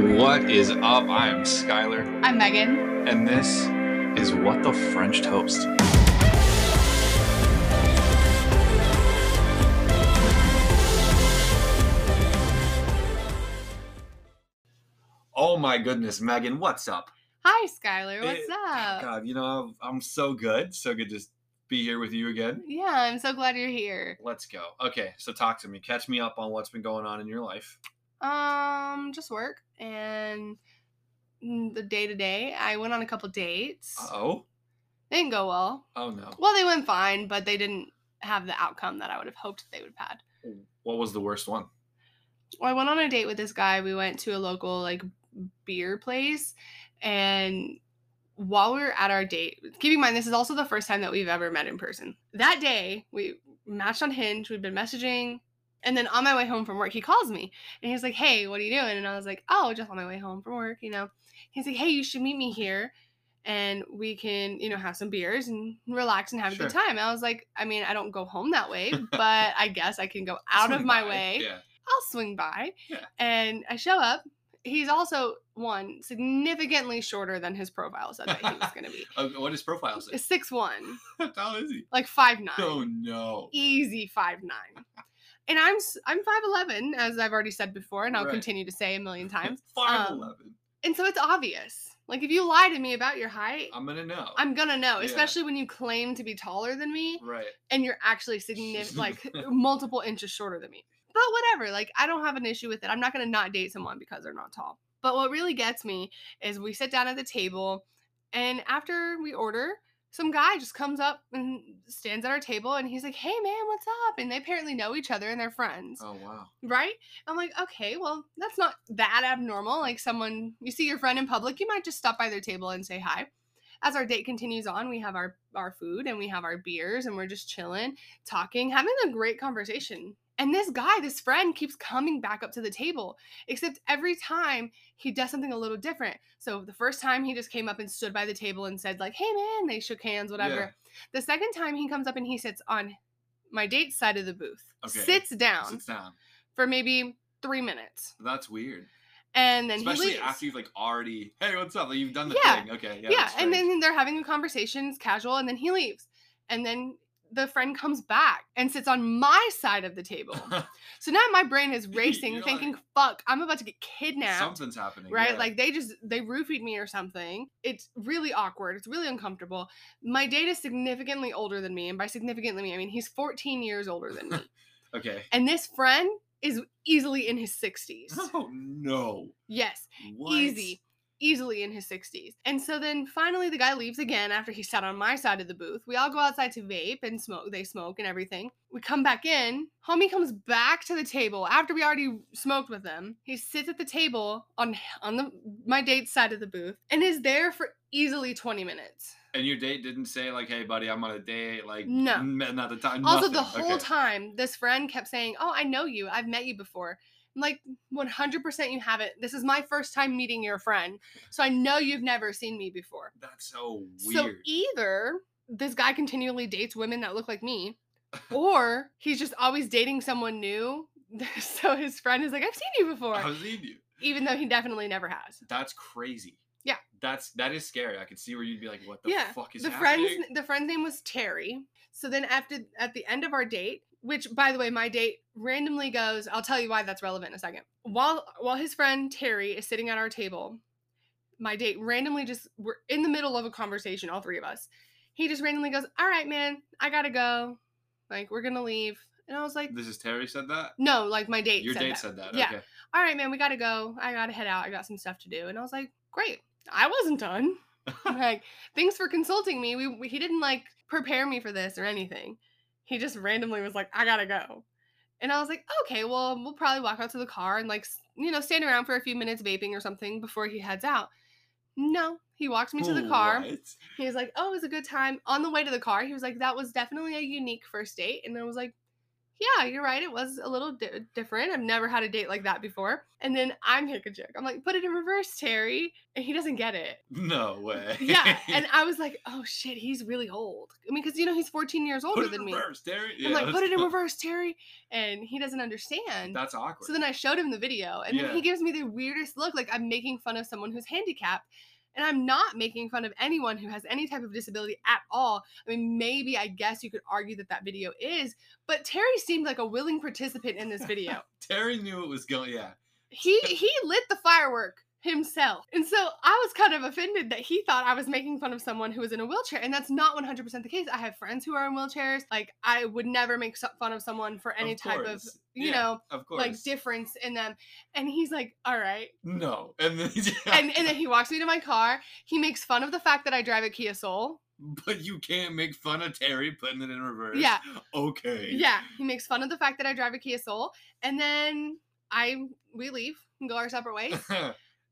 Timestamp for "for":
146.56-146.66, 197.52-197.70, 258.96-259.08, 261.40-261.52, 268.86-268.96, 324.38-324.52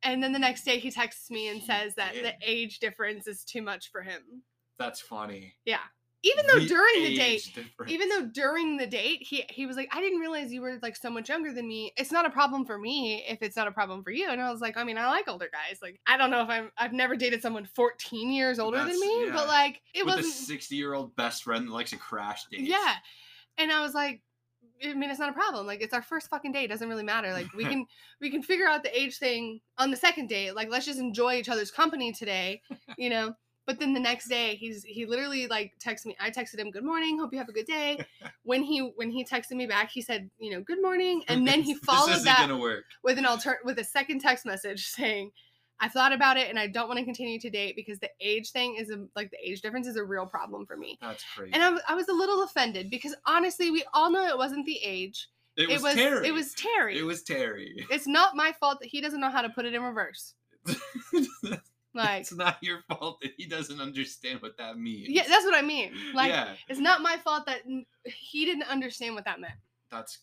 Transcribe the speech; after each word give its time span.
And 0.02 0.22
then 0.22 0.32
the 0.32 0.38
next 0.38 0.64
day 0.64 0.78
he 0.78 0.90
texts 0.90 1.30
me 1.30 1.48
and 1.48 1.62
says 1.62 1.94
that 1.96 2.14
the 2.14 2.34
age 2.44 2.78
difference 2.78 3.26
is 3.26 3.44
too 3.44 3.62
much 3.62 3.90
for 3.90 4.02
him. 4.02 4.42
That's 4.78 5.00
funny. 5.00 5.54
Yeah. 5.64 5.80
Even 6.24 6.46
though 6.48 6.58
during 6.66 7.04
the 7.04 7.20
age 7.20 7.52
date, 7.54 7.54
difference. 7.54 7.92
even 7.92 8.08
though 8.08 8.26
during 8.26 8.76
the 8.76 8.88
date 8.88 9.22
he 9.22 9.44
he 9.50 9.66
was 9.66 9.76
like, 9.76 9.88
I 9.92 10.00
didn't 10.00 10.18
realize 10.18 10.52
you 10.52 10.60
were 10.60 10.76
like 10.82 10.96
so 10.96 11.10
much 11.10 11.28
younger 11.28 11.52
than 11.52 11.68
me. 11.68 11.92
It's 11.96 12.10
not 12.10 12.26
a 12.26 12.30
problem 12.30 12.64
for 12.64 12.76
me 12.76 13.24
if 13.28 13.40
it's 13.40 13.56
not 13.56 13.68
a 13.68 13.70
problem 13.70 14.02
for 14.02 14.10
you. 14.10 14.28
And 14.28 14.40
I 14.40 14.50
was 14.50 14.60
like, 14.60 14.76
I 14.76 14.82
mean, 14.82 14.98
I 14.98 15.06
like 15.06 15.28
older 15.28 15.48
guys. 15.52 15.78
Like, 15.80 16.00
I 16.08 16.16
don't 16.16 16.30
know 16.32 16.42
if 16.42 16.48
I'm 16.48 16.70
I've 16.76 16.92
never 16.92 17.14
dated 17.14 17.40
someone 17.40 17.66
14 17.66 18.32
years 18.32 18.58
older 18.58 18.78
That's- 18.78 18.98
than 18.98 19.08
me, 19.08 19.26
yeah. 19.26 19.32
but 19.32 19.46
like 19.46 19.80
it 19.94 20.04
with 20.04 20.14
a 20.14 20.16
wasn't 20.18 20.34
sixty-year-old 20.34 21.14
best 21.14 21.44
friend 21.44 21.68
that 21.68 21.72
likes 21.72 21.90
to 21.90 21.96
crash 21.98 22.46
dates. 22.50 22.64
Yeah. 22.64 22.94
And 23.56 23.70
I 23.70 23.80
was 23.82 23.94
like, 23.94 24.20
I 24.84 24.94
mean, 24.94 25.10
it's 25.10 25.18
not 25.18 25.30
a 25.30 25.34
problem. 25.34 25.66
Like, 25.66 25.82
it's 25.82 25.94
our 25.94 26.02
first 26.02 26.28
fucking 26.28 26.52
date. 26.52 26.64
It 26.64 26.68
doesn't 26.68 26.88
really 26.88 27.04
matter. 27.04 27.32
Like, 27.32 27.52
we 27.54 27.64
can 27.70 27.86
we 28.20 28.30
can 28.30 28.42
figure 28.42 28.66
out 28.66 28.82
the 28.82 28.98
age 28.98 29.18
thing 29.18 29.60
on 29.78 29.90
the 29.90 29.96
second 29.96 30.28
date. 30.28 30.54
Like, 30.54 30.70
let's 30.70 30.86
just 30.86 30.98
enjoy 30.98 31.34
each 31.34 31.48
other's 31.48 31.70
company 31.70 32.12
today, 32.12 32.62
you 32.98 33.10
know. 33.10 33.34
But 33.66 33.78
then 33.78 33.92
the 33.92 34.00
next 34.00 34.28
day, 34.28 34.54
he's 34.54 34.82
he 34.82 35.04
literally 35.04 35.46
like 35.46 35.74
texted 35.78 36.06
me. 36.06 36.16
I 36.18 36.30
texted 36.30 36.58
him, 36.58 36.70
"Good 36.70 36.84
morning. 36.84 37.18
Hope 37.18 37.32
you 37.32 37.38
have 37.38 37.50
a 37.50 37.52
good 37.52 37.66
day." 37.66 37.98
when 38.42 38.62
he 38.62 38.80
when 38.96 39.10
he 39.10 39.24
texted 39.24 39.52
me 39.52 39.66
back, 39.66 39.90
he 39.90 40.00
said, 40.00 40.30
"You 40.38 40.52
know, 40.52 40.62
good 40.62 40.80
morning," 40.80 41.22
and 41.28 41.46
then 41.46 41.60
he 41.60 41.74
followed 41.74 42.24
that 42.24 42.48
with 43.02 43.18
an 43.18 43.26
alter 43.26 43.58
with 43.64 43.78
a 43.78 43.84
second 43.84 44.20
text 44.20 44.46
message 44.46 44.86
saying. 44.86 45.32
I 45.80 45.88
thought 45.88 46.12
about 46.12 46.36
it 46.36 46.48
and 46.48 46.58
I 46.58 46.66
don't 46.66 46.88
want 46.88 46.98
to 46.98 47.04
continue 47.04 47.38
to 47.40 47.50
date 47.50 47.76
because 47.76 47.98
the 48.00 48.10
age 48.20 48.50
thing 48.50 48.76
is 48.76 48.90
a, 48.90 49.06
like 49.14 49.30
the 49.30 49.38
age 49.42 49.60
difference 49.60 49.86
is 49.86 49.96
a 49.96 50.04
real 50.04 50.26
problem 50.26 50.66
for 50.66 50.76
me. 50.76 50.98
That's 51.00 51.24
crazy. 51.36 51.52
And 51.54 51.62
I 51.62 51.70
was, 51.70 51.82
I 51.88 51.94
was 51.94 52.08
a 52.08 52.12
little 52.12 52.42
offended 52.42 52.90
because 52.90 53.14
honestly, 53.26 53.70
we 53.70 53.84
all 53.94 54.10
know 54.10 54.26
it 54.26 54.36
wasn't 54.36 54.66
the 54.66 54.78
age. 54.82 55.28
it 55.56 55.70
It 55.70 55.80
was, 55.82 55.94
Terry. 55.94 56.26
it 56.26 56.32
was 56.32 56.52
Terry. 56.54 56.98
It 56.98 57.04
was 57.04 57.22
Terry. 57.22 57.86
it's 57.90 58.06
not 58.08 58.34
my 58.36 58.52
fault 58.58 58.80
that 58.80 58.88
he 58.88 59.00
doesn't 59.00 59.20
know 59.20 59.30
how 59.30 59.42
to 59.42 59.48
put 59.50 59.64
it 59.66 59.74
in 59.74 59.82
reverse. 59.82 60.34
Like, 61.94 62.20
it's 62.20 62.34
not 62.34 62.58
your 62.60 62.80
fault 62.88 63.18
that 63.22 63.32
he 63.36 63.46
doesn't 63.46 63.80
understand 63.80 64.40
what 64.42 64.56
that 64.58 64.78
means. 64.78 65.08
yeah, 65.08 65.24
that's 65.26 65.44
what 65.44 65.54
I 65.54 65.62
mean. 65.62 65.92
Like, 66.14 66.28
yeah, 66.30 66.54
it's 66.68 66.78
not 66.78 67.00
my 67.02 67.16
fault 67.16 67.46
that 67.46 67.62
he 68.04 68.44
didn't 68.44 68.64
understand 68.70 69.14
what 69.14 69.24
that 69.24 69.40
meant. 69.40 69.54
that's 69.90 70.18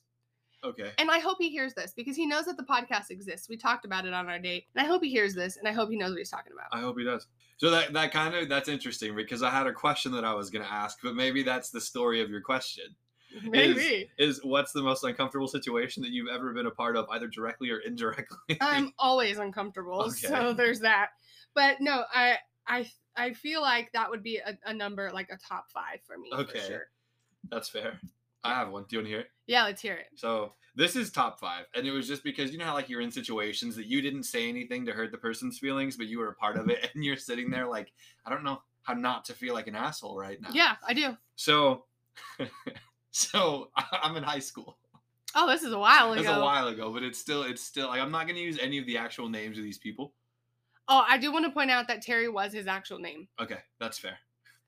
okay. 0.66 0.92
And 0.98 1.10
I 1.10 1.20
hope 1.20 1.38
he 1.40 1.50
hears 1.50 1.74
this 1.74 1.94
because 1.96 2.16
he 2.16 2.26
knows 2.26 2.46
that 2.46 2.58
the 2.58 2.64
podcast 2.64 3.10
exists. 3.10 3.48
We 3.50 3.58
talked 3.58 3.86
about 3.86 4.06
it 4.06 4.14
on 4.14 4.28
our 4.30 4.40
date, 4.40 4.66
and 4.76 4.86
I 4.86 4.88
hope 4.90 5.04
he 5.04 5.10
hears 5.10 5.34
this, 5.34 5.58
and 5.58 5.68
I 5.68 5.72
hope 5.72 5.90
he 5.90 5.98
knows 5.98 6.12
what 6.12 6.20
he's 6.20 6.30
talking 6.30 6.54
about. 6.54 6.68
I 6.72 6.82
hope 6.82 6.98
he 6.98 7.04
does. 7.06 7.28
So 7.58 7.70
that 7.72 7.94
that 7.94 8.12
kind 8.12 8.36
of 8.36 8.50
that's 8.50 8.68
interesting 8.70 9.16
because 9.16 9.42
I 9.44 9.50
had 9.50 9.68
a 9.68 9.74
question 9.74 10.12
that 10.14 10.26
I 10.26 10.34
was 10.34 10.50
gonna 10.50 10.66
ask, 10.70 10.98
but 11.02 11.16
maybe 11.16 11.44
that's 11.44 11.70
the 11.70 11.82
story 11.82 12.22
of 12.22 12.30
your 12.30 12.42
question. 12.42 12.86
Maybe 13.44 14.10
Is 14.18 14.40
what's 14.44 14.72
the 14.72 14.82
most 14.82 15.04
uncomfortable 15.04 15.50
situation 15.50 16.02
that 16.04 16.12
you've 16.12 16.30
ever 16.30 16.54
been 16.54 16.68
a 16.68 16.72
part 16.72 16.96
of, 16.96 17.06
either 17.10 17.28
directly 17.28 17.70
or 17.70 17.80
indirectly? 17.80 18.58
I'm 18.62 18.94
always 19.00 19.40
uncomfortable, 19.40 20.04
Okay. 20.04 20.28
so 20.28 20.54
there's 20.54 20.80
that. 20.82 21.10
But 21.54 21.82
no, 21.82 22.04
I 22.14 22.38
I 22.66 22.90
I 23.18 23.34
feel 23.34 23.62
like 23.62 23.92
that 23.92 24.10
would 24.10 24.24
be 24.24 24.38
a, 24.38 24.58
a 24.66 24.74
number 24.74 25.12
like 25.12 25.30
a 25.32 25.38
top 25.38 25.70
five 25.70 26.00
for 26.08 26.18
me. 26.18 26.30
Okay. 26.34 26.60
For 26.60 26.66
sure. 26.66 26.88
that's 27.50 27.68
fair. 27.68 28.00
I 28.46 28.54
have 28.54 28.70
one. 28.70 28.86
Do 28.88 28.96
you 28.96 29.00
want 29.00 29.08
to 29.08 29.12
hear 29.12 29.20
it? 29.22 29.28
Yeah, 29.48 29.64
let's 29.64 29.82
hear 29.82 29.96
it. 29.96 30.08
So 30.16 30.54
this 30.76 30.96
is 30.96 31.12
top 31.12 31.40
five, 31.40 31.66
and 31.74 31.88
it 31.88 31.92
was 31.92 32.08
just 32.08 32.24
because 32.24 32.52
you 32.52 32.58
know 32.58 32.66
how 32.66 32.74
like 32.74 32.90
you're 32.90 33.02
in 33.02 33.12
situations 33.12 33.76
that 33.76 33.88
you 33.88 34.02
didn't 34.02 34.24
say 34.24 34.50
anything 34.50 34.86
to 34.86 34.92
hurt 34.92 35.12
the 35.12 35.18
person's 35.18 35.58
feelings, 35.58 35.98
but 35.98 36.08
you 36.08 36.20
were 36.20 36.30
a 36.30 36.36
part 36.36 36.58
of 36.58 36.70
it, 36.70 36.92
and 36.96 37.04
you're 37.04 37.18
sitting 37.18 37.50
there 37.50 37.68
like, 37.68 37.92
I 38.26 38.30
don't 38.30 38.44
know 38.44 38.62
how 38.84 38.94
not 38.94 39.26
to 39.26 39.34
feel 39.34 39.54
like 39.54 39.68
an 39.68 39.76
asshole 39.76 40.18
right 40.18 40.40
now. 40.42 40.50
Yeah, 40.52 40.76
I 40.88 40.94
do. 40.94 41.18
So, 41.36 41.86
so 43.12 43.70
I'm 43.92 44.16
in 44.16 44.24
high 44.24 44.40
school. 44.40 44.78
Oh, 45.34 45.48
this 45.48 45.64
is 45.64 45.74
a 45.74 45.80
while 45.80 46.14
ago. 46.14 46.24
That's 46.24 46.38
a 46.38 46.42
while 46.42 46.68
ago, 46.68 46.92
but 46.94 47.04
it's 47.04 47.20
still 47.20 47.44
it's 47.44 47.62
still 47.62 47.88
like 47.88 48.02
I'm 48.02 48.12
not 48.12 48.28
gonna 48.28 48.40
use 48.40 48.58
any 48.60 48.78
of 48.78 48.86
the 48.86 48.98
actual 48.98 49.30
names 49.30 49.58
of 49.58 49.64
these 49.64 49.78
people. 49.78 50.14
Oh, 50.88 51.04
I 51.08 51.18
do 51.18 51.32
want 51.32 51.46
to 51.46 51.52
point 51.52 51.72
out 51.72 51.88
that 51.88 52.02
Terry 52.02 52.30
was 52.30 52.54
his 52.54 52.68
actual 52.68 53.00
name. 53.00 53.28
Okay, 53.42 53.58
that's 53.80 53.98
fair. 53.98 54.18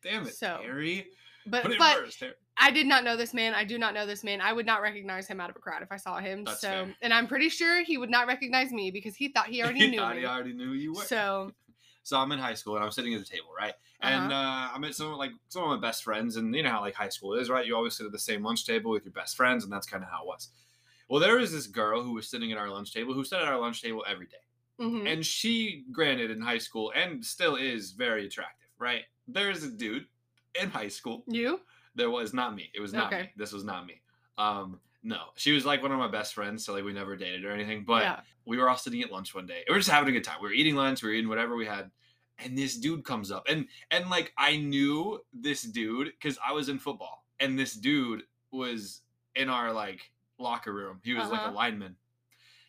Damn 0.04 0.26
it, 0.26 0.36
So, 0.36 0.60
Terry. 0.64 1.08
But 1.46 1.64
Put 1.64 1.72
it 1.74 1.80
but 1.80 1.98
first, 1.98 2.20
Terry. 2.20 2.34
I 2.59 2.71
did 2.71 2.88
not 2.88 3.04
know 3.04 3.15
this 3.15 3.33
man. 3.33 3.54
I 3.54 3.63
do 3.63 3.77
not 3.77 3.94
know 3.94 4.06
this 4.06 4.24
man. 4.24 4.42
I 4.42 4.51
would 4.51 4.65
not 4.65 4.81
recognize 4.81 5.27
him 5.27 5.39
out 5.39 5.50
of 5.50 5.56
a 5.56 5.59
crowd 5.59 5.83
if 5.83 5.92
I 5.92 5.98
saw 5.98 6.18
him. 6.18 6.44
That's 6.44 6.62
so, 6.62 6.68
fair. 6.68 6.95
and 7.01 7.13
I'm 7.13 7.27
pretty 7.27 7.50
sure 7.50 7.83
he 7.83 7.98
would 7.98 8.09
not 8.09 8.27
recognize 8.27 8.71
me 8.71 8.92
because 8.92 9.15
he 9.15 9.30
thought 9.30 9.48
he 9.48 9.62
already 9.63 9.89
knew 9.89 10.00
thought 10.00 10.15
me. 10.15 10.21
he 10.21 10.27
already 10.27 10.54
knew 10.54 10.68
who 10.68 10.74
you 10.74 10.94
were. 10.94 11.04
So, 11.04 11.51
So 12.07 12.18
I'm 12.18 12.31
in 12.31 12.39
high 12.39 12.54
school 12.54 12.77
and 12.77 12.86
I'm 12.86 12.92
sitting 12.92 13.13
at 13.15 13.19
the 13.19 13.25
table, 13.25 13.50
right? 13.59 13.74
And 14.00 14.31
uh, 14.31 14.69
I'm 14.74 14.81
at 14.86 14.95
some 14.95 15.12
like 15.18 15.31
some 15.50 15.63
of 15.63 15.69
my 15.69 15.77
best 15.86 16.06
friends, 16.06 16.38
and 16.38 16.56
you 16.56 16.63
know 16.63 16.69
how 16.69 16.80
like 16.80 16.94
high 16.94 17.09
school 17.09 17.33
is, 17.33 17.50
right? 17.50 17.65
You 17.65 17.75
always 17.75 17.98
sit 17.98 18.06
at 18.06 18.13
the 18.13 18.19
same 18.19 18.45
lunch 18.45 18.65
table 18.65 18.92
with 18.92 19.04
your 19.04 19.12
best 19.12 19.36
friends, 19.36 19.65
and 19.65 19.74
that's 19.74 19.86
kind 19.86 20.01
of 20.01 20.09
how 20.09 20.21
it 20.21 20.27
was. 20.27 20.48
Well, 21.09 21.19
there 21.19 21.36
was 21.36 21.51
this 21.51 21.68
girl 21.68 22.01
who 22.01 22.13
was 22.13 22.30
sitting 22.30 22.50
at 22.54 22.57
our 22.57 22.69
lunch 22.69 22.94
table 22.94 23.13
who 23.13 23.25
sat 23.25 23.42
at 23.42 23.50
our 23.50 23.59
lunch 23.59 23.81
table 23.81 24.06
every 24.07 24.27
day, 24.27 24.38
mhm. 24.80 25.12
and 25.12 25.25
she, 25.25 25.83
granted, 25.92 26.31
in 26.31 26.39
high 26.39 26.59
school 26.59 26.94
and 26.95 27.25
still 27.25 27.57
is 27.57 27.92
very 27.92 28.25
attractive, 28.25 28.69
right? 28.80 29.04
There's 29.27 29.65
a 29.65 29.69
dude 29.69 30.06
in 30.62 30.69
high 30.69 30.88
school. 30.88 31.25
you? 31.27 31.59
There 31.98 32.10
was 32.10 32.34
not 32.34 32.56
me. 32.56 32.70
It 32.74 32.80
was 32.80 32.94
not 32.94 33.12
Okay. 33.12 33.24
me. 33.24 33.30
This 33.36 33.52
was 33.52 33.64
not 33.66 33.86
me. 33.86 34.02
Um, 34.38 34.80
no, 35.04 35.18
she 35.36 35.52
was 35.52 35.66
like 35.66 35.82
one 35.82 35.92
of 35.92 36.00
my 36.00 36.08
best 36.08 36.34
friends, 36.34 36.66
so 36.66 36.74
like 36.74 36.84
we 36.84 36.94
never 36.94 37.16
dated 37.16 37.44
or 37.46 37.52
anything, 37.52 37.84
but 37.86 38.04
yeah. 38.04 38.20
we 38.46 38.58
were 38.58 38.70
all 38.70 38.78
sitting 38.78 39.02
at 39.02 39.12
lunch 39.12 39.34
one 39.36 39.46
day. 39.46 39.64
We 39.68 39.74
were 39.74 39.80
just 39.80 39.90
having 39.90 40.10
a 40.10 40.12
good 40.12 40.24
time. 40.24 40.38
We 40.42 40.48
were 40.48 40.54
eating 40.54 40.76
lunch. 40.76 41.02
We 41.04 41.10
were 41.10 41.16
eating 41.16 41.30
whatever 41.30 41.56
we 41.56 41.66
had, 41.66 41.92
and 42.40 42.57
this 42.57 42.76
dude 42.78 43.04
comes 43.04 43.31
up, 43.31 43.48
and 43.50 43.68
and 43.92 44.10
like 44.10 44.31
I 44.38 44.57
knew 44.57 45.19
this 45.33 45.62
dude 45.64 46.07
because 46.07 46.38
I 46.45 46.52
was 46.54 46.69
in 46.69 46.78
football, 46.80 47.26
and 47.40 47.57
this 47.57 47.74
dude 47.74 48.24
was 48.52 49.02
in 49.36 49.50
our 49.50 49.71
like 49.74 50.02
locker 50.40 50.74
room. 50.74 51.00
He 51.04 51.14
was 51.14 51.30
like 51.30 51.42
Uh-huh. 51.42 51.52
a 51.52 51.54
lineman. 51.54 51.95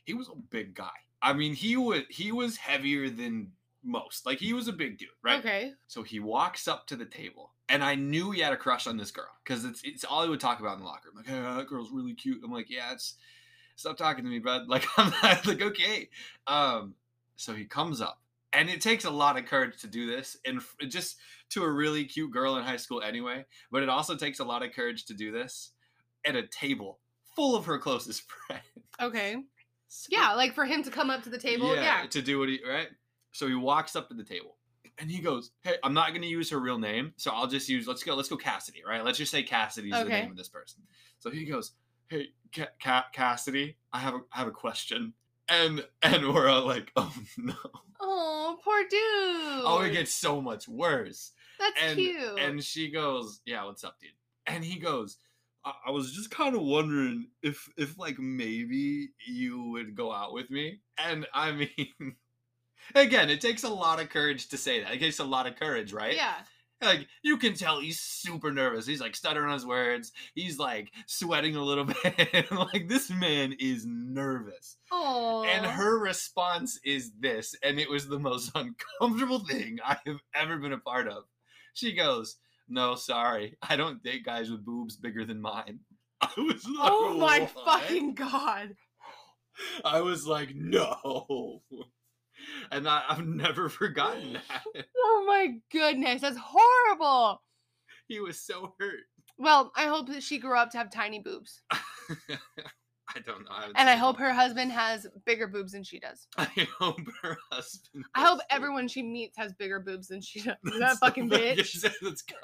He 0.04 0.14
was 0.14 0.28
a 0.28 0.36
big 0.36 0.74
guy. 0.74 0.96
I 1.20 1.32
mean, 1.32 1.54
he 1.54 1.76
was 1.76 2.02
he 2.08 2.30
was 2.32 2.56
heavier 2.56 3.10
than 3.10 3.52
most. 3.82 4.24
Like 4.26 4.38
he 4.38 4.52
was 4.52 4.68
a 4.68 4.72
big 4.72 4.98
dude, 4.98 5.08
right? 5.22 5.40
Okay. 5.40 5.72
So 5.86 6.02
he 6.02 6.20
walks 6.20 6.68
up 6.68 6.86
to 6.88 6.96
the 6.96 7.04
table, 7.06 7.52
and 7.68 7.82
I 7.84 7.94
knew 7.94 8.30
he 8.30 8.40
had 8.40 8.52
a 8.52 8.56
crush 8.56 8.86
on 8.86 8.96
this 8.96 9.10
girl 9.10 9.28
because 9.44 9.64
it's 9.64 9.82
it's 9.84 10.04
all 10.04 10.22
he 10.24 10.30
would 10.30 10.40
talk 10.40 10.60
about 10.60 10.74
in 10.74 10.80
the 10.80 10.86
locker 10.86 11.08
room. 11.08 11.16
Like, 11.16 11.26
hey, 11.26 11.40
that 11.40 11.66
girl's 11.68 11.90
really 11.92 12.14
cute. 12.14 12.40
I'm 12.44 12.52
like, 12.52 12.70
yeah, 12.70 12.92
it's 12.92 13.14
stop 13.76 13.96
talking 13.96 14.24
to 14.24 14.30
me, 14.30 14.38
bud. 14.38 14.62
Like, 14.68 14.84
I'm 14.96 15.12
not, 15.22 15.46
like, 15.46 15.62
okay. 15.62 16.08
Um, 16.46 16.94
so 17.36 17.54
he 17.54 17.64
comes 17.64 18.00
up, 18.00 18.20
and 18.52 18.68
it 18.68 18.80
takes 18.80 19.04
a 19.04 19.10
lot 19.10 19.38
of 19.38 19.46
courage 19.46 19.78
to 19.82 19.86
do 19.86 20.06
this, 20.06 20.36
and 20.44 20.60
just 20.88 21.16
to 21.50 21.62
a 21.62 21.70
really 21.70 22.04
cute 22.04 22.30
girl 22.30 22.56
in 22.56 22.64
high 22.64 22.76
school 22.76 23.00
anyway. 23.02 23.44
But 23.70 23.82
it 23.82 23.88
also 23.88 24.16
takes 24.16 24.40
a 24.40 24.44
lot 24.44 24.62
of 24.62 24.72
courage 24.72 25.04
to 25.06 25.14
do 25.14 25.30
this 25.32 25.70
at 26.26 26.34
a 26.36 26.46
table 26.46 26.98
full 27.36 27.54
of 27.56 27.64
her 27.66 27.78
closest 27.78 28.24
friends. 28.46 28.62
Okay. 29.00 29.36
So- 29.88 30.08
Yeah, 30.10 30.34
like 30.34 30.54
for 30.54 30.64
him 30.66 30.82
to 30.82 30.90
come 30.90 31.08
up 31.08 31.22
to 31.22 31.30
the 31.30 31.38
table. 31.38 31.74
Yeah. 31.74 32.04
to 32.10 32.20
do 32.20 32.38
what 32.38 32.48
he 32.48 32.60
right. 32.68 32.88
So 33.32 33.46
he 33.46 33.54
walks 33.54 33.94
up 33.96 34.08
to 34.08 34.14
the 34.14 34.24
table 34.24 34.56
and 34.98 35.10
he 35.10 35.20
goes, 35.20 35.50
"Hey, 35.62 35.76
I'm 35.82 35.94
not 35.94 36.10
going 36.10 36.22
to 36.22 36.28
use 36.28 36.50
her 36.50 36.58
real 36.58 36.78
name, 36.78 37.12
so 37.16 37.30
I'll 37.32 37.46
just 37.46 37.68
use 37.68 37.86
let's 37.86 38.02
go 38.02 38.14
let's 38.14 38.28
go 38.28 38.36
Cassidy, 38.36 38.82
right? 38.86 39.04
Let's 39.04 39.18
just 39.18 39.30
say 39.30 39.42
Cassidy's 39.42 39.92
the 39.92 40.04
name 40.04 40.30
of 40.30 40.36
this 40.36 40.48
person." 40.48 40.82
So 41.18 41.30
he 41.30 41.44
goes, 41.44 41.72
"Hey, 42.08 42.28
Ca- 42.54 42.68
Ca- 42.82 43.06
Cassidy, 43.12 43.76
I 43.92 43.98
have 44.00 44.14
a 44.14 44.20
I 44.32 44.38
have 44.38 44.48
a 44.48 44.52
question." 44.52 45.14
And 45.48 45.84
and 46.02 46.32
we're 46.34 46.48
all 46.48 46.66
like, 46.66 46.90
"Oh 46.96 47.14
no." 47.38 47.54
Oh, 48.00 48.56
poor 48.62 48.80
dude. 48.82 49.64
Oh, 49.64 49.82
it 49.84 49.92
gets 49.92 50.14
so 50.14 50.40
much 50.40 50.68
worse. 50.68 51.32
That's 51.58 51.76
And 51.82 51.96
cute. 51.98 52.38
and 52.38 52.62
she 52.64 52.90
goes, 52.90 53.40
"Yeah, 53.44 53.64
what's 53.64 53.82
up, 53.84 53.98
dude?" 54.00 54.10
And 54.46 54.64
he 54.64 54.78
goes, 54.78 55.16
I, 55.64 55.72
I 55.88 55.90
was 55.90 56.12
just 56.12 56.30
kind 56.30 56.54
of 56.54 56.62
wondering 56.62 57.28
if 57.42 57.68
if 57.76 57.98
like 57.98 58.18
maybe 58.18 59.08
you 59.26 59.70
would 59.72 59.94
go 59.96 60.12
out 60.12 60.32
with 60.32 60.48
me. 60.50 60.80
And 60.96 61.26
I 61.34 61.52
mean, 61.78 62.16
again, 62.94 63.30
it 63.30 63.40
takes 63.40 63.64
a 63.64 63.68
lot 63.68 64.00
of 64.00 64.08
courage 64.08 64.48
to 64.48 64.56
say 64.56 64.82
that. 64.82 64.92
It 64.94 65.00
takes 65.00 65.18
a 65.18 65.24
lot 65.24 65.46
of 65.46 65.56
courage, 65.56 65.92
right? 65.92 66.14
Yeah. 66.14 66.34
Like 66.80 67.08
you 67.22 67.38
can 67.38 67.54
tell 67.54 67.80
he's 67.80 67.98
super 67.98 68.52
nervous. 68.52 68.86
He's 68.86 69.00
like 69.00 69.16
stuttering 69.16 69.48
on 69.48 69.54
his 69.54 69.66
words. 69.66 70.12
He's 70.36 70.60
like 70.60 70.92
sweating 71.06 71.56
a 71.56 71.62
little 71.64 71.84
bit. 72.04 72.50
like 72.52 72.88
this 72.88 73.10
man 73.10 73.54
is 73.58 73.84
nervous. 73.84 74.76
Oh. 74.92 75.42
And 75.44 75.66
her 75.66 75.98
response 75.98 76.78
is 76.84 77.10
this, 77.18 77.56
and 77.64 77.80
it 77.80 77.90
was 77.90 78.06
the 78.06 78.20
most 78.20 78.52
uncomfortable 78.54 79.40
thing 79.40 79.78
I 79.84 79.96
have 80.06 80.20
ever 80.36 80.56
been 80.58 80.72
a 80.72 80.78
part 80.78 81.08
of. 81.08 81.24
She 81.74 81.94
goes, 81.94 82.36
"No, 82.68 82.94
sorry, 82.94 83.56
I 83.60 83.74
don't 83.74 84.02
date 84.02 84.24
guys 84.24 84.48
with 84.48 84.64
boobs 84.64 84.96
bigger 84.96 85.24
than 85.24 85.40
mine." 85.40 85.80
I 86.20 86.30
was 86.36 86.64
like, 86.64 86.90
Oh 86.92 87.16
my 87.18 87.40
"What?" 87.40 87.64
fucking 87.82 88.14
god. 88.14 88.76
I 89.84 90.00
was 90.00 90.28
like, 90.28 90.54
"No," 90.54 91.62
and 92.70 92.88
I, 92.88 93.02
I've 93.08 93.26
never 93.26 93.68
forgotten 93.68 94.34
that. 94.34 94.84
Oh 94.96 95.24
my 95.26 95.58
goodness, 95.72 96.22
that's 96.22 96.38
horrible. 96.40 97.42
He 98.06 98.20
was 98.20 98.40
so 98.40 98.74
hurt. 98.78 99.00
Well, 99.38 99.70
I 99.76 99.84
hope 99.86 100.08
that 100.08 100.22
she 100.22 100.38
grew 100.38 100.56
up 100.56 100.70
to 100.70 100.78
have 100.78 100.90
tiny 100.90 101.20
boobs. 101.20 101.62
I 101.70 103.20
don't 103.24 103.44
know. 103.44 103.54
haven't 103.54 103.76
And 103.76 103.88
I 103.88 103.94
hope 103.94 104.16
one. 104.16 104.24
her 104.24 104.32
husband 104.34 104.70
has 104.72 105.06
bigger 105.24 105.46
boobs 105.46 105.72
than 105.72 105.82
she 105.82 105.98
does. 105.98 106.26
I 106.38 106.66
hope 106.78 106.98
her 107.22 107.38
husband. 107.50 108.04
I 108.14 108.26
hope 108.26 108.40
everyone 108.50 108.88
she 108.88 109.02
meets 109.02 109.36
has 109.38 109.52
bigger 109.54 109.80
boobs 109.80 110.08
than 110.08 110.20
she 110.20 110.40
does. 110.40 110.56
That 110.78 110.98
fucking 110.98 111.30
bitch. 111.30 111.84
Let's 112.02 112.22
go. 112.22 112.36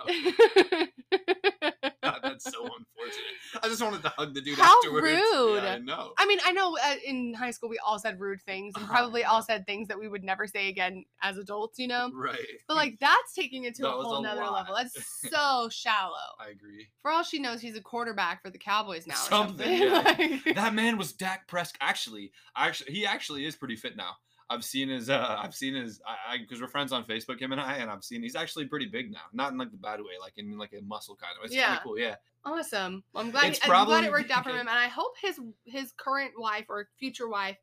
That's 2.43 2.53
so 2.53 2.63
unfortunate. 2.63 3.63
I 3.63 3.69
just 3.69 3.83
wanted 3.83 4.03
to 4.03 4.09
hug 4.11 4.35
the 4.35 4.41
dude 4.41 4.59
How 4.59 4.77
afterwards. 4.79 5.05
rude. 5.07 5.63
Yeah, 5.63 5.75
I 5.75 5.79
know. 5.79 6.13
I 6.19 6.27
mean, 6.27 6.39
I 6.45 6.53
know 6.53 6.77
uh, 6.77 6.95
in 7.07 7.35
high 7.35 7.51
school 7.51 7.69
we 7.69 7.79
all 7.87 7.99
said 7.99 8.19
rude 8.21 8.41
things 8.43 8.75
and 8.77 8.85
Oh, 8.85 8.89
probably 8.89 9.25
all 9.25 9.43
said 9.43 9.67
things 9.67 9.89
that 9.89 9.99
we 9.99 10.09
would 10.09 10.25
never 10.25 10.47
say 10.47 10.69
again 10.69 11.05
as 11.23 11.37
adults, 11.39 11.79
you 11.79 11.89
know? 11.89 12.11
right. 12.15 12.39
But 12.69 12.77
like 12.77 12.99
that's 13.01 13.35
taking 13.35 13.65
it 13.65 13.75
to 13.77 13.83
That 13.83 13.89
a 13.89 13.93
whole 13.93 14.17
a 14.17 14.23
nother 14.23 14.41
lot. 14.43 14.53
level. 14.55 14.75
That's 14.77 14.95
so 15.31 15.69
shallow. 15.71 16.15
I 16.41 16.51
agree. 16.51 16.87
For 17.03 17.11
all 17.11 17.23
she 17.23 17.39
knows, 17.39 17.61
he's 17.61 17.77
a 17.77 17.81
quarterback 17.83 18.43
for 18.43 18.51
the 18.51 18.59
Cowboys 18.59 19.07
now. 19.07 19.15
Or 19.15 19.17
Something, 19.17 19.79
something. 19.79 20.31
yeah. 20.31 20.41
Like- 20.45 20.55
That 20.57 20.75
man 20.75 20.99
was 20.99 21.13
Dak 21.13 21.47
Prescott. 21.49 21.79
Actually, 21.81 22.33
actually, 22.57 22.93
he 22.93 23.07
actually 23.07 23.45
is 23.47 23.55
pretty 23.57 23.77
fit 23.77 23.97
now. 23.97 24.13
I've 24.55 24.65
seen 24.65 24.89
his. 24.89 25.11
Uh, 25.11 25.37
I've 25.39 25.55
seen 25.55 25.75
his. 25.75 26.01
I 26.07 26.39
because 26.39 26.61
we're 26.61 26.69
friends 26.69 26.93
on 26.93 27.05
Facebook, 27.05 27.41
him 27.41 27.53
and 27.53 27.61
I, 27.61 27.75
and 27.75 27.91
I've 27.91 28.05
seen 28.05 28.23
he's 28.23 28.37
actually 28.37 28.67
pretty 28.67 28.87
big 28.87 29.11
now. 29.11 29.21
Not 29.33 29.53
in 29.53 29.59
like 29.59 29.71
the 29.71 29.77
bad 29.77 30.01
way, 30.01 30.13
like 30.21 30.35
in 30.37 30.57
like 30.57 30.73
a 30.73 30.83
muscle 30.83 31.17
kind 31.17 31.33
of. 31.39 31.45
It's 31.45 31.55
Yeah. 31.55 31.79
cool. 31.83 31.99
Yeah. 31.99 32.17
Awesome. 32.45 33.03
Well, 33.13 33.25
I'm 33.25 33.31
glad. 33.31 33.47
It's 33.51 33.61
I'm 33.63 33.69
glad 33.69 33.87
probably 33.87 34.07
it 34.07 34.11
worked 34.13 34.31
out 34.31 34.45
for 34.45 34.51
him, 34.51 34.61
and 34.61 34.69
I 34.71 34.87
hope 34.89 35.15
his 35.21 35.41
his 35.65 35.93
current 35.97 36.33
wife 36.39 36.67
or 36.69 36.89
future 36.99 37.29
wife 37.29 37.57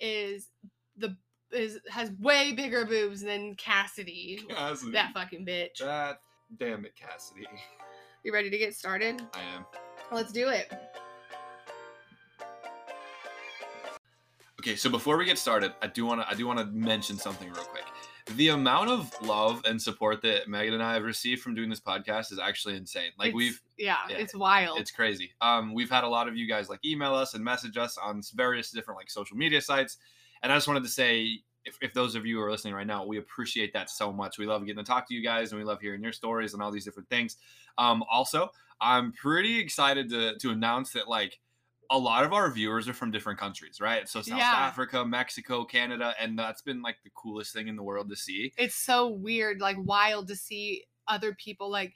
is 0.00 0.48
the 0.96 1.16
is 1.52 1.78
has 1.90 2.10
way 2.18 2.52
bigger 2.52 2.84
boobs 2.84 3.20
than 3.22 3.54
Cassidy. 3.56 4.40
Cassidy. 4.48 4.92
That 4.92 5.12
fucking 5.14 5.46
bitch. 5.46 5.78
That 5.80 6.20
damn 6.58 6.84
it, 6.84 6.94
Cassidy. 6.96 7.46
You 8.24 8.32
ready 8.32 8.50
to 8.50 8.58
get 8.58 8.74
started? 8.74 9.20
I 9.34 9.40
am. 9.56 9.64
Let's 10.10 10.32
do 10.32 10.48
it. 10.48 10.72
Okay, 14.62 14.76
so 14.76 14.88
before 14.88 15.16
we 15.16 15.24
get 15.24 15.38
started, 15.38 15.72
I 15.82 15.88
do 15.88 16.06
want 16.06 16.20
to 16.20 16.28
I 16.30 16.34
do 16.34 16.46
want 16.46 16.60
to 16.60 16.66
mention 16.66 17.16
something 17.16 17.48
real 17.50 17.64
quick. 17.64 17.82
The 18.36 18.50
amount 18.50 18.90
of 18.90 19.12
love 19.20 19.60
and 19.64 19.82
support 19.82 20.22
that 20.22 20.46
Megan 20.46 20.74
and 20.74 20.80
I 20.80 20.94
have 20.94 21.02
received 21.02 21.42
from 21.42 21.56
doing 21.56 21.68
this 21.68 21.80
podcast 21.80 22.30
is 22.30 22.38
actually 22.38 22.76
insane. 22.76 23.10
Like 23.18 23.30
It's- 23.30 23.36
we've 23.36 23.60
yeah, 23.76 23.96
yeah, 24.08 24.18
it's 24.18 24.36
wild. 24.36 24.78
it's 24.78 24.92
crazy. 24.92 25.32
Um, 25.40 25.74
we've 25.74 25.90
had 25.90 26.04
a 26.04 26.08
lot 26.08 26.28
of 26.28 26.36
you 26.36 26.46
guys 26.46 26.68
like 26.68 26.78
email 26.84 27.12
us 27.12 27.34
and 27.34 27.42
message 27.42 27.76
us 27.76 27.98
on 27.98 28.22
various 28.36 28.70
different 28.70 29.00
like 29.00 29.10
social 29.10 29.36
media 29.36 29.60
sites, 29.60 29.96
and 30.44 30.52
I 30.52 30.54
just 30.54 30.68
wanted 30.68 30.84
to 30.84 30.90
say, 30.90 31.40
if, 31.64 31.76
if 31.82 31.92
those 31.92 32.14
of 32.14 32.24
you 32.24 32.36
who 32.36 32.44
are 32.44 32.50
listening 32.52 32.74
right 32.74 32.86
now, 32.86 33.04
we 33.04 33.18
appreciate 33.18 33.72
that 33.72 33.90
so 33.90 34.12
much. 34.12 34.38
We 34.38 34.46
love 34.46 34.64
getting 34.64 34.84
to 34.84 34.88
talk 34.88 35.08
to 35.08 35.14
you 35.14 35.24
guys, 35.24 35.50
and 35.50 35.58
we 35.58 35.64
love 35.64 35.80
hearing 35.80 36.04
your 36.04 36.12
stories 36.12 36.54
and 36.54 36.62
all 36.62 36.70
these 36.70 36.84
different 36.84 37.08
things. 37.08 37.36
Um, 37.78 38.04
also, 38.08 38.52
I'm 38.80 39.10
pretty 39.10 39.58
excited 39.58 40.08
to 40.10 40.38
to 40.38 40.50
announce 40.50 40.92
that 40.92 41.08
like 41.08 41.40
a 41.90 41.98
lot 41.98 42.24
of 42.24 42.32
our 42.32 42.50
viewers 42.50 42.88
are 42.88 42.94
from 42.94 43.10
different 43.10 43.38
countries, 43.38 43.80
right? 43.80 44.08
So 44.08 44.22
South 44.22 44.38
Yeah. 44.38 44.52
Africa, 44.54 45.04
Mexico, 45.04 45.64
Canada, 45.64 46.14
and 46.18 46.38
that's 46.38 46.62
been 46.62 46.80
like 46.82 46.96
the 47.04 47.10
coolest 47.14 47.52
thing 47.52 47.68
in 47.68 47.76
the 47.76 47.82
world 47.82 48.08
to 48.10 48.16
see. 48.16 48.52
it's 48.56 48.74
so 48.74 49.08
weird, 49.08 49.60
like 49.60 49.76
wild 49.80 50.28
to 50.28 50.36
see 50.36 50.84
other 51.08 51.34
people. 51.34 51.70
Like, 51.70 51.92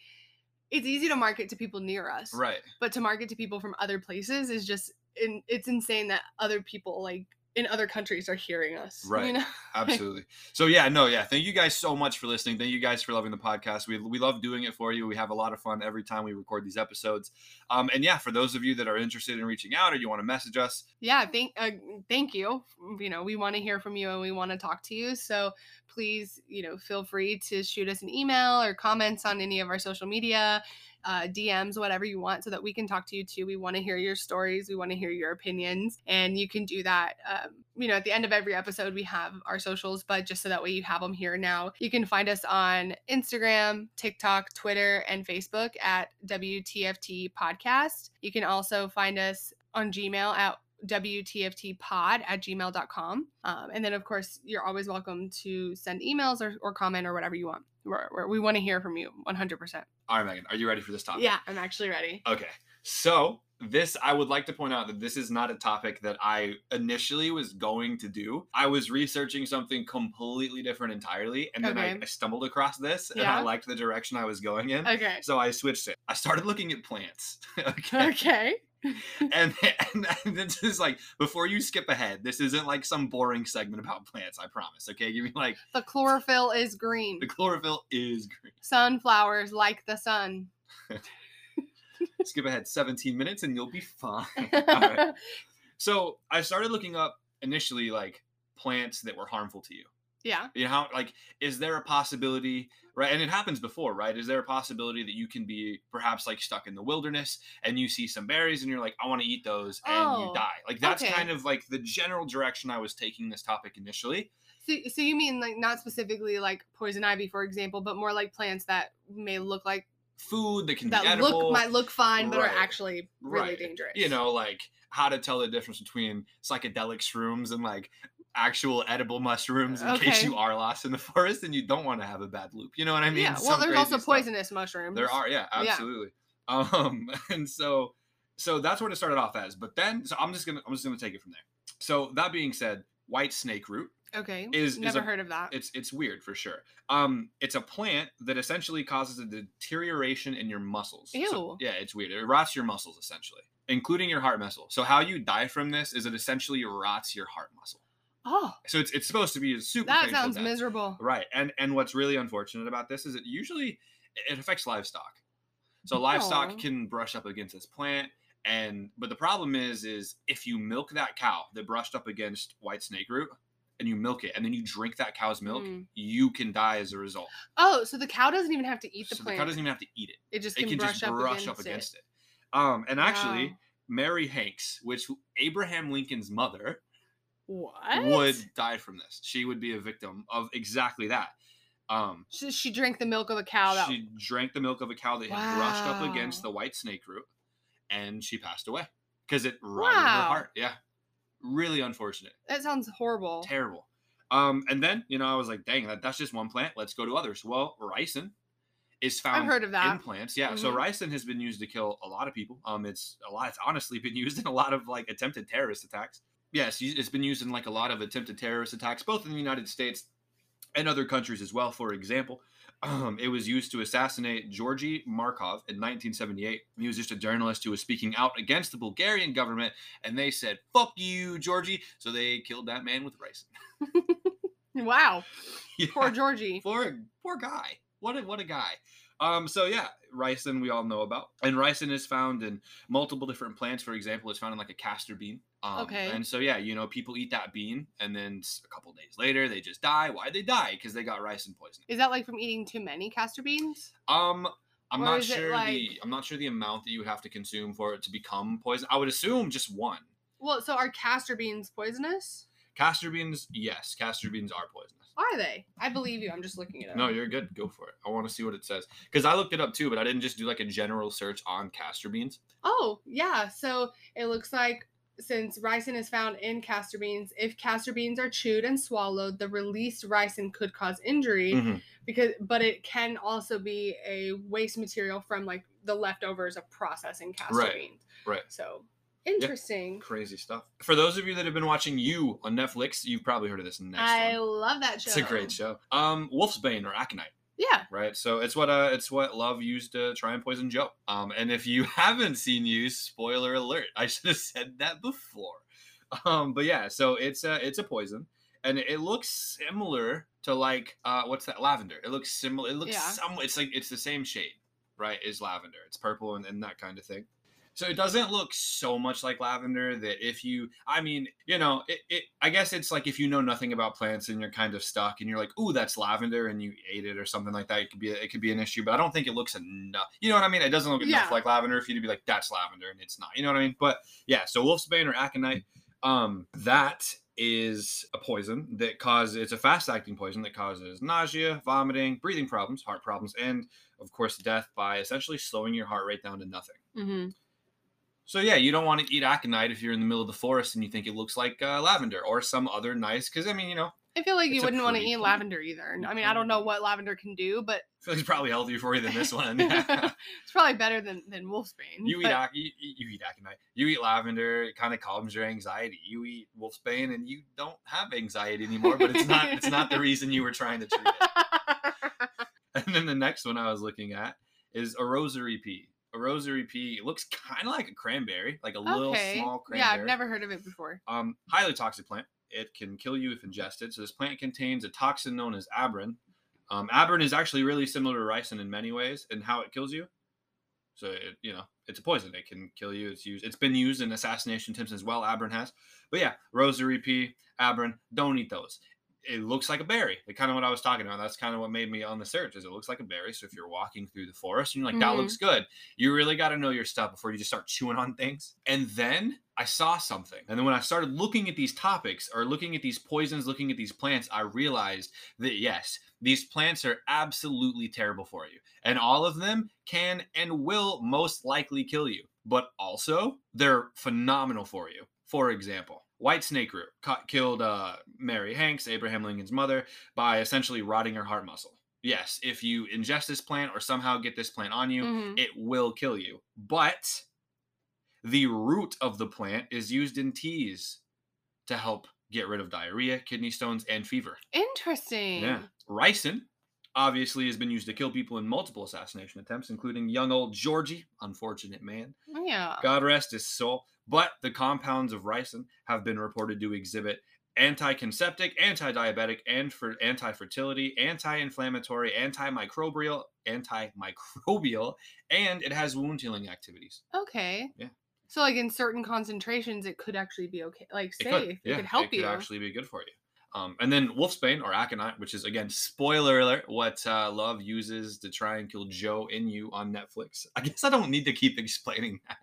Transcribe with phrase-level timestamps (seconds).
[0.70, 2.58] it's easy to market to people near us, Right.
[2.80, 6.60] but to market to people from other places is just, in, it's insane that other
[6.60, 7.26] people like
[7.56, 9.04] in other countries are hearing us.
[9.08, 9.26] Right.
[9.26, 9.44] You know?
[9.74, 10.24] Absolutely.
[10.52, 11.24] So yeah, no, yeah.
[11.24, 12.58] Thank you guys so much for listening.
[12.58, 13.88] Thank you guys for loving the podcast.
[13.88, 15.06] We, we love doing it for you.
[15.06, 17.32] We have a lot of fun every time we record these episodes.
[17.70, 20.08] Um, and yeah, for those of you that are interested in reaching out or you
[20.08, 21.70] want to message us, yeah thank uh,
[22.08, 22.62] thank you
[22.98, 25.14] you know we want to hear from you and we want to talk to you
[25.14, 25.50] so
[25.92, 29.68] please you know feel free to shoot us an email or comments on any of
[29.68, 30.62] our social media
[31.06, 33.74] uh, dms whatever you want so that we can talk to you too we want
[33.74, 37.14] to hear your stories we want to hear your opinions and you can do that
[37.28, 40.42] um, you know at the end of every episode we have our socials but just
[40.42, 44.52] so that way you have them here now you can find us on instagram tiktok
[44.52, 51.78] twitter and facebook at wtft podcast you can also find us on gmail at wtftpod
[51.82, 53.28] at gmail.com.
[53.44, 57.14] Um, and then, of course, you're always welcome to send emails or, or comment or
[57.14, 57.64] whatever you want.
[57.84, 59.84] We're, we're, we want to hear from you 100%.
[60.08, 61.22] All right, Megan, are you ready for this topic?
[61.22, 62.22] Yeah, I'm actually ready.
[62.26, 62.48] Okay.
[62.82, 66.18] So this, I would like to point out that this is not a topic that
[66.20, 68.46] I initially was going to do.
[68.54, 72.00] I was researching something completely different entirely, and then I, Okay.
[72.02, 74.86] I stumbled across this, and I liked the direction I was going in.
[74.86, 75.16] Okay.
[75.22, 75.96] So I switched it.
[76.06, 77.38] I started looking at plants.
[77.58, 78.08] okay.
[78.10, 78.54] Okay.
[79.32, 79.54] and,
[79.94, 83.80] and and this is like before you skip ahead this isn't like some boring segment
[83.80, 87.18] about plants i promise okay give me like The chlorophyll is green.
[87.20, 90.48] the chlorophyll is green Sunflowers like the sun.
[92.24, 95.14] skip ahead 17 minutes and you'll be fine right.
[95.78, 98.22] so i started looking up initially like
[98.56, 99.84] plants that were harmful to you
[100.24, 100.48] yeah.
[100.54, 104.26] you know how like is there a possibility right and it happens before right is
[104.26, 107.88] there a possibility that you can be perhaps like stuck in the wilderness and you
[107.88, 110.56] see some berries and you're like i want to eat those and Oh, you die
[110.68, 111.12] like that's okay.
[111.12, 114.30] kind of like the general direction i was taking this topic initially
[114.66, 118.32] So, so you mean like not specifically like poison ivy, for example, but more like
[118.34, 119.86] plants that may look like
[120.18, 122.50] food that can that be edible look might look fine, but Right.
[122.50, 123.58] are actually really Right.
[123.58, 123.92] dangerous.
[123.94, 124.60] you know like
[124.90, 127.90] how to tell the difference between psychedelic shrooms and like
[128.36, 132.00] actual edible mushrooms in case you are lost in the forest and you don't want
[132.00, 133.32] to have a bad loop you know what i mean yeah.
[133.34, 134.06] Well, Some there's also stuff.
[134.06, 134.94] poisonous mushrooms.
[134.96, 135.70] There are, yeah, Yeah.
[135.70, 136.08] absolutely.
[136.48, 137.94] Um, and so,
[138.38, 139.56] so that's what it started off as.
[139.56, 141.40] But then, so I'm just gonna, I'm just gonna take it from there.
[141.80, 144.48] So that being said, white snake root, Okay.
[144.52, 145.48] Is- is Never a- heard of that.
[145.52, 146.62] It's it's weird for sure.
[146.88, 151.10] Um, it's a plant that essentially causes a deterioration in your muscles.
[151.12, 151.56] So- Ew.
[151.60, 152.12] yeah, it's weird.
[152.12, 154.66] It rots your muscles essentially, including your heart muscle.
[154.70, 157.80] So how you die from this is it essentially rots your heart muscle.
[158.26, 160.44] Oh, So it's it's supposed to be a super that sounds death.
[160.44, 160.98] miserable.
[161.00, 161.24] Right.
[161.32, 163.78] And and what's really unfortunate about this is it usually
[164.28, 165.12] it affects livestock.
[165.86, 168.08] So livestock can brush up against this plant
[168.44, 172.54] and but the problem is is if you milk that cow that brushed up against
[172.60, 173.28] white snake root
[173.78, 175.86] and you milk it and then you drink that cow's milk, Mm.
[175.94, 177.28] you can die as a result.
[177.56, 179.36] Oh, so the cow doesn't even have to eat the so plant.
[179.36, 180.16] the cow doesn't even have to eat it.
[180.30, 182.00] it just It can, can brush, just up, brush against up against it.
[182.52, 183.56] Um and actually Wow.
[183.88, 185.06] Mary Hanks, which
[185.38, 186.80] Abraham Lincoln's mother
[187.46, 188.02] What?
[188.04, 189.20] would die from this.
[189.22, 191.30] She would be a victim of exactly that.
[191.88, 193.74] Um She, she drank the milk of a cow.
[193.74, 196.74] That She drank the milk of a cow that had brushed up against the white
[196.74, 197.24] snake root,
[197.90, 198.88] and she passed away
[199.28, 200.50] because it rotted her heart.
[200.56, 200.74] Yeah,
[201.42, 203.42] really unfortunate, that sounds horrible.
[203.42, 203.88] terrible.
[204.30, 206.74] Um, and then you know I was like, dang, that, that's just one plant.
[206.76, 207.44] Let's go to others.
[207.44, 208.32] Well, ricin
[209.00, 210.02] is found I've heard of in that.
[210.02, 210.36] plants.
[210.36, 210.76] Yeah, so Mhm.
[210.76, 212.60] ricin has been used to kill a lot of people.
[212.64, 213.48] Um, it's a lot.
[213.50, 216.22] It's honestly been used in a lot of like attempted terrorist attacks.
[216.56, 219.36] Yes, it's been used in like a lot of attempted terrorist attacks, both in the
[219.38, 220.04] United States
[220.74, 221.70] and other countries as well.
[221.70, 222.40] For example,
[222.82, 226.62] um, it was used to assassinate Georgy Markov in 1978.
[226.78, 230.30] He was just a journalist who was speaking out against the Bulgarian government, and they
[230.30, 233.44] said, "Fuck you, Georgie!" So they killed that man with rice.
[234.74, 235.24] Wow.
[235.78, 236.60] Yeah, Poor Georgie.
[236.60, 237.78] poor poor guy.
[238.00, 238.72] What a what a guy.
[239.20, 243.56] Um, so yeah, ricin we all know about, and ricin is found in multiple different
[243.56, 243.82] plants.
[243.82, 245.40] For example, it's found in like a castor bean.
[245.66, 246.10] Um, Okay.
[246.10, 249.48] And so yeah, you know, people eat that bean, and then a couple days later
[249.48, 250.10] they just die.
[250.10, 250.72] Why they die?
[250.72, 251.86] Because they got ricin poisoning.
[251.88, 253.92] Is that like from eating too many castor beans?
[254.08, 254.46] Um,
[254.90, 257.28] I'm Or not sure the I'm not sure the amount that you would have to
[257.28, 258.86] consume for it to become poison.
[258.90, 259.98] I would assume just one.
[260.38, 262.46] Well, so are castor beans poisonous?
[262.76, 264.92] Castor beans, yes, castor beans are poisonous.
[265.16, 265.64] Are they?
[265.80, 266.30] I believe you.
[266.30, 266.96] I'm just looking it up.
[266.96, 267.54] No, you're good.
[267.54, 267.94] Go for it.
[268.06, 270.04] I want to see what it says because I looked it up too, but I
[270.04, 272.40] didn't just do like a general search on castor beans.
[272.64, 273.48] Oh, yeah.
[273.48, 274.86] So it looks like
[275.18, 279.48] since ricin is found in castor beans, if castor beans are chewed and swallowed, the
[279.48, 281.82] released ricin could cause injury Mhm.
[282.04, 287.32] because but it can also be a waste material from like the leftovers of processing
[287.32, 288.02] castor Right, beans.
[288.26, 288.42] right.
[288.48, 288.84] So
[289.24, 289.98] interesting.
[290.00, 290.64] Crazy stuff.
[290.82, 293.64] For those of you that have been watching You on Netflix, you've probably heard of
[293.64, 294.48] this next I one.
[294.60, 295.08] love that show.
[295.08, 295.78] It's a great show.
[295.90, 297.32] Um, Wolf's Bane or Aconite.
[297.58, 297.84] Yeah.
[297.90, 298.16] right?
[298.16, 300.90] So it's what uh it's what Love used to try and poison Joe.
[301.08, 305.54] Um, and if you haven't seen you, spoiler alert, I should have said that before.
[306.24, 308.26] Um, but yeah, so it's a it's a poison,
[308.62, 311.96] and it looks similar to like uh what's that lavender?
[312.04, 312.70] It looks similar.
[312.70, 313.00] It looks Yeah.
[313.00, 313.38] some.
[313.40, 314.52] It's like it's the same shade,
[314.98, 315.18] right?
[315.24, 315.78] Is lavender?
[315.86, 317.24] It's purple and, and that kind of thing.
[317.76, 321.82] So it doesn't look so much like lavender that if you, I mean, you know,
[321.88, 324.74] it, it, I guess it's like if you know nothing about plants and you're kind
[324.74, 327.68] of stuck and you're like, ooh, that's lavender and you ate it or something like
[327.68, 329.56] that, it could be, it could be an issue, but I don't think it looks
[329.56, 330.06] enough.
[330.20, 330.62] You know what I mean?
[330.62, 331.28] It doesn't look enough Yeah.
[331.30, 333.58] like lavender for you to be like, that's lavender and it's not, you know what
[333.58, 333.76] I mean?
[333.78, 335.64] But yeah, so wolfsbane or aconite,
[336.02, 341.60] um, that is a poison that causes, it's a fast acting poison that causes nausea,
[341.66, 343.66] vomiting, breathing problems, heart problems, and
[344.00, 346.76] of course, death by essentially slowing your heart rate down to nothing.
[346.94, 347.28] hmm
[348.26, 350.32] So yeah, you don't want to eat aconite if you're in the middle of the
[350.32, 353.30] forest and you think it looks like uh, lavender or some other nice.
[353.30, 355.22] Because I mean, you know, I feel like you wouldn't want to eat plant.
[355.22, 355.96] lavender either.
[356.08, 358.50] I mean, I don't know what lavender can do, but I feel like it's probably
[358.50, 359.60] healthier for you than this one.
[359.60, 362.00] it's probably better than than wolfsbane.
[362.04, 363.58] you eat but- ac- you, you you eat aconite.
[363.74, 364.64] You eat lavender.
[364.64, 366.00] It kind of calms your anxiety.
[366.08, 368.96] You eat wolfsbane and you don't have anxiety anymore.
[368.98, 371.14] But it's not it's not the reason you were trying to treat it.
[372.74, 374.36] And then the next one I was looking at
[374.74, 375.88] is a rosary pea.
[376.16, 379.34] A rosary pea It looks kind of like a cranberry, like a little okay.
[379.36, 379.90] small Yeah.
[379.90, 381.02] I've never heard of it before.
[381.06, 382.26] Um, highly toxic plant.
[382.50, 383.92] It can kill you if ingested.
[383.92, 386.16] So this plant contains a toxin known as abrin.
[386.70, 389.92] Um, abrin is actually really similar to ricin in many ways and how it kills
[389.92, 390.06] you.
[390.94, 392.34] So it, you know, it's a poison.
[392.34, 393.10] It can kill you.
[393.10, 393.44] It's used.
[393.44, 395.22] It's been used in assassination attempts as well.
[395.22, 395.72] Abrin has.
[396.10, 397.94] But yeah, rosary pea, abrin.
[398.14, 398.80] Don't eat those.
[399.28, 400.18] It looks like a berry.
[400.26, 401.18] Like kind of what I was talking about.
[401.18, 402.56] That's kind of what made me on the search.
[402.56, 403.32] Is it looks like a berry.
[403.32, 405.16] So if you're walking through the forest and you're like, that Mhm.
[405.16, 408.14] looks good, you really got to know your stuff before you just start chewing on
[408.14, 408.56] things.
[408.66, 410.40] And then I saw something.
[410.48, 413.70] And then when I started looking at these topics or looking at these poisons, looking
[413.70, 418.60] at these plants, I realized that yes, these plants are absolutely terrible for you.
[418.82, 422.24] And all of them can and will most likely kill you.
[422.44, 425.06] But also, they're phenomenal for you.
[425.26, 430.82] For example, white snake root ca- killed uh, Mary Hanks, Abraham Lincoln's mother, by essentially
[430.82, 431.76] rotting her heart muscle.
[432.02, 435.38] Yes, if you ingest this plant or somehow get this plant on you, Mhm.
[435.38, 436.40] it will kill you.
[436.56, 437.22] But
[438.24, 440.98] the root of the plant is used in teas
[441.66, 444.36] to help get rid of diarrhea, kidney stones, and fever.
[444.52, 445.42] Interesting.
[445.42, 445.62] Yeah.
[445.88, 446.40] Ricin
[446.94, 451.04] obviously has been used to kill people in multiple assassination attempts, including young old Georgie,
[451.20, 452.14] unfortunate man.
[452.26, 452.76] Yeah.
[452.82, 453.84] God rest his soul.
[454.08, 457.20] But the compounds of ricin have been reported to exhibit
[457.58, 464.94] anti-conceptic, anti-diabetic, and for anti-fertility, anti-inflammatory, antimicrobial, antimicrobial,
[465.30, 467.02] and it has wound healing activities.
[467.14, 467.68] Okay.
[467.76, 467.88] Yeah.
[468.28, 471.32] So like in certain concentrations, it could actually be okay, like It safe.
[471.32, 472.06] could, It could help you.
[472.06, 472.34] it could you.
[472.36, 473.12] actually be good for you.
[473.60, 478.18] Um, and then wolfsbane or aconite, which is again spoiler alert, what uh, Love uses
[478.18, 480.46] to try and kill Joe in you on Netflix.
[480.56, 482.36] I guess I don't need to keep explaining that.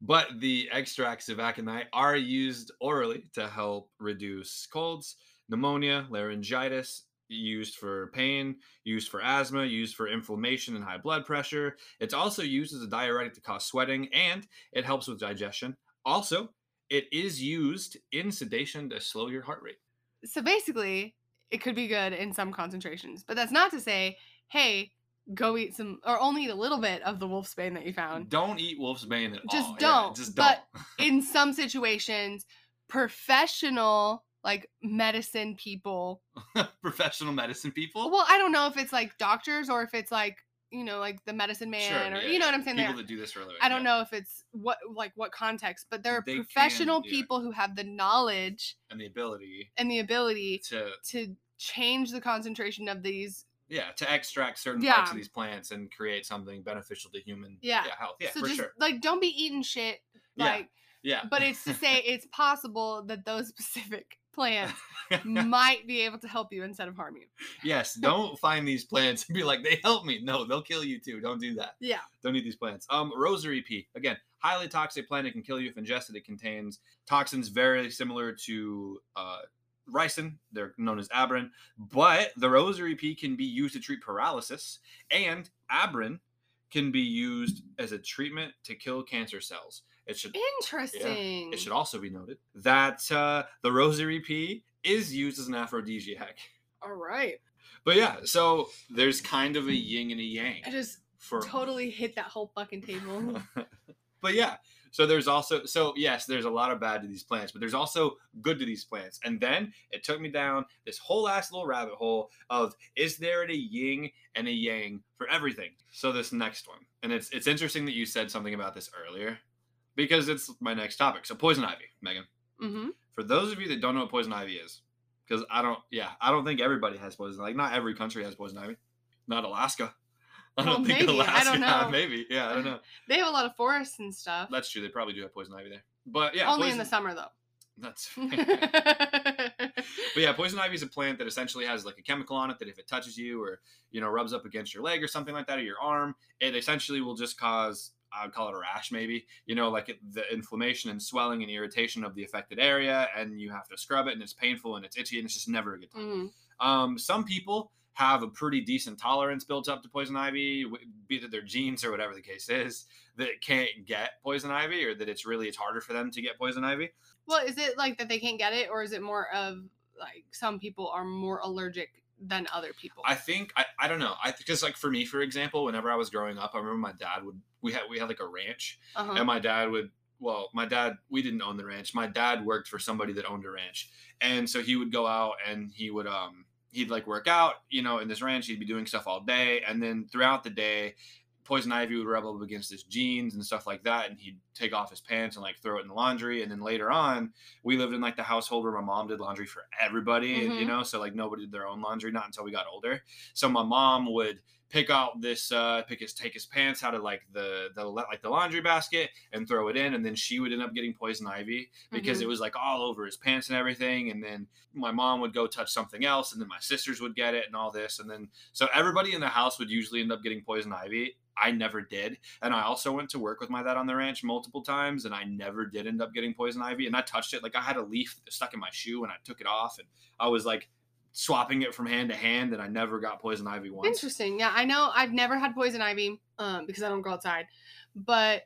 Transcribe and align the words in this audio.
But 0.00 0.40
the 0.40 0.68
extracts 0.72 1.28
of 1.28 1.40
aconite 1.40 1.88
are 1.92 2.16
used 2.16 2.72
orally 2.80 3.24
to 3.34 3.48
help 3.48 3.90
reduce 3.98 4.66
colds, 4.66 5.16
pneumonia, 5.48 6.06
laryngitis, 6.08 7.04
used 7.28 7.76
for 7.76 8.08
pain, 8.08 8.56
used 8.84 9.08
for 9.08 9.22
asthma, 9.22 9.64
used 9.64 9.94
for 9.94 10.08
inflammation 10.08 10.74
and 10.74 10.84
high 10.84 10.98
blood 10.98 11.24
pressure. 11.24 11.76
It's 12.00 12.14
also 12.14 12.42
used 12.42 12.74
as 12.74 12.82
a 12.82 12.88
diuretic 12.88 13.34
to 13.34 13.40
cause 13.40 13.66
sweating 13.66 14.08
and 14.12 14.46
it 14.72 14.84
helps 14.84 15.06
with 15.06 15.20
digestion. 15.20 15.76
Also, 16.04 16.50
it 16.88 17.06
is 17.12 17.40
used 17.40 17.98
in 18.12 18.32
sedation 18.32 18.90
to 18.90 19.00
slow 19.00 19.28
your 19.28 19.42
heart 19.42 19.60
rate. 19.62 19.78
So 20.24 20.42
basically, 20.42 21.14
it 21.50 21.58
could 21.58 21.74
be 21.74 21.88
good 21.88 22.12
in 22.12 22.32
some 22.32 22.52
concentrations, 22.52 23.22
but 23.26 23.36
that's 23.36 23.52
not 23.52 23.70
to 23.72 23.80
say, 23.80 24.16
hey, 24.48 24.92
go 25.34 25.56
eat 25.56 25.76
some 25.76 26.00
or 26.04 26.20
only 26.20 26.44
eat 26.44 26.50
a 26.50 26.54
little 26.54 26.78
bit 26.78 27.02
of 27.02 27.18
the 27.18 27.26
wolfsbane 27.26 27.74
that 27.74 27.86
you 27.86 27.92
found. 27.92 28.28
Don't 28.28 28.58
eat 28.58 28.78
wolfsbane 28.78 29.36
at 29.36 29.42
Just 29.50 29.68
all. 29.68 29.76
Don't, 29.78 30.16
just 30.16 30.34
but- 30.34 30.64
don't. 30.74 30.84
But 30.98 31.04
in 31.06 31.22
some 31.22 31.52
situations, 31.52 32.46
professional 32.88 34.24
like 34.42 34.70
medicine 34.82 35.54
people. 35.56 36.22
Professional 36.82 37.32
medicine 37.32 37.72
people. 37.72 38.10
Well, 38.10 38.24
I 38.28 38.38
don't 38.38 38.52
know 38.52 38.66
if 38.66 38.76
it's 38.78 38.92
like 38.92 39.18
doctors 39.18 39.68
or 39.68 39.82
if 39.82 39.94
it's 39.94 40.10
like 40.10 40.38
you 40.70 40.84
know 40.84 40.98
like 40.98 41.22
the 41.24 41.32
medicine 41.32 41.68
man 41.68 41.80
Sure, 42.12 42.20
or 42.20 42.22
yeah, 42.22 42.28
you 42.30 42.38
know 42.38 42.46
yeah. 42.46 42.52
what 42.52 42.54
I'm 42.54 42.62
saying. 42.62 42.76
People 42.78 42.96
that 42.96 43.06
do 43.06 43.18
this 43.18 43.32
for 43.32 43.40
a 43.40 43.42
living. 43.42 43.58
I 43.60 43.68
don't 43.68 43.82
yeah. 43.84 43.96
know 43.96 44.00
if 44.00 44.12
it's 44.12 44.44
what 44.52 44.78
like 44.94 45.12
what 45.14 45.32
context, 45.32 45.86
but 45.90 46.02
there 46.02 46.14
are 46.14 46.22
They 46.24 46.36
can, 46.36 46.44
professional 46.44 47.02
yeah. 47.04 47.10
people 47.10 47.40
who 47.40 47.50
have 47.50 47.76
the 47.76 47.84
knowledge 47.84 48.76
And 48.90 49.00
the 49.00 49.06
ability 49.06 49.70
and 49.76 49.90
the 49.90 49.98
ability 49.98 50.62
to 50.68 50.90
to 51.08 51.36
change 51.58 52.10
the 52.10 52.20
concentration 52.20 52.88
of 52.88 53.02
these. 53.02 53.44
Yeah 53.70 53.90
to 53.96 54.12
extract 54.12 54.58
certain 54.58 54.82
Yeah. 54.82 54.96
parts 54.96 55.10
of 55.12 55.16
these 55.16 55.28
plants 55.28 55.70
and 55.70 55.90
create 55.94 56.26
something 56.26 56.62
beneficial 56.62 57.10
to 57.12 57.20
human 57.20 57.56
Yeah. 57.62 57.84
health. 57.98 58.16
Yeah, 58.20 58.32
so 58.32 58.40
for 58.40 58.46
just 58.46 58.58
sure. 58.58 58.72
like 58.78 59.00
don't 59.00 59.20
be 59.20 59.28
eating 59.28 59.62
shit 59.62 60.00
Yeah. 60.36 60.44
like 60.44 60.68
Yeah. 61.02 61.22
but 61.30 61.42
it's 61.42 61.64
to 61.64 61.74
say 61.74 61.98
it's 62.06 62.26
possible 62.32 63.02
that 63.06 63.24
those 63.24 63.48
specific 63.56 64.18
plants 64.32 64.74
might 65.24 65.86
be 65.88 66.00
able 66.02 66.18
to 66.18 66.28
help 66.28 66.52
you 66.52 66.62
instead 66.62 66.86
of 66.88 66.94
harm 66.96 67.16
you. 67.16 67.26
yes, 67.64 67.94
don't 67.94 68.38
find 68.38 68.66
these 68.66 68.84
plants 68.84 69.26
and 69.28 69.34
be 69.36 69.42
like, 69.42 69.62
they 69.64 69.80
help 69.82 70.04
me. 70.04 70.20
No, 70.22 70.44
they'll 70.44 70.62
kill 70.62 70.84
you 70.84 71.00
too. 71.00 71.20
Don't 71.20 71.40
do 71.40 71.54
that. 71.56 71.74
Yeah. 71.80 71.98
Don't 72.22 72.36
eat 72.36 72.44
these 72.44 72.54
plants. 72.54 72.86
Um, 72.90 73.12
rosary 73.16 73.60
pea 73.62 73.88
again, 73.96 74.16
highly 74.38 74.68
toxic 74.68 75.08
plant. 75.08 75.26
It 75.26 75.32
can 75.32 75.42
kill 75.42 75.58
you 75.60 75.68
if 75.68 75.76
ingested. 75.76 76.14
It 76.14 76.24
contains 76.24 76.78
toxins 77.06 77.48
very 77.48 77.90
similar 77.90 78.32
to 78.46 79.00
uh, 79.16 79.38
ricin. 79.92 80.34
They're 80.52 80.74
known 80.78 80.98
as 80.98 81.08
abrin, 81.08 81.50
but 81.78 82.30
the 82.36 82.50
rosary 82.50 82.94
pea 82.94 83.14
can 83.14 83.36
be 83.36 83.44
used 83.44 83.74
to 83.74 83.80
treat 83.80 84.00
paralysis, 84.00 84.78
and 85.10 85.48
abrin 85.70 86.20
can 86.70 86.92
be 86.92 87.00
used 87.00 87.62
as 87.78 87.92
a 87.92 87.98
treatment 87.98 88.52
to 88.64 88.74
kill 88.74 89.02
cancer 89.02 89.40
cells. 89.40 89.82
It 90.06 90.16
should 90.16 90.36
Interesting. 90.60 91.52
it 91.52 91.60
should 91.60 91.72
also 91.72 91.98
be 91.98 92.10
noted 92.10 92.38
that 92.56 93.10
uh, 93.12 93.44
the 93.62 93.70
rosary 93.70 94.20
pea 94.20 94.62
is 94.82 95.14
used 95.14 95.38
as 95.38 95.48
an 95.48 95.54
aphrodisiac. 95.54 96.38
All 96.82 96.94
right. 96.94 97.36
But 97.84 97.96
yeah, 97.96 98.16
so 98.24 98.68
there's 98.88 99.20
kind 99.20 99.56
of 99.56 99.68
a 99.68 99.72
yin 99.72 100.10
and 100.10 100.20
a 100.20 100.24
yang 100.24 100.62
I 100.66 100.70
just 100.70 100.98
for 101.18 101.42
totally 101.42 101.90
hit 101.90 102.16
that 102.16 102.26
whole 102.26 102.50
fucking 102.54 102.82
table. 102.82 103.40
but 104.20 104.34
yeah, 104.34 104.56
so 104.90 105.06
there's 105.06 105.28
also 105.28 105.64
so 105.64 105.92
yes, 105.96 106.26
there's 106.26 106.44
a 106.44 106.50
lot 106.50 106.70
of 106.70 106.80
bad 106.80 107.02
to 107.02 107.08
these 107.08 107.22
plants, 107.22 107.52
but 107.52 107.60
there's 107.60 107.74
also 107.74 108.16
good 108.42 108.58
to 108.58 108.66
these 108.66 108.84
plants. 108.84 109.20
And 109.24 109.40
then 109.40 109.72
it 109.90 110.04
took 110.04 110.20
me 110.20 110.28
down 110.28 110.64
this 110.84 110.98
whole 110.98 111.28
ass 111.28 111.52
little 111.52 111.66
rabbit 111.66 111.94
hole 111.94 112.30
of 112.48 112.74
is 112.96 113.16
there 113.16 113.48
a 113.48 113.54
yin 113.54 114.10
and 114.34 114.48
a 114.48 114.52
yang 114.52 115.02
for 115.16 115.28
everything? 115.28 115.70
So 115.92 116.12
this 116.12 116.32
next 116.32 116.68
one, 116.68 116.80
and 117.02 117.12
it's 117.12 117.30
it's 117.30 117.46
interesting 117.46 117.84
that 117.86 117.94
you 117.94 118.06
said 118.06 118.30
something 118.30 118.54
about 118.54 118.74
this 118.74 118.90
earlier 119.08 119.38
because 119.96 120.28
it's 120.28 120.50
my 120.60 120.74
next 120.74 120.96
topic. 120.96 121.26
So 121.26 121.34
poison 121.34 121.64
ivy, 121.64 121.84
Megan. 122.00 122.24
mm-hmm. 122.62 122.88
For 123.12 123.22
those 123.22 123.52
of 123.52 123.60
you 123.60 123.68
that 123.68 123.80
don't 123.80 123.94
know 123.94 124.02
what 124.02 124.10
poison 124.10 124.32
ivy 124.32 124.54
is, 124.54 124.80
because 125.26 125.44
I 125.50 125.62
don't, 125.62 125.78
yeah, 125.90 126.10
I 126.20 126.30
don't 126.30 126.44
think 126.44 126.60
everybody 126.60 126.96
has 126.98 127.14
poison. 127.16 127.42
Like 127.42 127.56
not 127.56 127.72
every 127.72 127.94
country 127.94 128.24
has 128.24 128.34
poison 128.34 128.58
ivy. 128.58 128.76
Not 129.28 129.44
Alaska. 129.44 129.94
I 130.60 130.64
don't 130.64 130.74
Well, 130.76 130.84
think 130.84 131.00
maybe. 131.00 131.12
I 131.20 131.24
Alaska. 131.24 131.44
don't 131.52 131.60
know. 131.82 131.88
Maybe, 131.90 132.26
yeah, 132.30 132.50
I 132.50 132.54
don't 132.54 132.64
know. 132.64 132.78
They 133.08 133.18
have 133.18 133.28
a 133.28 133.30
lot 133.30 133.46
of 133.46 133.54
forests 133.56 133.98
and 133.98 134.14
stuff. 134.14 134.48
That's 134.50 134.70
true. 134.70 134.82
They 134.82 134.88
probably 134.88 135.14
do 135.14 135.22
have 135.22 135.34
poison 135.34 135.54
ivy 135.54 135.70
there. 135.70 135.82
But 136.06 136.34
yeah, 136.34 136.50
Only 136.50 136.70
in 136.70 136.78
the 136.78 136.84
summer 136.84 137.14
though. 137.14 137.26
That's 137.78 138.10
but 138.16 139.72
yeah, 140.16 140.32
poison 140.32 140.58
ivy 140.58 140.74
is 140.74 140.82
a 140.82 140.86
plant 140.86 141.18
that 141.18 141.26
essentially 141.26 141.64
has 141.66 141.84
like 141.84 141.98
a 141.98 142.02
chemical 142.02 142.36
on 142.36 142.50
it 142.50 142.58
that 142.58 142.68
if 142.68 142.78
it 142.78 142.86
touches 142.86 143.16
you 143.16 143.42
or 143.42 143.60
you 143.90 144.00
know 144.00 144.08
rubs 144.08 144.32
up 144.32 144.44
against 144.44 144.74
your 144.74 144.82
leg 144.82 145.02
or 145.02 145.08
something 145.08 145.34
like 145.34 145.46
that 145.46 145.58
or 145.58 145.62
your 145.62 145.80
arm, 145.80 146.14
it 146.40 146.54
essentially 146.54 147.00
will 147.00 147.14
just 147.14 147.38
cause 147.38 147.92
I 148.12 148.24
would 148.24 148.34
call 148.34 148.48
it 148.48 148.54
a 148.54 148.58
rash, 148.58 148.90
maybe. 148.90 149.24
You 149.46 149.54
know, 149.54 149.70
like 149.70 149.88
it, 149.88 149.98
the 150.12 150.22
inflammation 150.32 150.90
and 150.90 151.00
swelling 151.00 151.42
and 151.42 151.50
irritation 151.50 152.04
of 152.04 152.14
the 152.14 152.24
affected 152.24 152.58
area, 152.58 153.08
and 153.16 153.40
you 153.40 153.50
have 153.50 153.68
to 153.68 153.78
scrub 153.78 154.08
it, 154.08 154.14
and 154.14 154.22
it's 154.22 154.32
painful 154.34 154.76
and 154.76 154.84
it's 154.84 154.98
itchy, 154.98 155.18
and 155.18 155.24
it's 155.26 155.34
just 155.34 155.48
never 155.48 155.74
a 155.74 155.78
good 155.78 155.90
time. 155.92 156.30
Mhm. 156.60 156.66
Um, 156.66 156.98
some 156.98 157.24
people 157.24 157.70
have 158.00 158.22
a 158.22 158.28
pretty 158.28 158.62
decent 158.62 158.98
tolerance 158.98 159.44
built 159.44 159.68
up 159.68 159.82
to 159.82 159.88
poison 159.88 160.16
ivy, 160.16 160.64
be 161.06 161.16
it 161.16 161.30
their 161.30 161.42
genes 161.42 161.84
or 161.84 161.90
whatever 161.90 162.14
the 162.14 162.22
case 162.22 162.48
is, 162.48 162.86
that 163.16 163.28
can't 163.42 163.68
get 163.84 164.12
poison 164.24 164.50
ivy, 164.50 164.86
or 164.86 164.94
that 164.94 165.06
it's 165.06 165.26
really 165.26 165.48
it's 165.48 165.56
harder 165.56 165.82
for 165.82 165.92
them 165.92 166.10
to 166.10 166.22
get 166.22 166.38
poison 166.38 166.64
ivy. 166.64 166.90
Well, 167.26 167.46
is 167.46 167.58
it 167.58 167.76
like 167.76 167.98
that 167.98 168.08
they 168.08 168.18
can't 168.18 168.38
get 168.38 168.54
it, 168.54 168.70
or 168.70 168.82
is 168.82 168.92
it 168.92 169.02
more 169.02 169.28
of 169.34 169.58
like 169.98 170.24
some 170.30 170.58
people 170.58 170.88
are 170.88 171.04
more 171.04 171.40
allergic 171.44 171.90
than 172.18 172.46
other 172.54 172.70
people? 172.80 173.02
I 173.06 173.16
think 173.16 173.52
I, 173.54 173.66
I 173.78 173.86
don't 173.86 173.98
know. 173.98 174.14
I 174.24 174.32
because 174.36 174.62
like 174.62 174.78
for 174.78 174.90
me, 174.90 175.04
for 175.04 175.20
example, 175.20 175.64
whenever 175.64 175.90
I 175.90 175.96
was 175.96 176.08
growing 176.08 176.38
up, 176.38 176.52
I 176.54 176.58
remember 176.58 176.78
my 176.78 176.92
dad 176.92 177.22
would 177.22 177.38
we 177.60 177.72
had 177.72 177.82
we 177.90 177.98
had 177.98 178.08
like 178.08 178.20
a 178.20 178.26
ranch, 178.26 178.80
uh-huh. 178.96 179.12
and 179.12 179.26
my 179.26 179.38
dad 179.38 179.70
would 179.70 179.90
well, 180.18 180.48
my 180.54 180.64
dad 180.64 180.94
we 181.10 181.20
didn't 181.20 181.42
own 181.42 181.58
the 181.58 181.66
ranch. 181.66 181.94
My 181.94 182.06
dad 182.06 182.46
worked 182.46 182.68
for 182.68 182.78
somebody 182.78 183.12
that 183.12 183.26
owned 183.26 183.44
a 183.44 183.50
ranch, 183.50 183.90
and 184.22 184.48
so 184.48 184.62
he 184.62 184.76
would 184.76 184.90
go 184.90 185.06
out 185.06 185.34
and 185.46 185.70
he 185.74 185.90
would 185.90 186.06
um 186.06 186.46
he'd 186.72 186.90
like 186.90 187.06
work 187.06 187.28
out, 187.28 187.54
you 187.68 187.82
know, 187.82 187.98
in 187.98 188.08
this 188.08 188.22
ranch. 188.22 188.46
He'd 188.46 188.60
be 188.60 188.66
doing 188.66 188.86
stuff 188.86 189.06
all 189.06 189.20
day, 189.20 189.62
and 189.66 189.82
then 189.82 190.06
throughout 190.10 190.44
the 190.44 190.50
day. 190.50 190.94
Poison 191.42 191.72
ivy 191.72 191.96
would 191.96 192.06
up 192.36 192.42
against 192.42 192.70
his 192.70 192.84
jeans 192.84 193.34
and 193.34 193.44
stuff 193.44 193.66
like 193.66 193.82
that, 193.82 194.08
and 194.08 194.20
he'd 194.20 194.38
take 194.60 194.72
off 194.74 194.90
his 194.90 195.00
pants 195.00 195.36
and 195.36 195.42
like 195.42 195.58
throw 195.60 195.78
it 195.78 195.82
in 195.82 195.88
the 195.88 195.94
laundry. 195.94 196.42
And 196.42 196.50
then 196.52 196.60
later 196.60 196.90
on, 196.90 197.32
we 197.62 197.76
lived 197.76 197.94
in 197.94 198.00
like 198.00 198.16
the 198.16 198.22
household 198.22 198.64
where 198.64 198.72
my 198.72 198.80
mom 198.80 199.08
did 199.08 199.20
laundry 199.20 199.46
for 199.46 199.64
everybody, 199.80 200.44
and, 200.44 200.56
you 200.56 200.64
Mhm. 200.64 200.66
know, 200.66 200.82
so 200.82 201.00
like 201.00 201.14
nobody 201.14 201.42
did 201.44 201.52
their 201.52 201.66
own 201.66 201.80
laundry, 201.80 202.10
not 202.12 202.26
until 202.26 202.44
we 202.44 202.52
got 202.52 202.66
older. 202.70 203.02
So 203.34 203.48
my 203.48 203.62
mom 203.62 204.12
would 204.12 204.40
pick 204.68 204.88
out 204.88 205.20
this, 205.20 205.50
uh, 205.50 205.82
pick 205.82 205.98
his, 206.00 206.14
take 206.14 206.32
his 206.32 206.46
pants 206.46 206.84
out 206.84 206.94
of 206.94 207.02
like 207.02 207.22
the 207.32 207.70
the 207.74 207.84
like 207.84 208.22
the 208.22 208.30
laundry 208.30 208.60
basket 208.60 209.10
and 209.32 209.48
throw 209.48 209.68
it 209.68 209.76
in, 209.76 209.94
and 209.94 210.04
then 210.04 210.14
she 210.14 210.38
would 210.38 210.52
end 210.52 210.62
up 210.62 210.72
getting 210.74 210.94
poison 210.94 211.26
ivy 211.26 211.70
because 211.92 212.20
Mhm. 212.20 212.22
it 212.22 212.28
was 212.28 212.38
like 212.40 212.54
all 212.56 212.82
over 212.82 213.04
his 213.04 213.16
pants 213.16 213.48
and 213.48 213.58
everything. 213.58 214.10
And 214.10 214.22
then 214.22 214.46
my 214.72 214.92
mom 214.92 215.20
would 215.20 215.34
go 215.34 215.46
touch 215.46 215.70
something 215.72 216.04
else, 216.04 216.32
and 216.32 216.40
then 216.40 216.48
my 216.48 216.60
sisters 216.60 217.00
would 217.00 217.16
get 217.16 217.34
it 217.34 217.46
and 217.46 217.56
all 217.56 217.70
this, 217.72 217.98
and 217.98 218.08
then 218.08 218.30
so 218.52 218.68
everybody 218.72 219.12
in 219.12 219.20
the 219.20 219.28
house 219.28 219.58
would 219.58 219.70
usually 219.70 220.00
end 220.00 220.12
up 220.12 220.22
getting 220.22 220.42
poison 220.44 220.72
ivy. 220.72 221.16
I 221.36 221.52
never 221.52 221.80
did, 221.80 222.18
and 222.42 222.52
I 222.52 222.62
also 222.62 222.92
went 222.92 223.08
to 223.10 223.18
work 223.18 223.40
with 223.40 223.50
my 223.50 223.62
dad 223.62 223.76
on 223.78 223.86
the 223.86 223.96
ranch 223.96 224.22
multiple 224.22 224.49
times, 224.62 225.04
and 225.04 225.14
I 225.14 225.22
never 225.24 225.64
did 225.66 225.86
end 225.86 226.02
up 226.02 226.12
getting 226.12 226.34
poison 226.34 226.62
ivy. 226.62 226.86
And 226.86 226.96
I 226.96 227.02
touched 227.02 227.32
it 227.32 227.42
like 227.42 227.54
I 227.54 227.60
had 227.60 227.76
a 227.76 227.82
leaf 227.82 228.20
stuck 228.28 228.52
in 228.54 228.60
my 228.60 228.68
shoe, 228.72 229.04
and 229.04 229.12
I 229.12 229.16
took 229.24 229.40
it 229.40 229.46
off, 229.46 229.78
and 229.78 229.86
I 230.18 230.26
was 230.28 230.44
like 230.44 230.68
swapping 231.12 231.62
it 231.62 231.74
from 231.74 231.86
hand 231.86 232.10
to 232.10 232.16
hand, 232.16 232.52
and 232.52 232.60
I 232.60 232.66
never 232.66 232.98
got 233.00 233.20
poison 233.20 233.46
ivy 233.46 233.70
once. 233.70 233.86
Interesting. 233.86 234.40
Yeah, 234.40 234.52
I 234.52 234.64
know 234.64 234.90
I've 234.94 235.12
never 235.12 235.38
had 235.38 235.54
poison 235.54 235.80
ivy 235.80 236.20
um, 236.38 236.66
because 236.66 236.82
I 236.82 236.88
don't 236.88 237.02
go 237.02 237.10
outside, 237.10 237.46
but 237.94 238.42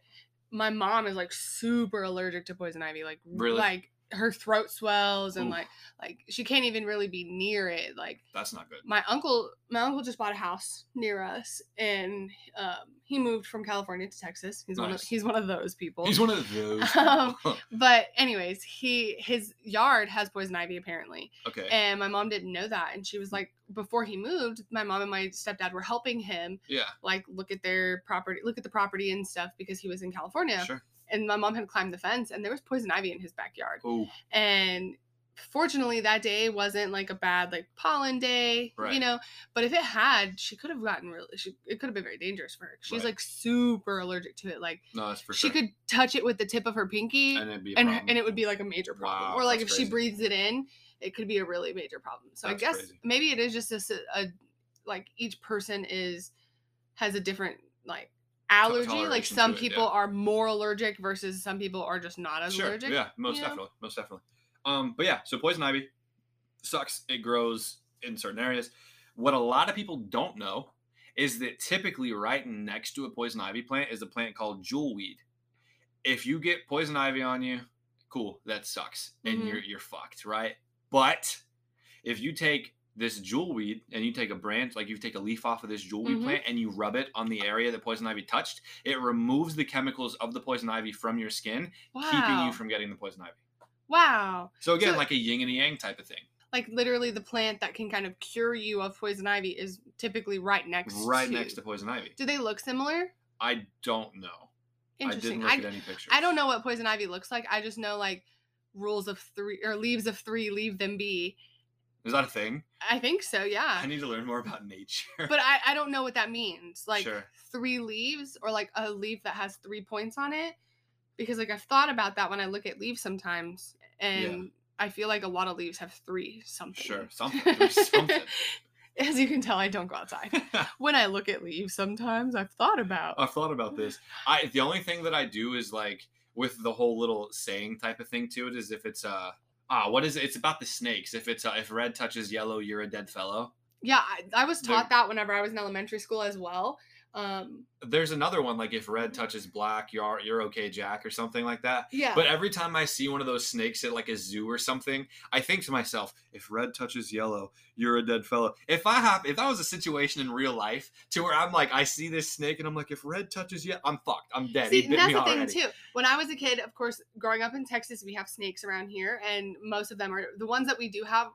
my 0.50 0.70
mom 0.70 1.06
is 1.06 1.16
like 1.16 1.32
super 1.32 2.02
allergic 2.04 2.46
to 2.46 2.54
poison 2.54 2.82
ivy. 2.82 3.04
Like, 3.04 3.20
Really? 3.24 3.58
like 3.58 3.90
her 4.14 4.32
throat 4.32 4.70
swells 4.70 5.36
and 5.36 5.46
Oof. 5.46 5.52
like 5.52 5.66
like 6.00 6.18
she 6.28 6.44
can't 6.44 6.64
even 6.64 6.84
really 6.84 7.08
be 7.08 7.24
near 7.24 7.68
it. 7.68 7.96
Like 7.96 8.20
That's 8.32 8.52
not 8.52 8.68
good. 8.68 8.78
my 8.84 9.02
uncle 9.08 9.50
my 9.70 9.80
uncle 9.80 10.02
just 10.02 10.18
bought 10.18 10.32
a 10.32 10.36
house 10.36 10.84
near 10.94 11.22
us 11.22 11.62
and 11.78 12.30
um, 12.56 12.94
he 13.02 13.18
moved 13.18 13.46
from 13.46 13.64
California 13.64 14.08
to 14.08 14.18
Texas. 14.18 14.64
He's 14.66 14.78
one 14.78 14.90
of 14.90 15.00
he's 15.00 15.24
one 15.24 15.36
of 15.36 15.46
those 15.46 15.74
people. 15.74 16.06
He's 16.06 16.20
one 16.20 16.30
of 16.30 16.52
those. 16.52 16.88
Um, 17.04 17.36
but 17.72 18.06
anyways, 18.16 18.62
he 18.62 19.16
his 19.18 19.52
yard 19.62 20.08
has 20.08 20.30
poison 20.30 20.56
ivy 20.56 20.78
apparently. 20.78 21.30
okay. 21.46 21.68
And 21.70 22.00
my 22.00 22.08
mom 22.08 22.28
didn't 22.28 22.52
know 22.52 22.66
that. 22.66 22.92
And 22.94 23.06
she 23.06 23.18
was 23.18 23.30
like, 23.30 23.52
before 23.74 24.04
he 24.04 24.16
moved, 24.16 24.62
my 24.70 24.82
mom 24.82 25.02
and 25.02 25.10
my 25.10 25.26
stepdad 25.28 25.72
were 25.72 25.82
helping 25.82 26.18
him 26.18 26.58
yeah. 26.68 26.84
like 27.02 27.24
look 27.28 27.50
at 27.50 27.62
their 27.62 28.02
property, 28.06 28.40
look 28.42 28.56
at 28.56 28.64
the 28.64 28.70
property 28.70 29.12
and 29.12 29.26
stuff 29.26 29.50
because 29.58 29.78
he 29.78 29.88
was 29.88 30.02
in 30.02 30.10
California. 30.10 30.64
Sure. 30.64 30.82
And 31.08 31.26
my 31.26 31.36
mom 31.36 31.54
had 31.54 31.68
climbed 31.68 31.92
the 31.92 31.98
fence 31.98 32.30
and 32.30 32.44
there 32.44 32.52
was 32.52 32.60
poison 32.60 32.90
ivy 32.90 33.12
in 33.12 33.20
his 33.20 33.32
backyard. 33.32 33.82
Oh, 33.84 34.06
And 34.30 34.96
fortunately 35.36 36.00
that 36.00 36.22
day 36.22 36.48
wasn't 36.48 36.92
like 36.92 37.10
a 37.10 37.14
bad 37.14 37.52
like 37.52 37.68
pollen 37.76 38.18
day, 38.18 38.74
Right. 38.76 38.92
you 38.92 39.00
know. 39.00 39.18
But 39.52 39.64
if 39.64 39.72
it 39.72 39.82
had, 39.82 40.38
she 40.38 40.56
could 40.56 40.70
have 40.70 40.82
gotten 40.82 41.10
really 41.10 41.36
she 41.36 41.56
it 41.66 41.80
could 41.80 41.86
have 41.88 41.94
been 41.94 42.04
very 42.04 42.18
dangerous 42.18 42.54
for 42.54 42.64
her. 42.66 42.78
She's 42.80 43.02
Right. 43.02 43.04
like 43.04 43.20
super 43.20 43.98
allergic 43.98 44.36
to 44.36 44.48
it. 44.48 44.60
Like 44.60 44.82
no, 44.94 45.08
that's 45.08 45.20
for 45.20 45.32
she 45.32 45.50
sure. 45.50 45.50
could 45.50 45.70
touch 45.88 46.14
it 46.14 46.24
with 46.24 46.38
the 46.38 46.46
tip 46.46 46.66
of 46.66 46.74
her 46.74 46.88
pinky 46.88 47.36
and 47.38 47.50
it'd 47.50 47.64
be 47.64 47.74
a 47.74 47.80
and 47.80 47.88
and 48.08 48.18
it 48.18 48.24
would 48.24 48.34
be 48.36 48.46
like 48.46 48.60
a 48.60 48.64
major 48.64 48.94
problem. 48.94 49.30
Wow, 49.30 49.36
or 49.36 49.44
like 49.44 49.60
if 49.60 49.68
that's 49.68 49.76
she 49.76 49.84
breathes 49.90 50.20
it 50.20 50.32
in, 50.32 50.66
it 51.00 51.14
could 51.14 51.28
be 51.28 51.38
a 51.38 51.44
really 51.44 51.72
major 51.72 51.98
problem. 51.98 52.30
So 52.34 52.48
That's 52.48 52.54
I 52.54 52.54
guess 52.60 52.76
crazy. 52.76 53.00
maybe 53.02 53.30
it 53.32 53.38
is 53.38 53.52
just 53.52 53.72
a 53.72 54.32
like 54.86 55.08
each 55.16 55.40
person 55.40 55.84
is 55.84 56.32
has 56.94 57.14
a 57.14 57.20
different 57.20 57.60
like 57.84 58.10
allergy. 58.54 59.06
Like 59.06 59.24
some 59.24 59.52
it, 59.52 59.58
people 59.58 59.82
yeah. 59.82 59.88
are 59.90 60.08
more 60.08 60.46
allergic 60.46 60.98
versus 60.98 61.42
some 61.42 61.58
people 61.58 61.82
are 61.82 61.98
just 61.98 62.18
not 62.18 62.42
as 62.42 62.54
sure. 62.54 62.66
allergic. 62.66 62.90
Yeah, 62.90 63.08
most 63.16 63.36
you 63.36 63.42
know? 63.42 63.48
definitely, 63.48 63.70
most 63.82 63.96
definitely. 63.96 64.24
Um, 64.64 64.94
but 64.96 65.06
yeah, 65.06 65.20
so 65.24 65.38
poison 65.38 65.62
ivy 65.62 65.88
sucks. 66.62 67.04
It 67.08 67.18
grows 67.18 67.78
in 68.02 68.16
certain 68.16 68.38
areas. 68.38 68.70
What 69.16 69.34
a 69.34 69.38
lot 69.38 69.68
of 69.68 69.74
people 69.74 69.98
don't 69.98 70.36
know 70.36 70.70
is 71.16 71.38
that 71.38 71.60
typically 71.60 72.12
right 72.12 72.46
next 72.46 72.94
to 72.94 73.04
a 73.04 73.10
poison 73.10 73.40
ivy 73.40 73.62
plant 73.62 73.90
is 73.90 74.02
a 74.02 74.06
plant 74.06 74.34
called 74.34 74.64
jewelweed. 74.64 75.18
If 76.02 76.26
you 76.26 76.40
get 76.40 76.66
poison 76.68 76.96
ivy 76.96 77.22
on 77.22 77.42
you, 77.42 77.60
cool, 78.08 78.40
that 78.46 78.66
sucks, 78.66 79.12
and 79.24 79.42
Mhm. 79.42 79.48
you're 79.48 79.58
you're 79.58 79.78
fucked, 79.78 80.24
right? 80.24 80.56
But 80.90 81.40
if 82.02 82.20
you 82.20 82.32
take 82.32 82.73
this 82.96 83.18
jewelweed 83.20 83.82
and 83.92 84.04
you 84.04 84.12
take 84.12 84.30
a 84.30 84.34
branch, 84.34 84.76
like 84.76 84.88
you 84.88 84.96
take 84.96 85.14
a 85.16 85.18
leaf 85.18 85.44
off 85.44 85.64
of 85.64 85.70
this 85.70 85.82
jewelweed 85.82 86.18
Mhm. 86.18 86.22
plant 86.22 86.42
and 86.46 86.58
you 86.58 86.70
rub 86.70 86.94
it 86.94 87.10
on 87.14 87.28
the 87.28 87.44
area 87.44 87.70
that 87.72 87.82
poison 87.82 88.06
ivy 88.06 88.22
touched, 88.22 88.60
it 88.84 89.00
removes 89.00 89.56
the 89.56 89.64
chemicals 89.64 90.14
of 90.16 90.32
the 90.32 90.40
poison 90.40 90.68
ivy 90.68 90.92
from 90.92 91.18
your 91.18 91.30
skin, 91.30 91.72
Wow. 91.92 92.10
keeping 92.10 92.46
you 92.46 92.52
from 92.52 92.68
getting 92.68 92.90
the 92.90 92.96
poison 92.96 93.22
ivy. 93.22 93.32
wow. 93.88 94.50
So 94.60 94.74
again, 94.74 94.92
So- 94.92 94.98
like 94.98 95.10
a 95.10 95.16
yin 95.16 95.40
and 95.42 95.50
a 95.50 95.54
yang 95.54 95.76
type 95.76 95.98
of 95.98 96.06
thing, 96.06 96.22
Like 96.52 96.68
literally 96.68 97.10
the 97.10 97.20
plant 97.20 97.60
that 97.62 97.74
can 97.74 97.90
kind 97.90 98.06
of 98.06 98.16
cure 98.20 98.54
you 98.54 98.80
of 98.80 98.96
poison 98.96 99.26
ivy 99.26 99.50
is 99.50 99.80
typically 99.98 100.38
right 100.38 100.66
next 100.68 100.94
right 101.04 101.26
to 101.26 101.32
next 101.34 101.54
to 101.54 101.62
poison 101.62 101.88
ivy. 101.88 102.12
Do 102.16 102.24
they 102.24 102.38
look 102.38 102.60
similar? 102.60 103.12
I 103.40 103.66
don't 103.82 104.14
know. 104.14 104.50
Interesting. 105.00 105.30
I 105.30 105.30
didn't 105.30 105.42
look 105.42 105.50
I, 105.50 105.56
at 105.56 105.64
any 105.64 105.80
pictures. 105.80 106.08
I 106.12 106.20
don't 106.20 106.36
know 106.36 106.46
what 106.46 106.62
poison 106.62 106.86
ivy 106.86 107.06
looks 107.08 107.32
like. 107.32 107.44
I 107.50 107.60
just 107.60 107.76
know 107.76 107.96
like 107.98 108.24
rules 108.72 109.08
of 109.08 109.18
three 109.18 109.60
or 109.64 109.74
leaves 109.76 110.06
of 110.06 110.16
three, 110.18 110.50
leave 110.50 110.78
them 110.78 110.96
be. 110.96 111.36
Is 112.04 112.12
that 112.12 112.24
a 112.24 112.28
thing? 112.28 112.62
I 112.88 112.98
think 112.98 113.22
so, 113.22 113.44
yeah. 113.44 113.78
I 113.80 113.86
need 113.86 114.00
to 114.00 114.06
learn 114.06 114.26
more 114.26 114.38
about 114.38 114.66
nature. 114.66 115.08
But 115.18 115.38
I, 115.40 115.58
I 115.66 115.74
don't 115.74 115.90
know 115.90 116.02
what 116.02 116.14
that 116.14 116.30
means. 116.30 116.84
Like 116.86 117.04
Sure. 117.04 117.24
three 117.50 117.78
leaves 117.78 118.36
or 118.42 118.50
like 118.50 118.70
a 118.74 118.90
leaf 118.90 119.22
that 119.22 119.34
has 119.34 119.56
three 119.56 119.80
points 119.82 120.18
on 120.18 120.32
it. 120.32 120.54
Because 121.16 121.38
like 121.38 121.50
I've 121.50 121.62
thought 121.62 121.88
about 121.90 122.16
that 122.16 122.28
when 122.28 122.40
I 122.40 122.46
look 122.46 122.66
at 122.66 122.78
leaves 122.78 123.00
sometimes. 123.00 123.74
And 124.00 124.50
I 124.78 124.88
feel 124.90 125.08
like 125.08 125.22
a 125.22 125.28
lot 125.28 125.48
of 125.48 125.56
leaves 125.56 125.78
have 125.78 125.92
three 126.04 126.42
something. 126.44 126.84
Sure, 126.84 127.06
something, 127.10 127.54
there's 127.58 127.88
something. 127.88 128.20
As 128.98 129.18
you 129.18 129.26
can 129.26 129.40
tell, 129.40 129.56
I 129.58 129.68
don't 129.68 129.86
go 129.86 129.96
outside. 129.96 130.30
when 130.78 130.94
I 130.94 131.06
look 131.06 131.28
at 131.28 131.42
leaves 131.42 131.74
sometimes 131.74 132.34
I've 132.34 132.50
thought 132.50 132.78
about. 132.78 133.14
I've 133.18 133.30
thought 133.30 133.50
about 133.52 133.76
this. 133.76 133.98
I 134.26 134.50
the 134.52 134.60
only 134.60 134.80
thing 134.80 135.04
that 135.04 135.14
I 135.14 135.24
do 135.24 135.54
is 135.54 135.72
like 135.72 136.06
with 136.34 136.62
the 136.62 136.72
whole 136.72 136.98
little 136.98 137.28
saying 137.30 137.78
type 137.78 138.00
of 138.00 138.08
thing 138.08 138.28
to 138.30 138.48
it 138.48 138.56
is 138.56 138.70
if 138.72 138.84
it's 138.84 139.04
uh 139.04 139.30
ah 139.70 139.88
what 139.88 140.04
is 140.04 140.16
it? 140.16 140.24
It's 140.24 140.36
about 140.36 140.60
the 140.60 140.66
snakes. 140.66 141.14
If 141.14 141.28
it's 141.28 141.44
uh, 141.44 141.54
if 141.56 141.70
red 141.70 141.94
touches 141.94 142.32
yellow, 142.32 142.58
you're 142.58 142.82
a 142.82 142.86
dead 142.86 143.08
fellow. 143.10 143.52
yeah, 143.82 144.00
I, 144.00 144.42
I 144.42 144.44
was 144.44 144.60
They're- 144.60 144.74
taught 144.76 144.90
that 144.90 145.08
whenever 145.08 145.32
I 145.32 145.40
was 145.42 145.52
in 145.52 145.58
elementary 145.58 145.98
school 145.98 146.22
as 146.22 146.36
well. 146.38 146.78
Um, 147.14 147.64
There's 147.80 148.10
another 148.10 148.42
one 148.42 148.56
like 148.56 148.72
if 148.72 148.88
red 148.88 149.14
touches 149.14 149.46
black, 149.46 149.92
you're 149.92 150.20
you're 150.20 150.42
okay, 150.42 150.68
Jack, 150.68 151.06
or 151.06 151.10
something 151.10 151.44
like 151.44 151.62
that. 151.62 151.86
yeah. 151.92 152.12
But 152.14 152.26
every 152.26 152.50
time 152.50 152.74
I 152.74 152.86
see 152.86 153.08
one 153.08 153.20
of 153.20 153.26
those 153.26 153.46
snakes 153.46 153.84
at 153.84 153.92
like 153.92 154.08
a 154.08 154.16
zoo 154.16 154.50
or 154.50 154.58
something, 154.58 155.06
I 155.32 155.40
think 155.40 155.64
to 155.66 155.72
myself, 155.72 156.12
if 156.32 156.50
red 156.50 156.74
touches 156.74 157.12
yellow, 157.12 157.52
you're 157.76 157.98
a 157.98 158.04
dead 158.04 158.26
fellow. 158.26 158.54
If 158.66 158.84
I 158.86 158.94
have 158.94 159.24
if 159.26 159.36
that 159.36 159.48
was 159.48 159.60
a 159.60 159.64
situation 159.64 160.22
in 160.22 160.32
real 160.32 160.54
life 160.54 160.90
to 161.10 161.22
where 161.22 161.34
I'm 161.34 161.52
like, 161.52 161.72
I 161.72 161.84
see 161.84 162.08
this 162.08 162.30
snake 162.32 162.58
and 162.58 162.66
I'm 162.66 162.74
like, 162.74 162.90
if 162.90 163.04
red 163.04 163.30
touches 163.30 163.64
yellow, 163.64 163.80
I'm 163.84 163.98
fucked. 164.04 164.32
I'm 164.34 164.52
dead. 164.52 164.70
See, 164.70 164.80
he 164.80 164.86
and 164.86 164.90
bit 164.90 164.98
that's 164.98 165.12
the 165.12 165.22
thing 165.22 165.62
too. 165.62 165.68
When 165.92 166.06
I 166.06 166.16
was 166.16 166.30
a 166.30 166.36
kid, 166.36 166.58
of 166.58 166.74
course, 166.74 167.00
growing 167.16 167.42
up 167.42 167.54
in 167.54 167.64
Texas, 167.64 168.02
we 168.04 168.14
have 168.14 168.28
snakes 168.28 168.64
around 168.64 168.88
here, 168.88 169.20
and 169.32 169.56
most 169.62 169.92
of 169.92 169.98
them 169.98 170.12
are 170.12 170.26
the 170.36 170.46
ones 170.46 170.66
that 170.66 170.78
we 170.78 170.88
do 170.88 171.04
have. 171.04 171.28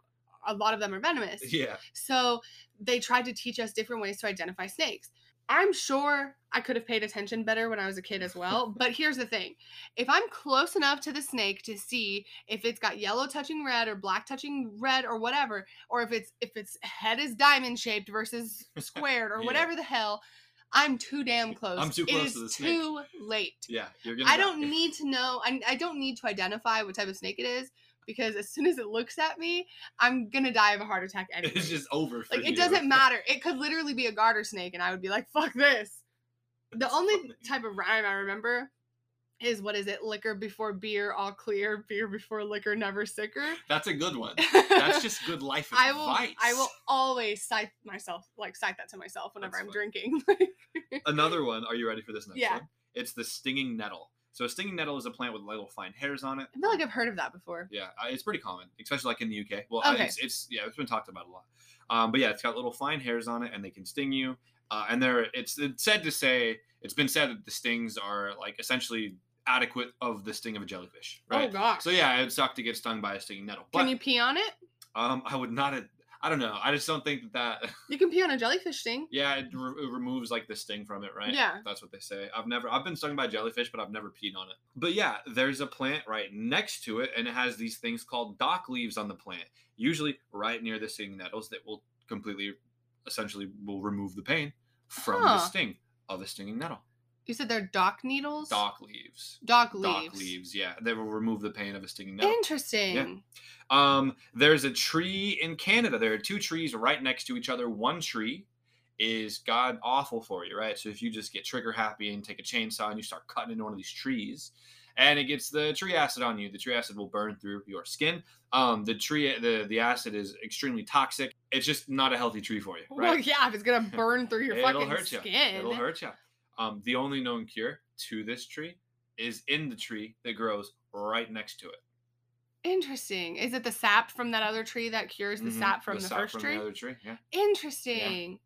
A 0.47 0.53
lot 0.53 0.73
of 0.73 0.79
them 0.79 0.93
are 0.93 0.99
venomous. 0.99 1.53
Yeah. 1.53 1.75
So 1.93 2.41
they 2.79 2.99
tried 2.99 3.25
to 3.25 3.33
teach 3.33 3.59
us 3.59 3.73
different 3.73 4.01
ways 4.01 4.19
to 4.21 4.27
identify 4.27 4.67
snakes. 4.67 5.09
I'm 5.51 5.73
sure 5.73 6.35
I 6.53 6.61
could 6.61 6.75
have 6.75 6.85
paid 6.85 7.03
attention 7.03 7.43
better 7.43 7.69
when 7.69 7.79
I 7.79 7.87
was 7.87 7.97
a 7.97 8.01
kid 8.01 8.21
as 8.21 8.35
well. 8.35 8.73
but 8.77 8.91
here's 8.91 9.17
the 9.17 9.25
thing 9.25 9.55
if 9.97 10.07
I'm 10.09 10.23
close 10.29 10.75
enough 10.75 11.01
to 11.01 11.11
the 11.11 11.21
snake 11.21 11.63
to 11.63 11.77
see 11.77 12.25
if 12.47 12.65
it's 12.65 12.79
got 12.79 12.99
yellow 12.99 13.27
touching 13.27 13.65
red 13.65 13.87
or 13.87 13.95
black 13.95 14.25
touching 14.25 14.71
red 14.79 15.05
or 15.05 15.19
whatever, 15.19 15.65
or 15.89 16.01
if 16.03 16.11
it's 16.11 16.31
if 16.41 16.55
its 16.55 16.77
head 16.83 17.19
is 17.19 17.35
diamond 17.35 17.79
shaped 17.79 18.09
versus 18.09 18.65
squared 18.77 19.31
or 19.31 19.39
Yeah. 19.41 19.45
whatever 19.45 19.75
the 19.75 19.83
hell, 19.83 20.21
I'm 20.71 20.97
too 20.99 21.23
damn 21.23 21.55
close. 21.55 21.79
I'm 21.79 21.89
too 21.89 22.03
It 22.07 22.09
close 22.11 22.25
is 22.27 22.33
to 22.33 22.39
the 22.41 22.49
snake. 22.49 22.79
too 22.79 22.99
late. 23.19 23.65
Yeah. 23.67 23.87
You're 24.03 24.15
gonna 24.15 24.29
I 24.29 24.37
die. 24.37 24.43
don't 24.43 24.61
need 24.61 24.93
to 24.93 25.09
know. 25.09 25.41
I, 25.43 25.59
I 25.67 25.75
don't 25.75 25.99
need 25.99 26.17
to 26.17 26.27
identify 26.27 26.83
what 26.83 26.93
type 26.95 27.07
of 27.07 27.17
snake 27.17 27.39
it 27.39 27.45
is 27.47 27.71
because 28.09 28.35
as 28.35 28.49
soon 28.49 28.65
as 28.65 28.79
it 28.79 28.87
looks 28.87 29.19
at 29.19 29.37
me, 29.37 29.67
I'm 29.99 30.29
gonna 30.31 30.51
die 30.51 30.73
of 30.73 30.81
a 30.81 30.85
heart 30.85 31.03
attack 31.03 31.27
anyway. 31.33 31.53
It's 31.55 31.69
just 31.69 31.87
over 31.91 32.23
for 32.23 32.35
like 32.37 32.45
you. 32.45 32.53
it 32.53 32.57
doesn't 32.57 32.89
matter. 32.89 33.17
It 33.27 33.43
could 33.43 33.57
literally 33.57 33.93
be 33.93 34.07
a 34.07 34.11
garter 34.11 34.43
snake, 34.43 34.73
and 34.73 34.81
I 34.81 34.89
would 34.89 35.01
be 35.01 35.09
like, 35.09 35.29
"Fuck 35.29 35.53
this." 35.53 36.01
The 36.71 36.79
That's 36.79 36.93
only 36.95 37.15
funny. 37.15 37.33
type 37.47 37.63
of 37.63 37.77
rhyme 37.77 38.05
I 38.05 38.13
remember 38.13 38.71
is 39.41 39.61
what 39.61 39.75
is 39.75 39.87
it? 39.87 40.03
Liquor 40.03 40.35
before 40.35 40.73
beer, 40.73 41.13
all 41.13 41.31
clear. 41.31 41.85
Beer 41.87 42.07
before 42.07 42.43
liquor, 42.43 42.75
never 42.75 43.05
sicker. 43.05 43.45
That's 43.69 43.87
a 43.87 43.93
good 43.93 44.15
one. 44.15 44.33
That's 44.69 45.01
just 45.07 45.25
good 45.25 45.41
life 45.41 45.69
I 45.71 45.91
will. 45.93 46.09
advice. 46.09 46.35
I 46.41 46.53
will 46.53 46.67
always 46.87 47.43
cite 47.45 47.69
myself, 47.85 48.27
like 48.37 48.55
cite 48.55 48.75
that 48.77 48.89
to 48.89 48.97
myself 48.97 49.33
whenever 49.35 49.51
That's 49.57 49.61
I'm 49.63 49.71
funny. 49.71 50.17
drinking. 50.25 51.01
Another 51.05 51.43
one. 51.45 51.63
Are 51.65 51.75
you 51.75 51.87
ready 51.87 52.01
for 52.01 52.11
this 52.11 52.27
next 52.27 52.39
Yeah. 52.39 52.53
one? 52.55 52.67
It's 52.95 53.13
the 53.13 53.23
stinging 53.23 53.77
nettle. 53.77 54.11
So 54.39 54.45
a 54.45 54.49
stinging 54.49 54.77
nettle 54.77 54.95
is 54.97 55.05
a 55.05 55.11
plant 55.11 55.33
with 55.33 55.41
little 55.41 55.67
fine 55.67 55.91
hairs 55.91 56.23
on 56.23 56.39
it. 56.39 56.47
I 56.55 56.59
feel 56.61 56.69
like 56.69 56.81
I've 56.81 56.89
heard 56.89 57.09
of 57.09 57.17
that 57.17 57.33
before. 57.33 57.67
Yeah, 57.73 57.87
it's 58.05 58.23
pretty 58.23 58.39
common, 58.39 58.67
especially 58.81 59.09
like 59.09 59.19
in 59.19 59.29
the 59.29 59.41
UK. 59.41 59.65
Well, 59.69 59.83
Okay. 59.85 60.05
it's, 60.05 60.17
it's 60.17 60.47
yeah, 60.49 60.61
it's 60.65 60.77
been 60.77 60.85
talked 60.85 61.09
about 61.09 61.27
a 61.27 61.29
lot. 61.29 61.43
Um, 61.89 62.09
but 62.09 62.21
yeah, 62.21 62.29
it's 62.29 62.41
got 62.41 62.55
little 62.55 62.71
fine 62.71 63.01
hairs 63.01 63.27
on 63.27 63.43
it, 63.43 63.51
and 63.53 63.61
they 63.65 63.69
can 63.69 63.85
sting 63.85 64.13
you. 64.13 64.37
Uh, 64.71 64.85
and 64.89 65.03
they're 65.03 65.25
it's, 65.33 65.59
it's 65.59 65.83
said 65.83 66.03
to 66.03 66.11
say 66.11 66.57
it's 66.81 66.93
been 66.93 67.09
said 67.09 67.29
that 67.31 67.43
the 67.43 67.51
stings 67.51 67.97
are 67.97 68.31
like 68.39 68.57
essentially 68.61 69.17
adequate 69.45 69.89
of 69.99 70.23
the 70.23 70.33
sting 70.33 70.55
of 70.55 70.63
a 70.63 70.65
jellyfish, 70.65 71.21
right? 71.29 71.49
Oh 71.49 71.51
gosh. 71.51 71.83
So 71.83 71.89
yeah, 71.89 72.17
it'd 72.19 72.31
suck 72.31 72.55
to 72.55 72.63
get 72.63 72.77
stung 72.77 73.01
by 73.01 73.15
a 73.15 73.19
stinging 73.19 73.45
nettle. 73.45 73.65
But 73.73 73.79
Can 73.79 73.89
you 73.89 73.97
pee 73.97 74.19
on 74.19 74.37
it? 74.37 74.51
um, 74.95 75.21
I 75.25 75.35
would 75.35 75.51
not. 75.51 75.73
I 76.21 76.27
don't 76.29 76.39
know. 76.39 76.57
I 76.61 76.71
just 76.73 76.85
don't 76.85 77.03
think 77.03 77.31
that. 77.33 77.61
that 77.61 77.69
You 77.89 77.97
can 77.97 78.09
pee 78.09 78.21
on 78.21 78.31
a 78.31 78.37
jellyfish 78.37 78.79
sting. 78.79 79.07
yeah, 79.09 79.35
it, 79.35 79.45
re- 79.53 79.83
it 79.83 79.89
removes 79.91 80.29
like 80.31 80.47
the 80.47 80.55
sting 80.55 80.85
from 80.85 81.03
it, 81.05 81.11
right? 81.15 81.33
Yeah. 81.33 81.59
That's 81.63 81.81
what 81.81 81.91
they 81.91 81.99
say. 81.99 82.27
I've 82.35 82.45
never. 82.47 82.69
I've 82.69 82.83
been 82.83 82.95
stung 82.95 83.15
by 83.15 83.27
jellyfish, 83.27 83.71
but 83.71 83.79
I've 83.79 83.91
never 83.91 84.09
peed 84.09 84.35
on 84.37 84.49
it. 84.49 84.55
But 84.75 84.93
yeah, 84.93 85.17
there's 85.33 85.61
a 85.61 85.67
plant 85.67 86.03
right 86.07 86.27
next 86.33 86.83
to 86.85 86.99
it, 86.99 87.11
and 87.17 87.27
it 87.27 87.33
has 87.33 87.55
these 87.55 87.77
things 87.77 88.03
called 88.03 88.37
dock 88.37 88.67
leaves 88.67 88.97
on 88.97 89.07
the 89.07 89.15
plant. 89.15 89.45
Usually, 89.77 90.17
right 90.33 90.61
near 90.61 90.77
the 90.77 90.89
stinging 90.89 91.17
nettles, 91.17 91.47
that 91.49 91.65
will 91.65 91.83
completely, 92.07 92.53
essentially, 93.07 93.47
will 93.65 93.81
remove 93.81 94.15
the 94.15 94.21
pain 94.21 94.51
from 94.89 95.21
the 95.21 95.39
sting 95.39 95.77
of 96.09 96.19
the 96.19 96.27
stinging 96.27 96.57
nettle. 96.57 96.79
You 97.29 97.35
said 97.35 97.47
they're 97.47 97.69
dock 97.71 97.99
needles. 98.03 98.49
Dock 98.49 98.81
leaves. 98.81 99.37
Dock 99.45 99.75
leaves. 99.75 100.05
Dock 100.09 100.15
leaves. 100.15 100.55
Yeah, 100.55 100.73
they 100.81 100.93
will 100.93 101.05
remove 101.05 101.41
the 101.41 101.51
pain 101.51 101.75
of 101.75 101.83
a 101.83 101.87
stinging 101.87 102.15
nettle. 102.15 102.31
Interesting. 102.31 102.95
Yeah. 102.95 103.05
Um, 103.69 104.15
there's 104.33 104.63
a 104.63 104.71
tree 104.71 105.37
in 105.39 105.55
Canada. 105.55 105.99
There 105.99 106.11
are 106.11 106.17
two 106.17 106.39
trees 106.39 106.73
right 106.73 107.01
next 107.03 107.25
to 107.25 107.37
each 107.37 107.47
other. 107.47 107.69
One 107.69 108.01
tree 108.01 108.47
is 108.97 109.37
god 109.37 109.77
awful 109.83 110.23
for 110.23 110.43
you, 110.43 110.57
right? 110.57 110.75
So 110.75 110.89
if 110.89 111.03
you 111.03 111.11
just 111.11 111.31
get 111.31 111.45
trigger 111.45 111.71
happy 111.71 112.11
and 112.15 112.23
take 112.23 112.39
a 112.39 112.43
chainsaw 112.43 112.87
and 112.89 112.97
you 112.97 113.03
start 113.03 113.27
cutting 113.27 113.51
into 113.51 113.63
one 113.63 113.73
of 113.73 113.77
these 113.77 113.91
trees, 113.91 114.51
and 114.97 115.19
it 115.19 115.25
gets 115.25 115.51
the 115.51 115.71
tree 115.73 115.95
acid 115.95 116.23
on 116.23 116.39
you, 116.39 116.51
the 116.51 116.57
tree 116.57 116.73
acid 116.73 116.97
will 116.97 117.07
burn 117.09 117.37
through 117.39 117.61
your 117.67 117.85
skin. 117.85 118.23
Um, 118.53 118.85
the 118.85 118.95
tree, 118.95 119.37
the 119.39 119.67
the 119.69 119.79
acid 119.79 120.15
is 120.15 120.35
extremely 120.43 120.81
toxic. 120.81 121.35
It's 121.51 121.67
just 121.67 121.89
not 121.89 122.11
a 122.11 122.17
healthy 122.17 122.41
tree 122.41 122.59
for 122.59 122.79
you, 122.79 122.85
Well, 122.89 123.13
right? 123.13 123.23
yeah, 123.23 123.47
if 123.47 123.53
it's 123.53 123.61
gonna 123.61 123.87
burn 123.95 124.25
through 124.27 124.45
your 124.45 124.57
It'll 124.57 124.71
fucking 124.73 124.89
hurt 124.89 125.11
you. 125.11 125.19
skin. 125.19 125.55
It'll 125.57 125.75
hurt 125.75 126.01
you. 126.01 126.09
Um, 126.59 126.81
the 126.85 126.95
only 126.95 127.21
known 127.21 127.47
cure 127.47 127.81
to 128.09 128.23
this 128.25 128.47
tree 128.47 128.79
is 129.17 129.43
in 129.47 129.69
the 129.69 129.77
tree 129.77 130.17
that 130.23 130.33
grows 130.33 130.73
right 130.93 131.31
next 131.31 131.59
to 131.61 131.69
it. 131.69 131.79
Interesting. 132.63 133.37
Is 133.37 133.53
it 133.53 133.63
the 133.63 133.71
sap 133.71 134.11
from 134.11 134.31
that 134.31 134.43
other 134.43 134.63
tree 134.65 134.89
that 134.89 135.09
cures 135.09 135.41
the 135.41 135.49
Mhm, 135.49 135.59
sap 135.59 135.83
from 135.83 136.01
the, 136.01 136.09
sap 136.09 136.19
first 136.19 136.33
from 136.33 136.41
tree? 136.41 136.55
The 136.55 136.61
other 136.61 136.73
tree, 136.73 136.97
yeah. 137.03 137.17
Interesting. 137.31 138.39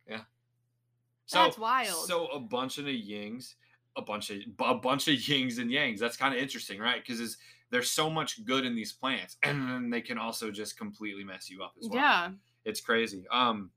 So, 1.26 1.46
That's 1.46 1.58
wild. 1.58 2.08
So 2.08 2.28
a 2.28 2.40
bunch 2.40 2.78
of 2.78 2.86
the 2.86 2.94
yings, 2.94 3.56
a 3.96 4.02
bunch 4.02 4.30
of 4.30 4.38
a 4.60 4.76
bunch 4.76 5.08
of 5.08 5.16
yings 5.28 5.58
and 5.58 5.70
yangs. 5.70 6.00
That's 6.00 6.18
kind 6.18 6.34
of 6.36 6.42
interesting, 6.42 6.80
right? 6.80 7.04
Because 7.06 7.38
there's 7.70 7.90
so 7.90 8.10
much 8.10 8.44
good 8.46 8.66
in 8.66 8.76
these 8.76 8.94
plants, 8.94 9.38
and 9.44 9.68
then 9.70 9.90
they 9.90 10.02
can 10.02 10.18
also 10.18 10.52
just 10.52 10.78
completely 10.78 11.24
mess 11.24 11.50
you 11.50 11.64
up 11.64 11.74
as 11.80 11.90
well. 11.90 11.98
Yeah. 11.98 12.34
it's 12.66 12.82
crazy. 12.82 13.28
Um, 13.30 13.72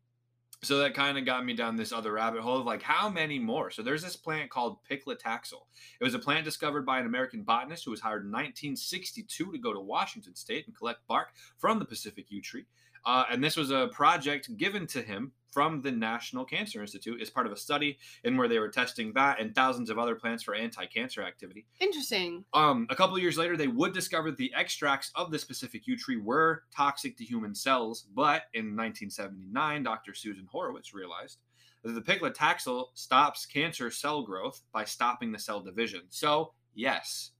so 0.66 0.78
that 0.78 0.94
kind 0.94 1.16
of 1.16 1.24
got 1.24 1.44
me 1.44 1.54
down 1.54 1.76
this 1.76 1.92
other 1.92 2.12
rabbit 2.12 2.40
hole 2.40 2.58
of 2.58 2.66
like 2.66 2.82
how 2.82 3.08
many 3.08 3.38
more. 3.38 3.70
So 3.70 3.82
there's 3.82 4.02
this 4.02 4.16
plant 4.16 4.50
called 4.50 4.78
Paclitaxel. 4.90 5.62
It 6.00 6.04
was 6.04 6.14
a 6.14 6.18
plant 6.18 6.44
discovered 6.44 6.84
by 6.84 6.98
an 6.98 7.06
American 7.06 7.42
botanist 7.42 7.84
who 7.84 7.92
was 7.92 8.00
hired 8.00 8.24
in 8.24 8.32
1962 8.32 9.52
to 9.52 9.58
go 9.58 9.72
to 9.72 9.80
Washington 9.80 10.34
State 10.34 10.66
and 10.66 10.76
collect 10.76 11.06
bark 11.06 11.28
from 11.58 11.78
the 11.78 11.84
Pacific 11.84 12.26
yew 12.30 12.42
tree. 12.42 12.64
Uh, 13.04 13.24
and 13.30 13.42
this 13.42 13.56
was 13.56 13.70
a 13.70 13.88
project 13.92 14.56
given 14.56 14.86
to 14.88 15.00
him 15.00 15.30
from 15.56 15.80
the 15.80 15.90
National 15.90 16.44
Cancer 16.44 16.82
Institute 16.82 17.22
as 17.22 17.30
part 17.30 17.46
of 17.46 17.52
a 17.52 17.56
study 17.56 17.96
in 18.24 18.36
where 18.36 18.46
they 18.46 18.58
were 18.58 18.68
testing 18.68 19.10
that 19.14 19.40
and 19.40 19.54
thousands 19.54 19.88
of 19.88 19.98
other 19.98 20.14
plants 20.14 20.42
for 20.42 20.54
anti-cancer 20.54 21.22
activity. 21.22 21.64
Interesting. 21.80 22.44
Um, 22.52 22.86
a 22.90 22.94
couple 22.94 23.16
of 23.16 23.22
years 23.22 23.38
later, 23.38 23.56
they 23.56 23.66
would 23.66 23.94
discover 23.94 24.30
that 24.30 24.36
the 24.36 24.52
extracts 24.54 25.10
of 25.14 25.30
the 25.30 25.38
specific 25.38 25.86
yew 25.86 25.96
tree 25.96 26.18
were 26.18 26.64
toxic 26.76 27.16
to 27.16 27.24
human 27.24 27.54
cells. 27.54 28.04
But 28.14 28.42
in 28.52 28.76
1979, 28.76 29.82
Dr. 29.82 30.12
Susan 30.12 30.46
Horwitz 30.54 30.92
realized 30.92 31.38
that 31.82 31.92
the 31.92 32.02
paclitaxel 32.02 32.88
stops 32.92 33.46
cancer 33.46 33.90
cell 33.90 34.24
growth 34.24 34.60
by 34.74 34.84
stopping 34.84 35.32
the 35.32 35.38
cell 35.38 35.60
division. 35.60 36.02
So, 36.10 36.52
yes, 36.74 37.30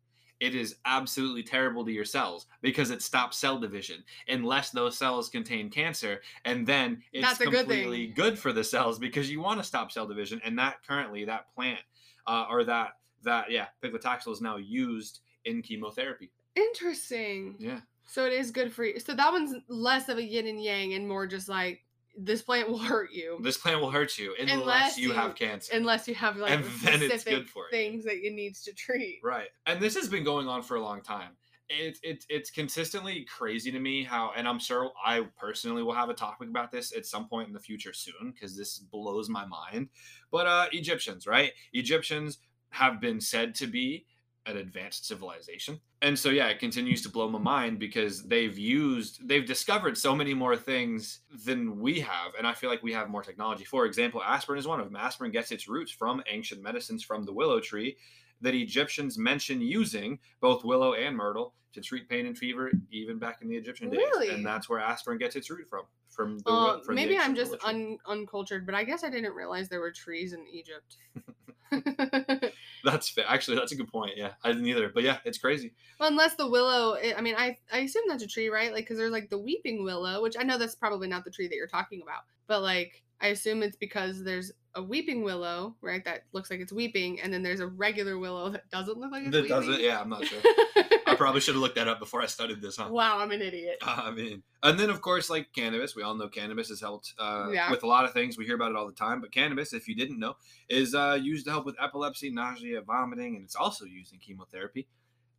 it 0.40 0.55
is 0.55 0.77
absolutely 0.85 1.42
terrible 1.42 1.85
to 1.85 1.92
your 1.92 2.05
cells 2.05 2.46
because 2.61 2.90
it 2.90 3.03
stops 3.03 3.38
cell 3.38 3.59
division 3.59 4.05
unless 4.29 4.70
those 4.70 4.96
cells 4.96 5.29
contain 5.29 5.70
cancer. 5.70 6.20
And 6.44 6.66
then 6.66 7.03
it's 7.12 7.40
a 7.40 7.44
good 7.44 7.53
thing. 7.53 7.59
completely 7.61 8.07
good 8.09 8.38
for 8.38 8.53
the 8.53 8.64
cells 8.64 8.99
because 8.99 9.31
you 9.31 9.40
want 9.40 9.61
to 9.61 9.64
stop 9.64 9.90
cell 9.90 10.07
division. 10.07 10.40
And 10.44 10.59
that 10.59 10.77
currently, 10.87 11.25
that 11.25 11.55
plant 11.55 11.81
uh, 12.27 12.46
or 12.51 12.64
that 12.64 12.90
that 13.22 13.51
yeah, 13.51 13.66
paclitaxel 13.83 14.33
is 14.33 14.40
now 14.40 14.57
used 14.57 15.20
in 15.44 15.62
chemotherapy. 15.62 16.31
Interesting. 16.55 17.57
Yeah, 17.59 17.81
So 18.07 18.25
it 18.25 18.33
is 18.33 18.51
good 18.51 18.72
for 18.72 18.85
you. 18.85 18.99
So 19.01 19.14
that 19.14 19.33
one's 19.33 19.55
less 19.68 20.09
of 20.09 20.18
a 20.18 20.22
yin 20.22 20.46
and 20.46 20.62
yang 20.62 20.94
and 20.94 21.07
more 21.09 21.27
just 21.27 21.49
like 21.49 21.83
this 22.16 22.42
plant 22.42 22.68
will 22.70 22.79
hurt 22.79 23.11
you 23.12 23.38
this 23.42 23.57
plant 23.59 23.81
will 23.81 23.90
hurt 23.90 24.18
you 24.18 24.35
unless, 24.38 24.52
Unless 24.61 24.98
you, 24.98 25.09
you- 25.09 25.14
have 25.14 25.35
cancer. 25.35 25.72
unless 25.76 26.09
you 26.09 26.14
have 26.14 26.37
like 26.37 26.50
And 26.50 26.64
then 26.64 26.70
specific 26.70 27.11
it's 27.12 27.24
good 27.24 27.48
for 27.50 27.66
it. 27.66 27.70
things 27.70 28.05
that 28.05 28.14
it 28.14 28.33
needs 28.33 28.62
to 28.64 28.72
treat. 28.72 29.20
Right. 29.22 29.48
And 29.66 29.81
this 29.81 29.94
has 29.96 30.09
been 30.09 30.24
going 30.24 30.48
on 30.48 30.62
for 30.62 30.76
a 30.76 30.81
long 30.83 31.02
time. 31.02 31.31
It's 31.68 31.98
it's 32.05 32.24
it's 32.29 32.50
consistently 32.50 33.24
crazy 33.24 33.72
to 33.72 33.81
me 33.81 34.05
how 34.05 34.31
and 34.37 34.46
I'm 34.46 34.61
sure 34.61 34.92
I 35.05 35.22
personally 35.37 35.83
will 35.83 35.94
have 35.94 36.09
a 36.11 36.14
topic 36.14 36.48
about 36.48 36.70
this 36.70 36.94
at 36.96 37.07
some 37.07 37.29
point 37.29 37.48
in 37.48 37.52
the 37.55 37.59
future 37.61 37.92
soon 37.92 38.33
because 38.33 38.57
this 38.57 38.79
blows 38.79 39.29
my 39.29 39.44
mind. 39.46 39.88
But 40.31 40.46
uh 40.46 40.66
Egyptians, 40.72 41.26
right? 41.26 41.50
Egyptians 41.72 42.38
have 42.70 43.00
been 43.00 43.20
said 43.20 43.55
to 43.57 43.66
be 43.66 44.07
an 44.47 44.57
advanced 44.59 45.07
civilization. 45.07 45.81
And 46.03 46.19
so 46.19 46.31
yeah, 46.31 46.47
it 46.49 46.59
continues 46.59 47.03
to 47.03 47.09
blow 47.09 47.29
my 47.29 47.39
mind 47.39 47.79
because 47.79 48.23
they've 48.23 48.57
used 48.57 49.27
they've 49.29 49.45
discovered 49.45 49.99
so 49.99 50.15
many 50.15 50.35
more 50.35 50.57
things 50.57 51.21
than 51.45 51.81
we 51.81 52.01
have 52.01 52.33
and 52.39 52.47
I 52.47 52.55
feel 52.55 52.71
like 52.71 52.83
we 52.83 52.93
have 52.93 53.11
more 53.11 53.23
technology. 53.23 53.65
For 53.65 53.87
example, 53.87 54.23
aspirin 54.23 54.59
is 54.59 54.67
one 54.67 54.81
of 54.81 54.87
them. 54.87 54.97
Aspirin 54.97 55.33
gets 55.33 55.51
its 55.51 55.69
roots 55.69 55.91
from 55.91 56.23
ancient 56.31 56.63
medicines 56.63 57.03
from 57.03 57.25
the 57.25 57.33
willow 57.33 57.61
tree 57.61 57.97
that 58.41 58.55
Egyptians 58.55 59.19
mention 59.19 59.61
using 59.61 60.19
both 60.41 60.65
willow 60.65 60.95
and 60.95 61.17
myrtle 61.17 61.55
to 61.73 61.81
treat 61.81 62.09
pain 62.09 62.27
and 62.27 62.37
fever, 62.37 62.71
even 62.91 63.19
back 63.19 63.43
in 63.43 63.49
the 63.49 63.57
Egyptian 63.57 63.91
days. 63.91 63.99
Really? 63.99 64.31
And 64.31 64.45
that's 64.45 64.69
where 64.69 64.81
aspirin 64.81 65.19
gets 65.19 65.37
its 65.37 65.51
root 65.51 65.69
from. 65.69 65.83
From 66.09 66.39
the, 66.39 66.51
Uh, 66.51 66.81
from 66.81 66.95
the 66.95 67.03
maybe 67.03 67.19
I'm 67.19 67.35
just 67.35 67.55
un- 67.63 67.99
uncultured, 68.07 68.65
but 68.65 68.75
I 68.75 68.85
guess 68.85 69.05
I 69.05 69.11
didn't 69.11 69.35
realize 69.35 69.69
there 69.69 69.81
were 69.81 69.93
trees 69.93 70.33
in 70.33 70.47
Egypt. 70.49 70.97
That's 72.85 73.09
fair. 73.09 73.24
Actually, 73.26 73.57
that's 73.57 73.72
a 73.72 73.76
good 73.76 73.88
point. 73.88 74.12
Yeah, 74.16 74.33
I 74.44 74.52
didn't 74.52 74.66
either. 74.66 74.90
But 74.94 75.02
yeah, 75.02 75.18
it's 75.24 75.38
crazy. 75.38 75.72
well, 75.98 76.09
unless 76.09 76.37
the 76.37 76.48
willow, 76.48 76.94
I 76.94 77.14
I 77.16 77.20
mean, 77.20 77.35
I 77.37 77.57
I 77.72 77.79
assume 77.79 78.05
that's 78.09 78.22
a 78.22 78.29
tree, 78.29 78.48
right? 78.48 78.72
Like, 78.72 78.85
because 78.85 78.98
there's 78.98 79.11
like 79.11 79.29
the 79.29 79.38
weeping 79.38 79.83
willow, 79.83 80.22
which 80.22 80.37
I 80.38 80.44
know 80.44 80.57
that's 80.57 80.76
probably 80.76 81.09
not 81.09 81.24
the 81.24 81.31
tree 81.31 81.48
that 81.48 81.57
you're 81.57 81.66
talking 81.66 82.02
about, 82.02 82.22
but 82.46 82.62
like 82.62 83.02
I 83.20 83.29
assume 83.29 83.62
it's 83.62 83.76
because 83.76 84.22
there's 84.22 84.52
a 84.74 84.83
weeping 84.83 85.22
willow, 85.22 85.74
right? 85.81 86.05
That 86.05 86.24
looks 86.33 86.50
like 86.50 86.61
it's 86.61 86.72
weeping, 86.72 87.20
and 87.20 87.33
then 87.33 87.42
there's 87.42 87.61
a 87.61 87.66
regular 87.66 88.18
willow 88.18 88.50
that 88.50 88.68
doesn't 88.70 88.98
look 88.98 89.11
like 89.11 89.22
it's 89.22 89.33
That 89.33 89.44
weeping. 89.44 89.57
does 89.57 89.68
it. 89.68 89.81
Yeah, 89.81 90.00
I'm 90.00 90.11
not 90.11 90.24
sure. 90.26 90.38
I 91.09 91.14
probably 91.14 91.40
should 91.40 91.55
have 91.55 91.62
looked 91.62 91.76
that 91.76 91.88
up 91.88 91.98
before 91.98 92.20
I 92.20 92.26
studied 92.26 92.61
this, 92.61 92.76
huh? 92.76 92.88
wow, 92.90 93.18
I'm 93.18 93.31
an 93.31 93.40
idiot. 93.40 93.79
I 93.83 94.11
mean, 94.11 94.42
and 94.62 94.79
then 94.79 94.90
of 94.90 95.00
course, 95.00 95.31
like 95.31 95.46
cannabis, 95.55 95.96
we 95.96 96.02
all 96.02 96.14
know 96.14 96.29
cannabis 96.29 96.68
has 96.68 96.81
helped 96.81 97.14
uh, 97.18 97.48
Yeah. 97.52 97.70
with 97.70 97.85
a 97.85 97.87
lot 97.87 98.05
of 98.05 98.12
things. 98.12 98.37
We 98.37 98.44
hear 98.44 98.57
about 98.57 98.70
it 98.72 98.76
all 98.76 98.87
the 98.87 98.92
time. 98.92 99.20
But 99.22 99.33
cannabis, 99.33 99.72
if 99.72 99.88
you 99.88 99.94
didn't 99.94 100.18
know, 100.18 100.35
is 100.68 100.94
uh, 100.94 101.18
used 101.20 101.46
to 101.46 101.52
help 101.52 101.64
with 101.64 101.76
epilepsy, 101.81 102.31
nausea, 102.31 102.83
vomiting, 102.83 103.37
and 103.37 103.44
it's 103.44 103.57
also 103.57 103.85
used 103.87 104.12
in 104.12 104.18
chemotherapy. 104.18 104.88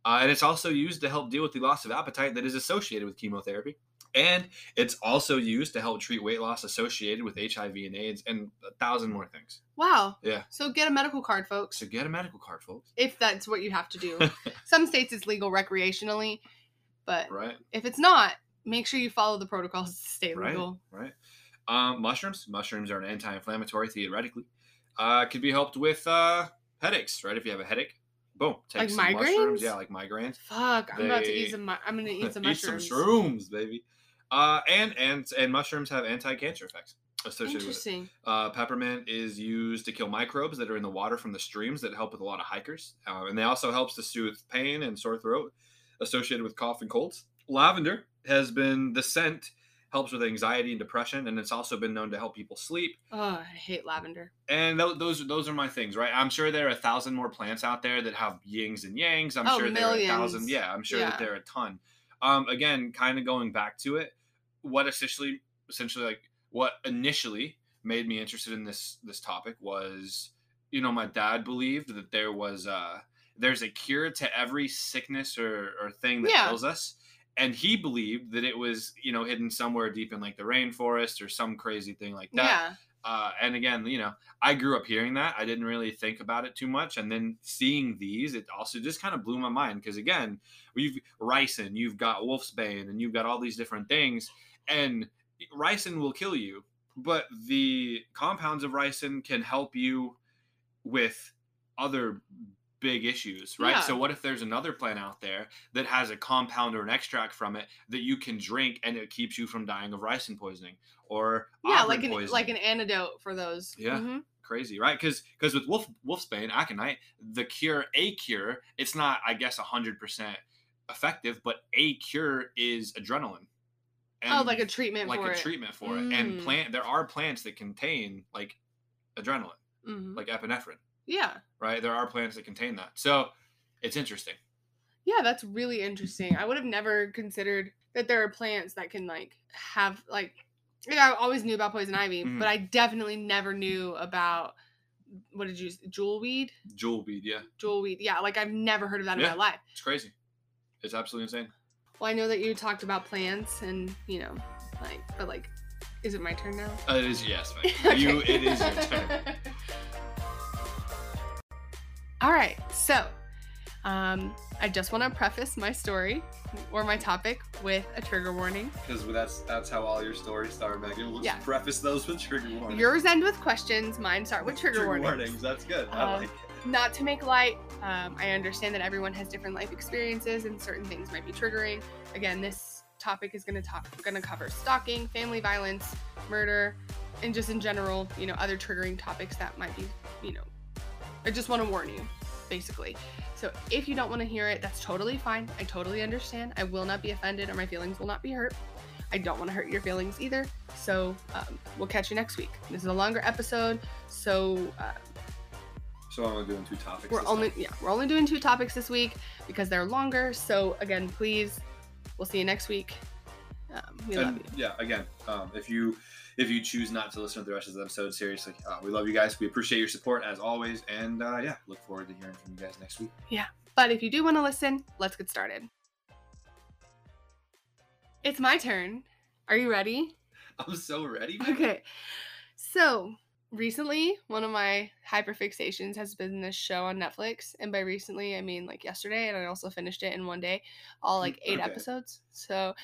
Uh, 0.04 0.18
and 0.22 0.30
it's 0.30 0.42
also 0.42 0.70
used 0.70 1.00
to 1.02 1.08
help 1.08 1.30
deal 1.30 1.42
with 1.42 1.52
the 1.52 1.60
loss 1.60 1.84
of 1.84 1.90
appetite 1.92 2.34
that 2.34 2.44
is 2.46 2.54
associated 2.54 3.06
with 3.06 3.16
chemotherapy. 3.16 3.76
And 4.14 4.48
it's 4.76 4.94
also 5.02 5.36
used 5.36 5.72
to 5.74 5.80
help 5.80 6.00
treat 6.00 6.22
weight 6.22 6.40
loss 6.40 6.64
associated 6.64 7.22
with 7.24 7.36
HIV 7.36 7.74
and 7.76 7.94
AIDS 7.94 8.22
and 8.26 8.50
a 8.66 8.72
thousand 8.74 9.12
more 9.12 9.26
things. 9.26 9.60
Wow. 9.76 10.16
Yeah. 10.22 10.42
So 10.48 10.72
get 10.72 10.88
a 10.88 10.90
medical 10.90 11.22
card, 11.22 11.46
folks, 11.46 11.78
So 11.78 11.86
get 11.86 12.06
a 12.06 12.08
medical 12.08 12.38
card, 12.38 12.62
folks. 12.62 12.90
if 12.96 13.18
that's 13.18 13.46
what 13.46 13.62
you 13.62 13.70
have 13.70 13.88
to 13.90 13.98
do. 13.98 14.18
Some 14.64 14.86
states 14.86 15.12
it's 15.12 15.26
legal 15.26 15.50
recreationally, 15.50 16.40
but 17.04 17.30
right? 17.30 17.56
if 17.72 17.84
it's 17.84 17.98
not, 17.98 18.32
make 18.64 18.86
sure 18.86 18.98
you 18.98 19.10
follow 19.10 19.38
the 19.38 19.46
protocols 19.46 20.00
to 20.00 20.08
stay 20.08 20.34
Right. 20.34 20.50
legal. 20.50 20.80
right? 20.90 21.12
Um, 21.68 22.00
mushrooms. 22.02 22.46
Mushrooms 22.48 22.90
are 22.90 22.98
an 22.98 23.04
anti-inflammatory 23.10 23.88
theoretically. 23.90 24.44
Uh, 24.98 25.26
could 25.26 25.42
be 25.42 25.50
helped 25.52 25.76
with 25.76 26.06
uh, 26.06 26.46
headaches, 26.78 27.22
right? 27.24 27.36
If 27.36 27.44
you 27.44 27.50
have 27.52 27.60
a 27.60 27.64
headache, 27.64 27.94
boom, 28.36 28.56
take 28.70 28.80
Like 28.80 28.90
some 28.90 29.12
mushrooms. 29.12 29.60
migraines? 29.60 29.62
Yeah, 29.62 29.74
like 29.74 29.90
migraines. 29.90 30.38
Fuck, 30.38 30.90
I'm 30.94 31.04
about 31.06 31.24
to 31.24 31.30
They- 31.30 31.34
eat 31.36 31.50
some. 31.50 31.68
I'm 31.68 31.96
gonna 31.96 32.08
eat 32.08 32.32
some 32.32 32.42
Eat 32.44 32.48
mushrooms. 32.48 32.88
some 32.88 32.98
shrooms, 32.98 33.50
baby. 33.50 33.84
Uh, 34.30 34.60
and 34.68 34.96
and 34.98 35.26
and 35.38 35.50
mushrooms 35.52 35.88
have 35.90 36.04
anti-cancer 36.04 36.66
effects 36.66 36.96
associated 37.24 37.54
with 37.54 37.62
it. 37.62 37.66
Interesting. 37.90 38.10
Uh, 38.24 38.50
peppermint 38.50 39.08
is 39.08 39.38
used 39.40 39.84
to 39.86 39.92
kill 39.92 40.08
microbes 40.08 40.58
that 40.58 40.70
are 40.70 40.76
in 40.76 40.82
the 40.82 40.90
water 40.90 41.16
from 41.18 41.32
the 41.32 41.38
streams 41.38 41.80
that 41.80 41.94
help 41.94 42.12
with 42.12 42.20
a 42.20 42.24
lot 42.24 42.38
of 42.40 42.46
hikers, 42.46 42.94
uh, 43.06 43.24
and 43.28 43.36
they 43.38 43.42
also 43.42 43.72
helps 43.72 43.94
to 43.94 44.02
soothe 44.02 44.36
pain 44.50 44.82
and 44.82 44.98
sore 44.98 45.18
throat 45.18 45.52
associated 46.00 46.42
with 46.44 46.54
cough 46.56 46.80
and 46.80 46.90
colds. 46.90 47.24
Lavender 47.48 48.04
has 48.26 48.50
been 48.50 48.92
the 48.92 49.02
scent 49.02 49.50
helps 49.90 50.12
with 50.12 50.22
anxiety 50.22 50.70
and 50.72 50.78
depression, 50.78 51.26
and 51.26 51.38
it's 51.38 51.50
also 51.50 51.78
been 51.78 51.94
known 51.94 52.10
to 52.10 52.18
help 52.18 52.36
people 52.36 52.56
sleep. 52.56 52.98
Oh, 53.10 53.18
I 53.40 53.42
hate 53.44 53.86
lavender. 53.86 54.30
And 54.46 54.78
th- 54.78 54.98
those 54.98 55.26
those 55.26 55.48
are 55.48 55.54
my 55.54 55.66
things, 55.68 55.96
right? 55.96 56.10
I'm 56.14 56.28
sure 56.28 56.50
there 56.50 56.66
are 56.66 56.72
a 56.72 56.74
thousand 56.76 57.14
more 57.14 57.30
plants 57.30 57.64
out 57.64 57.80
there 57.82 58.02
that 58.02 58.12
have 58.14 58.38
yings 58.44 58.84
and 58.84 58.94
yangs. 58.96 59.36
I'm 59.38 59.48
Oh, 59.48 59.58
sure 59.58 59.70
there 59.70 59.86
are 59.86 59.88
a 59.88 59.96
millions. 59.96 60.10
thousand. 60.10 60.50
Yeah, 60.50 60.70
I'm 60.70 60.82
sure 60.82 60.98
Yeah. 61.00 61.10
that 61.10 61.18
there 61.18 61.32
are 61.32 61.36
a 61.36 61.40
ton. 61.40 61.80
Um, 62.20 62.48
again, 62.48 62.92
kind 62.92 63.18
of 63.18 63.24
going 63.24 63.50
back 63.52 63.78
to 63.78 63.96
it, 63.96 64.12
what 64.62 64.86
essentially, 64.88 65.42
essentially, 65.68 66.04
like 66.04 66.30
what 66.50 66.74
initially 66.84 67.58
made 67.82 68.08
me 68.08 68.18
interested 68.20 68.52
in 68.52 68.64
this 68.64 68.98
this 69.02 69.20
topic 69.20 69.56
was, 69.60 70.32
you 70.70 70.80
know, 70.80 70.92
my 70.92 71.06
dad 71.06 71.44
believed 71.44 71.94
that 71.94 72.10
there 72.10 72.32
was 72.32 72.66
uh 72.66 73.00
there's 73.36 73.62
a 73.62 73.68
cure 73.68 74.10
to 74.10 74.38
every 74.38 74.68
sickness 74.68 75.38
or 75.38 75.72
or 75.80 75.90
thing 75.90 76.22
that 76.22 76.34
Yeah. 76.34 76.44
ails 76.44 76.64
us. 76.64 76.96
And 77.36 77.54
he 77.54 77.76
believed 77.76 78.32
that 78.32 78.42
it 78.44 78.58
was, 78.58 78.92
you 79.02 79.12
know, 79.12 79.24
hidden 79.24 79.50
somewhere 79.50 79.92
deep 79.92 80.12
in 80.12 80.20
like 80.20 80.36
the 80.36 80.42
rainforest 80.42 81.24
or 81.24 81.28
some 81.28 81.56
crazy 81.56 81.94
thing 81.94 82.12
like 82.14 82.32
that 82.34 82.60
Yeah. 82.60 82.76
uh, 83.04 83.30
and 83.40 83.54
again, 83.54 83.86
you 83.86 83.96
know, 83.96 84.12
I 84.42 84.54
grew 84.54 84.76
up 84.76 84.84
hearing 84.84 85.14
that. 85.14 85.34
I 85.38 85.44
didn't 85.44 85.64
really 85.64 85.92
think 85.92 86.18
about 86.20 86.44
it 86.44 86.56
too 86.56 86.66
much, 86.66 86.96
and 86.96 87.10
then 87.10 87.38
seeing 87.42 87.96
these, 87.96 88.34
it 88.34 88.46
also 88.50 88.80
just 88.80 89.00
kind 89.00 89.14
of 89.14 89.24
blew 89.24 89.38
my 89.38 89.48
mind 89.48 89.80
because 89.80 89.96
again, 89.96 90.40
we've 90.74 90.98
ricin, 91.20 91.76
you've 91.76 91.96
got 91.96 92.22
wolfsbane, 92.22 92.88
and 92.90 93.00
you've 93.00 93.12
got 93.12 93.24
all 93.24 93.38
these 93.38 93.56
different 93.56 93.88
things, 93.88 94.28
and 94.68 95.08
ricin 95.54 95.98
will 95.98 96.12
kill 96.12 96.34
you, 96.36 96.64
but 96.96 97.26
the 97.46 98.04
compounds 98.14 98.64
of 98.64 98.72
ricin 98.72 99.24
can 99.24 99.42
help 99.42 99.74
you 99.76 100.16
with 100.84 101.32
other 101.78 102.20
big 102.80 103.04
issues, 103.04 103.58
right? 103.58 103.70
Yeah. 103.72 103.80
So 103.80 103.96
what 103.96 104.10
if 104.10 104.22
there's 104.22 104.42
another 104.42 104.72
plant 104.72 104.98
out 104.98 105.20
there 105.20 105.48
that 105.72 105.86
has 105.86 106.10
a 106.10 106.16
compound 106.16 106.76
or 106.76 106.82
an 106.82 106.90
extract 106.90 107.32
from 107.34 107.56
it 107.56 107.66
that 107.88 108.02
you 108.02 108.16
can 108.16 108.38
drink 108.38 108.78
and 108.84 108.96
it 108.96 109.10
keeps 109.10 109.36
you 109.36 109.46
from 109.48 109.66
dying 109.66 109.92
of 109.92 110.00
ricin 110.00 110.38
poisoning 110.38 110.76
or 111.08 111.48
Yeah, 111.64 111.82
like 111.84 112.04
an 112.04 112.10
poisoning? 112.10 112.32
like 112.32 112.48
an 112.48 112.56
antidote 112.56 113.20
for 113.20 113.34
those. 113.34 113.74
Yeah. 113.78 113.98
Mhm. 113.98 114.24
crazy, 114.42 114.78
right? 114.80 114.98
Because 114.98 115.24
because 115.38 115.52
with 115.54 115.66
wolf 115.66 115.86
wolfsbane, 116.06 116.50
aconite, 116.50 116.96
the 117.20 117.44
cure, 117.44 117.84
a 117.94 118.14
cure, 118.14 118.62
it's 118.78 118.94
not, 118.94 119.20
I 119.26 119.34
guess, 119.34 119.58
hundred 119.58 119.98
percent 120.00 120.38
effective, 120.88 121.42
but 121.44 121.66
a 121.74 121.96
cure 121.96 122.52
is 122.56 122.94
adrenaline. 122.94 123.47
Oh, 124.24 124.42
like 124.44 124.58
a 124.58 124.66
treatment 124.66 125.08
for 125.08 125.14
it. 125.16 125.20
like 125.20 125.28
a 125.30 125.32
it. 125.32 125.38
treatment 125.38 125.74
for 125.74 125.96
it. 125.96 126.12
And 126.12 126.40
Mm. 126.40 126.42
plant, 126.42 126.72
there 126.72 126.84
are 126.84 127.04
plants 127.04 127.42
that 127.42 127.56
contain 127.56 128.24
like 128.34 128.58
adrenaline, 129.16 129.52
Mhm. 129.86 130.16
like 130.16 130.26
epinephrine, 130.28 130.78
Yeah. 131.06 131.38
right? 131.60 131.80
There 131.82 131.94
are 131.94 132.06
plants 132.06 132.36
that 132.36 132.44
contain 132.44 132.76
that, 132.76 132.98
so 132.98 133.32
it's 133.82 133.96
interesting. 133.96 134.34
Yeah, 135.04 135.22
that's 135.22 135.44
really 135.44 135.80
interesting. 135.80 136.36
I 136.36 136.44
would 136.44 136.56
have 136.56 136.66
never 136.66 137.08
considered 137.12 137.72
that 137.94 138.08
there 138.08 138.22
are 138.22 138.28
plants 138.28 138.74
that 138.74 138.90
can 138.90 139.06
like 139.06 139.38
have 139.52 140.02
like 140.08 140.44
like 140.86 140.98
I 140.98 141.10
always 141.12 141.42
knew 141.44 141.54
about 141.54 141.72
poison 141.72 141.94
ivy, 141.94 142.24
Mhm. 142.24 142.38
but 142.38 142.46
I 142.48 142.56
definitely 142.56 143.16
never 143.16 143.52
knew 143.52 143.94
about 143.96 144.54
what 145.32 145.46
did 145.46 145.58
you 145.58 145.70
jewel 145.88 146.20
weed? 146.20 146.52
Jewel 146.74 147.02
weed, 147.04 147.24
yeah. 147.24 147.42
Jewel 147.56 147.80
weed. 147.82 148.00
Yeah, 148.00 148.20
like 148.20 148.36
I've 148.36 148.50
never 148.50 148.86
heard 148.88 149.00
of 149.00 149.06
that 149.06 149.18
Yeah. 149.18 149.32
in 149.32 149.38
my 149.38 149.44
life. 149.46 149.60
It's 149.72 149.80
crazy. 149.80 150.12
It's 150.82 150.94
absolutely 150.94 151.24
insane. 151.24 151.52
Well, 151.98 152.10
I 152.10 152.12
know 152.14 152.28
that 152.28 152.40
you 152.40 152.54
talked 152.54 152.82
about 152.82 153.04
plants 153.04 153.62
and, 153.62 153.94
you 154.06 154.20
know, 154.20 154.34
like 154.80 155.00
but 155.16 155.28
like 155.28 155.48
is 156.04 156.14
it 156.14 156.20
my 156.20 156.32
turn 156.34 156.56
now? 156.56 156.70
Uh, 156.88 156.94
it 156.96 157.04
is 157.04 157.26
yes, 157.26 157.52
man. 157.84 157.98
You 157.98 158.20
it 158.20 158.44
is 158.44 158.60
your 158.60 158.70
turn. 158.70 159.08
All 162.20 162.32
right. 162.32 162.56
So, 162.72 163.04
um 163.84 164.34
I 164.60 164.68
just 164.68 164.90
want 164.90 165.04
to 165.04 165.10
preface 165.10 165.56
my 165.56 165.70
story 165.70 166.20
or 166.72 166.82
my 166.82 166.96
topic 166.96 167.40
with 167.62 167.86
a 167.96 168.02
trigger 168.02 168.32
warning. 168.32 168.70
Because 168.86 169.06
that's 169.06 169.40
that's 169.40 169.68
how 169.70 169.82
all 169.82 170.02
your 170.02 170.14
stories 170.14 170.52
start, 170.52 170.80
Megan. 170.80 171.12
We'll 171.12 171.24
Yeah. 171.24 171.34
just 171.34 171.44
preface 171.44 171.78
those 171.80 172.06
with 172.08 172.20
trigger 172.20 172.48
warnings. 172.58 172.80
Yours 172.80 173.04
end 173.04 173.22
with 173.22 173.38
questions, 173.40 173.98
mine 173.98 174.24
start 174.26 174.44
with 174.44 174.56
trigger, 174.60 174.86
warnings. 174.86 175.04
trigger 175.06 175.16
warnings. 175.16 175.42
Warnings. 175.42 175.42
That's 175.42 175.64
good. 175.64 175.88
I 175.92 176.02
Um, 176.02 176.20
like 176.22 176.28
it. 176.28 176.34
Not 176.66 176.92
to 176.94 177.04
make 177.04 177.24
light, 177.24 177.56
um, 177.82 178.16
I 178.18 178.30
understand 178.30 178.74
that 178.74 178.80
everyone 178.80 179.12
has 179.14 179.28
different 179.28 179.54
life 179.54 179.72
experiences 179.72 180.44
and 180.44 180.60
certain 180.60 180.84
things 180.84 181.12
might 181.12 181.24
be 181.24 181.32
triggering. 181.32 181.82
Again, 182.14 182.40
this 182.40 182.84
topic 182.98 183.34
is 183.34 183.44
going 183.44 183.54
to 183.54 183.62
talk 183.62 183.86
going 184.02 184.14
to 184.14 184.20
cover 184.20 184.48
stalking, 184.48 185.06
family 185.08 185.40
violence, 185.40 185.94
murder, 186.28 186.74
and 187.22 187.32
just 187.32 187.48
in 187.48 187.60
general, 187.60 188.08
you 188.18 188.26
know, 188.26 188.34
other 188.34 188.56
triggering 188.56 188.98
topics 188.98 189.36
that 189.36 189.56
might 189.58 189.74
be, 189.76 189.84
you 190.22 190.32
know, 190.32 190.42
I 191.24 191.30
just 191.30 191.48
want 191.48 191.62
to 191.62 191.68
warn 191.68 191.88
you, 191.88 192.00
basically. 192.48 192.96
So 193.34 193.52
if 193.70 193.88
you 193.88 193.94
don't 193.94 194.10
want 194.10 194.20
to 194.20 194.26
hear 194.26 194.48
it, 194.48 194.60
that's 194.60 194.80
totally 194.82 195.16
fine. 195.16 195.48
I 195.60 195.64
totally 195.64 196.02
understand. 196.02 196.54
I 196.56 196.64
will 196.64 196.84
not 196.84 197.02
be 197.02 197.12
offended 197.12 197.48
or 197.50 197.54
my 197.54 197.66
feelings 197.66 197.98
will 197.98 198.06
not 198.06 198.22
be 198.22 198.32
hurt. 198.32 198.54
I 199.10 199.18
don't 199.18 199.38
want 199.38 199.48
to 199.48 199.54
hurt 199.54 199.68
your 199.68 199.80
feelings 199.80 200.20
either. 200.20 200.44
So 200.76 201.14
um, 201.34 201.58
we'll 201.78 201.88
catch 201.88 202.10
you 202.10 202.16
next 202.16 202.36
week. 202.36 202.50
This 202.70 202.82
is 202.82 202.88
a 202.88 202.92
longer 202.92 203.20
episode, 203.24 203.80
so 204.06 204.70
uh, 204.78 204.92
So 206.18 206.24
I'm 206.24 206.32
only 206.32 206.46
doing 206.46 206.64
two 206.64 206.74
topics. 206.74 207.12
we're 207.12 207.24
only 207.26 207.50
time. 207.50 207.60
yeah 207.60 207.68
we're 207.80 207.92
only 207.92 208.08
doing 208.08 208.26
two 208.26 208.40
topics 208.40 208.74
this 208.74 208.90
week 208.90 209.14
because 209.46 209.68
they're 209.68 209.84
longer. 209.84 210.32
So 210.32 210.76
again, 210.80 211.08
please, 211.08 211.60
we'll 212.16 212.26
see 212.26 212.38
you 212.38 212.44
next 212.44 212.68
week. 212.68 212.94
Um, 213.72 213.82
we 214.08 214.16
love 214.16 214.36
you. 214.36 214.42
yeah, 214.56 214.72
again, 214.80 215.04
um, 215.28 215.52
if 215.54 215.70
you 215.70 215.96
if 216.36 216.50
you 216.50 216.60
choose 216.60 216.90
not 216.90 217.12
to 217.12 217.20
listen 217.20 217.44
to 217.44 217.48
the 217.48 217.54
rest 217.54 217.68
of 217.68 217.74
the 217.74 217.82
episode, 217.82 218.12
seriously, 218.12 218.52
uh, 218.68 218.78
we 218.82 218.90
love 218.90 219.06
you 219.06 219.14
guys. 219.14 219.38
We 219.38 219.46
appreciate 219.46 219.78
your 219.78 219.86
support 219.86 220.24
as 220.24 220.40
always, 220.40 220.82
and 220.88 221.22
uh, 221.22 221.36
yeah, 221.36 221.54
look 221.68 221.78
forward 221.86 222.08
to 222.08 222.14
hearing 222.14 222.34
from 222.34 222.54
you 222.54 222.66
guys 222.66 222.74
next 222.80 222.98
week. 222.98 223.10
Yeah, 223.28 223.44
but 223.76 223.92
if 223.92 224.02
you 224.02 224.10
do 224.10 224.24
want 224.24 224.36
to 224.38 224.42
listen, 224.42 224.82
let's 224.98 225.14
get 225.14 225.30
started. 225.30 225.68
It's 228.24 228.40
my 228.40 228.56
turn. 228.56 229.04
Are 229.46 229.56
you 229.56 229.70
ready? 229.70 230.16
I'm 230.58 230.74
so 230.74 231.04
ready. 231.04 231.38
man. 231.38 231.52
Okay. 231.52 231.82
So 232.56 233.14
recently, 233.50 234.16
one 234.28 234.44
of 234.44 234.50
my 234.50 234.90
hyperfixations 235.10 235.96
has 235.96 236.14
been 236.14 236.40
this 236.40 236.54
show 236.54 236.84
on 236.84 236.98
Netflix. 236.98 237.54
And 237.60 237.72
by 237.72 237.80
recently, 237.80 238.36
I 238.36 238.40
mean 238.40 238.66
like 238.66 238.84
yesterday. 238.84 239.28
And 239.28 239.36
I 239.36 239.46
also 239.46 239.70
finished 239.70 240.02
it 240.02 240.14
in 240.14 240.26
one 240.26 240.40
day, 240.40 240.62
all 241.02 241.18
like 241.18 241.38
eight 241.44 241.58
Okay. 241.60 241.70
episodes. 241.70 242.20
So 242.32 242.74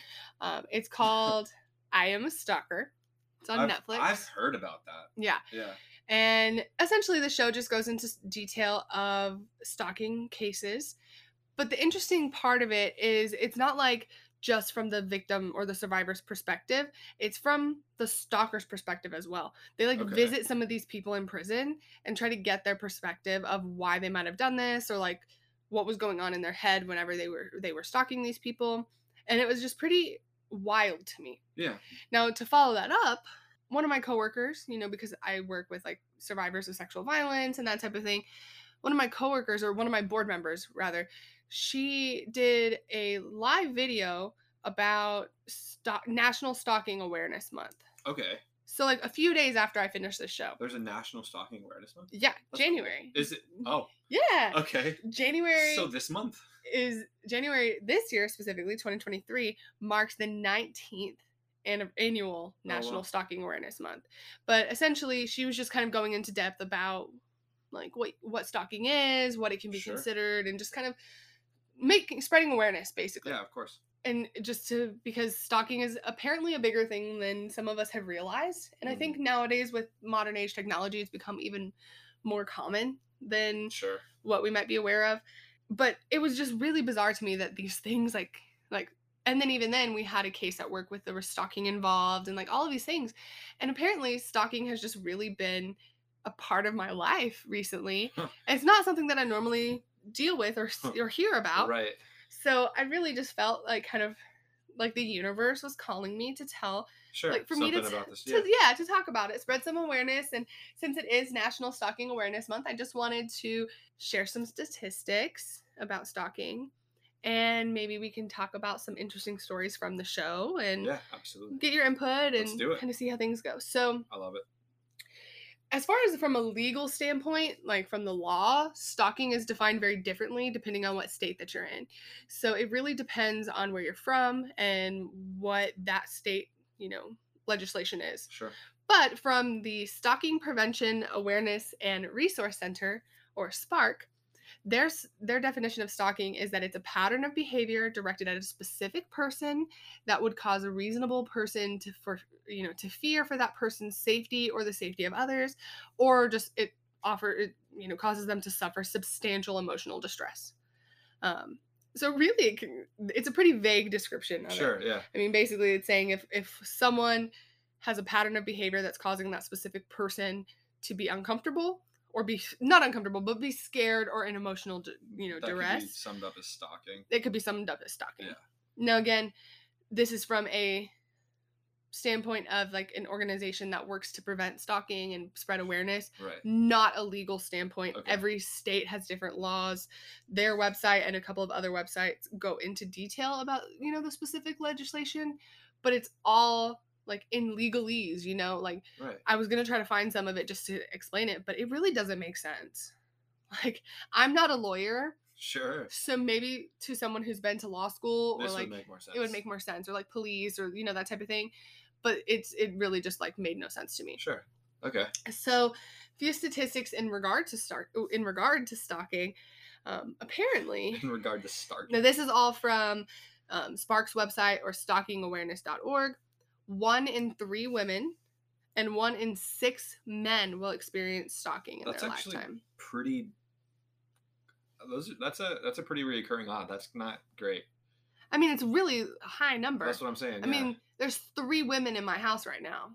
um, 0.40 0.64
it's 0.70 0.88
called 0.88 1.48
I 1.92 2.06
Am 2.08 2.24
a 2.24 2.30
Stalker. 2.30 2.92
It's 3.40 3.50
on 3.50 3.60
I've, 3.60 3.70
Netflix. 3.70 3.98
I've 4.00 4.24
heard 4.34 4.54
about 4.54 4.84
that. 4.86 5.10
yeah. 5.16 5.38
Yeah. 5.52 5.72
And 6.08 6.64
essentially, 6.80 7.20
the 7.20 7.30
show 7.30 7.50
just 7.50 7.70
goes 7.70 7.88
into 7.88 8.08
detail 8.28 8.84
of 8.94 9.40
stalking 9.62 10.28
cases. 10.30 10.96
But 11.56 11.70
the 11.70 11.80
interesting 11.80 12.30
part 12.32 12.62
of 12.62 12.72
it 12.72 12.98
is 12.98 13.32
it's 13.32 13.56
not 13.56 13.76
like 13.76 14.08
just 14.44 14.74
from 14.74 14.90
the 14.90 15.00
victim 15.00 15.52
or 15.54 15.64
the 15.64 15.74
survivor's 15.74 16.20
perspective, 16.20 16.88
it's 17.18 17.38
from 17.38 17.80
the 17.96 18.06
stalker's 18.06 18.66
perspective 18.66 19.14
as 19.14 19.26
well. 19.26 19.54
They 19.78 19.86
like 19.86 20.02
Okay. 20.02 20.14
visit 20.14 20.44
some 20.44 20.60
of 20.60 20.68
these 20.68 20.84
people 20.84 21.14
in 21.14 21.26
prison 21.26 21.78
and 22.04 22.14
try 22.14 22.28
to 22.28 22.36
get 22.36 22.62
their 22.62 22.76
perspective 22.76 23.42
of 23.44 23.64
why 23.64 23.98
they 23.98 24.10
might 24.10 24.26
have 24.26 24.36
done 24.36 24.54
this 24.54 24.90
or 24.90 24.98
like 24.98 25.22
what 25.70 25.86
was 25.86 25.96
going 25.96 26.20
on 26.20 26.34
in 26.34 26.42
their 26.42 26.52
head 26.52 26.86
whenever 26.86 27.16
they 27.16 27.28
were 27.28 27.52
they 27.62 27.72
were 27.72 27.82
stalking 27.82 28.22
these 28.22 28.38
people. 28.38 28.86
And 29.28 29.40
it 29.40 29.48
was 29.48 29.62
just 29.62 29.78
pretty 29.78 30.18
wild 30.50 31.06
to 31.06 31.22
me. 31.22 31.40
Yeah. 31.56 31.76
Now, 32.12 32.28
to 32.28 32.44
follow 32.44 32.74
that 32.74 32.90
up, 33.06 33.24
one 33.70 33.82
of 33.82 33.88
my 33.88 33.98
coworkers, 33.98 34.66
you 34.68 34.78
know, 34.78 34.90
because 34.90 35.14
I 35.22 35.40
work 35.40 35.68
with 35.70 35.82
like 35.86 36.00
survivors 36.18 36.68
of 36.68 36.76
sexual 36.76 37.02
violence 37.02 37.58
and 37.58 37.66
that 37.66 37.80
type 37.80 37.94
of 37.94 38.02
thing, 38.04 38.24
one 38.82 38.92
of 38.92 38.98
my 38.98 39.08
coworkers, 39.08 39.62
or 39.62 39.72
one 39.72 39.86
of 39.86 39.90
my 39.90 40.02
board 40.02 40.28
members 40.28 40.68
rather, 40.74 41.08
she 41.56 42.26
did 42.32 42.80
a 42.92 43.20
live 43.20 43.70
video 43.70 44.34
about 44.64 45.28
stalk- 45.46 46.08
National 46.08 46.52
Stalking 46.52 47.00
Awareness 47.00 47.52
Month. 47.52 47.76
Okay. 48.08 48.40
So, 48.66 48.84
like 48.84 49.00
a 49.04 49.08
few 49.08 49.32
days 49.34 49.54
after 49.54 49.78
I 49.78 49.86
finished 49.86 50.18
the 50.18 50.26
show. 50.26 50.54
There's 50.58 50.74
a 50.74 50.80
National 50.80 51.22
Stalking 51.22 51.62
Awareness 51.62 51.94
Month. 51.94 52.08
Yeah, 52.10 52.30
That's 52.30 52.40
cool. 52.50 52.58
January. 52.58 53.12
Is 53.14 53.30
it? 53.30 53.42
Mm-hmm. 53.54 53.68
Oh, 53.68 53.86
Yeah. 54.08 54.52
okay. 54.56 54.96
January 55.08 55.76
So 55.76 55.86
this 55.86 56.10
month. 56.10 56.40
is 56.72 57.04
January 57.28 57.78
this 57.84 58.10
year 58.12 58.26
specifically 58.26 58.74
2023 58.74 59.56
marks 59.80 60.16
the 60.16 60.26
19th 60.26 61.18
an- 61.66 61.92
annual 61.96 62.52
oh, 62.52 62.68
National 62.68 62.96
wow. 62.96 63.02
Stalking 63.02 63.42
Awareness 63.44 63.78
Month. 63.78 64.06
But 64.44 64.72
essentially 64.72 65.28
she 65.28 65.46
was 65.46 65.56
just 65.56 65.70
kind 65.70 65.84
of 65.84 65.92
going 65.92 66.14
into 66.14 66.32
depth 66.32 66.60
about 66.60 67.10
like 67.70 67.94
what 67.94 68.10
what 68.22 68.46
stalking 68.48 68.86
is, 68.86 69.38
what 69.38 69.52
it 69.52 69.60
can 69.60 69.70
be 69.70 69.78
Sure. 69.78 69.94
considered 69.94 70.48
and 70.48 70.58
just 70.58 70.72
kind 70.72 70.86
of 70.88 70.94
making 71.78 72.20
spreading 72.20 72.52
awareness 72.52 72.92
basically. 72.92 73.32
Yeah, 73.32 73.40
of 73.42 73.50
course. 73.50 73.80
And 74.04 74.28
just 74.42 74.68
to 74.68 74.98
because 75.02 75.38
stalking 75.38 75.80
is 75.80 75.98
apparently 76.04 76.54
a 76.54 76.58
bigger 76.58 76.86
thing 76.86 77.18
than 77.20 77.48
some 77.48 77.68
of 77.68 77.78
us 77.78 77.90
have 77.90 78.06
realized. 78.06 78.74
And 78.82 78.90
I 78.90 78.94
Mhm. 78.94 78.98
think 78.98 79.18
nowadays 79.18 79.72
with 79.72 79.88
modern 80.02 80.36
age 80.36 80.54
technology 80.54 81.00
it's 81.00 81.10
become 81.10 81.40
even 81.40 81.72
more 82.22 82.44
common 82.44 82.98
than 83.20 83.70
Sure. 83.70 84.00
what 84.22 84.42
we 84.42 84.50
might 84.50 84.68
be 84.68 84.76
aware 84.76 85.04
of 85.06 85.20
but 85.70 85.98
it 86.10 86.18
was 86.18 86.36
just 86.36 86.52
really 86.54 86.82
bizarre 86.82 87.12
to 87.14 87.24
me 87.24 87.36
that 87.36 87.56
these 87.56 87.78
things 87.80 88.14
like 88.14 88.36
like 88.70 88.90
and 89.26 89.40
then 89.40 89.50
even 89.50 89.70
then 89.70 89.94
we 89.94 90.02
had 90.02 90.26
a 90.26 90.30
case 90.30 90.60
at 90.60 90.70
work 90.70 90.90
with 90.90 91.04
there 91.04 91.14
was 91.14 91.28
stalking 91.28 91.66
involved 91.66 92.28
and 92.28 92.36
like 92.36 92.50
all 92.52 92.64
of 92.64 92.70
these 92.70 92.84
things 92.84 93.14
and 93.60 93.70
apparently 93.70 94.18
stalking 94.18 94.66
has 94.66 94.80
just 94.80 94.96
really 94.96 95.30
been 95.30 95.76
a 96.26 96.30
part 96.32 96.66
of 96.66 96.74
my 96.74 96.90
life 96.90 97.44
recently 97.48 98.12
Huh. 98.16 98.28
it's 98.48 98.64
not 98.64 98.84
something 98.84 99.06
that 99.06 99.18
i 99.18 99.24
normally 99.24 99.84
deal 100.12 100.36
with 100.36 100.58
or 100.58 100.70
or 100.98 101.08
hear 101.08 101.32
about 101.34 101.68
Right. 101.68 101.92
so 102.28 102.68
i 102.76 102.82
really 102.82 103.14
just 103.14 103.34
felt 103.34 103.64
like 103.66 103.86
kind 103.86 104.02
of 104.04 104.14
like 104.76 104.94
the 104.94 105.02
universe 105.02 105.62
was 105.62 105.76
calling 105.76 106.18
me 106.18 106.34
to 106.34 106.44
tell 106.46 106.88
Sure. 107.12 107.30
like 107.30 107.46
for 107.46 107.54
me 107.54 107.70
to, 107.70 107.78
about 107.78 108.10
this. 108.10 108.24
to 108.24 108.32
Yeah. 108.44 108.56
yeah. 108.70 108.74
to 108.74 108.84
talk 108.84 109.06
about 109.08 109.30
it 109.30 109.40
spread 109.40 109.62
some 109.62 109.76
awareness 109.76 110.32
and 110.32 110.46
since 110.76 110.98
it 110.98 111.10
is 111.10 111.30
national 111.32 111.70
stalking 111.72 112.10
awareness 112.10 112.48
month 112.48 112.66
i 112.66 112.74
just 112.74 112.94
wanted 112.94 113.30
to 113.40 113.68
share 113.98 114.26
some 114.26 114.44
statistics 114.44 115.62
about 115.78 116.08
stalking 116.08 116.70
and 117.22 117.72
maybe 117.72 117.98
we 117.98 118.10
can 118.10 118.28
talk 118.28 118.54
about 118.54 118.80
some 118.82 118.96
interesting 118.98 119.38
stories 119.38 119.76
from 119.76 119.96
the 119.96 120.04
show 120.04 120.58
and 120.58 120.84
Yeah, 120.86 120.98
absolutely. 121.12 121.56
get 121.58 121.72
your 121.72 121.86
input 121.86 122.34
and 122.34 122.60
kind 122.78 122.90
of 122.90 122.96
see 122.96 123.08
how 123.08 123.16
things 123.16 123.40
go 123.40 123.58
so 123.58 124.04
I 124.12 124.16
love 124.16 124.34
it. 124.34 124.42
As 125.72 125.84
far 125.84 125.96
as 126.08 126.16
from 126.16 126.36
a 126.36 126.40
legal 126.40 126.88
standpoint, 126.88 127.56
like 127.64 127.88
from 127.88 128.04
the 128.04 128.14
law, 128.14 128.70
stalking 128.74 129.32
is 129.32 129.44
defined 129.44 129.80
very 129.80 129.96
differently 129.96 130.50
depending 130.50 130.84
on 130.84 130.94
what 130.94 131.10
state 131.10 131.38
that 131.38 131.52
you're 131.52 131.64
in. 131.64 131.86
So 132.28 132.54
it 132.54 132.70
really 132.70 132.94
depends 132.94 133.48
on 133.48 133.72
where 133.72 133.82
you're 133.82 133.94
from 133.94 134.46
and 134.56 135.08
what 135.38 135.72
that 135.84 136.08
state, 136.08 136.48
you 136.78 136.88
know, 136.88 137.16
legislation 137.46 138.00
is. 138.00 138.28
Sure. 138.30 138.52
But 138.88 139.18
from 139.18 139.62
the 139.62 139.86
Stalking 139.86 140.38
Prevention 140.38 141.06
Awareness 141.12 141.74
and 141.80 142.06
Resource 142.12 142.58
Center, 142.58 143.02
or 143.36 143.48
SPARC, 143.48 144.06
their, 144.64 144.88
their 145.20 145.40
definition 145.40 145.82
of 145.82 145.90
stalking 145.90 146.34
is 146.34 146.50
that 146.50 146.62
it's 146.62 146.76
a 146.76 146.80
pattern 146.80 147.24
of 147.24 147.34
behavior 147.34 147.90
directed 147.90 148.28
at 148.28 148.36
a 148.36 148.42
specific 148.42 149.10
person 149.10 149.66
that 150.06 150.20
would 150.20 150.36
cause 150.36 150.64
a 150.64 150.70
reasonable 150.70 151.24
person 151.24 151.78
to 151.78 151.92
for 152.02 152.18
you 152.48 152.62
know 152.62 152.72
to 152.76 152.88
fear 152.88 153.24
for 153.24 153.36
that 153.36 153.54
person's 153.54 153.96
safety 153.96 154.50
or 154.50 154.64
the 154.64 154.72
safety 154.72 155.04
of 155.04 155.12
others 155.12 155.56
or 155.98 156.28
just 156.28 156.52
it 156.56 156.72
offer 157.02 157.32
it 157.32 157.54
you 157.76 157.88
know 157.88 157.96
causes 157.96 158.26
them 158.26 158.40
to 158.40 158.50
suffer 158.50 158.82
substantial 158.84 159.58
emotional 159.58 160.00
distress 160.00 160.52
um 161.22 161.58
so 161.96 162.12
really 162.14 162.44
it 162.44 162.58
can, 162.58 162.86
it's 163.10 163.28
a 163.28 163.32
pretty 163.32 163.52
vague 163.52 163.90
description 163.90 164.44
of 164.46 164.52
it. 164.52 164.56
Sure. 164.56 164.80
Yeah. 164.80 165.00
I 165.14 165.18
mean, 165.18 165.32
basically, 165.32 165.72
it's 165.72 165.86
saying 165.86 166.10
if 166.10 166.24
if 166.30 166.58
someone 166.62 167.30
has 167.80 167.98
a 167.98 168.02
pattern 168.02 168.36
of 168.36 168.44
behavior 168.44 168.82
that's 168.82 168.98
causing 168.98 169.30
that 169.30 169.44
specific 169.44 169.88
person 169.88 170.44
to 170.82 170.94
be 170.94 171.08
uncomfortable 171.08 171.80
or 172.14 172.24
be 172.24 172.40
not 172.60 172.82
uncomfortable, 172.84 173.20
but 173.20 173.40
be 173.40 173.50
scared 173.52 174.08
or 174.10 174.24
in 174.24 174.36
emotional, 174.36 174.82
you 175.16 175.28
know, 175.28 175.34
That 175.36 175.42
could 175.42 175.46
be 175.46 175.52
duress, 175.60 175.96
summed 175.96 176.22
up 176.24 176.34
as 176.38 176.46
stalking. 176.46 177.04
it 177.10 177.20
could 177.24 177.32
be 177.32 177.40
summed 177.40 177.68
up 177.68 177.80
as 177.84 177.92
stalking. 177.92 178.26
Yeah. 178.26 178.34
Now, 178.76 178.96
again, 178.98 179.32
this 179.90 180.12
is 180.12 180.24
from 180.24 180.46
a 180.48 180.90
standpoint 181.90 182.46
of 182.48 182.72
like 182.72 182.92
an 182.96 183.06
organization 183.06 183.70
that 183.70 183.86
works 183.86 184.10
to 184.12 184.22
prevent 184.22 184.60
stalking 184.60 185.14
and 185.14 185.30
spread 185.34 185.60
awareness, 185.60 186.10
Right. 186.20 186.44
not 186.44 186.92
a 186.96 187.02
legal 187.04 187.38
standpoint. 187.38 187.96
Okay. 187.96 188.10
Every 188.10 188.38
state 188.38 188.86
has 188.88 189.06
different 189.06 189.38
laws. 189.38 189.88
Their 190.28 190.56
website 190.58 191.06
and 191.06 191.14
a 191.16 191.20
couple 191.20 191.42
of 191.42 191.50
other 191.50 191.70
websites 191.70 192.26
go 192.38 192.56
into 192.56 192.84
detail 192.86 193.40
about, 193.40 193.62
you 193.78 193.92
know, 193.92 194.02
the 194.02 194.10
specific 194.10 194.56
legislation, 194.60 195.38
but 195.82 195.92
it's 195.92 196.10
all 196.24 196.82
like 197.06 197.26
in 197.30 197.56
legalese, 197.56 198.22
you 198.24 198.34
know, 198.34 198.58
like 198.58 198.82
Right. 199.00 199.18
I 199.26 199.36
was 199.36 199.48
to 199.48 199.64
try 199.64 199.78
to 199.78 199.84
find 199.84 200.12
some 200.12 200.28
of 200.28 200.36
it 200.36 200.48
just 200.48 200.66
to 200.66 200.80
explain 200.92 201.28
it, 201.28 201.44
but 201.46 201.58
it 201.58 201.70
really 201.70 201.92
doesn't 201.92 202.18
make 202.18 202.36
sense. 202.36 202.92
Like 203.64 203.82
I'm 204.12 204.34
not 204.34 204.50
a 204.50 204.54
lawyer, 204.56 205.14
Sure. 205.36 205.86
so 205.90 206.16
maybe 206.16 206.70
to 206.80 206.94
someone 206.96 207.22
who's 207.22 207.40
been 207.40 207.58
to 207.58 207.68
law 207.68 207.88
school 207.88 208.38
or 208.40 208.48
like 208.48 208.62
would 208.68 208.70
make 208.70 208.88
more 208.88 208.98
sense. 208.98 209.16
it 209.16 209.20
would 209.20 209.30
make 209.30 209.46
more 209.46 209.58
sense 209.60 209.88
or 209.88 209.92
like 209.92 210.10
police 210.10 210.58
or 210.58 210.74
you 210.74 210.82
know 210.82 210.92
that 210.94 211.08
type 211.08 211.20
of 211.20 211.26
thing 211.28 211.50
but 212.02 212.18
it's 212.26 212.52
it 212.54 212.72
really 212.76 213.00
just 213.00 213.20
like 213.20 213.38
made 213.38 213.56
no 213.58 213.68
sense 213.68 213.96
to 213.98 214.04
me 214.04 214.16
Sure. 214.18 214.44
Okay. 214.84 215.04
so 215.30 215.72
few 216.18 216.32
statistics 216.32 216.92
in 216.94 217.10
regard 217.10 217.46
to 217.48 217.56
start 217.56 217.90
in 218.10 218.24
regard 218.24 218.66
to 218.68 218.76
stalking 218.76 219.34
um, 219.86 220.16
apparently 220.20 220.98
In 221.02 221.10
regard 221.10 221.42
to 221.42 221.48
start. 221.48 221.92
now 221.92 222.00
this 222.00 222.18
is 222.18 222.28
all 222.28 222.52
from 222.52 223.06
um, 223.50 223.76
SPARC's 223.76 224.14
website 224.14 224.58
or 224.64 224.72
stalkingawareness.org 224.72 226.12
one 226.66 227.06
in 227.06 227.34
three 227.34 227.66
women 227.66 228.14
and 228.76 228.94
one 228.94 229.14
in 229.14 229.36
six 229.36 229.96
men 230.06 230.58
will 230.58 230.70
experience 230.70 231.34
stalking 231.34 231.78
in 231.80 231.84
That's 231.86 232.02
their 232.02 232.10
actually 232.10 232.36
lifetime 232.36 232.60
pretty. 232.76 233.28
Those. 234.90 235.10
are- 235.10 235.14
That's 235.20 235.40
a 235.40 235.56
that's 235.64 235.78
a 235.78 235.82
pretty 235.82 236.02
reoccurring 236.02 236.48
odd. 236.48 236.68
That's 236.68 236.90
not 236.94 237.18
great. 237.38 237.64
i 238.32 238.38
mean 238.38 238.50
it's 238.50 238.62
really 238.62 239.02
a 239.02 239.06
high 239.28 239.56
number 239.56 239.86
That's 239.86 240.00
what 240.00 240.08
I'm 240.08 240.16
saying. 240.16 240.42
i 240.42 240.46
yeah. 240.46 240.52
mean 240.52 240.76
there's 240.98 241.16
three 241.36 241.62
women 241.62 241.96
in 241.96 242.04
my 242.04 242.18
house 242.18 242.46
right 242.46 242.62
now 242.62 242.90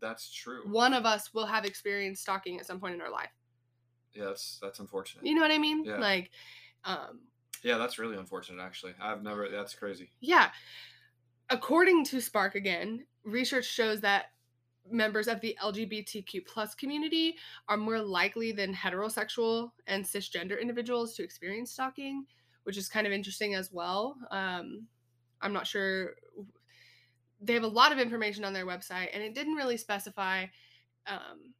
that's 0.00 0.32
true. 0.32 0.62
one 0.68 0.92
of 0.94 1.04
us 1.06 1.32
will 1.34 1.46
have 1.46 1.64
experienced 1.64 2.22
stalking 2.22 2.58
at 2.58 2.66
some 2.66 2.80
point 2.80 2.94
in 2.94 3.00
our 3.00 3.10
life. 3.10 3.30
Yeah, 4.14 4.24
that's 4.24 4.58
that's 4.60 4.80
unfortunate. 4.80 5.24
You 5.24 5.34
know 5.34 5.42
what 5.42 5.50
I 5.52 5.58
mean? 5.58 5.84
Yeah. 5.84 5.98
Like, 5.98 6.30
um, 6.84 7.20
Yeah, 7.62 7.76
that's 7.78 7.98
really 7.98 8.16
unfortunate. 8.16 8.60
Actually, 8.62 8.94
I've 9.00 9.22
never. 9.22 9.48
That's 9.48 9.74
crazy. 9.74 10.10
yeah. 10.20 10.50
According 11.50 12.04
to 12.06 12.16
SPARC 12.16 12.54
again, 12.54 13.06
research 13.24 13.66
shows 13.66 14.00
that 14.00 14.26
members 14.90 15.28
of 15.28 15.40
the 15.40 15.56
LGBTQ 15.62 16.46
plus 16.46 16.74
community 16.74 17.36
are 17.68 17.76
more 17.76 18.00
likely 18.00 18.52
than 18.52 18.74
heterosexual 18.74 19.70
and 19.86 20.04
cisgender 20.04 20.60
individuals 20.60 21.14
to 21.14 21.22
experience 21.22 21.72
stalking, 21.72 22.24
which 22.64 22.76
is 22.76 22.88
kind 22.88 23.06
of 23.06 23.12
interesting 23.12 23.54
as 23.54 23.72
well. 23.72 24.16
Um, 24.30 24.86
I'm 25.40 25.52
not 25.52 25.66
sure. 25.66 26.14
They 27.40 27.54
have 27.54 27.62
a 27.62 27.68
lot 27.68 27.92
of 27.92 27.98
information 27.98 28.44
on 28.44 28.52
their 28.52 28.66
website, 28.66 29.08
and 29.12 29.22
it 29.22 29.34
didn't 29.34 29.54
really 29.54 29.76
specify 29.76 30.46
um, 31.06 31.54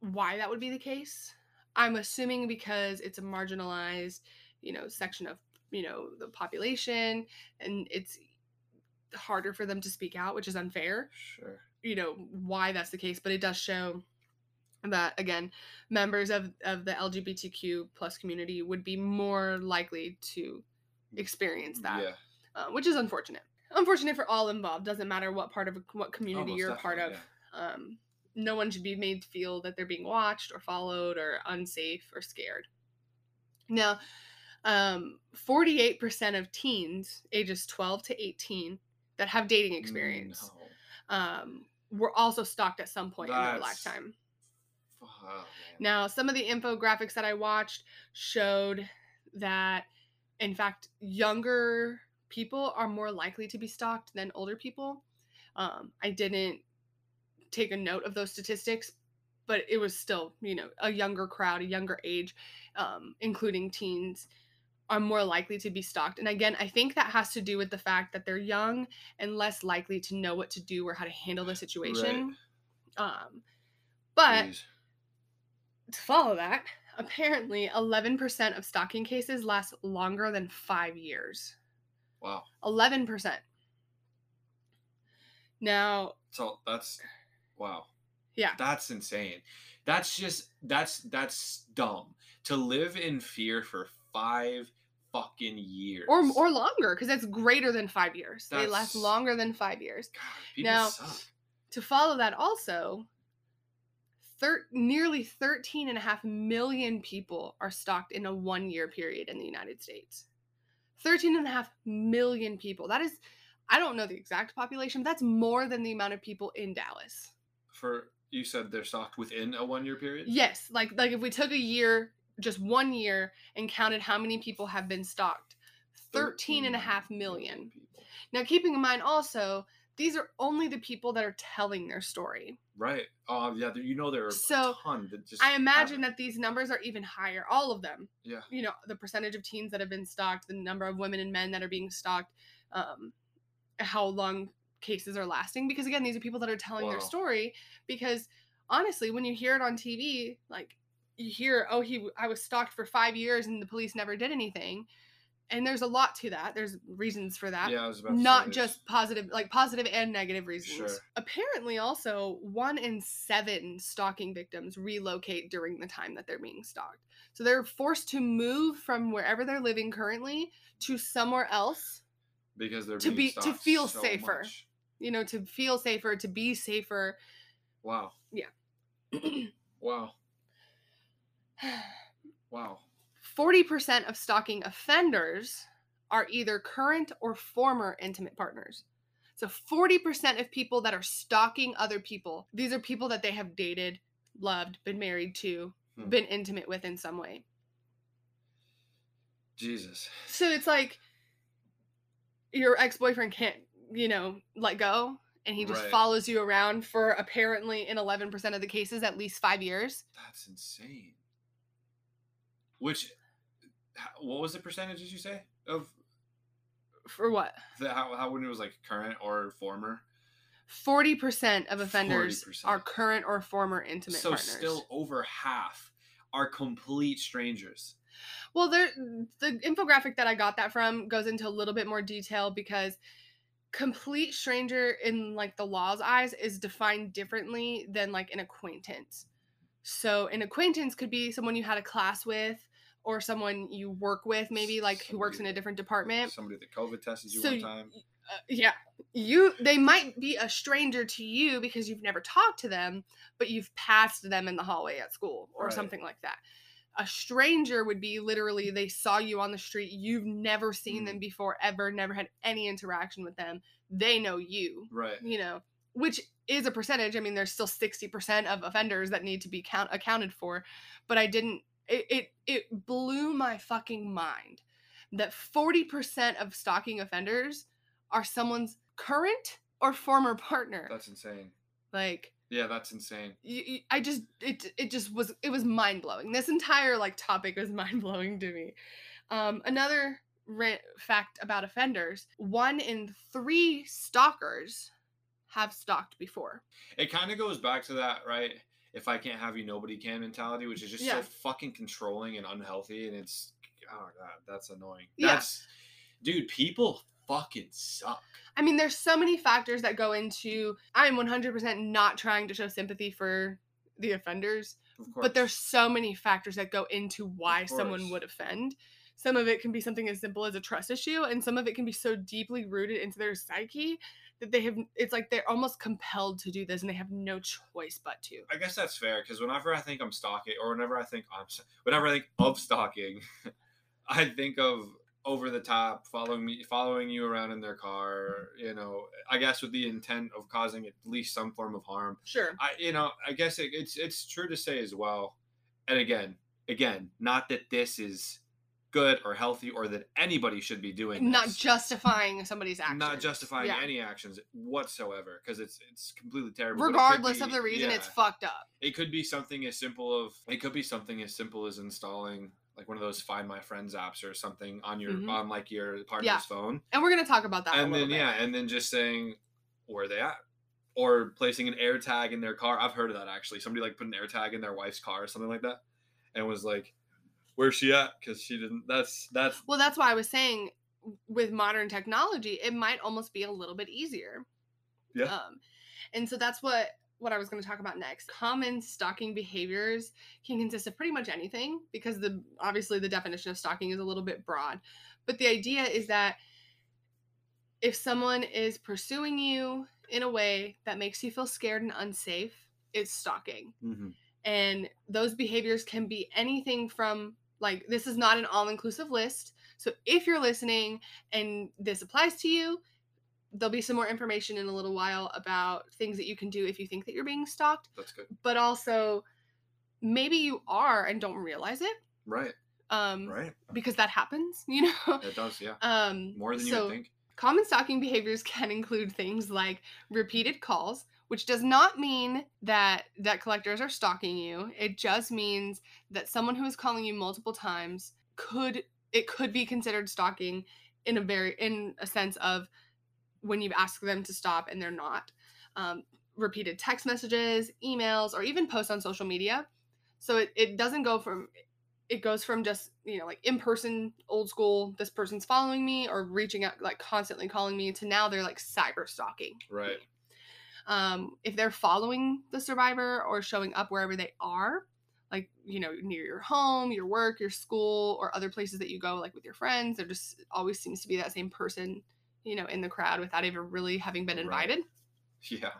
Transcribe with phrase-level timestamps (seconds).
[0.00, 1.34] why that would be the case.
[1.74, 4.20] I'm assuming because it's a marginalized,
[4.60, 5.38] you know, section of
[5.70, 7.26] you know the population,
[7.60, 8.18] and it's
[9.14, 11.08] harder for them to speak out, which is unfair.
[11.36, 11.58] Sure.
[11.82, 14.00] you know why that's the case but it does show
[14.84, 15.50] that again
[15.90, 20.62] members of of the lgbtq plus community would be more likely to
[21.16, 22.12] experience that Yeah.
[22.54, 23.42] uh, which is unfortunate.
[23.74, 24.84] Unfortunate for all involved.
[24.84, 27.12] Doesn't matter what part of what community Almost you're a part of.
[27.12, 27.98] definitely, um,
[28.36, 32.04] no one should be made to feel that they're being watched or followed or unsafe
[32.14, 32.66] or scared.
[33.68, 33.98] Now
[34.64, 38.78] um, 48% of teens ages 12 to 18
[39.22, 40.50] that have dating experience
[41.08, 41.16] No.
[41.16, 44.14] um, were also stalked at some point in their lifetime.
[45.00, 45.44] Oh.
[45.78, 48.88] Now, some of the infographics that I watched showed
[49.34, 49.84] that,
[50.40, 52.00] in fact, younger
[52.30, 55.04] people are more likely to be stalked than older people.
[55.54, 56.58] Um, I didn't
[57.52, 58.90] take a note of those statistics,
[59.46, 62.34] but it was still, you know, a younger crowd, a younger age,
[62.74, 64.26] um, including teens,
[64.90, 66.18] are more likely to be stalked.
[66.18, 68.86] And again, I think that has to do with the fact that they're young
[69.18, 72.36] and less likely to know what to do or how to handle the situation.
[72.98, 73.42] Um,
[74.14, 74.62] but Jeez.
[75.92, 76.64] to follow that,
[76.98, 81.56] apparently 11% of stalking cases last longer than five years.
[82.20, 82.42] wow.
[82.64, 83.34] 11%.
[85.60, 87.00] Now, So that's
[87.56, 87.84] wow.
[88.34, 88.50] Yeah.
[88.58, 89.40] That's insane.
[89.84, 92.14] That's just that's that's dumb
[92.44, 94.70] to live in fear for five
[95.12, 96.06] fucking years.
[96.08, 98.48] or or longer, because that's greater than five years.
[98.48, 100.08] They last longer than five years.
[100.08, 101.22] God, Now- suck.
[101.72, 103.06] To follow that, also,
[104.38, 109.28] thir- nearly 13 and a half million people are stalked in a one year period
[109.28, 110.26] in the United States.
[111.02, 112.88] 13 and a half million people.
[112.88, 113.12] That is,
[113.70, 116.74] I don't know the exact population, but that's more than the amount of people in
[116.74, 117.30] Dallas.
[117.72, 120.28] For you said they're stocked within a one year period.
[120.28, 124.38] Yes, like like if we took a year, just one year, and counted how many
[124.38, 125.56] people have been stalked,
[126.12, 127.70] 13 and a half million.
[127.72, 128.04] people.
[128.32, 129.66] Now, keeping in mind also,
[129.96, 132.56] these are only the people that are telling their story.
[132.78, 133.04] Right.
[133.28, 133.70] Oh yeah.
[133.74, 135.42] You know there are So, a ton that just.
[135.44, 136.02] I imagine haven't.
[136.02, 138.08] that these numbers are even higher, all of them.
[138.24, 138.40] Yeah.
[138.50, 141.30] You know, the percentage of teens that have been stalked, the number of women and
[141.30, 142.32] men that are being stalked,
[142.72, 143.12] um,
[143.78, 144.48] how long
[144.80, 145.68] cases are lasting.
[145.68, 147.52] Because again, these are people that are telling their story.
[147.86, 148.28] Because
[148.70, 150.74] honestly, when you hear it on TV, like
[151.22, 154.32] you hear, oh, he, I was stalked for five years and the police never did
[154.32, 154.86] anything.
[155.50, 156.54] And there's a lot to that.
[156.54, 160.10] There's reasons for that Yeah, I was about to not just positive like positive and
[160.10, 160.98] negative reasons Sure.
[161.16, 167.04] apparently also one in seven stalking victims relocate during the time that they're being stalked
[167.34, 170.50] so they're forced to move from wherever they're living currently
[170.80, 172.00] to somewhere else
[172.56, 174.40] because they're to be- to feel so safer.
[174.42, 174.66] much.
[175.00, 177.18] you know to feel safer to be safer
[177.82, 178.12] Wow.
[178.32, 178.46] Yeah.
[179.80, 180.12] wow.
[182.50, 182.78] Wow.
[183.36, 185.64] 40% of stalking offenders
[186.10, 188.84] are either current or former intimate partners.
[189.34, 193.56] So 40% of people that are stalking other people, these are people that they have
[193.56, 193.98] dated,
[194.40, 196.08] loved, been married to, Hmm.
[196.08, 197.44] been intimate with in some way.
[199.56, 200.08] Jesus.
[200.26, 200.98] So it's like
[202.52, 203.56] your ex-boyfriend can't
[203.94, 205.90] you know, let go and he just Right.
[205.90, 210.04] follows you around for apparently in 11% of the cases at least 5 years.
[210.16, 211.14] That's insane.
[212.82, 213.12] Which,
[214.20, 215.86] what was the percentage did you say of
[217.06, 217.54] For what?
[217.78, 220.02] the how how when it was like current or former?
[220.84, 222.60] 40% of offenders 40%.
[222.64, 224.50] are current or former intimate so partners.
[224.50, 225.92] still over half
[226.32, 227.94] are complete strangers.
[228.52, 228.88] Well, there
[229.38, 232.98] the infographic that I got that from goes into a little bit more detail because
[233.70, 239.26] complete stranger in like the law's eyes is defined differently than like an acquaintance.
[239.84, 242.64] So an acquaintance could be someone you had a class with
[243.04, 246.32] or someone you work with maybe like who works in a different department.
[246.32, 247.90] Somebody that COVID tested you So one time.
[247.94, 248.72] Uh, yeah.
[249.14, 253.04] You they might be a stranger to you because you've never talked to them,
[253.38, 255.74] but you've passed them in the hallway at school or Right.
[255.74, 256.38] something like that.
[256.98, 261.06] A stranger would be literally they saw you on the street, you've never seen Mm.
[261.06, 263.62] them before ever, never had any interaction with them.
[263.90, 265.20] They know you, Right.
[265.22, 265.62] you know,
[265.94, 267.16] which is a percentage.
[267.16, 270.64] I mean, there's still 60% of offenders that need to be count accounted for,
[271.08, 271.62] but I didn't
[271.92, 274.62] it it, it blew my fucking mind
[275.12, 277.66] that 40% of stalking offenders
[278.10, 280.86] are someone's current or former partner.
[280.90, 281.50] That's insane.
[281.92, 283.34] like Yeah, that's insane.
[283.42, 286.32] you, you- I just it it just was it was mind blowing.
[286.32, 288.74] This entire like topic was mind blowing to me.
[289.30, 290.18] Um, another
[290.98, 294.90] fact about offenders: one in three stalkers
[295.48, 296.62] have stalked before.
[296.96, 298.54] It kind of goes back to that, right?
[298.94, 301.16] If I can't have you, nobody can mentality, which is just Yeah.
[301.16, 303.52] so fucking controlling and unhealthy, and it's
[303.90, 305.06] oh god, that's annoying.
[305.16, 305.34] Yeah.
[305.34, 305.66] That's
[306.22, 308.22] dude, people fucking suck.
[308.56, 310.76] I mean, there's so many factors that go into.
[310.94, 313.58] I'm 100% not trying to show sympathy for
[313.98, 315.24] the offenders, Of course.
[315.24, 318.74] but there's so many factors that go into why someone would offend.
[319.16, 321.66] Some of it can be something as simple as a trust issue, and some of
[321.68, 323.98] it can be so deeply rooted into their psyche
[324.42, 324.76] that they have.
[324.96, 328.42] It's like they're almost compelled to do this, and they have no choice but to.
[328.50, 331.46] I guess that's fair because whenever I think I'm stalking, or whenever I think I'm,
[331.84, 333.20] whenever I think of stalking,
[334.08, 334.88] I think of
[335.24, 338.48] over the top, following me, following you around in their car.
[338.58, 342.18] You know, I guess with the intent of causing at least some form of harm.
[342.24, 342.56] Sure.
[342.58, 345.36] I, you know, I guess it, it's it's true to say as well.
[345.86, 346.34] And again,
[346.68, 348.40] again, not that this is
[348.92, 351.30] good or healthy or that anybody should be doing.
[351.30, 351.56] Not this.
[351.56, 352.98] justifying somebody's actions.
[353.00, 353.80] not justifying Yeah.
[353.82, 356.78] any actions whatsoever because it's it's completely terrible.
[356.78, 358.68] but it could Regardless of the reason, it's fucked up.
[358.80, 362.52] It could be something as simple of it could be something as simple as installing
[362.76, 365.28] like one of those Find My Friends apps or something on your Mhm.
[365.30, 366.38] on like your partner's Yeah.
[366.38, 367.74] phone, And we're gonna talk about that.
[367.74, 368.16] and then bit.
[368.16, 369.36] yeah, and then just saying
[369.86, 370.36] where are they at,
[370.94, 372.78] or placing an air tag in their car.
[372.80, 373.60] I've heard of that actually.
[373.60, 375.82] Somebody like put an air tag in their wife's car or something like that,
[376.34, 376.94] and was like,
[377.56, 378.84] "Where's she at?" Because she didn't.
[378.86, 380.70] That's that's Well, that's why I was saying
[381.28, 384.44] with modern technology, it might almost be a little bit easier.
[385.14, 385.24] Yeah.
[385.26, 385.60] Um,
[386.12, 388.26] and so that's what what I was going to talk about next.
[388.28, 390.12] Common stalking behaviors
[390.44, 394.04] can consist of pretty much anything because the obviously the definition of stalking is a
[394.04, 394.80] little bit broad.
[395.24, 396.36] But the idea is that
[397.80, 402.54] if someone is pursuing you in a way that makes you feel scared and unsafe,
[402.92, 404.14] it's stalking Mhm.
[404.44, 409.90] and those behaviors can be anything from like this is not an all-inclusive list so
[410.04, 411.00] if you're listening
[411.32, 412.78] and this applies to you
[413.54, 416.66] there'll be some more information in a little while about things that you can do
[416.66, 418.26] if you think that you're being stalked that's good.
[418.42, 419.24] but also
[420.00, 421.96] maybe you are and don't realize it
[422.26, 422.52] Right,
[422.90, 423.52] um right.
[423.72, 425.60] because that happens you know It does.
[425.60, 427.10] Yeah, um more than you so would think.
[427.36, 433.40] Common stalking behaviors can include things like repeated calls, which does not mean that debt
[433.40, 434.70] collectors are stalking you.
[434.78, 435.80] It just means
[436.10, 440.62] that someone who is calling you multiple times could it could be considered stalking
[441.06, 442.68] in a very in a sense of
[443.40, 445.32] when you've asked them to stop and they're not.
[445.74, 446.02] Um,
[446.36, 449.66] repeated text messages, emails, or even posts on social media.
[450.18, 451.48] So it, it doesn't go from
[452.10, 456.10] it goes from just you know like in person old school this person's following me
[456.10, 459.96] or reaching out like constantly calling me to now they're like cyber stalking Right.
[460.86, 464.86] Um if they're following the survivor or showing up wherever they are
[465.30, 468.98] like you know near your home your work your school or other places that you
[468.98, 472.02] go like with your friends there just always seems to be that same person
[472.44, 474.68] you know in the crowd without even really having been Right.
[474.68, 474.80] invited
[475.50, 475.72] Yeah.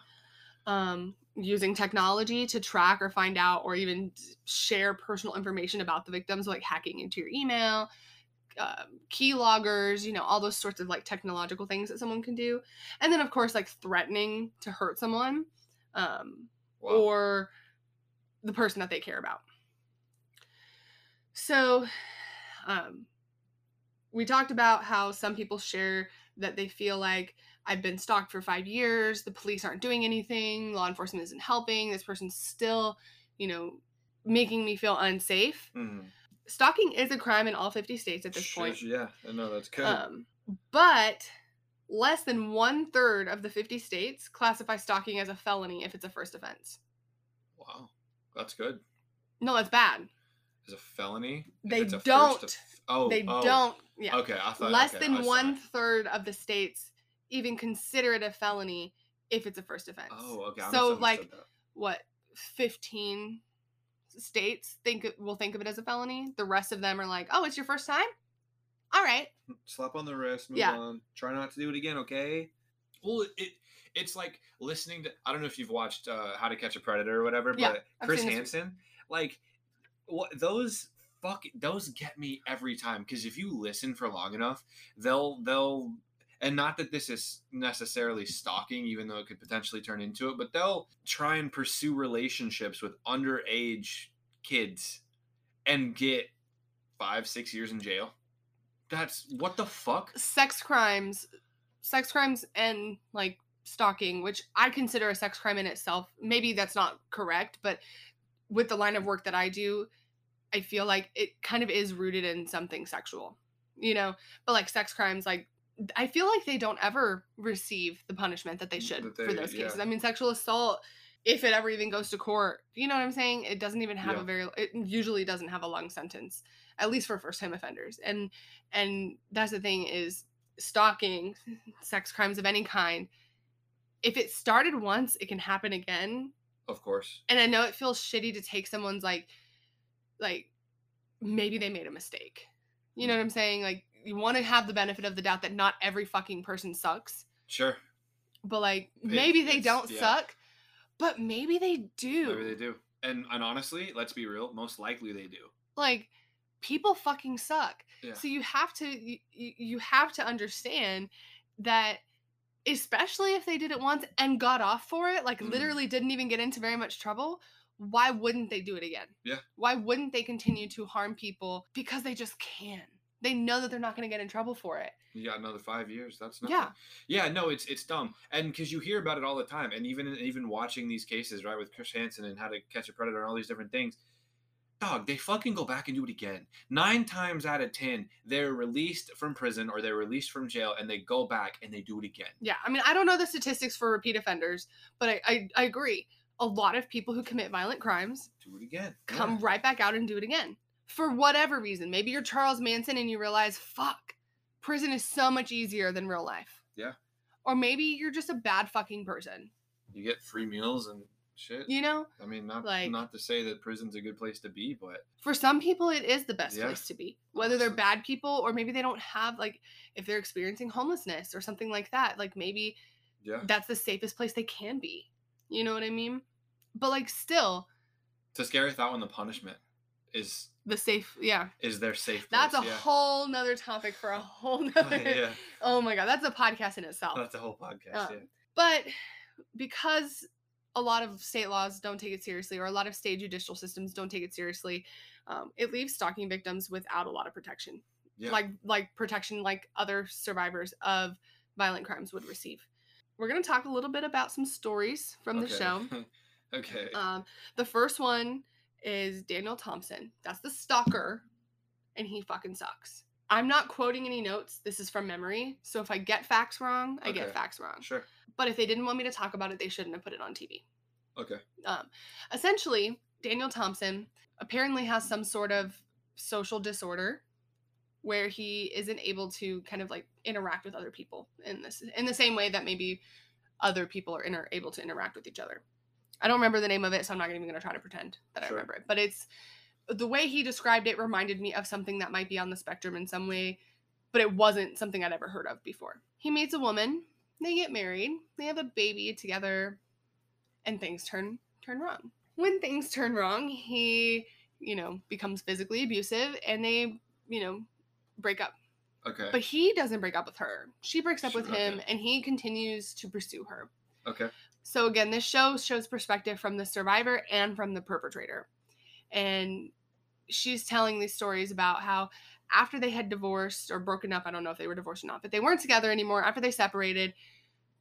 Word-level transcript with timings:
um, 0.67 1.15
using 1.35 1.75
technology 1.75 2.47
to 2.47 2.61
track 2.61 3.01
or 3.01 3.11
find 3.11 3.37
out 3.39 3.63
or 3.65 3.75
even 3.75 4.13
share 4.45 4.95
personal 4.95 5.35
information 5.35 5.81
about 5.81 6.05
the 6.05 6.13
victims, 6.13 6.47
like 6.47 6.63
hacking 6.63 7.01
into 7.01 7.21
your 7.21 7.31
email, 7.31 7.89
um, 8.59 9.01
key 9.09 9.35
loggers, 9.35 10.07
you 10.07 10.13
know, 10.13 10.23
all 10.23 10.41
those 10.41 10.57
sorts 10.57 10.81
of 10.81 10.89
like 10.89 11.05
technological 11.05 11.67
things 11.67 11.89
that 11.89 11.99
someone 11.99 12.23
can 12.23 12.35
do. 12.35 12.61
And 13.01 13.13
then, 13.13 13.21
of 13.21 13.31
course, 13.31 13.55
like 13.55 13.69
threatening 13.69 14.51
to 14.61 14.71
hurt 14.71 14.99
someone 14.99 15.47
um, 15.95 16.49
Wow. 16.81 16.91
or 16.91 17.51
the 18.43 18.53
person 18.53 18.81
that 18.81 18.91
they 18.91 19.01
care 19.01 19.19
about. 19.19 19.41
So, 21.33 21.87
um, 22.67 23.07
we 24.13 24.25
talked 24.25 24.51
about 24.51 24.85
how 24.85 25.11
some 25.11 25.35
people 25.35 25.59
share 25.59 26.09
that 26.37 26.57
they 26.57 26.69
feel 26.69 26.99
like 26.99 27.35
I've 27.67 27.83
been 27.83 27.97
stalked 27.99 28.31
for 28.33 28.43
five 28.43 28.67
years. 28.67 29.23
The 29.23 29.31
police 29.31 29.65
aren't 29.65 29.81
doing 29.81 30.05
anything. 30.05 30.75
Law 30.75 30.89
enforcement 30.89 31.23
isn't 31.23 31.41
helping. 31.41 31.91
This 31.91 32.03
person's 32.03 32.37
still, 32.37 32.99
you 33.39 33.47
know, 33.49 33.81
making 34.25 34.65
me 34.65 34.77
feel 34.77 34.99
unsafe. 34.99 35.71
Mhm. 35.75 36.11
Stalking 36.47 36.93
is 36.93 37.11
a 37.11 37.19
crime 37.19 37.47
in 37.47 37.55
all 37.55 37.71
50 37.71 37.97
states 37.97 38.27
at 38.27 38.33
this 38.33 38.53
point. 38.53 38.83
Yeah, 38.83 39.09
I 39.29 39.33
know 39.33 39.53
that's 39.53 39.69
good. 39.69 39.85
Um, 39.85 40.27
but 40.71 41.31
less 41.89 42.25
than 42.25 42.53
one 42.53 42.91
third 42.91 43.29
of 43.29 43.43
the 43.43 43.51
50 43.51 43.79
states 43.79 44.29
classify 44.29 44.77
stalking 44.77 45.19
as 45.19 45.29
a 45.29 45.37
felony 45.37 45.85
if 45.85 45.95
it's 45.95 46.05
a 46.05 46.09
first 46.09 46.35
offense. 46.35 46.79
wow, 47.57 47.89
that's 48.35 48.55
good. 48.55 48.81
No, 49.41 49.55
that's 49.55 49.69
bad. 49.69 50.09
Is 50.67 50.75
a 50.75 50.77
felony? 50.77 51.45
They 51.65 51.85
don't. 51.85 52.09
off- 52.09 52.57
oh, 52.89 53.09
they 53.09 53.25
oh, 53.27 53.43
don't. 53.43 53.77
Yeah. 53.99 54.17
Okay, 54.19 54.39
I 54.43 54.53
thought 54.53 54.71
less 54.71 54.95
okay, 54.95 55.07
than 55.07 55.25
one 55.25 55.57
third 55.57 56.07
of 56.07 56.25
the 56.25 56.33
states 56.33 56.93
even 57.31 57.57
consider 57.57 58.13
it 58.13 58.23
a 58.23 58.31
felony 58.31 58.95
if 59.31 59.47
it's 59.47 59.59
a 59.59 59.63
first 59.63 59.89
offense. 59.89 60.13
Oh, 60.17 60.43
okay. 60.51 60.63
I 60.63 60.71
So 60.71 60.95
like 61.01 61.29
what 61.75 62.01
15 62.35 63.41
states 64.19 64.77
think 64.85 65.05
it, 65.05 65.21
will 65.21 65.37
think 65.37 65.55
of 65.55 65.61
it 65.61 65.67
as 65.67 65.79
a 65.79 65.83
felony. 65.83 66.33
The 66.37 66.45
rest 66.45 66.73
of 66.73 66.81
them 66.81 67.01
are 67.01 67.07
like, 67.07 67.29
"Oh, 67.33 67.45
it's 67.45 67.57
your 67.57 67.67
first 67.67 67.87
time? 67.87 68.05
All 68.93 69.03
right." 69.03 69.29
slap 69.67 69.95
on 69.95 70.05
the 70.05 70.17
wrist, 70.17 70.49
move 70.51 70.59
Yeah. 70.61 70.79
on. 70.79 71.01
Try 71.15 71.35
not 71.35 71.53
to 71.53 71.61
do 71.61 71.69
it 71.69 71.77
again, 71.77 71.99
okay? 71.99 72.51
Well, 73.03 73.27
it 73.37 73.53
it's 73.95 74.17
like 74.17 74.41
listening 74.61 75.03
to 75.05 75.13
I 75.27 75.33
don't 75.33 75.41
know 75.41 75.47
if 75.47 75.59
you've 75.59 75.71
watched 75.71 76.09
uh, 76.09 76.37
How 76.37 76.49
to 76.49 76.57
Catch 76.57 76.77
a 76.77 76.81
Predator 76.81 77.21
or 77.21 77.25
whatever, 77.25 77.55
Yeah, 77.57 77.73
but 77.73 77.85
I've 78.01 78.09
Chris 78.09 78.23
Hansen, 78.23 78.77
like 79.09 79.39
what 80.07 80.31
those 80.39 80.89
fuck 81.21 81.45
those 81.55 81.89
get 81.91 82.19
me 82.19 82.41
every 82.47 82.75
time 82.77 83.03
because 83.03 83.25
if 83.25 83.37
you 83.39 83.57
listen 83.57 83.95
for 83.95 84.09
long 84.09 84.35
enough, 84.35 84.65
they'll 84.97 85.37
they'll 85.43 85.93
and 86.43 86.57
not 86.57 86.77
that 86.77 86.91
this 86.91 87.09
is 87.09 87.41
necessarily 87.53 88.27
stalking, 88.27 88.85
even 88.85 89.07
though 89.07 89.19
it 89.19 89.29
could 89.29 89.41
potentially 89.41 89.81
turn 89.81 90.03
into 90.03 90.29
it, 90.29 90.37
but 90.37 90.53
they'll 90.53 90.89
try 91.07 91.37
and 91.37 91.53
pursue 91.53 91.95
relationships 91.95 92.83
with 92.83 93.03
underage 93.05 94.07
kids 94.43 95.03
and 95.65 95.95
get 95.95 96.27
five, 96.99 97.29
six 97.29 97.55
years 97.55 97.71
in 97.71 97.81
jail. 97.81 98.11
That's 98.91 99.27
what 99.39 99.57
the 99.57 99.65
fuck? 99.65 100.11
Sex 100.17 100.61
crimes, 100.61 101.29
sex 101.81 102.11
crimes 102.11 102.45
and 102.57 102.97
like 103.13 103.39
stalking, 103.63 104.21
which 104.23 104.43
I 104.57 104.69
consider 104.71 105.11
a 105.11 105.15
sex 105.15 105.39
crime 105.39 105.59
in 105.59 105.67
itself. 105.67 106.09
Maybe 106.21 106.53
that's 106.55 106.75
not 106.75 106.99
correct, 107.11 107.59
but 107.63 107.79
with 108.51 108.69
the 108.69 108.77
line 108.77 108.97
of 108.97 109.05
work 109.05 109.25
that 109.25 109.35
I 109.35 109.49
do, 109.49 109.87
I 110.53 110.61
feel 110.61 110.87
like 110.87 111.11
it 111.15 111.41
kind 111.41 111.63
of 111.63 111.71
is 111.71 111.95
rooted 111.95 112.25
in 112.25 112.49
something 112.49 112.85
sexual. 112.85 113.39
You 113.77 113.95
know, 113.95 114.15
but 114.45 114.53
like 114.53 114.69
sex 114.69 114.93
crimes 114.93 115.25
like 115.25 115.49
I 115.97 116.07
feel 116.07 116.27
like 116.27 116.45
they 116.45 116.59
don't 116.59 116.79
ever 116.83 117.25
receive 117.37 118.03
the 118.07 118.15
punishment 118.15 118.61
that 118.61 118.71
they 118.71 118.81
should 118.81 119.05
That 119.05 119.17
for 119.17 119.27
they- 119.27 119.35
those 119.35 119.55
yeah. 119.55 119.65
cases. 119.65 119.81
I 119.81 119.85
mean, 119.85 120.01
sexual 120.01 120.31
assault, 120.31 120.81
if 121.25 121.45
it 121.45 121.53
ever 121.53 121.71
even 121.71 121.91
goes 121.91 122.11
to 122.11 122.19
court, 122.19 122.61
you 122.75 122.89
know 122.89 122.95
what 122.95 123.03
I'm 123.03 123.13
saying? 123.13 123.45
It 123.45 123.61
doesn't 123.61 123.83
even 123.83 123.97
have 123.97 124.17
Yeah. 124.17 124.23
a 124.23 124.25
very. 124.25 124.49
It 124.57 124.71
usually 124.75 125.25
doesn't 125.25 125.49
have 125.49 125.63
a 125.63 125.67
long 125.67 125.89
sentence, 125.89 126.43
at 126.79 126.91
least 126.91 127.07
for 127.07 127.19
first 127.19 127.41
time 127.41 127.55
offenders. 127.55 127.99
And 128.01 128.31
and 128.73 129.17
that's 129.31 129.53
the 129.53 129.61
thing 129.61 129.87
is 129.87 130.25
stalking, 130.59 131.35
sex 131.81 132.13
crimes 132.13 132.39
of 132.39 132.47
any 132.47 132.65
kind. 132.65 133.09
If 134.03 134.17
it 134.17 134.31
started 134.31 134.75
once, 134.75 135.17
it 135.21 135.27
can 135.27 135.39
happen 135.39 135.73
again. 135.73 136.33
Of 136.69 136.83
course. 136.83 137.23
And 137.29 137.39
I 137.39 137.47
know 137.47 137.63
it 137.63 137.75
feels 137.75 138.01
shitty 138.01 138.35
to 138.35 138.43
take 138.43 138.67
someone's 138.67 139.05
like, 139.05 139.29
like 140.19 140.47
maybe 141.21 141.59
they 141.59 141.69
made 141.69 141.87
a 141.87 141.91
mistake. 141.91 142.47
You 142.95 143.07
know 143.07 143.15
what 143.15 143.21
I'm 143.21 143.29
mm-hmm. 143.29 143.35
saying? 143.35 143.63
Like 143.63 143.85
you 144.05 144.17
want 144.17 144.37
to 144.37 144.43
have 144.43 144.67
the 144.67 144.73
benefit 144.73 145.05
of 145.05 145.17
the 145.17 145.23
doubt 145.23 145.43
that 145.43 145.53
not 145.53 145.75
every 145.83 146.05
fucking 146.05 146.43
person 146.43 146.75
sucks, 146.75 147.27
Sure. 147.47 147.77
but 148.45 148.61
like 148.61 148.91
It- 149.03 149.05
maybe 149.11 149.43
they 149.43 149.61
don't 149.61 149.91
yeah. 149.91 150.01
suck, 150.01 150.37
but 150.99 151.19
maybe 151.21 151.59
they 151.59 151.77
do. 151.97 152.35
Maybe 152.35 152.45
they 152.51 152.55
do. 152.59 152.75
And 153.03 153.27
and 153.31 153.43
honestly, 153.43 153.93
let's 153.95 154.13
be 154.13 154.27
real, 154.27 154.53
most 154.53 154.79
likely 154.79 155.13
they 155.13 155.27
do. 155.27 155.51
Like 155.77 156.09
people 156.61 156.95
fucking 156.95 157.39
suck. 157.39 157.85
Yeah. 158.03 158.15
So 158.15 158.29
you 158.29 158.43
have 158.43 158.73
to 158.75 158.87
you, 158.87 159.19
you 159.33 159.79
have 159.79 160.13
to 160.13 160.25
understand 160.25 161.09
that 161.59 161.99
especially 162.67 163.35
if 163.35 163.45
they 163.45 163.59
did 163.59 163.73
it 163.73 163.81
once 163.81 164.05
and 164.19 164.39
got 164.39 164.61
off 164.61 164.89
for 164.89 165.09
it, 165.11 165.25
like 165.25 165.41
Mhm. 165.41 165.51
literally 165.51 165.87
didn't 165.89 166.13
even 166.13 166.29
get 166.29 166.39
into 166.39 166.61
very 166.61 166.77
much 166.77 167.01
trouble, 167.01 167.43
why 167.79 168.13
wouldn't 168.13 168.51
they 168.51 168.61
do 168.61 168.77
it 168.77 168.85
again? 168.85 169.09
Yeah. 169.25 169.41
Why 169.57 169.75
wouldn't 169.75 170.13
they 170.13 170.23
continue 170.23 170.69
to 170.69 170.87
harm 170.87 171.17
people 171.17 171.67
because 171.73 172.05
they 172.05 172.15
just 172.15 172.39
can? 172.39 172.87
They 173.23 173.35
know 173.35 173.61
that 173.61 173.71
they're 173.71 173.81
not 173.81 173.97
going 173.97 174.09
to 174.09 174.13
get 174.13 174.21
in 174.21 174.29
trouble 174.29 174.55
for 174.55 174.79
it. 174.79 174.91
You 175.15 175.25
got 175.29 175.39
another 175.39 175.59
five 175.59 175.91
years. 175.91 176.19
That's 176.21 176.43
nothing. 176.43 176.57
Yeah. 176.57 176.69
Yeah. 177.07 177.29
No, 177.33 177.49
it's 177.51 177.65
it's 177.67 177.85
dumb, 177.85 178.15
and 178.33 178.51
because 178.51 178.71
you 178.73 178.81
hear 178.81 178.99
about 179.01 179.17
it 179.19 179.25
all 179.25 179.37
the 179.37 179.45
time, 179.45 179.73
and 179.73 179.87
even 179.87 180.09
even 180.19 180.49
watching 180.49 180.89
these 180.89 181.05
cases, 181.05 181.45
right, 181.45 181.57
with 181.59 181.75
Chris 181.75 181.93
Hansen 181.93 182.25
and 182.25 182.39
How 182.39 182.49
to 182.49 182.59
Catch 182.73 182.89
a 182.89 182.93
Predator 182.93 183.21
and 183.21 183.29
all 183.29 183.35
these 183.37 183.47
different 183.47 183.71
things, 183.71 183.97
dog, 184.81 185.07
they 185.07 185.17
fucking 185.17 185.55
go 185.55 185.65
back 185.65 185.89
and 185.89 185.97
do 185.97 186.05
it 186.05 186.11
again. 186.11 186.47
Nine 186.71 187.05
times 187.05 187.47
out 187.47 187.61
of 187.61 187.73
ten, 187.73 188.09
they're 188.27 188.55
released 188.55 189.13
from 189.17 189.35
prison 189.35 189.71
or 189.71 189.81
they're 189.81 189.97
released 189.97 190.31
from 190.31 190.49
jail, 190.49 190.75
and 190.81 190.89
they 190.91 190.99
go 190.99 191.27
back 191.27 191.59
and 191.63 191.73
they 191.73 191.83
do 191.83 191.99
it 192.01 192.05
again. 192.05 192.29
Yeah, 192.41 192.57
I 192.65 192.71
mean, 192.71 192.83
I 192.87 192.93
don't 192.95 193.07
know 193.07 193.19
the 193.19 193.27
statistics 193.27 193.77
for 193.77 193.91
repeat 193.93 194.17
offenders, 194.17 194.67
but 194.99 195.09
I, 195.09 195.21
I, 195.27 195.49
I 195.57 195.63
agree. 195.65 196.07
A 196.41 196.47
lot 196.47 196.75
of 196.75 196.89
people 196.89 197.15
who 197.15 197.23
commit 197.23 197.53
violent 197.53 197.79
crimes 197.79 198.31
Do 198.45 198.57
it 198.57 198.65
again. 198.65 198.97
come 199.07 199.33
Yeah. 199.33 199.39
right 199.43 199.63
back 199.63 199.79
out 199.81 199.95
and 199.95 200.09
do 200.09 200.17
it 200.17 200.25
again 200.25 200.57
for 200.93 201.11
whatever 201.15 201.61
reason. 201.61 201.91
Maybe 201.91 202.11
you're 202.11 202.23
Charles 202.23 202.61
Manson 202.61 202.97
and 202.99 203.11
you 203.11 203.19
realize, 203.19 203.57
fuck, 203.59 204.15
prison 204.61 204.93
is 204.93 205.05
so 205.05 205.31
much 205.31 205.51
easier 205.53 205.93
than 205.93 206.07
real 206.07 206.25
life. 206.25 206.61
Yeah. 206.77 206.93
Or 207.45 207.55
maybe 207.57 207.85
you're 207.85 208.13
just 208.13 208.31
a 208.31 208.35
bad 208.35 208.71
fucking 208.71 209.05
person. 209.05 209.51
You 209.93 210.05
get 210.05 210.23
free 210.23 210.47
meals 210.47 210.87
and 210.87 211.03
shit. 211.35 211.69
You 211.69 211.83
know, 211.83 212.07
I 212.23 212.27
mean, 212.27 212.47
not 212.47 212.65
like- 212.65 212.91
not 212.91 213.11
to 213.13 213.19
say 213.19 213.43
that 213.45 213.61
prison's 213.61 213.95
a 213.95 214.01
good 214.01 214.17
place 214.17 214.39
to 214.41 214.49
be, 214.49 214.75
but 214.75 215.07
for 215.21 215.35
some 215.35 215.61
people, 215.61 215.91
it 215.91 216.05
is 216.05 216.25
the 216.25 216.35
best 216.35 216.57
Yeah. 216.57 216.67
place 216.67 216.87
to 216.87 216.95
be. 216.95 217.19
Whether 217.33 217.59
they're 217.59 217.71
bad 217.71 218.05
people 218.05 218.31
or 218.45 218.53
maybe 218.53 218.71
they 218.73 218.83
don't 218.83 219.01
have, 219.01 219.39
like, 219.39 219.61
if 219.97 220.07
they're 220.07 220.19
experiencing 220.19 220.69
homelessness 220.69 221.35
or 221.35 221.41
something 221.41 221.71
like 221.71 221.91
that, 221.91 222.19
like 222.19 222.37
maybe 222.37 222.77
yeah, 223.23 223.41
that's 223.45 223.67
the 223.67 223.77
safest 223.77 224.17
place 224.17 224.33
they 224.33 224.43
can 224.45 224.79
be. 224.79 225.11
You 225.49 225.65
know 225.65 225.75
what 225.75 225.83
I 225.83 225.91
mean? 225.91 226.23
But, 226.75 226.91
like, 226.91 227.09
still, 227.09 227.69
it's 228.31 228.41
a 228.41 228.45
scary 228.45 228.73
thought 228.73 228.93
when 228.93 229.01
the 229.01 229.07
punishment 229.07 229.59
is 230.15 230.49
the 230.67 230.77
safe, 230.77 231.17
yeah. 231.21 231.49
is 231.61 231.81
their 231.81 231.95
safe. 231.95 232.29
That's 232.31 232.55
a 232.55 232.63
yeah. 232.65 232.71
whole 232.71 233.27
nother 233.29 233.57
topic 233.57 233.95
for 233.95 234.11
a 234.11 234.19
whole 234.19 234.61
nother. 234.77 234.97
yeah, 235.05 235.31
Oh 235.61 235.81
my 235.81 235.95
God, 235.97 236.07
that's 236.07 236.27
a 236.27 236.31
podcast 236.31 236.79
in 236.79 236.85
itself. 236.85 237.17
that's 237.17 237.35
a 237.35 237.39
whole 237.39 237.57
podcast. 237.61 237.97
Um, 237.97 238.09
yeah. 238.13 238.19
But 238.55 238.85
because 239.57 240.27
a 240.75 240.81
lot 240.81 241.03
of 241.03 241.21
state 241.21 241.49
laws 241.49 241.81
don't 241.81 241.99
take 241.99 242.13
it 242.13 242.25
seriously, 242.25 242.59
or 242.59 242.67
a 242.67 242.71
lot 242.71 242.87
of 242.87 242.95
state 242.95 243.21
judicial 243.21 243.55
systems 243.55 243.93
don't 243.93 244.11
take 244.11 244.23
it 244.23 244.35
seriously, 244.35 244.85
um, 245.27 245.51
it 245.57 245.73
leaves 245.73 245.95
stalking 245.95 246.29
victims 246.29 246.71
without 246.71 247.07
a 247.07 247.11
lot 247.11 247.27
of 247.27 247.35
protection, 247.35 247.81
Yeah. 248.19 248.31
like 248.31 248.47
like 248.65 248.95
protection 248.97 249.43
like 249.43 249.69
other 249.77 250.07
survivors 250.11 250.75
of 250.83 251.17
violent 251.57 251.85
crimes 251.85 252.13
would 252.13 252.27
receive. 252.27 252.61
We're 253.19 253.29
gonna 253.29 253.43
talk 253.43 253.67
a 253.67 253.71
little 253.71 253.91
bit 253.91 254.05
about 254.05 254.33
some 254.33 254.45
stories 254.47 255.17
from 255.23 255.41
the 255.41 255.49
show. 255.49 255.87
okay. 256.55 256.89
Um, 256.95 257.25
the 257.57 257.65
first 257.65 258.01
one 258.01 258.43
is 258.85 259.23
Daniel 259.23 259.57
Thompson. 259.57 260.13
That's 260.23 260.41
the 260.41 260.51
stalker, 260.51 261.23
and 261.97 262.07
he 262.07 262.23
fucking 262.23 262.55
sucks. 262.55 263.05
I'm 263.31 263.49
not 263.49 263.69
quoting 263.69 264.05
any 264.07 264.21
notes. 264.21 264.61
This 264.63 264.79
is 264.79 264.91
from 264.91 265.07
memory. 265.07 265.59
So 265.63 265.81
if 265.81 265.91
I 265.91 265.99
get 265.99 266.27
facts 266.27 266.61
wrong, 266.61 266.99
I 267.03 267.13
get 267.13 267.33
facts 267.33 267.59
wrong. 267.59 267.81
sure. 267.81 268.05
But 268.37 268.49
if 268.49 268.57
they 268.57 268.67
didn't 268.67 268.85
want 268.85 268.99
me 268.99 269.05
to 269.05 269.11
talk 269.11 269.35
about 269.35 269.53
it, 269.53 269.59
they 269.59 269.69
shouldn't 269.69 269.95
have 269.95 270.05
put 270.05 270.13
it 270.13 270.21
on 270.21 270.35
TV. 270.35 270.65
Okay. 271.19 271.37
Um, 271.65 271.87
essentially, 272.33 273.01
Daniel 273.23 273.49
Thompson 273.49 274.07
apparently 274.39 274.85
has 274.85 275.09
some 275.09 275.25
sort 275.25 275.53
of 275.53 275.75
social 276.17 276.61
disorder 276.61 277.23
where 278.03 278.29
he 278.29 278.73
isn't 278.75 279.01
able 279.01 279.31
to 279.31 279.63
kind 279.63 279.81
of 279.81 279.89
like 279.89 280.07
interact 280.25 280.65
with 280.65 280.75
other 280.75 280.91
people 280.91 281.29
in 281.45 281.63
this 281.63 281.83
in 281.97 282.05
the 282.05 282.15
same 282.15 282.35
way 282.35 282.51
that 282.51 282.65
maybe 282.65 283.01
other 283.61 283.87
people 283.87 284.15
are 284.15 284.23
inter- 284.23 284.49
able 284.53 284.71
to 284.73 284.83
interact 284.83 285.17
with 285.17 285.27
each 285.27 285.39
other. 285.39 285.63
I 286.23 286.29
don't 286.29 286.37
remember 286.37 286.61
the 286.61 286.69
name 286.69 286.85
of 286.85 286.93
it, 286.93 287.05
so 287.05 287.13
I'm 287.13 287.19
not 287.19 287.31
even 287.31 287.43
going 287.43 287.55
to 287.55 287.61
try 287.61 287.73
to 287.73 287.81
pretend 287.81 288.19
that 288.35 288.45
I 288.45 288.49
remember 288.49 288.75
it. 288.75 288.85
But 288.87 288.99
it's 288.99 289.27
the 289.89 290.07
way 290.07 290.29
he 290.29 290.43
described 290.43 290.87
it 290.87 290.99
reminded 290.99 291.41
me 291.41 291.53
of 291.53 291.67
something 291.67 291.99
that 291.99 292.13
might 292.13 292.29
be 292.29 292.39
on 292.39 292.49
the 292.49 292.57
spectrum 292.57 292.97
in 292.97 293.07
some 293.07 293.29
way, 293.29 293.59
but 294.13 294.21
it 294.21 294.33
wasn't 294.33 294.79
something 294.79 295.03
I'd 295.03 295.13
ever 295.13 295.29
heard 295.29 295.47
of 295.47 295.63
before. 295.65 296.01
He 296.19 296.31
meets 296.31 296.55
a 296.55 296.59
woman, 296.59 297.03
they 297.43 297.57
get 297.57 297.73
married, 297.73 298.13
they 298.39 298.45
have 298.45 298.59
a 298.59 298.65
baby 298.65 299.13
together, 299.13 299.79
and 300.65 300.79
things 300.79 301.05
turn 301.05 301.39
turn 301.65 301.81
wrong. 301.81 302.11
When 302.37 302.61
things 302.61 302.91
turn 302.91 303.15
wrong, 303.15 303.49
he, 303.49 304.27
you 304.61 304.77
know, 304.77 305.01
becomes 305.09 305.43
physically 305.43 305.83
abusive 305.83 306.37
and 306.47 306.65
they, 306.65 307.01
you 307.29 307.43
know, 307.43 307.61
break 308.19 308.41
up. 308.41 308.55
Okay. 309.07 309.29
But 309.33 309.41
he 309.41 309.73
doesn't 309.75 310.01
break 310.01 310.17
up 310.17 310.27
with 310.27 310.37
her. 310.39 310.69
She 310.81 311.01
breaks 311.01 311.25
up 311.25 311.35
with 311.35 311.49
him 311.49 311.75
okay. 311.75 311.85
and 311.89 311.99
he 311.99 312.23
continues 312.23 312.95
to 312.95 313.09
pursue 313.09 313.45
her. 313.49 313.69
okay. 314.07 314.29
So 314.63 314.87
again, 314.87 315.11
this 315.11 315.25
show 315.25 315.57
shows 315.57 315.87
perspective 315.87 316.41
from 316.41 316.57
the 316.57 316.67
survivor 316.67 317.23
and 317.31 317.57
from 317.57 317.75
the 317.75 317.83
perpetrator. 317.83 318.49
And 319.11 319.71
she's 320.29 320.65
telling 320.65 320.99
these 320.99 321.15
stories 321.15 321.51
about 321.51 321.83
how 321.83 322.11
after 322.53 322.79
they 322.79 322.91
had 322.91 323.09
divorced 323.09 323.71
or 323.71 323.79
broken 323.79 324.13
up, 324.13 324.25
I 324.27 324.31
don't 324.31 324.45
know 324.45 324.51
if 324.51 324.59
they 324.59 324.67
were 324.67 324.75
divorced 324.75 325.05
or 325.05 325.09
not, 325.09 325.23
but 325.23 325.31
they 325.31 325.41
weren't 325.41 325.61
together 325.61 325.91
anymore. 325.91 326.25
After 326.25 326.41
they 326.41 326.51
separated, 326.51 327.15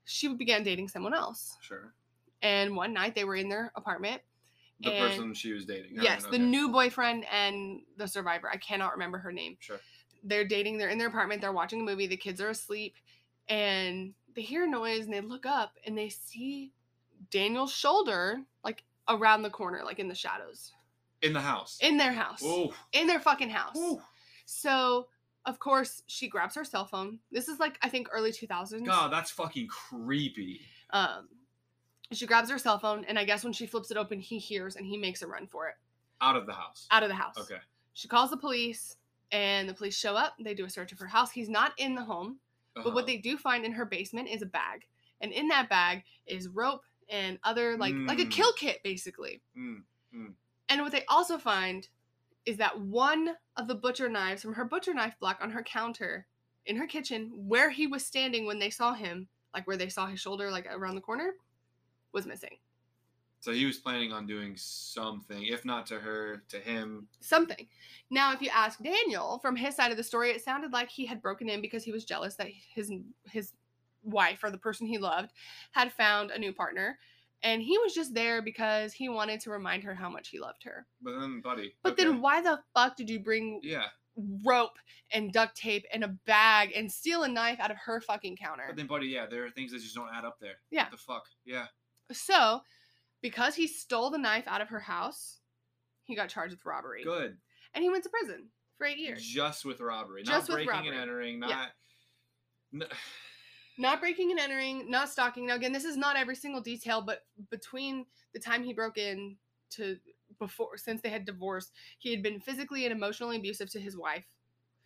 she 0.06 0.28
began 0.34 0.64
dating 0.64 0.88
someone 0.88 1.14
else. 1.14 1.58
Sure. 1.62 1.94
And 2.42 2.76
one 2.76 2.94
night 2.94 3.16
they 3.16 3.24
were 3.24 3.36
in 3.36 3.50
their 3.50 3.72
apartment. 3.76 4.22
The 4.80 4.92
person 4.92 5.34
she 5.34 5.54
was 5.54 5.66
dating. 5.66 5.92
Yes, 5.94 6.24
right, 6.24 6.32
the 6.32 6.40
new 6.40 6.70
boyfriend 6.70 7.26
and 7.32 7.82
the 7.98 8.08
survivor. 8.08 8.50
I 8.52 8.58
cannot 8.58 8.94
remember 8.94 9.20
her 9.20 9.32
name. 9.32 9.58
Sure. 9.60 9.80
They're 10.24 10.48
dating, 10.48 10.78
they're 10.78 10.90
in 10.90 10.98
their 10.98 11.08
apartment, 11.08 11.42
they're 11.42 11.52
watching 11.52 11.82
a 11.82 11.84
movie, 11.84 12.08
the 12.08 12.18
kids 12.18 12.42
are 12.42 12.50
asleep, 12.50 12.96
and 13.48 14.14
they 14.36 14.42
hear 14.42 14.64
a 14.64 14.68
noise 14.68 15.06
and 15.06 15.14
they 15.14 15.22
look 15.22 15.46
up 15.46 15.74
and 15.86 15.98
they 15.98 16.10
see 16.10 16.72
Daniel's 17.30 17.72
shoulder 17.74 18.42
like 18.64 18.84
around 19.08 19.42
the 19.44 19.50
corner, 19.50 19.82
like 19.84 20.00
in 20.00 20.08
the 20.08 20.16
shadows. 20.16 20.72
In 21.22 21.34
the 21.34 21.42
house. 21.42 21.78
In 21.82 21.98
their 21.98 22.14
house. 22.14 22.44
In 22.94 23.08
their 23.08 23.20
fucking 23.20 23.50
house. 23.50 23.78
Ooh. 23.78 24.02
So 24.46 25.08
of 25.46 25.60
course 25.60 26.04
she 26.08 26.28
grabs 26.28 26.56
her 26.56 26.64
cell 26.64 26.86
phone. 26.86 27.20
This 27.32 27.48
is 27.48 27.60
like 27.60 27.78
I 27.82 27.90
think 27.90 28.08
early 28.12 28.32
2000s. 28.32 28.86
God, 28.86 29.12
that's 29.12 29.32
fucking 29.32 29.68
creepy. 29.68 30.62
Um, 30.92 31.30
she 32.12 32.26
grabs 32.28 32.50
her 32.50 32.58
cell 32.58 32.78
phone, 32.78 33.06
and 33.08 33.18
I 33.18 33.24
guess 33.24 33.44
when 33.44 33.54
she 33.54 33.66
flips 33.66 33.90
it 33.92 33.98
open, 33.98 34.20
he 34.20 34.38
hears 34.38 34.76
and 34.76 34.86
he 34.86 34.98
makes 34.98 35.22
a 35.22 35.28
run 35.28 35.48
for 35.48 35.70
it 35.70 35.76
Out 36.20 36.36
of 36.36 36.46
the 36.46 36.52
house. 36.54 36.88
out 36.92 37.04
of 37.04 37.10
the 37.10 37.16
house. 37.16 37.38
Okay. 37.38 37.60
She 37.94 38.08
calls 38.10 38.30
the 38.32 38.38
police, 38.38 38.98
and 39.32 39.70
the 39.70 39.74
police 39.74 39.98
show 39.98 40.16
up. 40.16 40.34
They 40.40 40.54
do 40.54 40.66
a 40.66 40.70
search 40.70 40.92
of 40.92 41.00
her 41.00 41.08
house. 41.08 41.32
He's 41.32 41.48
not 41.50 41.72
in 41.78 41.96
the 41.96 42.04
home, 42.04 42.40
but 42.74 42.82
Uh-huh. 42.82 42.91
what 42.91 43.05
they 43.05 43.17
do 43.17 43.38
find 43.38 43.65
in 43.65 43.72
her 43.74 43.86
basement 43.86 44.30
is 44.30 44.41
a 44.41 44.45
bag, 44.45 44.86
and 45.19 45.32
in 45.32 45.47
that 45.49 45.69
bag 45.69 46.03
is 46.26 46.47
rope 46.47 46.84
and 47.09 47.39
other 47.43 47.78
like 47.78 47.93
like 48.07 48.19
a 48.19 48.26
Mm. 48.26 48.32
kill 48.32 48.53
kit 48.53 48.82
basically. 48.84 49.41
Mm, 49.57 49.84
And 50.69 50.82
what 50.82 50.91
they 50.93 51.05
also 51.05 51.38
find 51.38 51.88
is 52.45 52.57
that 52.57 52.80
one 52.80 53.36
of 53.57 53.67
the 53.67 53.76
butcher 53.76 54.07
knives 54.09 54.41
from 54.41 54.53
her 54.53 54.63
butcher 54.65 54.93
knife 54.93 55.19
block 55.19 55.39
on 55.41 55.51
her 55.51 55.61
counter 55.63 56.28
in 56.65 56.76
her 56.78 56.88
kitchen, 56.88 57.30
where 57.47 57.69
he 57.69 57.88
was 57.88 58.05
standing 58.05 58.45
when 58.45 58.59
they 58.59 58.69
saw 58.69 58.93
him, 58.93 59.28
like 59.53 59.67
where 59.67 59.78
they 59.78 59.89
saw 59.89 60.05
his 60.07 60.19
shoulder, 60.22 60.49
like 60.49 60.65
around 60.67 60.95
the 60.95 61.01
corner, 61.01 61.34
was 62.13 62.26
missing. 62.26 62.57
So 63.42 63.52
he 63.52 63.66
was 63.66 63.80
planning 63.80 64.14
on 64.14 64.28
doing 64.28 64.54
something, 64.56 65.44
if 65.44 65.66
not 65.66 65.88
to 65.88 66.00
her, 66.00 66.44
to 66.50 66.60
him. 66.60 67.08
Something. 67.22 67.68
Now, 68.12 68.34
if 68.34 68.42
you 68.42 68.52
ask 68.54 68.82
Daniel 68.82 69.39
from 69.42 69.56
his 69.56 69.76
side 69.76 69.89
of 69.89 69.98
the 69.98 70.04
story, 70.04 70.30
it 70.30 70.44
sounded 70.44 70.72
like 70.72 70.89
he 70.92 71.08
had 71.08 71.24
broken 71.24 71.50
in 71.50 71.60
because 71.60 71.84
he 71.84 71.92
was 71.92 72.06
jealous 72.06 72.36
that 72.36 72.50
his 72.76 72.92
his 73.32 73.54
wife 74.04 74.44
or 74.44 74.52
the 74.52 74.58
person 74.60 74.86
he 74.86 75.00
loved 75.00 75.32
had 75.72 75.92
found 75.92 76.30
a 76.30 76.38
new 76.38 76.54
partner, 76.54 77.00
and 77.42 77.64
he 77.64 77.80
was 77.80 77.96
just 77.96 78.14
there 78.14 78.44
because 78.44 78.94
he 78.94 79.10
wanted 79.10 79.39
to 79.42 79.50
remind 79.50 79.84
her 79.84 79.96
how 79.96 80.10
much 80.10 80.30
he 80.30 80.39
loved 80.39 80.64
her. 80.64 80.86
But 81.02 81.20
then, 81.20 81.42
buddy. 81.42 81.74
But 81.82 81.94
okay. 81.94 82.04
then, 82.04 82.22
why 82.22 82.42
the 82.42 82.60
fuck 82.76 82.96
did 82.96 83.10
you 83.10 83.20
bring 83.20 83.60
Yeah. 83.64 83.86
rope 84.46 84.78
and 85.12 85.34
duct 85.34 85.58
tape 85.58 85.86
and 85.92 86.04
a 86.04 86.10
bag 86.28 86.74
and 86.76 86.92
steal 86.92 87.24
a 87.24 87.28
knife 87.28 87.60
out 87.60 87.72
of 87.72 87.78
her 87.78 88.02
fucking 88.02 88.38
counter? 88.38 88.66
But 88.68 88.76
then, 88.76 88.86
buddy, 88.86 89.08
yeah, 89.08 89.26
there 89.26 89.44
are 89.46 89.50
things 89.50 89.72
that 89.72 89.80
just 89.82 89.96
don't 89.96 90.10
add 90.14 90.26
up 90.26 90.38
there. 90.39 90.58
Yeah. 90.70 90.84
What 90.84 90.92
the 90.92 90.98
fuck? 90.98 91.24
Yeah. 91.44 91.66
So, 92.12 92.62
because 93.22 93.55
he 93.55 93.67
stole 93.67 94.09
the 94.09 94.17
knife 94.17 94.47
out 94.47 94.61
of 94.61 94.69
her 94.69 94.80
house, 94.80 95.39
he 96.03 96.15
got 96.15 96.30
charged 96.30 96.53
with 96.53 96.65
robbery, 96.65 97.03
Good. 97.03 97.38
and 97.74 97.84
he 97.84 97.89
went 97.89 98.03
to 98.03 98.09
prison 98.09 98.47
for 98.78 98.86
eight 98.86 98.97
years. 98.97 99.24
Just 99.24 99.65
with 99.65 99.80
robbery. 99.80 100.24
Just 100.24 100.49
not 100.49 100.57
with 100.57 100.65
breaking 100.65 100.86
robbery. 100.86 100.89
and 100.89 101.01
entering. 101.01 101.39
Not. 101.39 101.49
Yeah. 102.72 102.86
Not 103.78 103.99
breaking 103.99 104.30
and 104.32 104.39
entering, 104.39 104.91
not 104.91 105.09
stalking. 105.09 105.47
Now 105.47 105.55
again, 105.55 105.72
this 105.72 105.86
is 105.86 105.97
not 105.97 106.15
every 106.15 106.36
single 106.36 106.61
detail, 106.61 107.01
but 107.01 107.24
between 107.49 108.05
the 108.34 108.39
time 108.39 108.63
he 108.63 108.74
broke 108.74 108.97
in 108.97 109.38
to 109.72 109.97
before 110.39 110.78
since 110.78 111.01
they 111.01 111.09
had 111.09 111.26
divorced, 111.26 111.72
he 111.97 112.11
had 112.11 112.22
been 112.22 112.39
physically 112.39 112.86
and 112.86 112.91
emotionally 112.93 113.38
abusive 113.38 113.72
to 113.72 113.80
his 113.80 113.97
wife. 113.97 114.26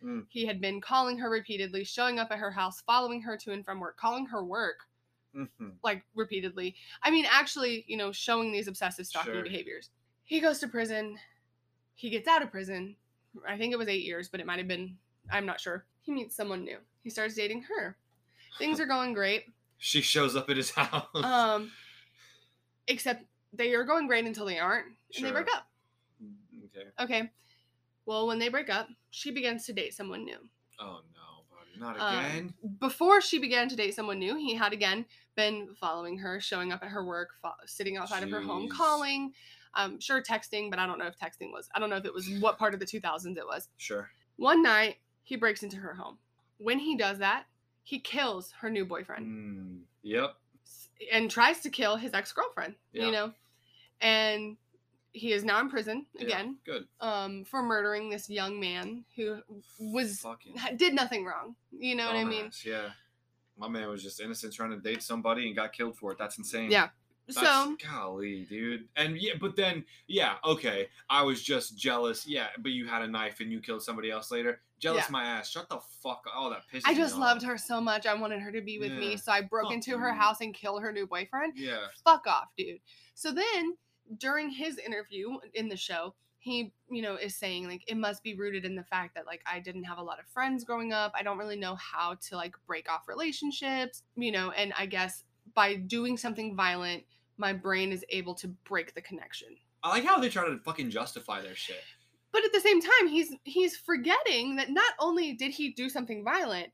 Mm. 0.02 0.24
He 0.28 0.46
had 0.46 0.60
been 0.60 0.80
calling 0.80 1.18
her 1.18 1.28
repeatedly, 1.28 1.84
showing 1.84 2.18
up 2.18 2.30
at 2.30 2.38
her 2.38 2.52
house, 2.52 2.80
following 2.86 3.20
her 3.22 3.36
to 3.38 3.52
and 3.52 3.64
from 3.64 3.80
work, 3.80 3.96
calling 3.96 4.26
her 4.26 4.44
work 4.44 4.78
Mhm. 5.36 5.76
like 5.82 6.02
repeatedly. 6.14 6.74
I 7.02 7.10
mean, 7.10 7.26
actually, 7.30 7.84
you 7.86 7.96
know, 7.96 8.10
showing 8.12 8.52
these 8.52 8.68
obsessive 8.68 9.06
stalking 9.06 9.34
Sure. 9.34 9.42
behaviors. 9.42 9.90
He 10.24 10.40
goes 10.40 10.58
to 10.60 10.68
prison. 10.68 11.18
He 11.94 12.08
gets 12.10 12.26
out 12.26 12.42
of 12.42 12.50
prison. 12.50 12.96
I 13.46 13.58
think 13.58 13.72
it 13.72 13.76
was 13.76 13.88
eight 13.88 14.04
years, 14.04 14.28
but 14.28 14.40
it 14.40 14.46
might 14.46 14.58
have 14.58 14.68
been, 14.68 14.96
I'm 15.30 15.44
not 15.46 15.60
sure. 15.60 15.84
He 16.02 16.12
meets 16.12 16.34
someone 16.34 16.64
new. 16.64 16.78
He 17.02 17.10
starts 17.10 17.34
dating 17.34 17.62
her. 17.64 17.96
Things 18.58 18.80
are 18.80 18.86
going 18.86 19.12
great. 19.12 19.44
She 19.78 20.00
shows 20.00 20.34
up 20.36 20.48
at 20.48 20.56
his 20.56 20.70
house. 20.76 21.06
Um, 21.14 21.70
except 22.88 23.24
they 23.52 23.74
are 23.74 23.84
going 23.84 24.06
great 24.06 24.24
until 24.24 24.46
they 24.46 24.58
aren't, 24.58 24.86
and 25.16 25.24
they 25.24 25.32
break 25.32 25.48
up. 25.54 25.68
okay. 26.66 26.88
Okay. 27.00 27.30
Well, 28.06 28.26
when 28.26 28.38
they 28.38 28.48
break 28.48 28.70
up, 28.70 28.88
she 29.10 29.30
begins 29.30 29.66
to 29.66 29.72
date 29.72 29.92
someone 29.94 30.24
new. 30.24 30.38
Oh 30.78 31.00
no, 31.14 31.15
not 31.78 32.00
Um. 32.00 32.54
Before 32.80 33.20
she 33.20 33.38
began 33.38 33.68
to 33.68 33.76
date 33.76 33.94
someone 33.94 34.18
new, 34.18 34.36
he 34.36 34.54
had 34.54 34.72
again 34.72 35.04
been 35.36 35.74
following 35.80 36.18
her, 36.18 36.40
showing 36.40 36.72
up 36.72 36.82
at 36.82 36.88
her 36.88 37.04
work, 37.04 37.30
fo- 37.42 37.52
sitting 37.66 37.96
outside 37.96 38.22
of 38.22 38.30
her 38.30 38.40
home, 38.40 38.68
calling. 38.68 39.32
Um, 39.74 40.00
sure, 40.00 40.22
texting, 40.22 40.70
but 40.70 40.78
I 40.78 40.86
don't 40.86 40.98
know 40.98 41.06
if 41.06 41.18
texting 41.18 41.52
was. 41.52 41.68
I 41.74 41.78
don't 41.80 41.90
know 41.90 41.96
if 41.96 42.06
it 42.06 42.14
was 42.14 42.26
what 42.40 42.56
part 42.58 42.72
of 42.72 42.80
the 42.80 42.86
2000s 42.86 43.36
it 43.36 43.46
was. 43.46 43.68
sure. 43.76 44.10
One 44.36 44.62
night, 44.62 44.96
he 45.22 45.36
breaks 45.36 45.62
into 45.62 45.76
her 45.76 45.92
home. 45.94 46.16
When 46.58 46.78
he 46.78 46.96
does 46.96 47.18
that, 47.18 47.44
he 47.82 47.98
kills 47.98 48.52
her 48.60 48.70
new 48.70 48.84
boyfriend. 48.86 49.26
Mm, 49.26 49.80
yep. 50.02 50.36
and 51.12 51.30
tries 51.30 51.60
to 51.60 51.68
kill 51.70 51.96
his 51.96 52.14
ex-girlfriend 52.14 52.74
Yeah. 52.92 53.04
you 53.06 53.12
know 53.12 53.32
and 54.00 54.56
he 55.16 55.32
is 55.32 55.42
now 55.44 55.58
in 55.60 55.68
prison 55.70 56.06
Yeah, 56.14 56.26
again 56.26 56.56
Good. 56.64 56.84
um 57.00 57.44
for 57.44 57.62
murdering 57.62 58.10
this 58.10 58.28
young 58.28 58.60
man 58.60 59.04
who 59.16 59.38
was 59.80 60.20
Fucking. 60.20 60.56
did 60.76 60.94
nothing 60.94 61.24
wrong 61.24 61.56
you 61.72 61.94
know 61.94 62.06
what 62.06 62.16
i 62.16 62.24
mean 62.24 62.50
Yeah. 62.64 62.88
My 63.58 63.68
man 63.68 63.88
was 63.88 64.02
just 64.02 64.20
innocent 64.20 64.52
trying 64.52 64.70
to 64.72 64.76
date 64.78 65.02
somebody 65.02 65.46
and 65.46 65.56
got 65.56 65.72
killed 65.72 65.96
for 65.96 66.12
it. 66.12 66.18
That's 66.18 66.36
insane. 66.36 66.70
Yeah. 66.70 66.90
That's, 67.26 67.40
so 67.40 67.74
golly, 67.90 68.44
dude. 68.50 68.86
And 68.96 69.16
yeah, 69.16 69.32
but 69.40 69.56
then 69.56 69.82
yeah, 70.08 70.34
okay. 70.44 70.88
I 71.08 71.22
was 71.22 71.42
just 71.42 71.74
jealous. 71.78 72.26
Yeah, 72.28 72.48
but 72.58 72.72
you 72.72 72.86
had 72.86 73.00
a 73.00 73.08
knife 73.08 73.40
and 73.40 73.50
you 73.50 73.60
killed 73.60 73.82
somebody 73.82 74.10
else 74.10 74.30
later. 74.30 74.60
Jealous 74.78 75.06
Yeah. 75.06 75.10
my 75.12 75.24
ass. 75.24 75.48
Shut 75.50 75.70
the 75.70 75.78
fuck 76.02 76.22
up. 76.26 76.34
Oh, 76.36 76.50
that 76.50 76.64
pisses 76.70 76.82
i 76.84 76.92
just 76.94 77.14
off. 77.14 77.20
loved 77.20 77.42
her 77.44 77.56
so 77.56 77.80
much 77.80 78.04
i 78.04 78.12
wanted 78.12 78.40
her 78.40 78.52
to 78.52 78.60
be 78.60 78.78
with 78.78 78.92
Yeah. 78.92 78.98
me 78.98 79.16
so 79.16 79.32
i 79.32 79.40
broke 79.40 79.68
Fuck 79.68 79.72
into 79.72 79.96
her 79.96 80.12
house 80.12 80.42
and 80.42 80.52
killed 80.52 80.82
her 80.82 80.92
new 80.92 81.06
boyfriend 81.06 81.54
Yeah. 81.56 81.86
fuck 82.04 82.26
off 82.26 82.48
dude 82.58 82.80
so 83.14 83.32
then 83.32 83.74
during 84.18 84.50
his 84.50 84.78
interview 84.78 85.36
in 85.54 85.68
the 85.68 85.76
show 85.76 86.14
he 86.46 86.72
you 86.88 87.02
know 87.02 87.16
is 87.16 87.34
saying 87.34 87.66
like 87.66 87.82
it 87.88 87.96
must 87.96 88.22
be 88.22 88.36
rooted 88.36 88.64
in 88.64 88.76
the 88.76 88.84
fact 88.84 89.16
that 89.16 89.26
like 89.26 89.40
i 89.50 89.58
didn't 89.58 89.82
have 89.82 89.98
a 89.98 90.02
lot 90.02 90.20
of 90.20 90.26
friends 90.26 90.62
growing 90.62 90.92
up 90.92 91.12
i 91.18 91.22
don't 91.22 91.38
really 91.38 91.56
know 91.56 91.74
how 91.74 92.14
to 92.20 92.36
like 92.36 92.54
break 92.68 92.88
off 92.90 93.08
relationships 93.08 94.04
you 94.14 94.30
know 94.30 94.52
and 94.52 94.72
i 94.78 94.86
guess 94.86 95.24
by 95.54 95.74
doing 95.74 96.16
something 96.16 96.54
violent 96.54 97.02
my 97.36 97.52
brain 97.52 97.90
is 97.90 98.04
able 98.10 98.34
to 98.34 98.48
break 98.64 98.94
the 98.94 99.02
connection 99.02 99.48
I 99.82 99.90
like 99.90 100.04
how 100.04 100.18
they 100.18 100.28
try 100.28 100.46
to 100.48 100.58
fucking 100.64 100.90
justify 100.90 101.42
their 101.42 101.54
shit. 101.54 101.82
but 102.32 102.44
at 102.44 102.52
the 102.52 102.60
same 102.60 102.80
time 102.80 103.08
he's 103.08 103.34
he's 103.42 103.76
forgetting 103.76 104.56
that 104.56 104.70
not 104.70 104.94
only 105.00 105.32
did 105.32 105.52
he 105.52 105.72
do 105.72 105.88
something 105.88 106.22
violent 106.22 106.68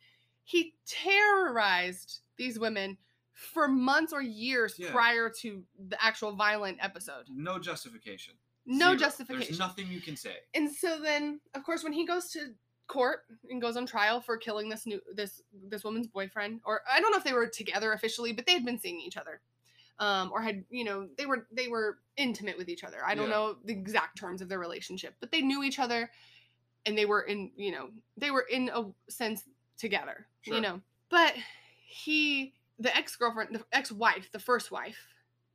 he 0.45 0.75
terrorized 0.87 2.21
these 2.37 2.59
women 2.59 2.99
for 3.43 3.69
months 3.69 4.13
or 4.13 4.23
years 4.23 4.75
Yeah. 4.79 4.91
prior 4.93 5.29
to 5.41 5.63
the 5.89 6.03
actual 6.03 6.33
violent 6.37 6.79
episode 6.81 7.25
No 7.29 7.59
justification. 7.59 8.35
no 8.67 8.89
Zero. 8.91 8.97
justification 8.99 9.47
There's 9.49 9.59
nothing 9.59 9.89
you 9.89 10.01
can 10.01 10.17
say. 10.17 10.37
and 10.55 10.71
so 10.71 10.99
then 11.01 11.41
of 11.55 11.65
course 11.65 11.83
when 11.85 11.93
he 11.93 12.07
goes 12.07 12.31
to 12.31 12.55
court 12.89 13.21
and 13.49 13.61
goes 13.61 13.77
on 13.77 13.87
trial 13.87 14.21
for 14.21 14.37
killing 14.37 14.69
this 14.69 14.87
new 14.87 15.01
this 15.15 15.41
this 15.69 15.83
woman's 15.83 16.07
boyfriend 16.07 16.61
or 16.65 16.83
i 16.93 17.01
don't 17.01 17.11
know 17.11 17.17
if 17.17 17.25
they 17.25 17.33
were 17.33 17.47
together 17.47 17.93
officially 17.93 18.33
but 18.33 18.45
they 18.47 18.53
had 18.53 18.65
been 18.65 18.79
seeing 18.79 19.01
each 19.01 19.17
other 19.17 19.41
um 19.99 20.31
or 20.33 20.43
had 20.43 20.65
you 20.69 20.85
know 20.85 21.09
they 21.17 21.25
were 21.25 21.47
they 21.53 21.69
were 21.69 21.99
intimate 22.17 22.59
with 22.59 22.69
each 22.69 22.85
other 22.85 22.99
i 23.07 23.15
don't 23.15 23.29
Yeah. 23.29 23.35
know 23.37 23.57
the 23.65 23.73
exact 23.73 24.19
terms 24.19 24.43
of 24.43 24.49
their 24.49 24.59
relationship 24.59 25.15
but 25.21 25.31
they 25.33 25.41
knew 25.41 25.63
each 25.63 25.79
other 25.79 26.11
and 26.85 26.99
they 26.99 27.07
were 27.07 27.23
in 27.23 27.51
you 27.57 27.71
know 27.73 27.89
they 28.19 28.31
were 28.31 28.43
in 28.51 28.69
a 28.75 28.85
sense 29.11 29.45
together 29.79 30.27
Sure. 30.43 30.55
you 30.57 30.61
know 30.61 30.81
but 31.09 31.35
he 31.87 32.53
the 32.83 32.95
ex-girlfriend 32.97 33.55
the 33.55 33.65
ex-wife 33.73 34.31
the 34.33 34.39
first 34.39 34.71
wife 34.71 34.99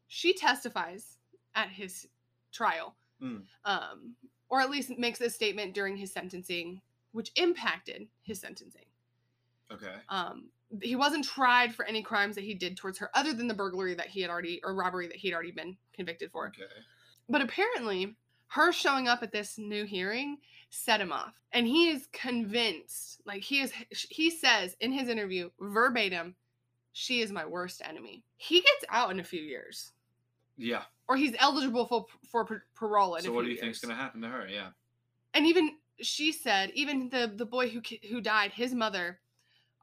she 0.08 0.34
testifies 0.34 1.18
at 1.56 1.70
his 1.70 2.08
trial 2.52 2.96
Mm. 3.22 3.42
um 3.66 4.16
or 4.50 4.62
at 4.62 4.70
least 4.70 4.92
makes 4.98 5.20
a 5.22 5.30
statement 5.30 5.74
during 5.74 5.98
his 5.98 6.14
sentencing 6.14 6.82
which 7.14 7.32
impacted 7.36 8.08
his 8.22 8.40
sentencing 8.40 8.86
Okay. 9.72 9.96
um 10.10 10.50
he 10.82 10.96
wasn't 10.96 11.26
tried 11.26 11.74
for 11.74 11.84
any 11.86 12.04
crimes 12.04 12.36
that 12.36 12.44
he 12.44 12.54
did 12.54 12.78
towards 12.78 13.00
her 13.00 13.10
other 13.16 13.34
than 13.34 13.48
the 13.48 13.56
burglary 13.56 13.96
that 13.96 14.08
he 14.08 14.22
had 14.22 14.30
already 14.30 14.62
or 14.64 14.76
robbery 14.76 15.08
that 15.08 15.18
he 15.18 15.30
had 15.30 15.34
already 15.34 15.52
been 15.52 15.76
convicted 15.94 16.32
for 16.32 16.48
Okay. 16.48 16.72
but 17.28 17.42
apparently, 17.42 18.16
her 18.50 18.72
showing 18.72 19.08
up 19.08 19.24
at 19.24 19.32
this 19.32 19.58
new 19.58 19.84
hearing 19.86 20.38
set 20.70 21.02
him 21.02 21.12
off. 21.12 21.42
And 21.52 21.66
he 21.68 21.90
is 21.90 22.08
convinced, 22.14 23.22
like 23.26 23.42
he 23.44 23.62
is 23.62 23.72
he 23.92 24.30
says 24.30 24.76
in 24.80 24.92
his 24.92 25.10
interview 25.10 25.50
verbatim, 25.60 26.36
she 26.98 27.22
is 27.22 27.32
my 27.32 27.46
worst 27.46 27.80
enemy. 27.88 28.24
He 28.38 28.60
gets 28.60 28.84
out 28.90 29.12
in 29.12 29.20
a 29.20 29.24
few 29.24 29.40
years. 29.40 29.92
Yeah. 30.58 30.82
Or 31.08 31.16
he's 31.16 31.36
eligible 31.38 31.86
for 31.86 32.08
for 32.32 32.44
par- 32.44 32.64
parole 32.74 33.16
in 33.16 33.20
a 33.20 33.22
few 33.22 33.30
years. 33.30 33.32
So 33.32 33.36
what 33.36 33.42
do 33.44 33.48
you 33.50 33.54
years. 33.54 33.62
think's 33.62 33.80
gonna 33.82 33.94
happen 33.94 34.20
to 34.22 34.28
her? 34.28 34.48
Yeah. 34.48 34.70
And 35.36 35.46
even 35.46 35.78
she 36.02 36.32
said, 36.32 36.72
even 36.74 37.08
the 37.10 37.32
the 37.36 37.46
boy 37.46 37.70
who 37.70 37.82
who 38.10 38.20
died, 38.20 38.52
his 38.52 38.74
mother, 38.74 39.20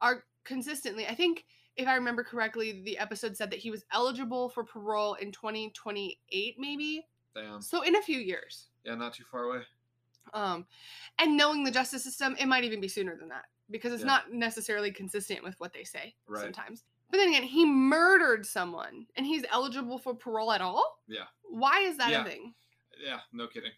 are 0.02 0.24
consistently. 0.42 1.06
I 1.06 1.14
think 1.14 1.44
if 1.76 1.86
I 1.86 1.94
remember 1.94 2.24
correctly, 2.24 2.82
the 2.84 2.98
episode 2.98 3.36
said 3.36 3.48
that 3.50 3.60
he 3.60 3.70
was 3.70 3.84
eligible 3.92 4.48
for 4.48 4.64
parole 4.64 5.14
in 5.14 5.30
2028, 5.30 6.56
maybe. 6.58 7.06
Damn. 7.36 7.62
So 7.62 7.82
in 7.82 7.94
a 7.94 8.02
few 8.02 8.18
years. 8.18 8.70
Yeah, 8.84 8.96
not 8.96 9.14
too 9.14 9.24
far 9.30 9.44
away. 9.44 9.62
Um, 10.32 10.66
and 11.20 11.36
knowing 11.36 11.62
the 11.62 11.70
justice 11.70 12.02
system, 12.02 12.34
it 12.40 12.46
might 12.46 12.64
even 12.64 12.80
be 12.80 12.88
sooner 12.88 13.16
than 13.16 13.28
that 13.28 13.44
because 13.70 13.92
it's 13.92 14.02
Yeah. 14.02 14.06
not 14.08 14.32
necessarily 14.32 14.90
consistent 14.90 15.42
with 15.44 15.54
what 15.60 15.72
they 15.72 15.84
say 15.84 16.14
Right. 16.26 16.42
sometimes. 16.42 16.82
But 17.10 17.18
then 17.18 17.28
again, 17.28 17.42
he 17.44 17.64
murdered 17.64 18.44
someone 18.46 19.06
and 19.16 19.24
he's 19.26 19.44
eligible 19.52 19.98
for 19.98 20.14
parole 20.14 20.52
at 20.52 20.60
all? 20.60 20.98
Yeah. 21.06 21.24
Why 21.42 21.80
is 21.80 21.96
that 21.98 22.10
Yeah. 22.10 22.22
a 22.22 22.24
thing? 22.24 22.54
Yeah, 23.04 23.20
no 23.32 23.46
kidding. 23.46 23.72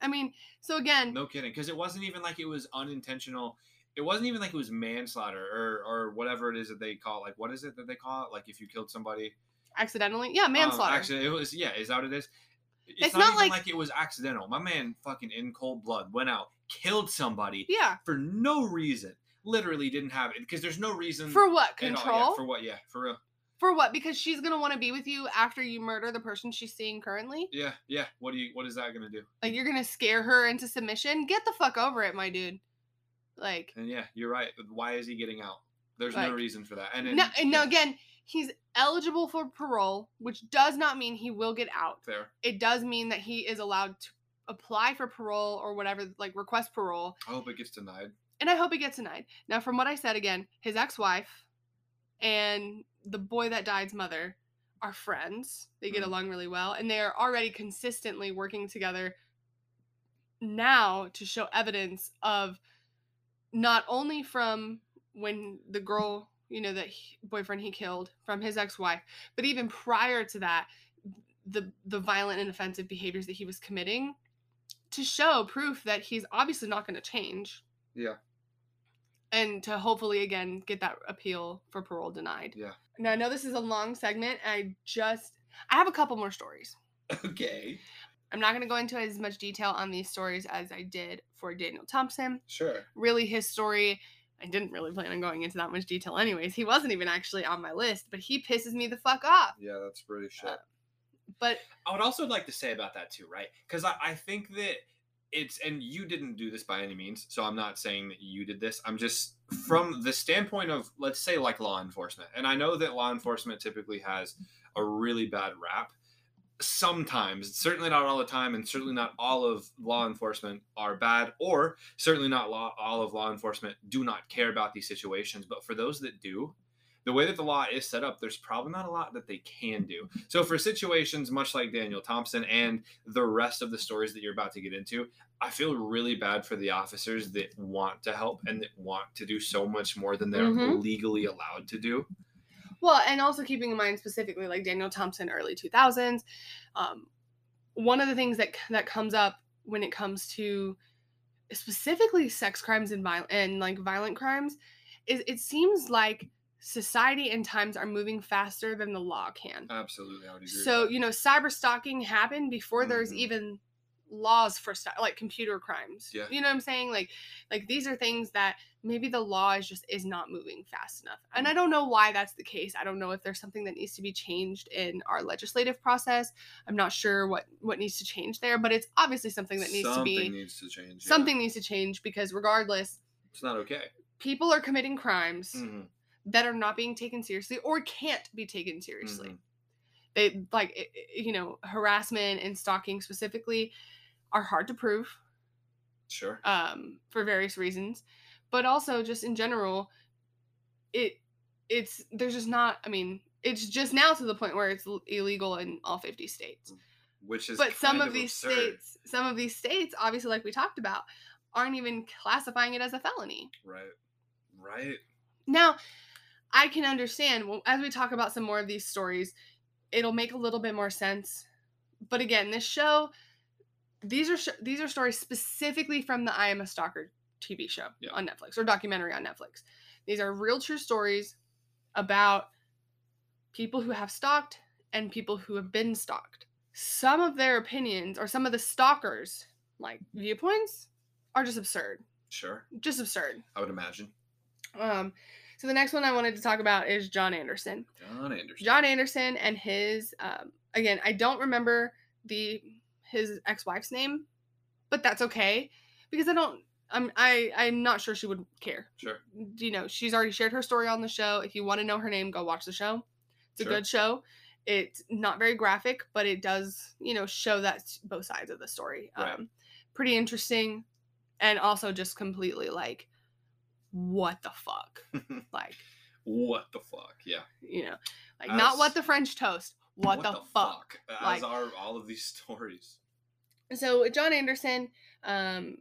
I 0.00 0.08
mean, 0.08 0.34
so 0.60 0.76
again, 0.76 1.14
No 1.14 1.26
kidding. 1.26 1.50
Because 1.50 1.68
it 1.68 1.76
wasn't 1.76 2.04
even 2.04 2.22
like 2.22 2.38
it 2.38 2.44
was 2.44 2.68
unintentional. 2.74 3.56
It 3.96 4.02
wasn't 4.02 4.26
even 4.26 4.40
like 4.40 4.52
it 4.52 4.56
was 4.56 4.70
manslaughter 4.70 5.42
or 5.52 5.82
or 5.86 6.10
whatever 6.10 6.50
it 6.52 6.58
is 6.58 6.68
that 6.68 6.78
they 6.78 6.94
call 6.96 7.22
it. 7.24 7.28
Like 7.28 7.38
what 7.38 7.50
is 7.52 7.64
it 7.64 7.76
that 7.76 7.86
they 7.86 7.94
call 7.94 8.26
it? 8.26 8.32
Like 8.32 8.44
if 8.46 8.60
you 8.60 8.66
killed 8.68 8.90
somebody. 8.90 9.34
accidentally, 9.78 10.30
yeah, 10.32 10.44
Um, 10.44 10.52
manslaughter. 10.52 10.94
actually, 10.94 11.24
it 11.24 11.28
was 11.30 11.52
yeah. 11.54 11.72
Is 11.74 11.88
that 11.88 11.96
what 11.96 12.04
it 12.04 12.12
is? 12.12 12.28
It's, 12.86 13.06
It's 13.08 13.14
not, 13.14 13.20
not 13.20 13.26
even 13.28 13.36
like, 13.38 13.50
like- 13.50 13.68
it 13.68 13.76
was 13.76 13.90
accidental. 13.90 14.46
My 14.48 14.58
man, 14.58 14.94
fucking 15.02 15.30
in 15.32 15.52
cold 15.52 15.82
blood, 15.84 16.12
went 16.12 16.30
out, 16.30 16.50
killed 16.68 17.10
somebody 17.10 17.66
yeah. 17.68 17.96
for 18.04 18.16
no 18.16 18.64
reason. 18.64 19.14
Literally 19.46 19.88
didn't 19.88 20.10
have 20.10 20.32
it 20.32 20.40
because 20.40 20.60
there's 20.60 20.78
no 20.78 20.92
reason 20.94 21.30
For 21.30 21.48
what? 21.48 21.76
Control? 21.76 22.18
Yeah, 22.18 22.34
for 22.34 22.44
what? 22.44 22.62
Yeah, 22.62 22.76
for 22.88 23.02
real. 23.02 23.16
For 23.58 23.74
what? 23.74 23.92
Because 23.92 24.18
she's 24.18 24.40
gonna 24.40 24.58
want 24.58 24.74
to 24.74 24.78
be 24.78 24.92
with 24.92 25.06
you 25.06 25.28
after 25.34 25.62
you 25.62 25.80
murder 25.80 26.12
the 26.12 26.20
person 26.20 26.52
she's 26.52 26.74
seeing 26.74 27.00
currently. 27.00 27.48
Yeah, 27.52 27.72
yeah. 27.88 28.04
What 28.18 28.32
do 28.32 28.38
you? 28.38 28.50
What 28.52 28.66
is 28.66 28.74
that 28.74 28.92
gonna 28.92 29.08
do? 29.08 29.22
Like 29.42 29.54
you're 29.54 29.64
gonna 29.64 29.84
scare 29.84 30.22
her 30.22 30.46
into 30.46 30.68
submission. 30.68 31.26
Get 31.26 31.44
the 31.44 31.52
fuck 31.52 31.78
over 31.78 32.02
it, 32.02 32.14
my 32.14 32.28
dude. 32.28 32.60
Like 33.38 33.72
And 33.76 33.88
yeah, 33.88 34.04
you're 34.14 34.30
right. 34.30 34.48
Why 34.68 34.94
is 34.94 35.06
he 35.06 35.14
getting 35.14 35.40
out? 35.40 35.60
There's 35.98 36.16
no 36.16 36.32
reason 36.32 36.64
for 36.64 36.74
that. 36.74 36.90
And, 36.94 37.16
no, 37.16 37.24
and 37.40 37.50
now 37.50 37.62
again, 37.62 37.96
he's 38.26 38.50
eligible 38.74 39.28
for 39.28 39.46
parole, 39.48 40.10
which 40.18 40.48
does 40.50 40.76
not 40.76 40.98
mean 40.98 41.14
he 41.14 41.30
will 41.30 41.54
get 41.54 41.68
out. 41.74 42.04
fair. 42.04 42.26
It 42.42 42.60
does 42.60 42.82
mean 42.82 43.08
that 43.08 43.20
he 43.20 43.46
is 43.46 43.58
allowed 43.58 43.98
to 44.00 44.08
apply 44.48 44.94
for 44.94 45.06
parole 45.06 45.54
or 45.62 45.74
whatever, 45.74 46.04
like 46.18 46.32
request 46.34 46.74
parole. 46.74 47.16
I 47.26 47.32
hope 47.32 47.48
it 47.48 47.56
gets 47.56 47.70
denied. 47.70 48.12
And 48.40 48.50
I 48.50 48.56
hope 48.56 48.72
he 48.72 48.78
gets 48.78 48.98
a 48.98 49.02
denied. 49.02 49.26
Now, 49.48 49.60
from 49.60 49.76
what 49.76 49.86
I 49.86 49.94
said 49.94 50.16
again, 50.16 50.46
his 50.60 50.76
ex-wife 50.76 51.44
and 52.20 52.84
the 53.04 53.18
boy 53.18 53.48
that 53.48 53.64
died's 53.64 53.94
mother 53.94 54.36
are 54.82 54.92
friends. 54.92 55.68
They 55.80 55.90
get 55.90 56.02
Mhm. 56.02 56.06
along 56.06 56.28
really 56.28 56.46
well, 56.48 56.72
and 56.72 56.90
they 56.90 57.00
are 57.00 57.16
already 57.16 57.50
consistently 57.50 58.30
working 58.32 58.68
together 58.68 59.16
now 60.40 61.08
to 61.08 61.24
show 61.24 61.46
evidence 61.52 62.12
of 62.22 62.60
not 63.52 63.84
only 63.88 64.22
from 64.22 64.82
when 65.14 65.60
the 65.70 65.80
girl, 65.80 66.30
you 66.50 66.60
know, 66.60 66.74
that 66.74 66.88
he, 66.88 67.18
boyfriend 67.22 67.62
he 67.62 67.70
killed 67.70 68.12
from 68.24 68.40
his 68.42 68.58
ex-wife, 68.58 69.02
but 69.34 69.44
even 69.46 69.68
prior 69.68 70.24
to 70.24 70.38
that, 70.40 70.68
the 71.46 71.72
the 71.86 72.00
violent 72.00 72.40
and 72.40 72.50
offensive 72.50 72.88
behaviors 72.88 73.26
that 73.26 73.32
he 73.32 73.46
was 73.46 73.58
committing 73.60 74.14
to 74.90 75.04
show 75.04 75.44
proof 75.44 75.84
that 75.84 76.02
he's 76.02 76.26
obviously 76.32 76.68
not 76.68 76.86
going 76.86 76.94
to 76.94 77.00
change 77.00 77.64
Yeah. 77.94 78.16
And 79.32 79.62
to 79.64 79.78
hopefully 79.78 80.22
again 80.22 80.62
get 80.66 80.80
that 80.80 80.96
appeal 81.08 81.62
for 81.70 81.82
parole 81.82 82.10
denied. 82.10 82.54
Yeah. 82.56 82.72
Now 82.98 83.12
I 83.12 83.16
know 83.16 83.30
this 83.30 83.44
is 83.44 83.54
a 83.54 83.60
long 83.60 83.94
segment. 83.94 84.38
I 84.46 84.74
just 84.84 85.32
I 85.70 85.76
have 85.76 85.88
a 85.88 85.92
couple 85.92 86.16
more 86.16 86.30
stories. 86.30 86.76
Okay. 87.24 87.78
I'm 88.32 88.40
not 88.40 88.50
going 88.50 88.62
to 88.62 88.68
go 88.68 88.76
into 88.76 88.98
as 88.98 89.18
much 89.18 89.38
detail 89.38 89.70
on 89.70 89.90
these 89.90 90.10
stories 90.10 90.46
as 90.46 90.72
I 90.72 90.82
did 90.82 91.22
for 91.36 91.54
Daniel 91.54 91.84
Thompson. 91.86 92.40
Sure. 92.48 92.80
Really, 92.96 93.24
his 93.24 93.48
story, 93.48 94.00
I 94.42 94.46
didn't 94.46 94.72
really 94.72 94.90
plan 94.90 95.12
on 95.12 95.20
going 95.20 95.42
into 95.42 95.58
that 95.58 95.70
much 95.70 95.86
detail, 95.86 96.18
anyways. 96.18 96.52
He 96.54 96.64
wasn't 96.64 96.92
even 96.92 97.06
actually 97.06 97.44
on 97.44 97.62
my 97.62 97.72
list, 97.72 98.06
but 98.10 98.18
he 98.18 98.42
pisses 98.42 98.72
me 98.72 98.88
the 98.88 98.96
fuck 98.96 99.24
off. 99.24 99.54
Yeah, 99.60 99.78
that's 99.84 100.00
pretty 100.02 100.28
shit. 100.28 100.50
Uh, 100.50 100.56
But 101.38 101.58
I 101.86 101.92
would 101.92 102.00
also 102.00 102.26
like 102.26 102.46
to 102.46 102.52
say 102.52 102.72
about 102.72 102.94
that 102.94 103.12
too, 103.12 103.26
right? 103.32 103.48
Because 103.66 103.84
I, 103.84 103.94
I 104.02 104.14
think 104.14 104.54
that 104.56 104.74
it's 105.36 105.58
and 105.64 105.82
you 105.82 106.06
didn't 106.06 106.36
do 106.36 106.50
this 106.50 106.64
by 106.64 106.80
any 106.80 106.94
means, 106.94 107.26
so 107.28 107.44
I'm 107.44 107.54
not 107.54 107.78
saying 107.78 108.08
that 108.08 108.20
you 108.20 108.46
did 108.46 108.58
this. 108.58 108.80
I'm 108.84 108.96
just 108.96 109.34
from 109.68 110.02
the 110.02 110.12
standpoint 110.12 110.70
of 110.70 110.90
let's 110.98 111.20
say 111.20 111.36
like 111.36 111.60
law 111.60 111.82
enforcement, 111.82 112.30
and 112.34 112.46
I 112.46 112.56
know 112.56 112.76
that 112.76 112.94
law 112.94 113.12
enforcement 113.12 113.60
typically 113.60 113.98
has 114.00 114.34
a 114.76 114.82
really 114.82 115.26
bad 115.26 115.52
rap. 115.62 115.92
Sometimes, 116.58 117.54
certainly 117.54 117.90
not 117.90 118.06
all 118.06 118.16
the 118.16 118.24
time, 118.24 118.54
and 118.54 118.66
certainly 118.66 118.94
not 118.94 119.12
all 119.18 119.44
of 119.44 119.68
law 119.78 120.06
enforcement 120.06 120.62
are 120.76 120.96
bad, 120.96 121.34
or 121.38 121.76
certainly 121.98 122.28
not 122.28 122.50
law, 122.50 122.74
all 122.80 123.02
of 123.02 123.12
law 123.12 123.30
enforcement 123.30 123.76
do 123.90 124.04
not 124.04 124.26
care 124.30 124.48
about 124.48 124.72
these 124.72 124.88
situations. 124.88 125.44
But 125.44 125.64
for 125.64 125.74
those 125.74 126.00
that 126.00 126.22
do, 126.22 126.54
the 127.06 127.12
way 127.12 127.24
that 127.24 127.36
the 127.36 127.42
law 127.42 127.64
is 127.72 127.88
set 127.88 128.04
up, 128.04 128.20
there's 128.20 128.36
probably 128.36 128.72
not 128.72 128.84
a 128.84 128.90
lot 128.90 129.14
that 129.14 129.26
they 129.26 129.38
can 129.38 129.84
do. 129.84 130.08
So 130.28 130.42
for 130.44 130.58
situations 130.58 131.30
much 131.30 131.54
like 131.54 131.72
Daniel 131.72 132.00
Thompson 132.02 132.44
and 132.44 132.82
the 133.06 133.24
rest 133.24 133.62
of 133.62 133.70
the 133.70 133.78
stories 133.78 134.12
that 134.12 134.22
you're 134.22 134.32
about 134.32 134.52
to 134.52 134.60
get 134.60 134.74
into, 134.74 135.06
I 135.40 135.50
feel 135.50 135.76
really 135.76 136.16
bad 136.16 136.44
for 136.44 136.56
the 136.56 136.70
officers 136.70 137.30
that 137.32 137.56
want 137.58 138.02
to 138.02 138.12
help 138.12 138.40
and 138.46 138.60
that 138.60 138.70
want 138.76 139.06
to 139.14 139.24
do 139.24 139.38
so 139.38 139.66
much 139.68 139.96
more 139.96 140.16
than 140.16 140.30
they're 140.30 140.44
Mhm. 140.50 140.82
legally 140.82 141.26
allowed 141.26 141.68
to 141.68 141.78
do. 141.78 142.06
Well, 142.80 143.00
and 143.06 143.20
also 143.20 143.44
keeping 143.44 143.70
in 143.70 143.76
mind 143.76 143.98
specifically 143.98 144.48
like 144.48 144.64
Daniel 144.64 144.90
Thompson, 144.90 145.30
early 145.30 145.54
2000s. 145.54 146.24
Um, 146.74 147.08
one 147.74 148.00
of 148.00 148.08
the 148.08 148.14
things 148.16 148.36
that 148.38 148.56
that 148.70 148.86
comes 148.86 149.14
up 149.14 149.36
when 149.64 149.82
it 149.82 149.92
comes 149.92 150.26
to 150.28 150.76
specifically 151.52 152.28
sex 152.28 152.60
crimes 152.60 152.90
and 152.90 153.02
viol- 153.04 153.26
and 153.30 153.60
like 153.60 153.78
violent 153.78 154.16
crimes 154.16 154.56
is 155.06 155.22
it 155.28 155.38
seems 155.38 155.88
like 155.88 156.28
society 156.66 157.30
and 157.30 157.44
times 157.44 157.76
are 157.76 157.86
moving 157.86 158.20
faster 158.20 158.74
than 158.74 158.92
the 158.92 158.98
law 159.00 159.30
can. 159.30 159.68
Absolutely, 159.70 160.26
I 160.26 160.32
would 160.32 160.42
agree. 160.42 160.48
So 160.48 160.88
you 160.88 160.98
know, 160.98 161.10
cyber 161.10 161.50
stalking 161.50 162.00
happened 162.00 162.50
before 162.50 162.86
there's 162.86 163.12
Mhm. 163.12 163.16
even 163.18 163.60
laws 164.10 164.58
for 164.58 164.74
st- 164.74 164.98
like 165.00 165.16
computer 165.16 165.60
crimes. 165.60 166.10
Yeah. 166.12 166.26
You 166.28 166.40
know 166.40 166.48
what 166.48 166.54
I'm 166.54 166.60
saying? 166.60 166.90
Like, 166.90 167.10
like 167.52 167.68
these 167.68 167.86
are 167.86 167.94
things 167.96 168.30
that 168.32 168.56
maybe 168.82 169.08
the 169.08 169.20
law 169.20 169.52
is 169.52 169.68
just 169.68 169.84
is 169.88 170.04
not 170.04 170.28
moving 170.30 170.64
fast 170.64 171.02
enough. 171.02 171.18
And 171.34 171.46
I 171.46 171.52
don't 171.52 171.70
know 171.70 171.84
why 171.86 172.10
that's 172.12 172.32
the 172.34 172.44
case. 172.44 172.74
I 172.80 172.82
don't 172.84 172.98
know 172.98 173.10
if 173.12 173.22
there's 173.22 173.40
something 173.40 173.64
that 173.64 173.74
needs 173.76 173.94
to 173.94 174.02
be 174.02 174.12
changed 174.12 174.66
in 174.68 175.02
our 175.08 175.22
legislative 175.22 175.80
process. 175.80 176.32
I'm 176.66 176.74
not 176.76 176.92
sure 176.92 177.28
what 177.28 177.46
what 177.60 177.78
needs 177.78 177.96
to 177.98 178.04
change 178.04 178.40
there, 178.40 178.58
but 178.58 178.72
it's 178.72 178.88
obviously 178.96 179.30
something 179.30 179.60
that 179.60 179.70
needs 179.70 179.88
something 179.88 180.16
to 180.16 180.20
be 180.20 180.28
needs 180.30 180.58
to 180.60 180.68
change. 180.68 181.04
yeah. 181.04 181.08
something 181.08 181.38
needs 181.38 181.54
to 181.54 181.60
change 181.62 182.02
because 182.02 182.32
regardless, 182.32 183.00
It's 183.32 183.42
not 183.42 183.56
okay. 183.58 183.82
people 184.18 184.52
are 184.52 184.60
committing 184.60 184.96
crimes 184.96 185.52
Mhm, 185.54 185.88
that 186.26 186.44
are 186.46 186.52
not 186.52 186.76
being 186.76 186.94
taken 186.94 187.22
seriously 187.22 187.58
or 187.64 187.80
can't 187.80 188.28
be 188.34 188.46
taken 188.46 188.82
seriously 188.82 189.28
mhm. 189.28 189.38
they 190.14 190.44
like 190.52 190.90
you 191.14 191.32
know 191.32 191.58
harassment 191.62 192.40
and 192.42 192.56
stalking 192.56 193.00
specifically 193.00 193.72
are 194.32 194.42
hard 194.42 194.68
to 194.68 194.74
prove 194.74 195.08
Sure. 196.08 196.40
um, 196.44 196.98
for 197.10 197.24
various 197.24 197.58
reasons 197.58 198.04
but 198.50 198.64
also 198.64 199.02
just 199.02 199.24
in 199.24 199.34
general 199.34 199.90
it 200.92 201.14
it's 201.68 202.04
there's 202.12 202.34
just 202.34 202.46
not 202.48 202.76
i 202.84 202.88
mean 202.88 203.20
it's 203.42 203.68
just 203.68 203.92
now 203.92 204.12
to 204.12 204.24
the 204.24 204.34
point 204.34 204.54
where 204.54 204.70
it's 204.70 204.86
illegal 205.06 205.56
in 205.56 205.80
all 205.84 205.98
50 205.98 206.26
states 206.28 206.72
Which 207.26 207.50
is 207.50 207.58
but 207.58 207.72
some 207.72 207.98
kind 207.98 208.08
of 208.08 208.14
these 208.14 208.32
absurd. 208.32 208.52
states 208.52 208.98
some 209.04 209.26
of 209.26 209.36
these 209.36 209.56
states 209.56 209.94
obviously 210.00 210.30
like 210.30 210.44
we 210.44 210.52
talked 210.52 210.78
about 210.78 211.02
aren't 211.54 211.74
even 211.76 212.04
classifying 212.22 212.74
it 212.74 212.80
as 212.82 212.92
a 212.92 213.00
felony 213.00 213.50
Right. 213.64 213.82
Right. 214.58 214.96
Now, 215.46 215.76
I 216.56 216.68
can 216.68 216.84
understand 216.86 217.46
well, 217.46 217.60
as 217.66 217.80
we 217.82 217.90
talk 217.90 218.12
about 218.12 218.32
some 218.32 218.42
more 218.42 218.58
of 218.58 218.66
these 218.66 218.86
stories, 218.86 219.34
it'll 219.92 220.12
make 220.12 220.32
a 220.32 220.38
little 220.38 220.58
bit 220.58 220.74
more 220.74 220.88
sense. 220.90 221.44
But 222.08 222.20
again, 222.22 222.50
this 222.50 222.64
show, 222.64 223.10
these 224.02 224.30
are 224.30 224.36
sh- 224.38 224.58
these 224.62 224.80
are 224.80 224.88
stories 224.88 225.18
specifically 225.18 226.00
from 226.00 226.24
the 226.24 226.36
I 226.36 226.48
Am 226.48 226.62
a 226.62 226.66
Stalker 226.66 227.12
TV 227.42 227.68
show 227.68 227.88
Yeah. 228.00 228.10
on 228.12 228.26
Netflix 228.26 228.56
or 228.56 228.64
documentary 228.64 229.12
on 229.12 229.22
Netflix. 229.24 229.62
These 230.06 230.18
are 230.20 230.32
real 230.32 230.58
true 230.60 230.78
stories 230.78 231.36
about 231.94 232.48
people 233.52 233.82
who 233.82 233.90
have 233.90 234.10
stalked 234.10 234.58
and 234.92 235.10
people 235.12 235.36
who 235.36 235.56
have 235.56 235.70
been 235.70 235.94
stalked. 235.94 236.46
Some 236.72 237.20
of 237.20 237.36
their 237.36 237.58
opinions 237.58 238.18
or 238.18 238.26
some 238.26 238.46
of 238.46 238.52
the 238.52 238.58
stalkers 238.58 239.46
like 239.78 240.00
viewpoints 240.14 240.88
are 241.34 241.44
just 241.44 241.58
absurd. 241.58 242.02
Sure. 242.30 242.64
Just 242.80 243.00
absurd. 243.00 243.42
I 243.54 243.60
would 243.60 243.68
imagine. 243.70 244.12
Um, 244.78 245.12
so 245.56 245.66
the 245.66 245.72
next 245.74 245.92
one 245.92 246.04
I 246.04 246.12
wanted 246.12 246.36
to 246.36 246.42
talk 246.42 246.60
about 246.60 246.88
is 246.88 247.08
John 247.08 247.32
Anderson. 247.34 247.84
John 248.14 248.32
Anderson. 248.32 248.64
John 248.64 248.84
Anderson 248.84 249.36
and 249.36 249.56
his 249.56 250.14
um, 250.20 250.52
again, 250.74 251.00
I 251.04 251.12
don't 251.12 251.40
remember 251.40 251.92
the 252.24 252.62
his 253.02 253.40
ex-wife's 253.46 253.92
name, 253.92 254.24
but 254.90 255.02
that's 255.02 255.22
okay 255.22 255.70
because 256.10 256.28
I 256.28 256.34
don't. 256.34 256.60
I'm 256.90 257.10
I 257.16 257.50
I'm 257.56 257.82
not 257.82 258.00
sure 258.00 258.14
she 258.14 258.26
would 258.26 258.44
care. 258.60 258.86
Sure. 258.96 259.18
You 259.56 259.72
know, 259.72 259.88
she's 259.88 260.14
already 260.14 260.30
shared 260.30 260.52
her 260.52 260.62
story 260.62 260.86
on 260.86 261.00
the 261.00 261.08
show. 261.08 261.40
If 261.40 261.54
you 261.54 261.64
want 261.64 261.80
to 261.80 261.86
know 261.86 261.98
her 261.98 262.08
name, 262.10 262.30
go 262.30 262.44
watch 262.44 262.64
the 262.64 262.72
show. 262.72 263.04
It's 263.52 263.62
Sure. 263.62 263.72
a 263.72 263.74
good 263.76 263.86
show. 263.86 264.22
It's 264.66 265.02
not 265.10 265.38
very 265.38 265.54
graphic, 265.54 266.02
but 266.12 266.26
it 266.26 266.42
does 266.42 266.94
you 267.00 267.14
know 267.14 267.26
show 267.26 267.60
that 267.60 267.82
both 268.04 268.26
sides 268.26 268.50
of 268.50 268.58
the 268.58 268.68
story. 268.68 269.10
Right. 269.18 269.34
Um, 269.34 269.48
pretty 269.94 270.16
interesting, 270.16 270.84
and 271.40 271.58
also 271.58 271.90
just 271.90 272.16
completely 272.16 272.68
like, 272.68 273.08
what 273.96 274.42
the 274.42 274.50
fuck, 274.50 275.00
like. 275.52 275.74
What 276.24 276.66
the 276.72 276.80
fuck? 276.80 277.14
Yeah. 277.24 277.40
You 277.62 277.84
know, 277.84 277.94
like 278.40 278.50
not 278.56 278.78
what 278.78 278.94
the 278.94 279.02
French 279.02 279.36
toast. 279.36 279.74
What, 279.94 280.22
the, 280.22 280.38
fuck? 280.52 280.98
As 281.08 281.40
Like- 281.40 281.42
are 281.42 281.68
all 281.80 281.96
of 281.96 282.06
these 282.06 282.24
stories. 282.46 282.98
So 283.72 284.08
John 284.10 284.32
Anderson, 284.32 284.88
um, 285.24 285.78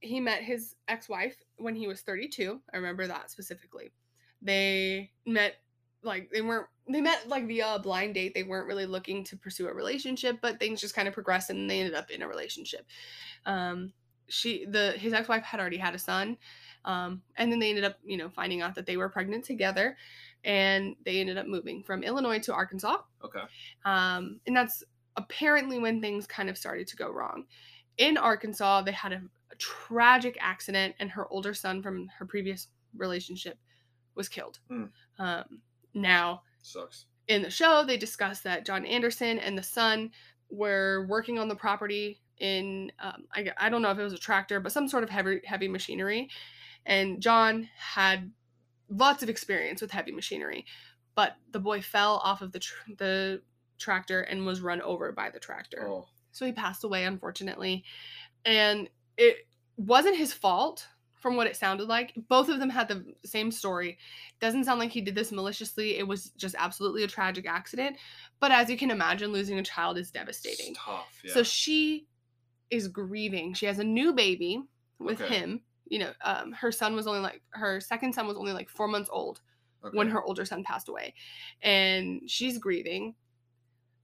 he 0.00 0.20
met 0.20 0.42
his 0.42 0.76
ex-wife 0.86 1.36
when 1.56 1.74
he 1.74 1.88
was 1.88 2.02
32. 2.02 2.60
I 2.72 2.76
remember 2.76 3.06
that 3.08 3.30
specifically. 3.30 3.92
They 4.40 5.10
met 5.26 5.56
like 6.02 6.30
they 6.30 6.40
weren't 6.40 6.66
they 6.88 7.00
met 7.00 7.28
like 7.28 7.48
via 7.48 7.74
a 7.74 7.78
blind 7.78 8.14
date. 8.14 8.32
They 8.34 8.44
weren't 8.44 8.68
really 8.68 8.86
looking 8.86 9.24
to 9.24 9.36
pursue 9.36 9.66
a 9.66 9.74
relationship, 9.74 10.38
but 10.40 10.60
things 10.60 10.80
just 10.80 10.94
kind 10.94 11.08
of 11.08 11.14
progressed 11.14 11.50
and 11.50 11.68
they 11.68 11.80
ended 11.80 11.94
up 11.94 12.10
in 12.10 12.22
a 12.22 12.28
relationship. 12.28 12.86
Um, 13.44 13.92
she 14.28 14.66
the 14.66 14.92
his 14.92 15.12
ex-wife 15.12 15.42
had 15.42 15.58
already 15.58 15.78
had 15.78 15.94
a 15.94 15.98
son. 15.98 16.36
Um, 16.86 17.20
and 17.36 17.52
then 17.52 17.58
they 17.58 17.68
ended 17.68 17.84
up, 17.84 17.98
you 18.04 18.16
know, 18.16 18.30
finding 18.30 18.62
out 18.62 18.76
that 18.76 18.86
they 18.86 18.96
were 18.96 19.08
pregnant 19.08 19.44
together 19.44 19.96
and 20.44 20.94
they 21.04 21.20
ended 21.20 21.36
up 21.36 21.46
moving 21.46 21.82
from 21.82 22.04
Illinois 22.04 22.38
to 22.38 22.54
Arkansas. 22.54 22.98
Okay. 23.24 23.42
Um, 23.84 24.40
and 24.46 24.56
that's 24.56 24.84
apparently 25.16 25.78
when 25.78 26.00
things 26.00 26.26
kind 26.26 26.48
of 26.48 26.56
started 26.56 26.86
to 26.86 26.96
go 26.96 27.10
wrong. 27.10 27.44
In 27.98 28.16
Arkansas, 28.16 28.82
they 28.82 28.92
had 28.92 29.12
a, 29.12 29.22
a 29.50 29.56
tragic 29.56 30.36
accident, 30.40 30.94
and 31.00 31.10
her 31.10 31.26
older 31.28 31.54
son 31.54 31.82
from 31.82 32.08
her 32.18 32.26
previous 32.26 32.68
relationship 32.96 33.58
was 34.14 34.28
killed. 34.28 34.58
Mm. 34.70 34.90
Um, 35.18 35.60
now, 35.94 36.42
Sucks. 36.62 37.06
in 37.26 37.42
the 37.42 37.50
show, 37.50 37.84
they 37.84 37.96
discuss 37.96 38.40
that 38.42 38.66
John 38.66 38.84
Anderson 38.84 39.38
and 39.38 39.58
the 39.58 39.62
son 39.62 40.10
were 40.50 41.06
working 41.08 41.38
on 41.38 41.48
the 41.48 41.56
property 41.56 42.20
in, 42.38 42.92
um, 43.00 43.24
I, 43.34 43.46
I 43.58 43.68
don't 43.70 43.82
know 43.82 43.90
if 43.90 43.98
it 43.98 44.04
was 44.04 44.12
a 44.12 44.18
tractor, 44.18 44.60
but 44.60 44.72
some 44.72 44.88
sort 44.88 45.02
of 45.02 45.10
heavy, 45.10 45.40
heavy 45.44 45.68
machinery. 45.68 46.28
And 46.86 47.20
John 47.20 47.68
had 47.76 48.30
lots 48.88 49.22
of 49.22 49.28
experience 49.28 49.82
with 49.82 49.90
heavy 49.90 50.12
machinery, 50.12 50.64
but 51.14 51.36
the 51.50 51.60
boy 51.60 51.82
fell 51.82 52.16
off 52.24 52.40
of 52.40 52.52
the, 52.52 52.60
tr- 52.60 52.92
the 52.96 53.42
tractor 53.78 54.22
and 54.22 54.46
was 54.46 54.60
run 54.60 54.80
over 54.80 55.12
by 55.12 55.30
the 55.30 55.40
tractor. 55.40 55.88
Oh. 55.88 56.06
So 56.32 56.46
he 56.46 56.52
passed 56.52 56.84
away, 56.84 57.04
unfortunately. 57.04 57.84
And 58.44 58.88
it 59.18 59.48
wasn't 59.76 60.16
his 60.16 60.32
fault, 60.32 60.86
from 61.16 61.34
what 61.34 61.48
it 61.48 61.56
sounded 61.56 61.88
like. 61.88 62.12
Both 62.28 62.48
of 62.48 62.60
them 62.60 62.70
had 62.70 62.86
the 62.86 63.04
same 63.24 63.50
story. 63.50 63.98
Doesn't 64.38 64.64
sound 64.64 64.78
like 64.78 64.92
he 64.92 65.00
did 65.00 65.16
this 65.16 65.32
maliciously. 65.32 65.98
It 65.98 66.06
was 66.06 66.30
just 66.36 66.54
absolutely 66.56 67.02
a 67.02 67.08
tragic 67.08 67.48
accident. 67.48 67.96
But 68.38 68.52
as 68.52 68.70
you 68.70 68.76
can 68.76 68.92
imagine, 68.92 69.32
losing 69.32 69.58
a 69.58 69.62
child 69.64 69.98
is 69.98 70.12
devastating. 70.12 70.68
It's 70.70 70.78
tough. 70.78 71.20
Yeah. 71.24 71.32
So 71.34 71.42
she 71.42 72.06
is 72.70 72.86
grieving. 72.86 73.54
She 73.54 73.66
has 73.66 73.80
a 73.80 73.84
new 73.84 74.12
baby 74.12 74.62
with 75.00 75.20
Okay. 75.20 75.34
him. 75.34 75.62
You 75.88 76.00
know, 76.00 76.12
um, 76.24 76.52
her 76.52 76.72
son 76.72 76.94
was 76.94 77.06
only 77.06 77.20
like 77.20 77.42
her 77.50 77.80
second 77.80 78.14
son 78.14 78.26
was 78.26 78.36
only 78.36 78.52
like 78.52 78.68
four 78.68 78.88
months 78.88 79.08
old 79.12 79.40
when 79.92 80.08
her 80.08 80.22
older 80.22 80.44
son 80.44 80.64
passed 80.64 80.88
away, 80.88 81.14
and 81.62 82.22
she's 82.28 82.58
grieving. 82.58 83.14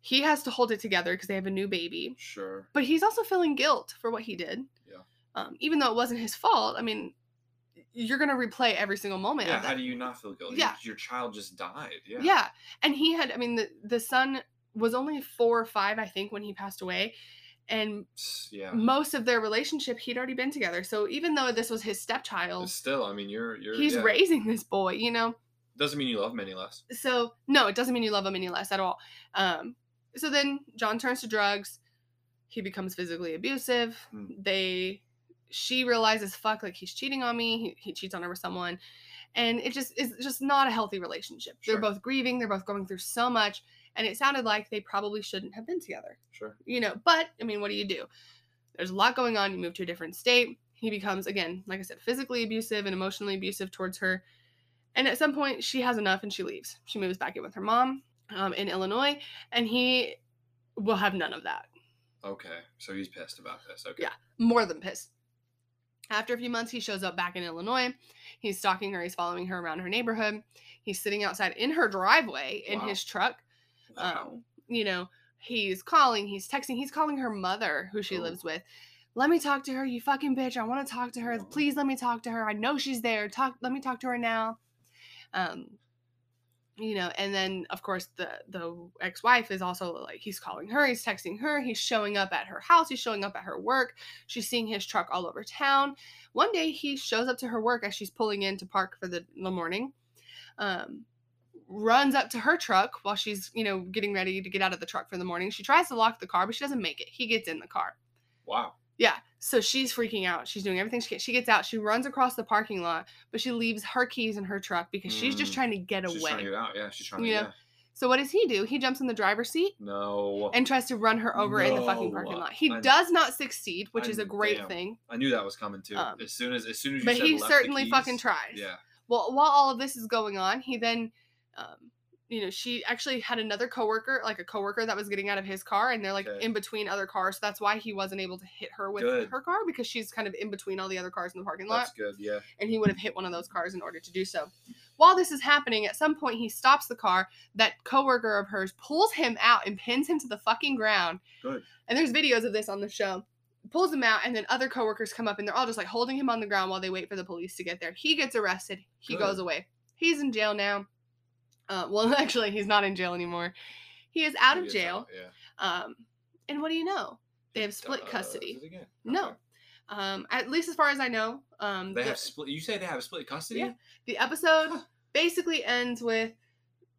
He 0.01 0.21
has 0.23 0.43
to 0.45 0.51
hold 0.51 0.73
it 0.73 0.81
together 0.81 1.15
because 1.15 1.29
they 1.29 1.35
have 1.37 1.47
a 1.47 1.51
new 1.51 1.69
baby, 1.69 2.17
Sure. 2.19 2.67
but 2.73 2.83
he's 2.83 3.03
also 3.05 3.23
feeling 3.23 3.55
guilt 3.55 3.95
for 4.01 4.11
what 4.11 4.23
he 4.23 4.35
did. 4.37 4.65
Yeah. 4.89 4.99
Um, 5.35 5.57
even 5.61 5.79
though 5.79 5.91
it 5.91 5.97
wasn't 5.97 6.19
his 6.21 6.35
fault. 6.35 6.77
I 6.77 6.83
mean, 6.83 7.15
you're 7.93 8.19
gonna 8.19 8.35
replay 8.35 8.75
every 8.75 8.97
single 8.97 9.19
moment. 9.19 9.49
Yeah. 9.49 9.61
How 9.61 9.75
do 9.75 9.83
you 9.83 9.95
not 9.95 10.21
feel 10.21 10.33
guilty? 10.35 10.57
Yeah. 10.57 10.75
Your, 10.83 10.93
your 10.93 10.97
child 10.97 11.35
just 11.35 11.57
died. 11.57 12.01
Yeah. 12.07 12.19
Yeah. 12.21 12.49
And 12.83 12.95
he 12.97 13.13
had, 13.13 13.31
I 13.31 13.37
mean, 13.37 13.55
the, 13.55 13.71
the 13.85 14.01
son 14.01 14.41
was 14.75 14.95
only 14.95 15.21
four 15.21 15.61
or 15.61 15.67
five, 15.67 15.99
I 15.99 16.07
think, 16.07 16.33
when 16.33 16.43
he 16.43 16.53
passed 16.53 16.83
away. 16.83 17.15
And 17.69 18.07
Yeah. 18.51 18.73
most 18.73 19.15
of 19.15 19.25
their 19.25 19.41
relationship, 19.41 19.99
he'd 20.01 20.19
already 20.19 20.35
been 20.35 20.51
together. 20.51 20.83
So 20.85 21.09
even 21.09 21.35
though 21.35 21.53
this 21.53 21.71
was 21.71 21.83
his 21.83 22.01
stepchild, 22.01 22.69
still, 22.69 23.05
I 23.05 23.13
mean, 23.13 23.29
you're 23.29 23.57
you're. 23.57 23.75
he's 23.75 23.95
yeah. 23.95 24.03
raising 24.03 24.47
this 24.47 24.63
boy, 24.63 24.95
you 24.95 25.11
know? 25.11 25.35
Doesn't 25.79 25.99
mean 25.99 26.09
you 26.09 26.21
love 26.21 26.33
him 26.33 26.41
any 26.41 26.55
less. 26.55 26.83
So, 26.91 27.35
no, 27.49 27.67
it 27.69 27.75
doesn't 27.75 27.95
mean 27.95 28.03
you 28.03 28.11
love 28.11 28.27
him 28.27 28.37
any 28.37 28.51
less 28.51 28.73
at 28.73 28.81
all. 28.81 28.99
Um, 29.35 29.75
so 30.17 30.29
then 30.29 30.61
John 30.77 30.99
turns 30.99 31.23
to 31.23 31.29
drugs. 31.29 31.81
He 32.49 32.61
becomes 32.61 32.95
physically 32.95 33.35
abusive. 33.35 33.97
Hmm. 34.11 34.27
They, 34.39 35.01
she 35.49 35.85
realizes, 35.85 36.35
fuck, 36.35 36.63
like 36.63 36.75
he's 36.75 36.93
cheating 36.93 37.23
on 37.23 37.37
me. 37.37 37.59
He, 37.59 37.77
he 37.79 37.93
cheats 37.95 38.15
on 38.15 38.23
her 38.23 38.29
with 38.29 38.39
someone. 38.39 38.79
And 39.35 39.61
it 39.61 39.73
just 39.73 39.99
is 39.99 40.15
just 40.21 40.43
not 40.43 40.69
a 40.69 40.71
healthy 40.71 40.99
relationship. 40.99 41.55
Sure. 41.61 41.75
They're 41.75 41.81
both 41.81 42.03
grieving. 42.03 42.39
They're 42.39 42.49
both 42.49 42.67
going 42.67 42.87
through 42.87 42.99
so 42.99 43.31
much. 43.31 43.65
And 43.97 44.07
it 44.07 44.17
sounded 44.17 44.45
like 44.45 44.71
they 44.71 44.81
probably 44.81 45.21
shouldn't 45.23 45.55
have 45.55 45.67
been 45.67 45.81
together. 45.81 46.17
Sure. 46.31 46.57
you 46.65 46.81
know 46.81 46.95
but 47.05 47.27
i 47.41 47.45
mean 47.45 47.61
what 47.61 47.69
do 47.69 47.75
you 47.75 47.85
do 47.87 48.05
there's 48.77 48.91
a 48.91 48.95
lot 48.95 49.15
going 49.15 49.37
on 49.37 49.53
you 49.53 49.59
move 49.59 49.75
to 49.75 49.83
a 49.83 49.87
different 49.87 50.17
state 50.17 50.59
he 50.75 50.89
becomes 50.91 51.27
again 51.27 51.63
like 51.67 51.79
i 51.79 51.83
said 51.83 52.01
physically 52.01 52.43
abusive 52.43 52.87
and 52.87 52.95
emotionally 52.95 53.35
abusive 53.37 53.71
towards 53.71 53.99
her 53.99 54.25
and 54.97 55.07
at 55.07 55.19
some 55.19 55.35
point 55.35 55.63
she 55.63 55.81
has 55.83 55.99
enough 55.99 56.23
and 56.23 56.33
she 56.33 56.43
leaves 56.43 56.79
she 56.87 56.99
moves 56.99 57.19
back 57.19 57.37
in 57.37 57.43
with 57.43 57.55
her 57.55 57.61
mom 57.61 58.03
um, 58.35 58.53
in 58.55 58.69
illinois 58.69 59.17
and 59.53 59.69
he 59.69 60.15
will 60.77 60.97
have 60.97 61.15
none 61.15 61.33
of 61.33 61.43
that 61.45 61.67
Okay. 62.25 62.61
So 62.79 62.95
he's 62.95 63.09
pissed 63.09 63.41
about 63.41 63.59
this. 63.69 63.85
Okay. 63.87 64.05
Yeah. 64.05 64.13
more 64.39 64.65
than 64.65 64.81
pissed 64.81 65.11
after 66.11 66.35
a 66.35 66.39
few 66.39 66.51
months 66.51 66.71
he 66.71 66.81
shows 66.81 67.03
up 67.05 67.17
back 67.17 67.37
in 67.37 67.43
illinois 67.43 67.93
he's 68.41 68.59
stalking 68.59 68.93
her 68.93 69.03
he's 69.03 69.15
following 69.15 69.47
her 69.47 69.59
around 69.59 69.79
her 69.81 69.89
neighborhood 69.89 70.43
he's 70.83 71.01
sitting 71.01 71.25
outside 71.25 71.53
in 71.57 71.71
her 71.73 71.89
driveway 71.89 72.63
in 72.67 72.79
Wow. 72.81 72.89
his 72.89 73.05
truck 73.05 73.43
Wow. 73.97 74.29
um, 74.33 74.45
you 74.69 74.85
know, 74.85 75.09
he's 75.39 75.83
calling, 75.83 76.27
he's 76.27 76.49
texting, 76.49 76.77
he's 76.77 76.91
calling 76.91 77.19
her 77.19 77.31
mother, 77.31 77.91
who 77.93 78.03
she 78.03 78.19
lives 78.19 78.45
with. 78.45 78.63
Let 79.15 79.29
me 79.29 79.39
talk 79.39 79.65
to 79.65 79.73
her, 79.75 79.85
you 79.85 80.01
fucking 80.01 80.37
bitch. 80.37 80.57
I 80.57 80.65
want 80.65 80.87
to 80.87 80.93
talk 80.93 81.13
to 81.13 81.21
her. 81.21 81.39
Please 81.51 81.77
let 81.77 81.87
me 81.87 81.97
talk 81.97 82.23
to 82.23 82.31
her. 82.31 82.49
I 82.49 82.55
know 82.55 82.79
she's 82.79 83.03
there. 83.03 83.29
Talk. 83.29 83.57
Let 83.61 83.73
me 83.73 83.81
talk 83.81 84.01
to 84.01 84.07
her 84.07 84.17
now. 84.17 84.59
Um, 85.35 85.67
you 86.77 86.95
know, 86.95 87.11
and 87.19 87.35
then 87.35 87.67
of 87.71 87.83
course 87.83 88.09
the 88.17 88.29
the 88.49 88.75
ex-wife 89.01 89.51
is 89.51 89.61
also 89.61 89.93
like 89.93 90.21
he's 90.21 90.41
calling 90.41 90.69
her, 90.69 90.87
he's 90.87 91.05
texting 91.05 91.39
her, 91.39 91.61
he's 91.61 91.79
showing 91.79 92.17
up 92.17 92.33
at 92.33 92.47
her 92.47 92.61
house, 92.61 92.89
he's 92.89 92.99
showing 92.99 93.25
up 93.25 93.37
at 93.37 93.45
her 93.45 93.61
work. 93.61 93.95
She's 94.27 94.49
seeing 94.49 94.67
his 94.67 94.87
truck 94.87 95.09
all 95.13 95.27
over 95.27 95.45
town. 95.45 95.95
One 96.33 96.51
day 96.53 96.71
he 96.71 96.97
shows 96.97 97.29
up 97.29 97.37
to 97.39 97.49
her 97.49 97.61
work 97.61 97.85
as 97.85 97.95
she's 97.95 98.11
pulling 98.11 98.43
in 98.43 98.57
to 98.57 98.67
park 98.67 98.97
for 98.99 99.07
the, 99.07 99.25
the 99.41 99.51
morning. 99.51 99.93
Um, 100.59 101.05
runs 101.73 102.15
up 102.15 102.29
to 102.31 102.39
her 102.39 102.57
truck 102.57 102.99
while 103.03 103.15
she's, 103.17 103.51
you 103.55 103.65
know, 103.65 103.81
getting 103.81 104.13
ready 104.13 104.41
to 104.43 104.51
get 104.51 104.63
out 104.63 104.73
of 104.73 104.81
the 104.81 104.87
truck 104.87 105.09
for 105.09 105.17
the 105.17 105.25
morning. 105.25 105.51
She 105.51 105.63
tries 105.63 105.89
to 105.89 105.95
lock 105.95 106.21
the 106.21 106.27
car, 106.27 106.47
but 106.47 106.55
she 106.55 106.65
doesn't 106.65 106.81
make 106.83 107.01
it. 107.01 107.09
He 107.11 107.27
gets 107.27 107.49
in 107.49 107.59
the 107.59 107.67
car. 107.67 107.97
Wow. 108.47 108.75
Yeah. 108.99 109.15
So 109.39 109.61
she's 109.61 109.93
freaking 109.93 110.27
out. 110.27 110.47
She's 110.47 110.63
doing 110.63 110.79
everything 110.79 111.01
she 111.01 111.09
can. 111.09 111.19
She 111.19 111.33
gets 111.33 111.49
out. 111.49 111.65
She 111.65 111.79
runs 111.79 112.07
across 112.07 112.35
the 112.35 112.45
parking 112.45 112.83
lot, 112.83 113.09
but 113.33 113.41
she 113.41 113.51
leaves 113.51 113.83
her 113.85 114.07
keys 114.07 114.37
in 114.37 114.45
her 114.45 114.61
truck 114.61 114.93
because 114.93 115.13
she's 115.13 115.35
just 115.35 115.51
Mm. 115.53 115.55
trying 115.55 115.71
to 115.73 115.79
get 115.79 116.09
She's 116.09 116.23
trying 116.23 116.37
to 116.39 116.43
away. 116.43 116.51
get 116.51 116.55
out. 116.55 116.71
Yeah. 116.77 116.91
She's 116.91 117.07
trying 117.07 117.23
to 117.23 117.29
You 117.29 117.35
get 117.35 117.43
know, 117.43 117.49
out. 117.49 117.55
So 117.95 118.09
what 118.09 118.17
does 118.19 118.31
he 118.31 118.47
do? 118.47 118.65
He 118.65 118.79
jumps 118.79 119.01
in 119.01 119.07
the 119.07 119.13
driver's 119.15 119.51
seat 119.51 119.75
No. 119.79 120.51
and 120.55 120.67
tries 120.67 120.87
to 120.87 120.97
run 120.97 121.19
her 121.19 121.37
over 121.37 121.61
in 121.61 121.75
the 121.75 121.83
fucking 121.83 122.11
parking 122.13 122.37
lot. 122.37 122.53
He 122.53 122.71
I- 122.73 122.81
does 122.81 123.11
not 123.11 123.35
succeed, 123.35 123.89
which 123.93 124.09
is 124.09 124.19
a 124.19 124.25
great 124.25 124.59
damn. 124.59 124.69
thing. 124.69 124.99
I 125.11 125.17
knew 125.17 125.31
that 125.31 125.45
was 125.45 125.57
coming 125.57 125.83
too. 125.83 125.97
Um, 125.97 126.17
as 126.21 126.33
soon 126.33 126.53
as 126.55 126.65
as 126.67 126.79
soon 126.79 126.95
as 126.97 127.03
you 127.03 127.05
But 127.07 127.17
he 127.17 127.39
certainly 127.39 127.91
fucking 127.91 128.19
tries. 128.19 128.55
Yeah. 128.55 128.77
Well, 129.09 129.35
while 129.35 129.51
all 129.51 129.71
of 129.71 129.79
this 129.79 129.97
is 129.97 130.07
going 130.07 130.39
on, 130.39 130.61
he 130.63 130.79
then, 130.79 131.13
um, 131.57 131.91
you 132.29 132.41
know, 132.41 132.49
she 132.49 132.83
actually 132.87 133.21
had 133.21 133.39
another 133.39 133.69
coworker, 133.69 134.23
like 134.25 134.39
a 134.39 134.45
coworker 134.45 134.87
that 134.87 134.97
was 134.97 135.11
getting 135.11 135.29
out 135.29 135.37
of 135.37 135.45
his 135.45 135.63
car, 135.63 135.91
and 135.93 136.03
they're 136.03 136.15
like 136.15 136.27
Okay. 136.27 136.43
in 136.43 136.55
between 136.55 136.89
other 136.89 137.07
cars. 137.07 137.37
So 137.37 137.41
that's 137.43 137.61
why 137.61 137.77
he 137.77 137.93
wasn't 137.93 138.23
able 138.23 138.39
to 138.39 138.47
hit 138.47 138.71
her 138.79 138.91
with 138.91 139.03
Good. 139.03 139.29
her 139.29 139.43
car 139.43 139.59
because 139.67 139.87
she's 139.87 140.11
kind 140.11 140.27
of 140.27 140.35
in 140.41 140.49
between 140.51 140.81
all 140.81 140.89
the 140.89 140.97
other 140.97 141.11
cars 141.11 141.35
in 141.35 141.41
the 141.41 141.45
parking 141.45 141.69
lot, 141.69 141.81
That's 141.81 141.93
good. 141.93 142.15
Yeah. 142.19 142.39
and 142.59 142.71
he 142.71 142.79
would 142.79 142.89
have 142.89 142.97
hit 142.97 143.15
one 143.15 143.27
of 143.27 143.33
those 143.33 143.49
cars 143.49 143.75
in 143.75 143.83
order 143.83 144.01
to 144.01 144.13
do 144.13 144.25
so. 144.25 144.47
While 144.97 145.15
this 145.15 145.31
is 145.31 145.43
happening, 145.43 145.85
at 145.85 145.95
some 145.95 146.15
point 146.15 146.39
he 146.39 146.49
stops 146.49 146.87
the 146.87 146.97
car. 146.97 147.29
That 147.55 147.75
coworker 147.85 148.39
of 148.39 148.49
hers 148.49 148.73
pulls 148.79 149.13
him 149.13 149.37
out 149.39 149.67
and 149.67 149.77
pins 149.77 150.09
him 150.09 150.19
to 150.21 150.29
the 150.29 150.39
fucking 150.39 150.77
ground. 150.77 151.21
Good. 151.43 151.63
And 151.87 151.99
there's 151.99 152.15
videos 152.15 152.45
of 152.47 152.55
this 152.55 152.71
on 152.71 152.81
the 152.81 152.89
show. 152.89 153.25
Pulls 153.71 153.93
him 153.93 154.03
out, 154.03 154.21
and 154.25 154.35
then 154.35 154.47
other 154.49 154.69
coworkers 154.71 155.13
come 155.13 155.29
up, 155.29 155.39
and 155.39 155.47
they're 155.47 155.55
all 155.55 155.67
just 155.67 155.79
like 155.79 155.87
holding 155.87 156.17
him 156.17 156.31
on 156.31 156.41
the 156.41 156.47
ground 156.47 156.71
while 156.71 156.81
they 156.81 156.91
wait 156.91 157.09
for 157.11 157.15
the 157.17 157.25
police 157.25 157.55
to 157.57 157.63
get 157.65 157.79
there. 157.79 157.93
He 157.93 158.17
gets 158.17 158.35
arrested. 158.35 158.79
He 159.01 159.17
goes 159.19 159.39
away. 159.39 159.67
He's 159.95 160.21
in 160.21 160.33
jail 160.33 160.53
now. 160.55 160.87
Uh, 161.69 161.87
well, 161.91 162.13
actually, 162.19 162.51
he's 162.51 162.67
not 162.67 162.85
in 162.85 162.95
jail 162.97 163.15
anymore. 163.15 163.55
He 164.11 164.25
is 164.25 164.35
out 164.41 164.55
He 164.57 164.61
of 164.61 164.65
gets 164.67 164.75
jail. 164.75 164.97
out, 164.97 165.07
Yeah. 165.15 165.83
Um, 165.85 165.95
and 166.49 166.61
what 166.61 166.69
do 166.71 166.75
you 166.75 166.85
know? 166.85 167.19
They 167.55 167.63
have 167.63 167.75
split 167.75 168.01
Does 168.03 168.11
custody. 168.11 168.59
it 168.63 168.67
again. 168.67 168.87
No. 169.05 169.29
Okay. 169.29 169.37
Um, 169.89 170.27
at 170.31 170.51
least 170.51 170.69
as 170.69 170.75
far 170.75 170.89
as 170.89 171.01
I 171.01 171.09
know. 171.09 171.41
Um, 171.61 171.93
They 171.95 172.03
the, 172.03 172.09
have 172.09 172.19
split. 172.19 172.49
You 172.49 172.61
say 172.61 172.79
they 172.79 172.87
have 172.87 173.03
split 173.03 173.27
custody. 173.27 173.61
Yeah. 173.61 173.73
the 174.07 174.17
episode 174.19 174.71
basically 175.13 175.65
ends 175.65 176.01
with 176.03 176.33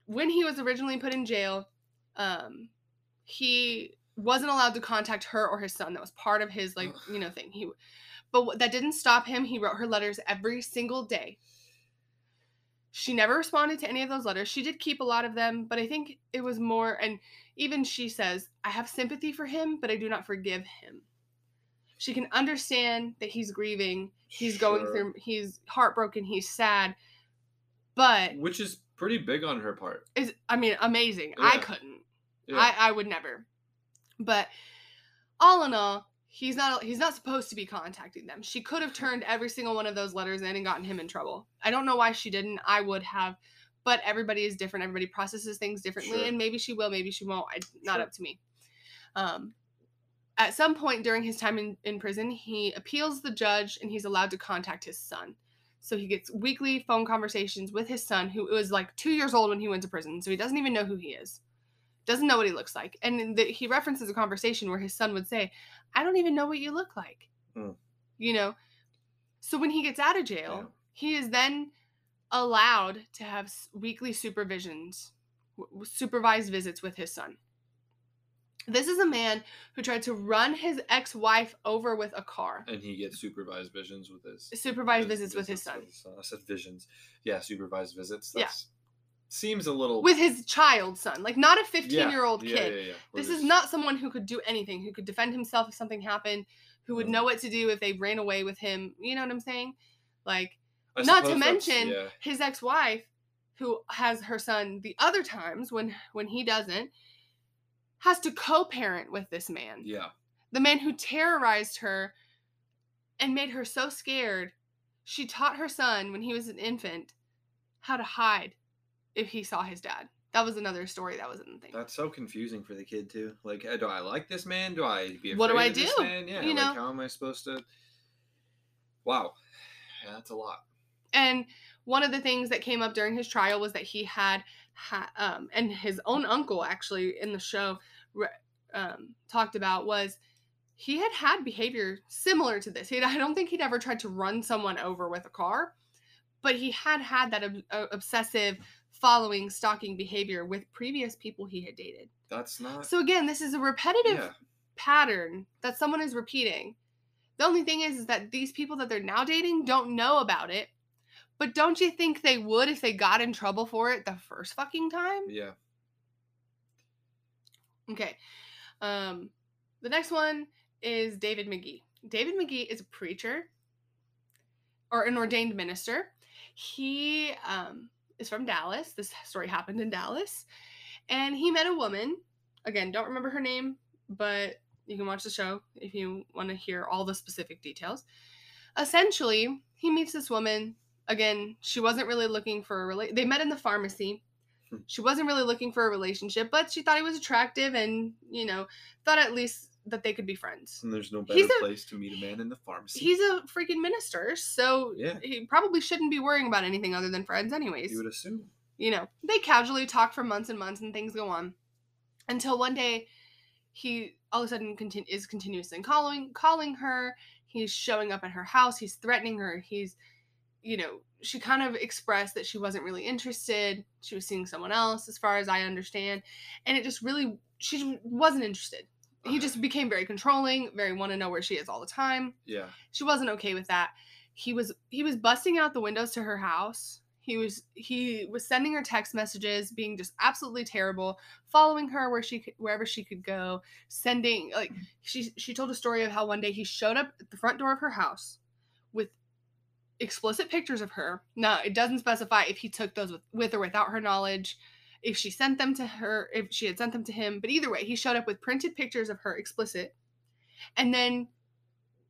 when 0.06 0.30
he 0.30 0.44
was 0.44 0.60
originally 0.60 0.98
put 0.98 1.14
in 1.14 1.26
jail. 1.26 1.68
Um, 2.16 2.70
he 3.26 3.96
wasn't 4.16 4.52
allowed 4.52 4.76
to 4.76 4.80
contact 4.80 5.24
her 5.26 5.48
or 5.48 5.60
his 5.60 5.74
son. 5.74 5.94
That 5.94 6.02
was 6.02 6.12
part 6.12 6.42
of 6.42 6.50
his 6.52 6.76
like 6.76 6.90
Ugh. 6.90 7.02
you 7.14 7.20
know 7.20 7.30
thing. 7.32 7.50
He, 7.52 7.68
but 8.32 8.60
that 8.60 8.72
didn't 8.72 8.94
stop 8.94 9.26
him. 9.26 9.44
He 9.44 9.58
wrote 9.60 9.78
her 9.78 9.88
letters 9.88 10.20
every 10.28 10.62
single 10.62 11.04
day. 11.04 11.38
She 12.96 13.14
never 13.14 13.36
responded 13.38 13.80
to 13.80 13.90
any 13.90 14.04
of 14.04 14.10
those 14.10 14.24
letters. 14.24 14.48
She 14.48 14.64
did 14.64 14.80
keep 14.80 15.02
a 15.02 15.04
lot 15.04 15.26
of 15.26 15.36
them, 15.36 15.66
but 15.66 15.80
I 15.80 15.88
think 15.88 16.20
it 16.32 16.42
was 16.42 16.60
more. 16.60 16.94
And 17.02 17.20
even 17.56 17.84
she 17.84 18.08
says, 18.08 18.50
"I 18.64 18.70
have 18.70 18.88
sympathy 18.88 19.32
for 19.32 19.46
him, 19.46 19.80
but 19.82 19.92
I 19.92 19.98
do 19.98 20.08
not 20.08 20.26
forgive 20.26 20.64
him." 20.64 21.02
She 21.98 22.14
can 22.14 22.28
understand 22.32 23.16
that 23.20 23.30
he's 23.30 23.52
grieving. 23.52 24.12
He's 24.28 24.58
going 24.58 24.86
through. 24.86 25.14
He's 25.18 25.60
heartbroken. 25.68 26.24
He's 26.24 26.48
sad, 26.48 26.96
but 27.96 28.36
Which 28.38 28.60
is 28.60 28.78
Pretty 28.96 29.18
big 29.18 29.44
on 29.44 29.60
her 29.60 29.74
part. 29.74 30.08
Is 30.16 30.34
I 30.48 30.56
mean 30.56 30.78
amazing. 30.80 31.34
I 31.38 31.58
couldn't. 31.58 32.02
Yeah. 32.48 32.58
I 32.58 32.74
I 32.88 32.92
would 32.92 33.08
never. 33.08 33.46
But 34.20 34.48
all 35.40 35.66
in 35.66 35.74
all, 35.74 36.10
he's 36.36 36.56
not 36.56 36.84
he's 36.84 36.98
not 36.98 37.14
supposed 37.14 37.48
to 37.52 37.56
be 37.56 37.64
contacting 37.64 38.26
them. 38.26 38.42
She 38.42 38.60
could 38.60 38.82
have 38.82 38.92
turned 38.92 39.22
every 39.24 39.50
single 39.50 39.76
one 39.76 39.86
of 39.86 39.94
those 39.94 40.16
letters 40.16 40.42
in 40.42 40.56
and 40.56 40.66
gotten 40.66 40.84
him 40.84 41.00
in 41.00 41.08
trouble. 41.08 41.46
I 41.62 41.70
don't 41.70 41.86
know 41.86 41.96
why 41.96 42.12
she 42.12 42.32
didn't. 42.32 42.60
I 42.66 42.82
would 42.82 43.04
have. 43.04 43.36
But 43.84 44.02
everybody 44.04 44.44
is 44.46 44.56
different. 44.56 44.84
Everybody 44.84 45.06
processes 45.06 45.60
things 45.60 45.82
differently, 45.84 46.18
Sure. 46.20 46.28
and 46.28 46.38
maybe 46.38 46.58
she 46.58 46.74
will, 46.74 46.90
maybe 46.90 47.12
she 47.12 47.24
won't. 47.26 47.46
I, 47.52 47.60
not 47.84 47.98
Sure. 47.98 48.02
up 48.04 48.12
to 48.14 48.22
me. 48.24 48.40
Um, 49.16 49.54
at 50.40 50.56
some 50.56 50.74
point 50.74 51.04
during 51.04 51.22
his 51.22 51.38
time 51.38 51.60
in, 51.60 51.78
in 51.84 52.00
prison, 52.00 52.32
he 52.32 52.74
appeals 52.74 53.22
the 53.22 53.30
judge 53.30 53.78
and 53.82 53.92
he's 53.92 54.06
allowed 54.06 54.32
to 54.32 54.38
contact 54.38 54.86
his 54.86 54.98
son. 54.98 55.36
So 55.82 55.98
he 55.98 56.08
gets 56.08 56.34
weekly 56.34 56.84
phone 56.88 57.06
conversations 57.06 57.72
with 57.72 57.88
his 57.88 58.02
son, 58.02 58.30
who 58.30 58.46
was 58.46 58.72
like 58.72 58.96
two 58.96 59.12
years 59.12 59.36
old 59.36 59.50
when 59.50 59.60
he 59.60 59.68
went 59.68 59.84
to 59.84 59.90
prison. 59.90 60.20
So 60.22 60.32
he 60.32 60.38
doesn't 60.38 60.58
even 60.58 60.74
know 60.74 60.86
who 60.86 60.96
he 60.96 61.10
is, 61.10 61.42
doesn't 62.06 62.26
know 62.26 62.38
what 62.38 62.48
he 62.48 62.54
looks 62.54 62.74
like. 62.74 62.98
And 63.04 63.36
the, 63.38 63.44
he 63.44 63.68
references 63.68 64.10
a 64.10 64.14
conversation 64.14 64.70
where 64.70 64.80
his 64.80 64.96
son 64.96 65.14
would 65.14 65.28
say, 65.28 65.52
I 65.96 66.04
don't 66.04 66.18
even 66.18 66.36
know 66.36 66.48
what 66.48 66.60
you 66.60 66.72
look 66.72 66.96
like. 66.96 67.30
Hmm. 67.56 67.72
You 68.18 68.34
know? 68.34 68.56
So 69.40 69.58
when 69.58 69.70
he 69.70 69.84
gets 69.84 70.00
out 70.00 70.18
of 70.18 70.26
jail, 70.26 70.56
Yeah. 70.58 70.70
he 70.94 71.16
is 71.16 71.30
then 71.30 71.72
allowed 72.32 73.06
to 73.14 73.24
have 73.24 73.52
weekly 73.74 74.12
supervisions, 74.14 75.12
supervised 75.84 76.52
visits 76.52 76.82
with 76.82 76.96
his 76.96 77.12
son. 77.14 77.38
This 78.66 78.88
is 78.88 78.98
a 78.98 79.06
man 79.06 79.44
who 79.76 79.82
tried 79.82 80.04
to 80.04 80.14
run 80.14 80.54
his 80.54 80.82
ex-wife 80.88 81.54
over 81.66 81.96
with 81.98 82.14
a 82.16 82.24
car. 82.24 82.64
And 82.68 82.82
he 82.82 82.96
gets 82.96 83.20
supervised 83.20 83.74
visions 83.74 84.10
with 84.10 84.24
his 84.24 84.50
Supervised 84.60 85.10
vis- 85.10 85.20
visits 85.20 85.36
with 85.36 85.48
his 85.48 85.62
son. 85.62 85.82
I 86.18 86.22
said 86.22 86.40
visions. 86.48 86.88
Yeah, 87.26 87.40
supervised 87.42 87.96
visits. 87.98 88.34
Yeah. 88.36 88.46
That's, 88.46 88.68
Seems 89.34 89.66
a 89.66 89.74
little 89.74 90.04
With 90.04 90.18
his 90.18 90.46
child 90.46 90.96
son, 90.96 91.24
like 91.24 91.38
not 91.38 91.60
a 91.60 91.64
15 91.64 91.90
Yeah, 91.90 92.12
year 92.12 92.24
old 92.24 92.44
yeah, 92.44 92.56
kid. 92.56 92.88
Yeah, 92.90 92.94
This 93.16 93.30
is 93.30 93.42
not 93.42 93.68
someone 93.68 93.98
who 93.98 94.12
could 94.12 94.28
do 94.28 94.40
anything, 94.46 94.84
who 94.84 94.94
could 94.94 95.06
defend 95.06 95.34
himself 95.34 95.68
if 95.70 95.74
something 95.74 96.00
happened, 96.00 96.46
who 96.84 96.94
would 96.94 97.08
Mm. 97.08 97.14
know 97.14 97.24
what 97.24 97.40
to 97.40 97.50
do 97.50 97.70
if 97.70 97.80
they 97.80 97.94
ran 97.94 98.20
away 98.20 98.44
with 98.44 98.60
him. 98.60 98.94
You 99.00 99.16
know 99.16 99.22
what 99.22 99.32
I'm 99.32 99.40
saying? 99.40 99.74
Like, 100.24 100.60
I 100.96 101.02
not 101.02 101.26
to 101.26 101.36
mention 101.36 101.96
his 102.22 102.42
ex-wife, 102.42 103.02
who 103.56 103.82
has 103.90 104.22
her 104.22 104.38
son 104.38 104.82
the 104.82 104.96
other 105.00 105.24
times 105.24 105.72
when 105.72 105.96
when 106.12 106.28
he 106.28 106.44
doesn't, 106.44 106.92
has 107.98 108.20
to 108.20 108.32
co-parent 108.34 109.12
with 109.12 109.28
this 109.32 109.50
man. 109.50 109.82
Yeah. 109.84 110.10
The 110.52 110.60
man 110.60 110.78
who 110.78 110.94
terrorized 110.94 111.80
her 111.80 112.14
and 113.20 113.34
made 113.34 113.50
her 113.50 113.66
so 113.66 113.90
scared, 113.90 114.52
she 115.06 115.26
taught 115.26 115.58
her 115.58 115.68
son 115.68 116.12
when 116.12 116.22
he 116.22 116.34
was 116.34 116.50
an 116.50 116.60
infant 116.60 117.14
how 117.80 117.98
to 117.98 118.04
hide 118.04 118.54
if 119.16 119.28
he 119.28 119.44
saw 119.44 119.64
his 119.64 119.82
dad. 119.82 120.08
That 120.34 120.44
was 120.44 120.58
another 120.58 120.88
story 120.88 121.18
that 121.18 121.30
was 121.30 121.42
in 121.42 121.54
the 121.54 121.60
thing. 121.60 121.72
That's 121.74 121.94
so 121.94 122.10
confusing 122.10 122.64
for 122.64 122.74
the 122.74 122.84
kid 122.84 123.10
too. 123.10 123.34
Like, 123.44 123.66
uh, 123.66 123.78
do 123.78 123.86
I 123.86 124.00
like 124.00 124.28
this 124.28 124.46
man? 124.46 124.74
Do 124.74 124.84
I 124.84 125.10
be 125.22 125.32
afraid 125.32 125.38
What 125.38 125.52
do 125.52 125.58
I 125.58 125.70
do? 125.70 125.88
man? 126.00 126.28
Yeah. 126.28 126.42
You 126.42 126.56
like, 126.56 126.56
know? 126.56 126.74
how 126.74 126.90
am 126.90 127.00
I 127.00 127.08
supposed 127.08 127.44
to? 127.44 127.64
Wow. 129.06 129.34
Yeah, 130.04 130.12
that's 130.16 130.32
a 130.32 130.36
lot. 130.36 130.64
And 131.14 131.46
one 131.86 132.02
of 132.02 132.12
the 132.12 132.20
things 132.20 132.50
that 132.50 132.62
came 132.62 132.82
up 132.82 132.96
during 132.96 133.16
his 133.16 133.28
trial 133.28 133.60
was 133.60 133.74
that 133.74 133.84
he 133.84 134.04
had, 134.06 134.44
ha- 134.74 135.12
um, 135.18 135.50
and 135.54 135.72
his 135.72 136.02
own 136.06 136.26
uncle 136.26 136.64
actually 136.64 137.16
in 137.22 137.32
the 137.32 137.40
show 137.40 137.78
um, 138.74 139.10
talked 139.28 139.56
about 139.56 139.86
was 139.86 140.18
he 140.76 140.98
had 140.98 141.12
had 141.12 141.44
behavior 141.44 142.00
similar 142.08 142.60
to 142.60 142.72
this. 142.72 142.90
He, 142.90 143.02
I 143.02 143.18
don't 143.18 143.36
think 143.36 143.50
he'd 143.50 143.62
ever 143.62 143.78
tried 143.78 144.00
to 144.00 144.10
run 144.10 144.42
someone 144.42 144.80
over 144.80 145.08
with 145.10 145.26
a 145.26 145.30
car, 145.30 145.74
but 146.42 146.56
he 146.56 146.72
had 146.72 147.02
had 147.02 147.32
that 147.32 147.44
ob- 147.44 147.64
uh, 147.70 147.86
obsessive 147.92 148.58
following, 149.04 149.50
stalking 149.50 149.98
behavior 149.98 150.46
with 150.46 150.72
previous 150.72 151.14
people 151.14 151.46
he 151.46 151.62
had 151.62 151.76
dated. 151.76 152.08
That's 152.30 152.62
not. 152.62 152.86
So 152.86 153.02
again, 153.02 153.26
this 153.26 153.42
is 153.42 153.54
a 153.54 153.60
repetitive 153.60 154.18
yeah. 154.18 154.30
pattern 154.78 155.46
that 155.60 155.78
someone 155.78 156.02
is 156.02 156.16
repeating. 156.16 156.74
The 157.38 157.44
only 157.44 157.64
thing 157.64 157.82
is, 157.82 157.98
is 157.98 158.06
that 158.06 158.32
these 158.32 158.54
people 158.54 158.78
that 158.78 158.88
they're 158.88 159.04
now 159.04 159.26
dating 159.26 159.66
don't 159.66 159.98
know 159.98 160.20
about 160.20 160.50
it. 160.50 160.70
But 161.38 161.54
don't 161.54 161.82
you 161.82 161.92
think 161.92 162.22
they 162.22 162.38
would 162.38 162.70
if 162.70 162.80
they 162.80 162.94
got 162.94 163.20
in 163.20 163.34
trouble 163.34 163.66
for 163.66 163.92
it 163.92 164.06
the 164.06 164.16
first 164.16 164.54
fucking 164.54 164.90
time? 164.90 165.24
Yeah. 165.28 165.52
Okay. 167.92 168.16
Um 168.82 169.32
the 169.82 169.90
next 169.90 170.12
one 170.12 170.48
is 170.82 171.18
David 171.18 171.50
McGee. 171.50 171.82
David 172.08 172.36
McGee 172.40 172.68
is 172.68 172.80
a 172.80 172.86
preacher 172.86 173.50
or 174.92 175.04
an 175.04 175.18
ordained 175.18 175.56
minister. 175.56 176.14
He 176.56 177.34
um 177.46 177.90
is 178.20 178.30
from 178.30 178.46
Dallas. 178.46 178.94
This 178.94 179.12
story 179.26 179.48
happened 179.48 179.82
in 179.82 179.90
Dallas. 179.90 180.46
And 181.10 181.36
he 181.36 181.52
met 181.52 181.68
a 181.68 181.74
woman. 181.74 182.18
Again, 182.66 182.92
don't 182.92 183.08
remember 183.08 183.30
her 183.30 183.42
name, 183.42 183.78
but 184.10 184.56
you 184.86 184.98
can 184.98 185.06
watch 185.06 185.24
the 185.24 185.30
show 185.30 185.62
if 185.76 185.94
you 185.94 186.26
want 186.34 186.50
to 186.50 186.56
hear 186.56 186.86
all 186.86 187.06
the 187.06 187.16
specific 187.16 187.62
details. 187.62 188.04
Essentially, 188.78 189.62
he 189.76 189.92
meets 189.92 190.14
this 190.14 190.30
woman. 190.30 190.76
Again, 191.08 191.58
she 191.60 191.80
wasn't 191.80 192.08
really 192.08 192.28
looking 192.28 192.64
for 192.64 192.90
a 192.90 192.96
rela- 192.96 193.16
They 193.16 193.26
met 193.26 193.42
in 193.42 193.50
the 193.50 193.58
pharmacy. 193.58 194.24
Hmm. 194.70 194.78
She 194.88 195.02
wasn't 195.02 195.28
really 195.28 195.44
looking 195.44 195.72
for 195.72 195.86
a 195.86 195.90
relationship, 195.90 196.50
but 196.52 196.72
she 196.72 196.82
thought 196.82 196.98
he 196.98 197.04
was 197.04 197.18
attractive 197.18 197.76
and, 197.76 198.14
you 198.30 198.46
know, 198.46 198.68
thought 199.06 199.20
at 199.20 199.34
least 199.34 199.73
that 199.86 200.04
they 200.04 200.14
could 200.14 200.26
be 200.26 200.36
friends. 200.36 200.80
And 200.84 200.94
there's 200.94 201.12
no 201.12 201.22
better 201.22 201.38
He's 201.40 201.50
a- 201.50 201.60
place 201.60 201.84
to 201.86 201.96
meet 201.98 202.14
a 202.14 202.22
man 202.26 202.40
in 202.40 202.50
the 202.50 202.56
pharmacy. 202.66 203.00
He's 203.00 203.20
a 203.20 203.42
freaking 203.54 203.82
minister, 203.82 204.36
so 204.36 204.94
Yeah. 204.96 205.20
he 205.22 205.46
probably 205.46 205.82
shouldn't 205.82 206.12
be 206.12 206.20
worrying 206.20 206.48
about 206.48 206.64
anything 206.64 206.96
other 206.96 207.10
than 207.10 207.26
friends, 207.26 207.52
anyways 207.54 207.92
you 207.92 207.98
would 207.98 208.08
assume. 208.08 208.50
you 208.78 208.92
know, 208.92 209.08
they 209.24 209.40
casually 209.40 209.86
talk 209.86 210.14
for 210.14 210.24
months 210.24 210.50
and 210.50 210.58
months 210.58 210.82
and 210.82 210.94
things 210.94 211.14
go 211.14 211.28
on 211.30 211.54
until 212.30 212.58
one 212.58 212.74
day 212.74 213.08
he 213.74 214.16
all 214.32 214.42
of 214.42 214.46
a 214.46 214.50
sudden 214.50 214.76
continu- 214.78 215.08
is 215.08 215.26
continuously 215.28 215.82
calling 215.82 216.32
calling 216.34 216.76
her. 216.76 217.16
He's 217.46 217.72
showing 217.72 218.12
up 218.12 218.24
at 218.24 218.32
her 218.32 218.44
house. 218.44 218.80
He's 218.80 218.96
threatening 218.96 219.38
her. 219.38 219.60
He's, 219.60 219.96
you 220.64 220.76
know, 220.78 221.02
she 221.22 221.40
kind 221.40 221.62
of 221.62 221.76
expressed 221.76 222.34
that 222.36 222.46
she 222.48 222.58
wasn't 222.58 222.84
really 222.84 223.04
interested. 223.04 223.86
She 224.02 224.16
was 224.16 224.26
seeing 224.26 224.46
someone 224.48 224.72
else, 224.72 225.08
as 225.08 225.18
far 225.20 225.38
as 225.38 225.48
I 225.48 225.62
understand, 225.62 226.24
and 226.66 226.76
it 226.78 226.84
just 226.84 227.02
really 227.04 227.38
she 227.60 228.00
wasn't 228.04 228.44
interested. 228.44 228.88
He 229.26 229.40
just 229.40 229.62
became 229.62 229.90
very 229.90 230.06
controlling, 230.06 230.72
very 230.76 230.94
want 230.94 231.12
to 231.12 231.18
know 231.18 231.30
where 231.30 231.42
she 231.42 231.56
is 231.56 231.70
all 231.70 231.80
the 231.80 231.88
time. 231.88 232.34
Yeah. 232.46 232.66
she 232.92 233.04
wasn't 233.04 233.30
okay 233.32 233.54
with 233.54 233.68
that. 233.68 233.92
He 234.34 234.54
was 234.54 234.74
he 234.90 235.04
was 235.04 235.16
busting 235.16 235.58
out 235.58 235.74
the 235.74 235.82
windows 235.82 236.12
to 236.12 236.24
her 236.24 236.38
house. 236.38 237.02
He 237.22 237.38
was 237.38 237.64
he 237.74 238.28
was 238.30 238.46
sending 238.46 238.74
her 238.74 238.84
text 238.84 239.14
messages 239.14 239.72
being 239.72 239.96
just 239.96 240.14
absolutely 240.20 240.66
terrible 240.66 241.20
following 241.48 241.88
her 241.90 242.10
where 242.10 242.22
she 242.24 242.40
could, 242.40 242.54
wherever 242.58 242.86
she 242.86 243.04
could 243.04 243.24
go 243.24 243.62
sending 243.88 244.52
like 244.54 244.74
she 245.04 245.32
she 245.38 245.54
told 245.54 245.70
a 245.70 245.76
story 245.76 246.04
of 246.04 246.12
how 246.12 246.26
one 246.26 246.42
day 246.42 246.52
he 246.52 246.66
showed 246.66 246.98
up 246.98 247.14
at 247.22 247.32
the 247.32 247.38
front 247.38 247.60
door 247.60 247.72
of 247.72 247.80
her 247.80 247.92
house 247.92 248.40
with 248.92 249.08
explicit 250.02 250.50
pictures 250.50 250.82
of 250.82 250.92
her. 250.92 251.22
Now 251.38 251.60
it 251.64 251.74
doesn't 251.74 252.00
specify 252.00 252.44
if 252.44 252.58
he 252.58 252.68
took 252.68 252.94
those 252.94 253.14
with, 253.14 253.22
with 253.32 253.54
or 253.54 253.60
without 253.60 253.92
her 253.92 254.02
knowledge 254.02 254.58
if 255.04 255.16
she 255.18 255.30
sent 255.30 255.58
them 255.58 255.74
to 255.76 255.86
her 255.86 256.30
if 256.34 256.48
she 256.50 256.66
had 256.66 256.78
sent 256.78 256.92
them 256.94 257.04
to 257.04 257.12
him 257.12 257.40
but 257.40 257.50
either 257.50 257.70
way 257.70 257.84
he 257.84 257.96
showed 257.96 258.16
up 258.16 258.26
with 258.26 258.42
printed 258.42 258.76
pictures 258.76 259.10
of 259.10 259.20
her 259.20 259.36
explicit 259.36 259.94
and 260.78 260.94
then 260.94 261.28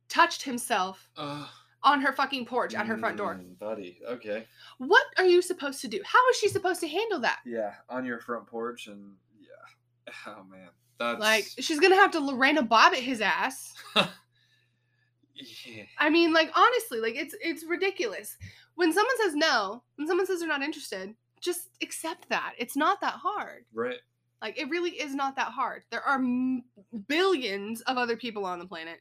touched 0.08 0.42
himself 0.42 1.10
Uh, 1.16 1.46
on 1.82 2.00
her 2.00 2.12
fucking 2.12 2.46
porch 2.46 2.74
at 2.74 2.86
her 2.86 2.96
front 2.96 3.16
door. 3.18 3.34
mm, 3.34 3.58
buddy. 3.58 3.98
Okay. 4.08 4.46
What 4.78 5.04
are 5.18 5.24
you 5.26 5.42
supposed 5.42 5.80
to 5.82 5.88
do? 5.88 6.00
How 6.04 6.30
is 6.30 6.36
she 6.38 6.48
supposed 6.48 6.80
to 6.80 6.88
handle 6.88 7.20
that? 7.20 7.40
Yeah, 7.44 7.74
on 7.90 8.04
your 8.06 8.20
front 8.20 8.46
porch, 8.46 8.86
and 8.86 9.16
yeah. 9.40 10.12
Oh 10.26 10.44
man, 10.44 10.68
that's 10.98 11.20
Like, 11.20 11.46
she's 11.58 11.80
gonna 11.80 11.96
have 11.96 12.12
to 12.12 12.20
Lorena 12.20 12.62
Bobbitt 12.62 13.02
his 13.02 13.20
ass. 13.20 13.74
yeah. 15.34 15.82
I 15.98 16.10
mean, 16.10 16.32
like 16.32 16.50
honestly, 16.54 17.00
like 17.00 17.16
it's 17.16 17.34
it's 17.40 17.64
ridiculous. 17.64 18.36
When 18.76 18.92
someone 18.92 19.16
says 19.18 19.34
no, 19.34 19.82
when 19.96 20.06
someone 20.06 20.26
says 20.26 20.40
they're 20.40 20.48
not 20.48 20.62
interested, 20.62 21.14
just 21.44 21.68
accept 21.82 22.28
that. 22.30 22.54
It's 22.58 22.76
not 22.76 23.00
that 23.02 23.14
hard. 23.14 23.66
Right. 23.72 23.98
Like 24.40 24.58
it 24.58 24.68
really 24.68 24.90
is 24.90 25.14
not 25.14 25.36
that 25.36 25.48
hard. 25.48 25.82
There 25.90 26.02
are 26.02 26.16
m- 26.16 26.64
billions 27.08 27.80
of 27.82 27.96
other 27.96 28.16
people 28.16 28.44
on 28.44 28.58
the 28.58 28.66
planet. 28.66 29.00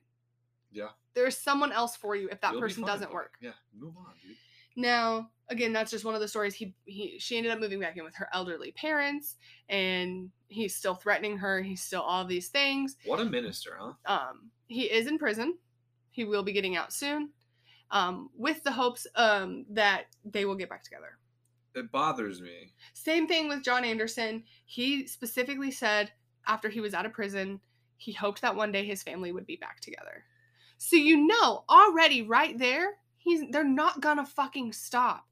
Yeah. 0.72 0.90
There's 1.14 1.38
someone 1.38 1.72
else 1.72 1.96
for 1.96 2.16
you 2.16 2.30
if 2.30 2.42
that 2.42 2.54
You'll 2.54 2.62
person 2.62 2.84
fine, 2.84 2.94
doesn't 2.94 3.14
work. 3.14 3.34
Yeah. 3.42 3.52
Move 3.78 3.96
on, 3.98 4.14
dude. 4.26 4.36
Now, 4.76 5.30
again, 5.50 5.72
that's 5.72 5.92
just 5.92 6.06
one 6.06 6.16
of 6.16 6.22
the 6.22 6.28
stories. 6.28 6.56
He 6.56 6.74
he 6.86 7.20
she 7.20 7.38
ended 7.38 7.52
up 7.52 7.60
moving 7.60 7.80
back 7.80 7.96
in 7.98 8.04
with 8.04 8.16
her 8.16 8.28
elderly 8.34 8.72
parents, 8.72 9.36
and 9.70 10.32
he's 10.48 10.76
still 10.76 10.96
threatening 10.96 11.38
her. 11.38 11.62
He's 11.62 11.82
still 11.82 12.02
all 12.02 12.26
these 12.26 12.48
things. 12.48 12.96
What 13.06 13.20
a 13.20 13.26
minister, 13.26 13.78
huh? 13.80 13.94
Um, 14.06 14.50
he 14.68 14.84
is 14.84 15.08
in 15.08 15.20
prison. 15.20 15.58
He 16.12 16.26
will 16.26 16.44
be 16.44 16.54
getting 16.54 16.76
out 16.76 16.92
soon, 16.92 17.30
um, 17.92 18.30
with 18.36 18.64
the 18.64 18.72
hopes 18.72 19.06
um 19.16 19.66
that 19.70 20.06
they 20.26 20.46
will 20.46 20.56
get 20.56 20.70
back 20.70 20.84
together. 20.84 21.18
It 21.76 21.92
bothers 21.92 22.42
me. 22.42 22.74
Same 22.94 23.28
thing 23.28 23.48
with 23.48 23.64
John 23.64 23.84
Anderson. 23.84 24.44
He 24.66 25.08
specifically 25.08 25.72
said 25.72 26.12
after 26.48 26.70
he 26.70 26.82
was 26.82 26.94
out 26.94 27.06
of 27.06 27.14
prison, 27.14 27.60
he 27.98 28.12
hoped 28.12 28.42
that 28.42 28.56
one 28.56 28.72
day 28.72 28.86
his 28.86 29.04
family 29.04 29.32
would 29.32 29.46
be 29.46 29.56
back 29.56 29.80
together. 29.80 30.26
So 30.78 30.96
you 30.96 31.26
know 31.26 31.64
already 31.70 32.22
right 32.22 32.58
there, 32.58 32.98
he's 33.18 33.42
they're 33.52 33.64
not 33.64 34.02
gonna 34.02 34.26
fucking 34.26 34.74
stop. 34.74 35.26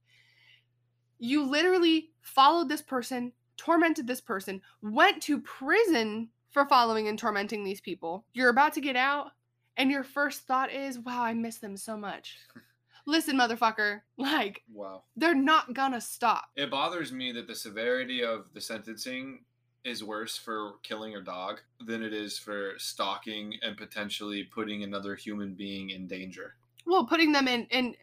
You 1.20 1.44
literally 1.44 2.12
followed 2.22 2.70
this 2.70 2.82
person, 2.82 3.34
tormented 3.58 4.08
this 4.08 4.22
person, 4.22 4.62
went 4.82 5.22
to 5.24 5.42
prison 5.42 6.30
for 6.50 6.66
following 6.68 7.08
and 7.08 7.20
tormenting 7.20 7.64
these 7.64 7.82
people. 7.82 8.26
You're 8.34 8.50
about 8.50 8.74
to 8.74 8.82
get 8.82 8.96
out, 8.96 9.32
and 9.78 9.92
your 9.92 10.04
first 10.04 10.48
thought 10.48 10.72
is, 10.72 10.98
wow, 10.98 11.22
I 11.22 11.34
miss 11.34 11.58
them 11.58 11.78
so 11.78 11.98
much. 11.98 12.38
Listen, 13.06 13.38
motherfucker, 13.38 14.02
like, 14.18 14.64
Wow. 14.72 15.04
they're 15.16 15.36
not 15.36 15.74
gonna 15.74 16.02
stop. 16.02 16.50
It 16.56 16.72
bothers 16.72 17.12
me 17.12 17.32
that 17.34 17.48
the 17.48 17.56
severity 17.56 18.24
of 18.24 18.54
the 18.54 18.62
sentencing 18.62 19.46
is 19.84 20.04
worse 20.04 20.38
for 20.38 20.74
killing 20.84 21.16
a 21.16 21.22
dog 21.22 21.60
than 21.86 22.04
it 22.04 22.14
is 22.14 22.38
for 22.38 22.74
stalking 22.78 23.56
and 23.64 23.76
potentially 23.76 24.44
putting 24.44 24.84
another 24.84 25.16
human 25.16 25.56
being 25.56 25.90
in 25.90 26.08
danger. 26.08 26.56
Well, 26.86 27.06
putting 27.06 27.32
them 27.32 27.48
in 27.48 27.66
in 27.72 27.96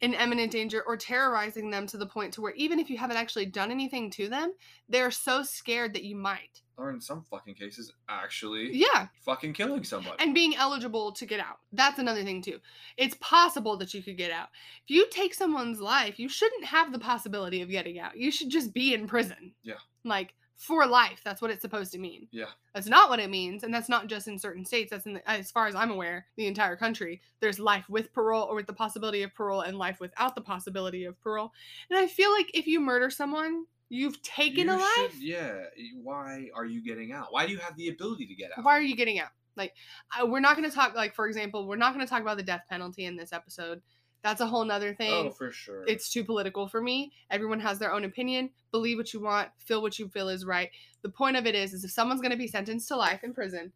in 0.00 0.12
imminent 0.14 0.52
danger 0.52 0.82
or 0.86 0.96
terrorizing 0.96 1.70
them 1.70 1.86
to 1.86 1.96
the 1.96 2.06
point 2.06 2.34
to 2.34 2.42
where 2.42 2.52
even 2.52 2.78
if 2.78 2.90
you 2.90 2.98
haven't 2.98 3.16
actually 3.16 3.46
done 3.46 3.70
anything 3.70 4.10
to 4.10 4.28
them, 4.28 4.52
they're 4.88 5.10
so 5.10 5.42
scared 5.42 5.94
that 5.94 6.04
you 6.04 6.14
might. 6.16 6.62
Or 6.78 6.90
in 6.90 7.00
some 7.00 7.22
fucking 7.22 7.54
cases, 7.54 7.90
actually 8.08 8.70
Yeah, 8.76 9.06
fucking 9.24 9.54
killing 9.54 9.82
somebody. 9.82 10.16
and 10.18 10.34
being 10.34 10.54
eligible 10.56 11.10
to 11.12 11.24
get 11.24 11.40
out. 11.40 11.58
That's 11.72 11.98
another 11.98 12.22
thing 12.22 12.42
too. 12.42 12.60
It's 12.98 13.16
possible 13.20 13.76
that 13.78 13.94
you 13.94 14.02
could 14.02 14.18
get 14.18 14.30
out. 14.30 14.48
If 14.84 14.90
you 14.90 15.06
take 15.10 15.32
someone's 15.32 15.80
life, 15.80 16.18
you 16.18 16.28
shouldn't 16.28 16.66
have 16.66 16.92
the 16.92 16.98
possibility 16.98 17.62
of 17.62 17.70
getting 17.70 17.98
out. 17.98 18.16
You 18.18 18.30
should 18.30 18.50
just 18.50 18.74
be 18.74 18.92
in 18.92 19.06
prison. 19.06 19.54
Yeah. 19.62 19.78
Like 20.04 20.34
for 20.58 20.86
life. 20.86 21.20
That's 21.24 21.42
what 21.42 21.50
it's 21.50 21.60
supposed 21.62 21.92
to 21.92 21.98
mean. 21.98 22.28
Yeah. 22.30 22.46
That's 22.74 22.86
not 22.88 23.10
what 23.10 23.20
it 23.20 23.28
means, 23.30 23.62
and 23.62 23.72
that's 23.72 23.88
not 23.90 24.06
just 24.06 24.26
in 24.28 24.38
certain 24.38 24.64
states. 24.64 24.90
That's 24.90 25.04
in, 25.06 25.14
the, 25.14 25.30
as 25.30 25.50
far 25.50 25.66
as 25.66 25.74
I'm 25.74 25.90
aware, 25.90 26.26
the 26.36 26.46
entire 26.46 26.76
country. 26.76 27.20
There's 27.40 27.58
life 27.58 27.84
with 27.90 28.12
parole, 28.12 28.44
or 28.44 28.54
with 28.54 28.66
the 28.66 28.72
possibility 28.72 29.22
of 29.22 29.34
parole, 29.34 29.60
and 29.62 29.76
life 29.78 30.00
without 30.00 30.34
the 30.34 30.40
possibility 30.40 31.04
of 31.04 31.20
parole. 31.20 31.52
And 31.90 31.98
I 31.98 32.06
feel 32.06 32.32
like 32.32 32.50
if 32.54 32.66
you 32.66 32.80
murder 32.80 33.10
someone, 33.10 33.66
you've 33.88 34.20
taken 34.22 34.68
You 34.68 34.74
a 34.74 34.76
life. 34.76 35.12
should- 35.12 35.22
yeah. 35.22 35.64
Why 36.02 36.50
are 36.54 36.64
you 36.64 36.82
getting 36.82 37.12
out? 37.12 37.28
Why 37.30 37.46
do 37.46 37.52
you 37.52 37.58
have 37.58 37.76
the 37.76 37.88
ability 37.88 38.26
to 38.26 38.34
get 38.34 38.50
out? 38.56 38.64
Why 38.64 38.72
are 38.72 38.82
you 38.82 38.96
getting 38.96 39.18
out? 39.18 39.30
Like, 39.56 39.74
I, 40.14 40.24
we're 40.24 40.40
not 40.40 40.56
going 40.56 40.68
to 40.68 40.74
talk. 40.74 40.94
Like, 40.94 41.14
for 41.14 41.26
example, 41.26 41.66
we're 41.66 41.76
not 41.76 41.94
going 41.94 42.04
to 42.04 42.10
talk 42.10 42.20
about 42.20 42.36
the 42.36 42.42
death 42.42 42.64
penalty 42.68 43.06
in 43.06 43.16
this 43.16 43.32
episode. 43.32 43.80
That's 44.22 44.40
a 44.40 44.46
whole 44.46 44.64
nother 44.64 44.90
oh, 44.90 44.94
thing. 44.94 45.26
Oh, 45.28 45.30
for 45.30 45.52
sure. 45.52 45.84
it's 45.86 46.10
too 46.10 46.24
political 46.24 46.66
for 46.66 46.82
me. 46.82 47.12
Everyone 47.30 47.60
has 47.60 47.78
their 47.78 47.92
own 47.92 48.04
opinion. 48.04 48.50
Believe 48.72 48.98
what 48.98 49.12
you 49.14 49.20
want. 49.20 49.50
Feel 49.58 49.82
what 49.82 49.98
you 49.98 50.08
feel 50.08 50.28
is 50.28 50.44
right. 50.44 50.70
The 51.02 51.08
point 51.08 51.36
of 51.36 51.46
it 51.46 51.54
is, 51.54 51.72
is 51.72 51.84
if 51.84 51.92
someone's 51.92 52.20
going 52.20 52.32
to 52.32 52.36
be 52.36 52.48
sentenced 52.48 52.88
to 52.88 52.96
life 52.96 53.22
in 53.22 53.32
prison, 53.32 53.72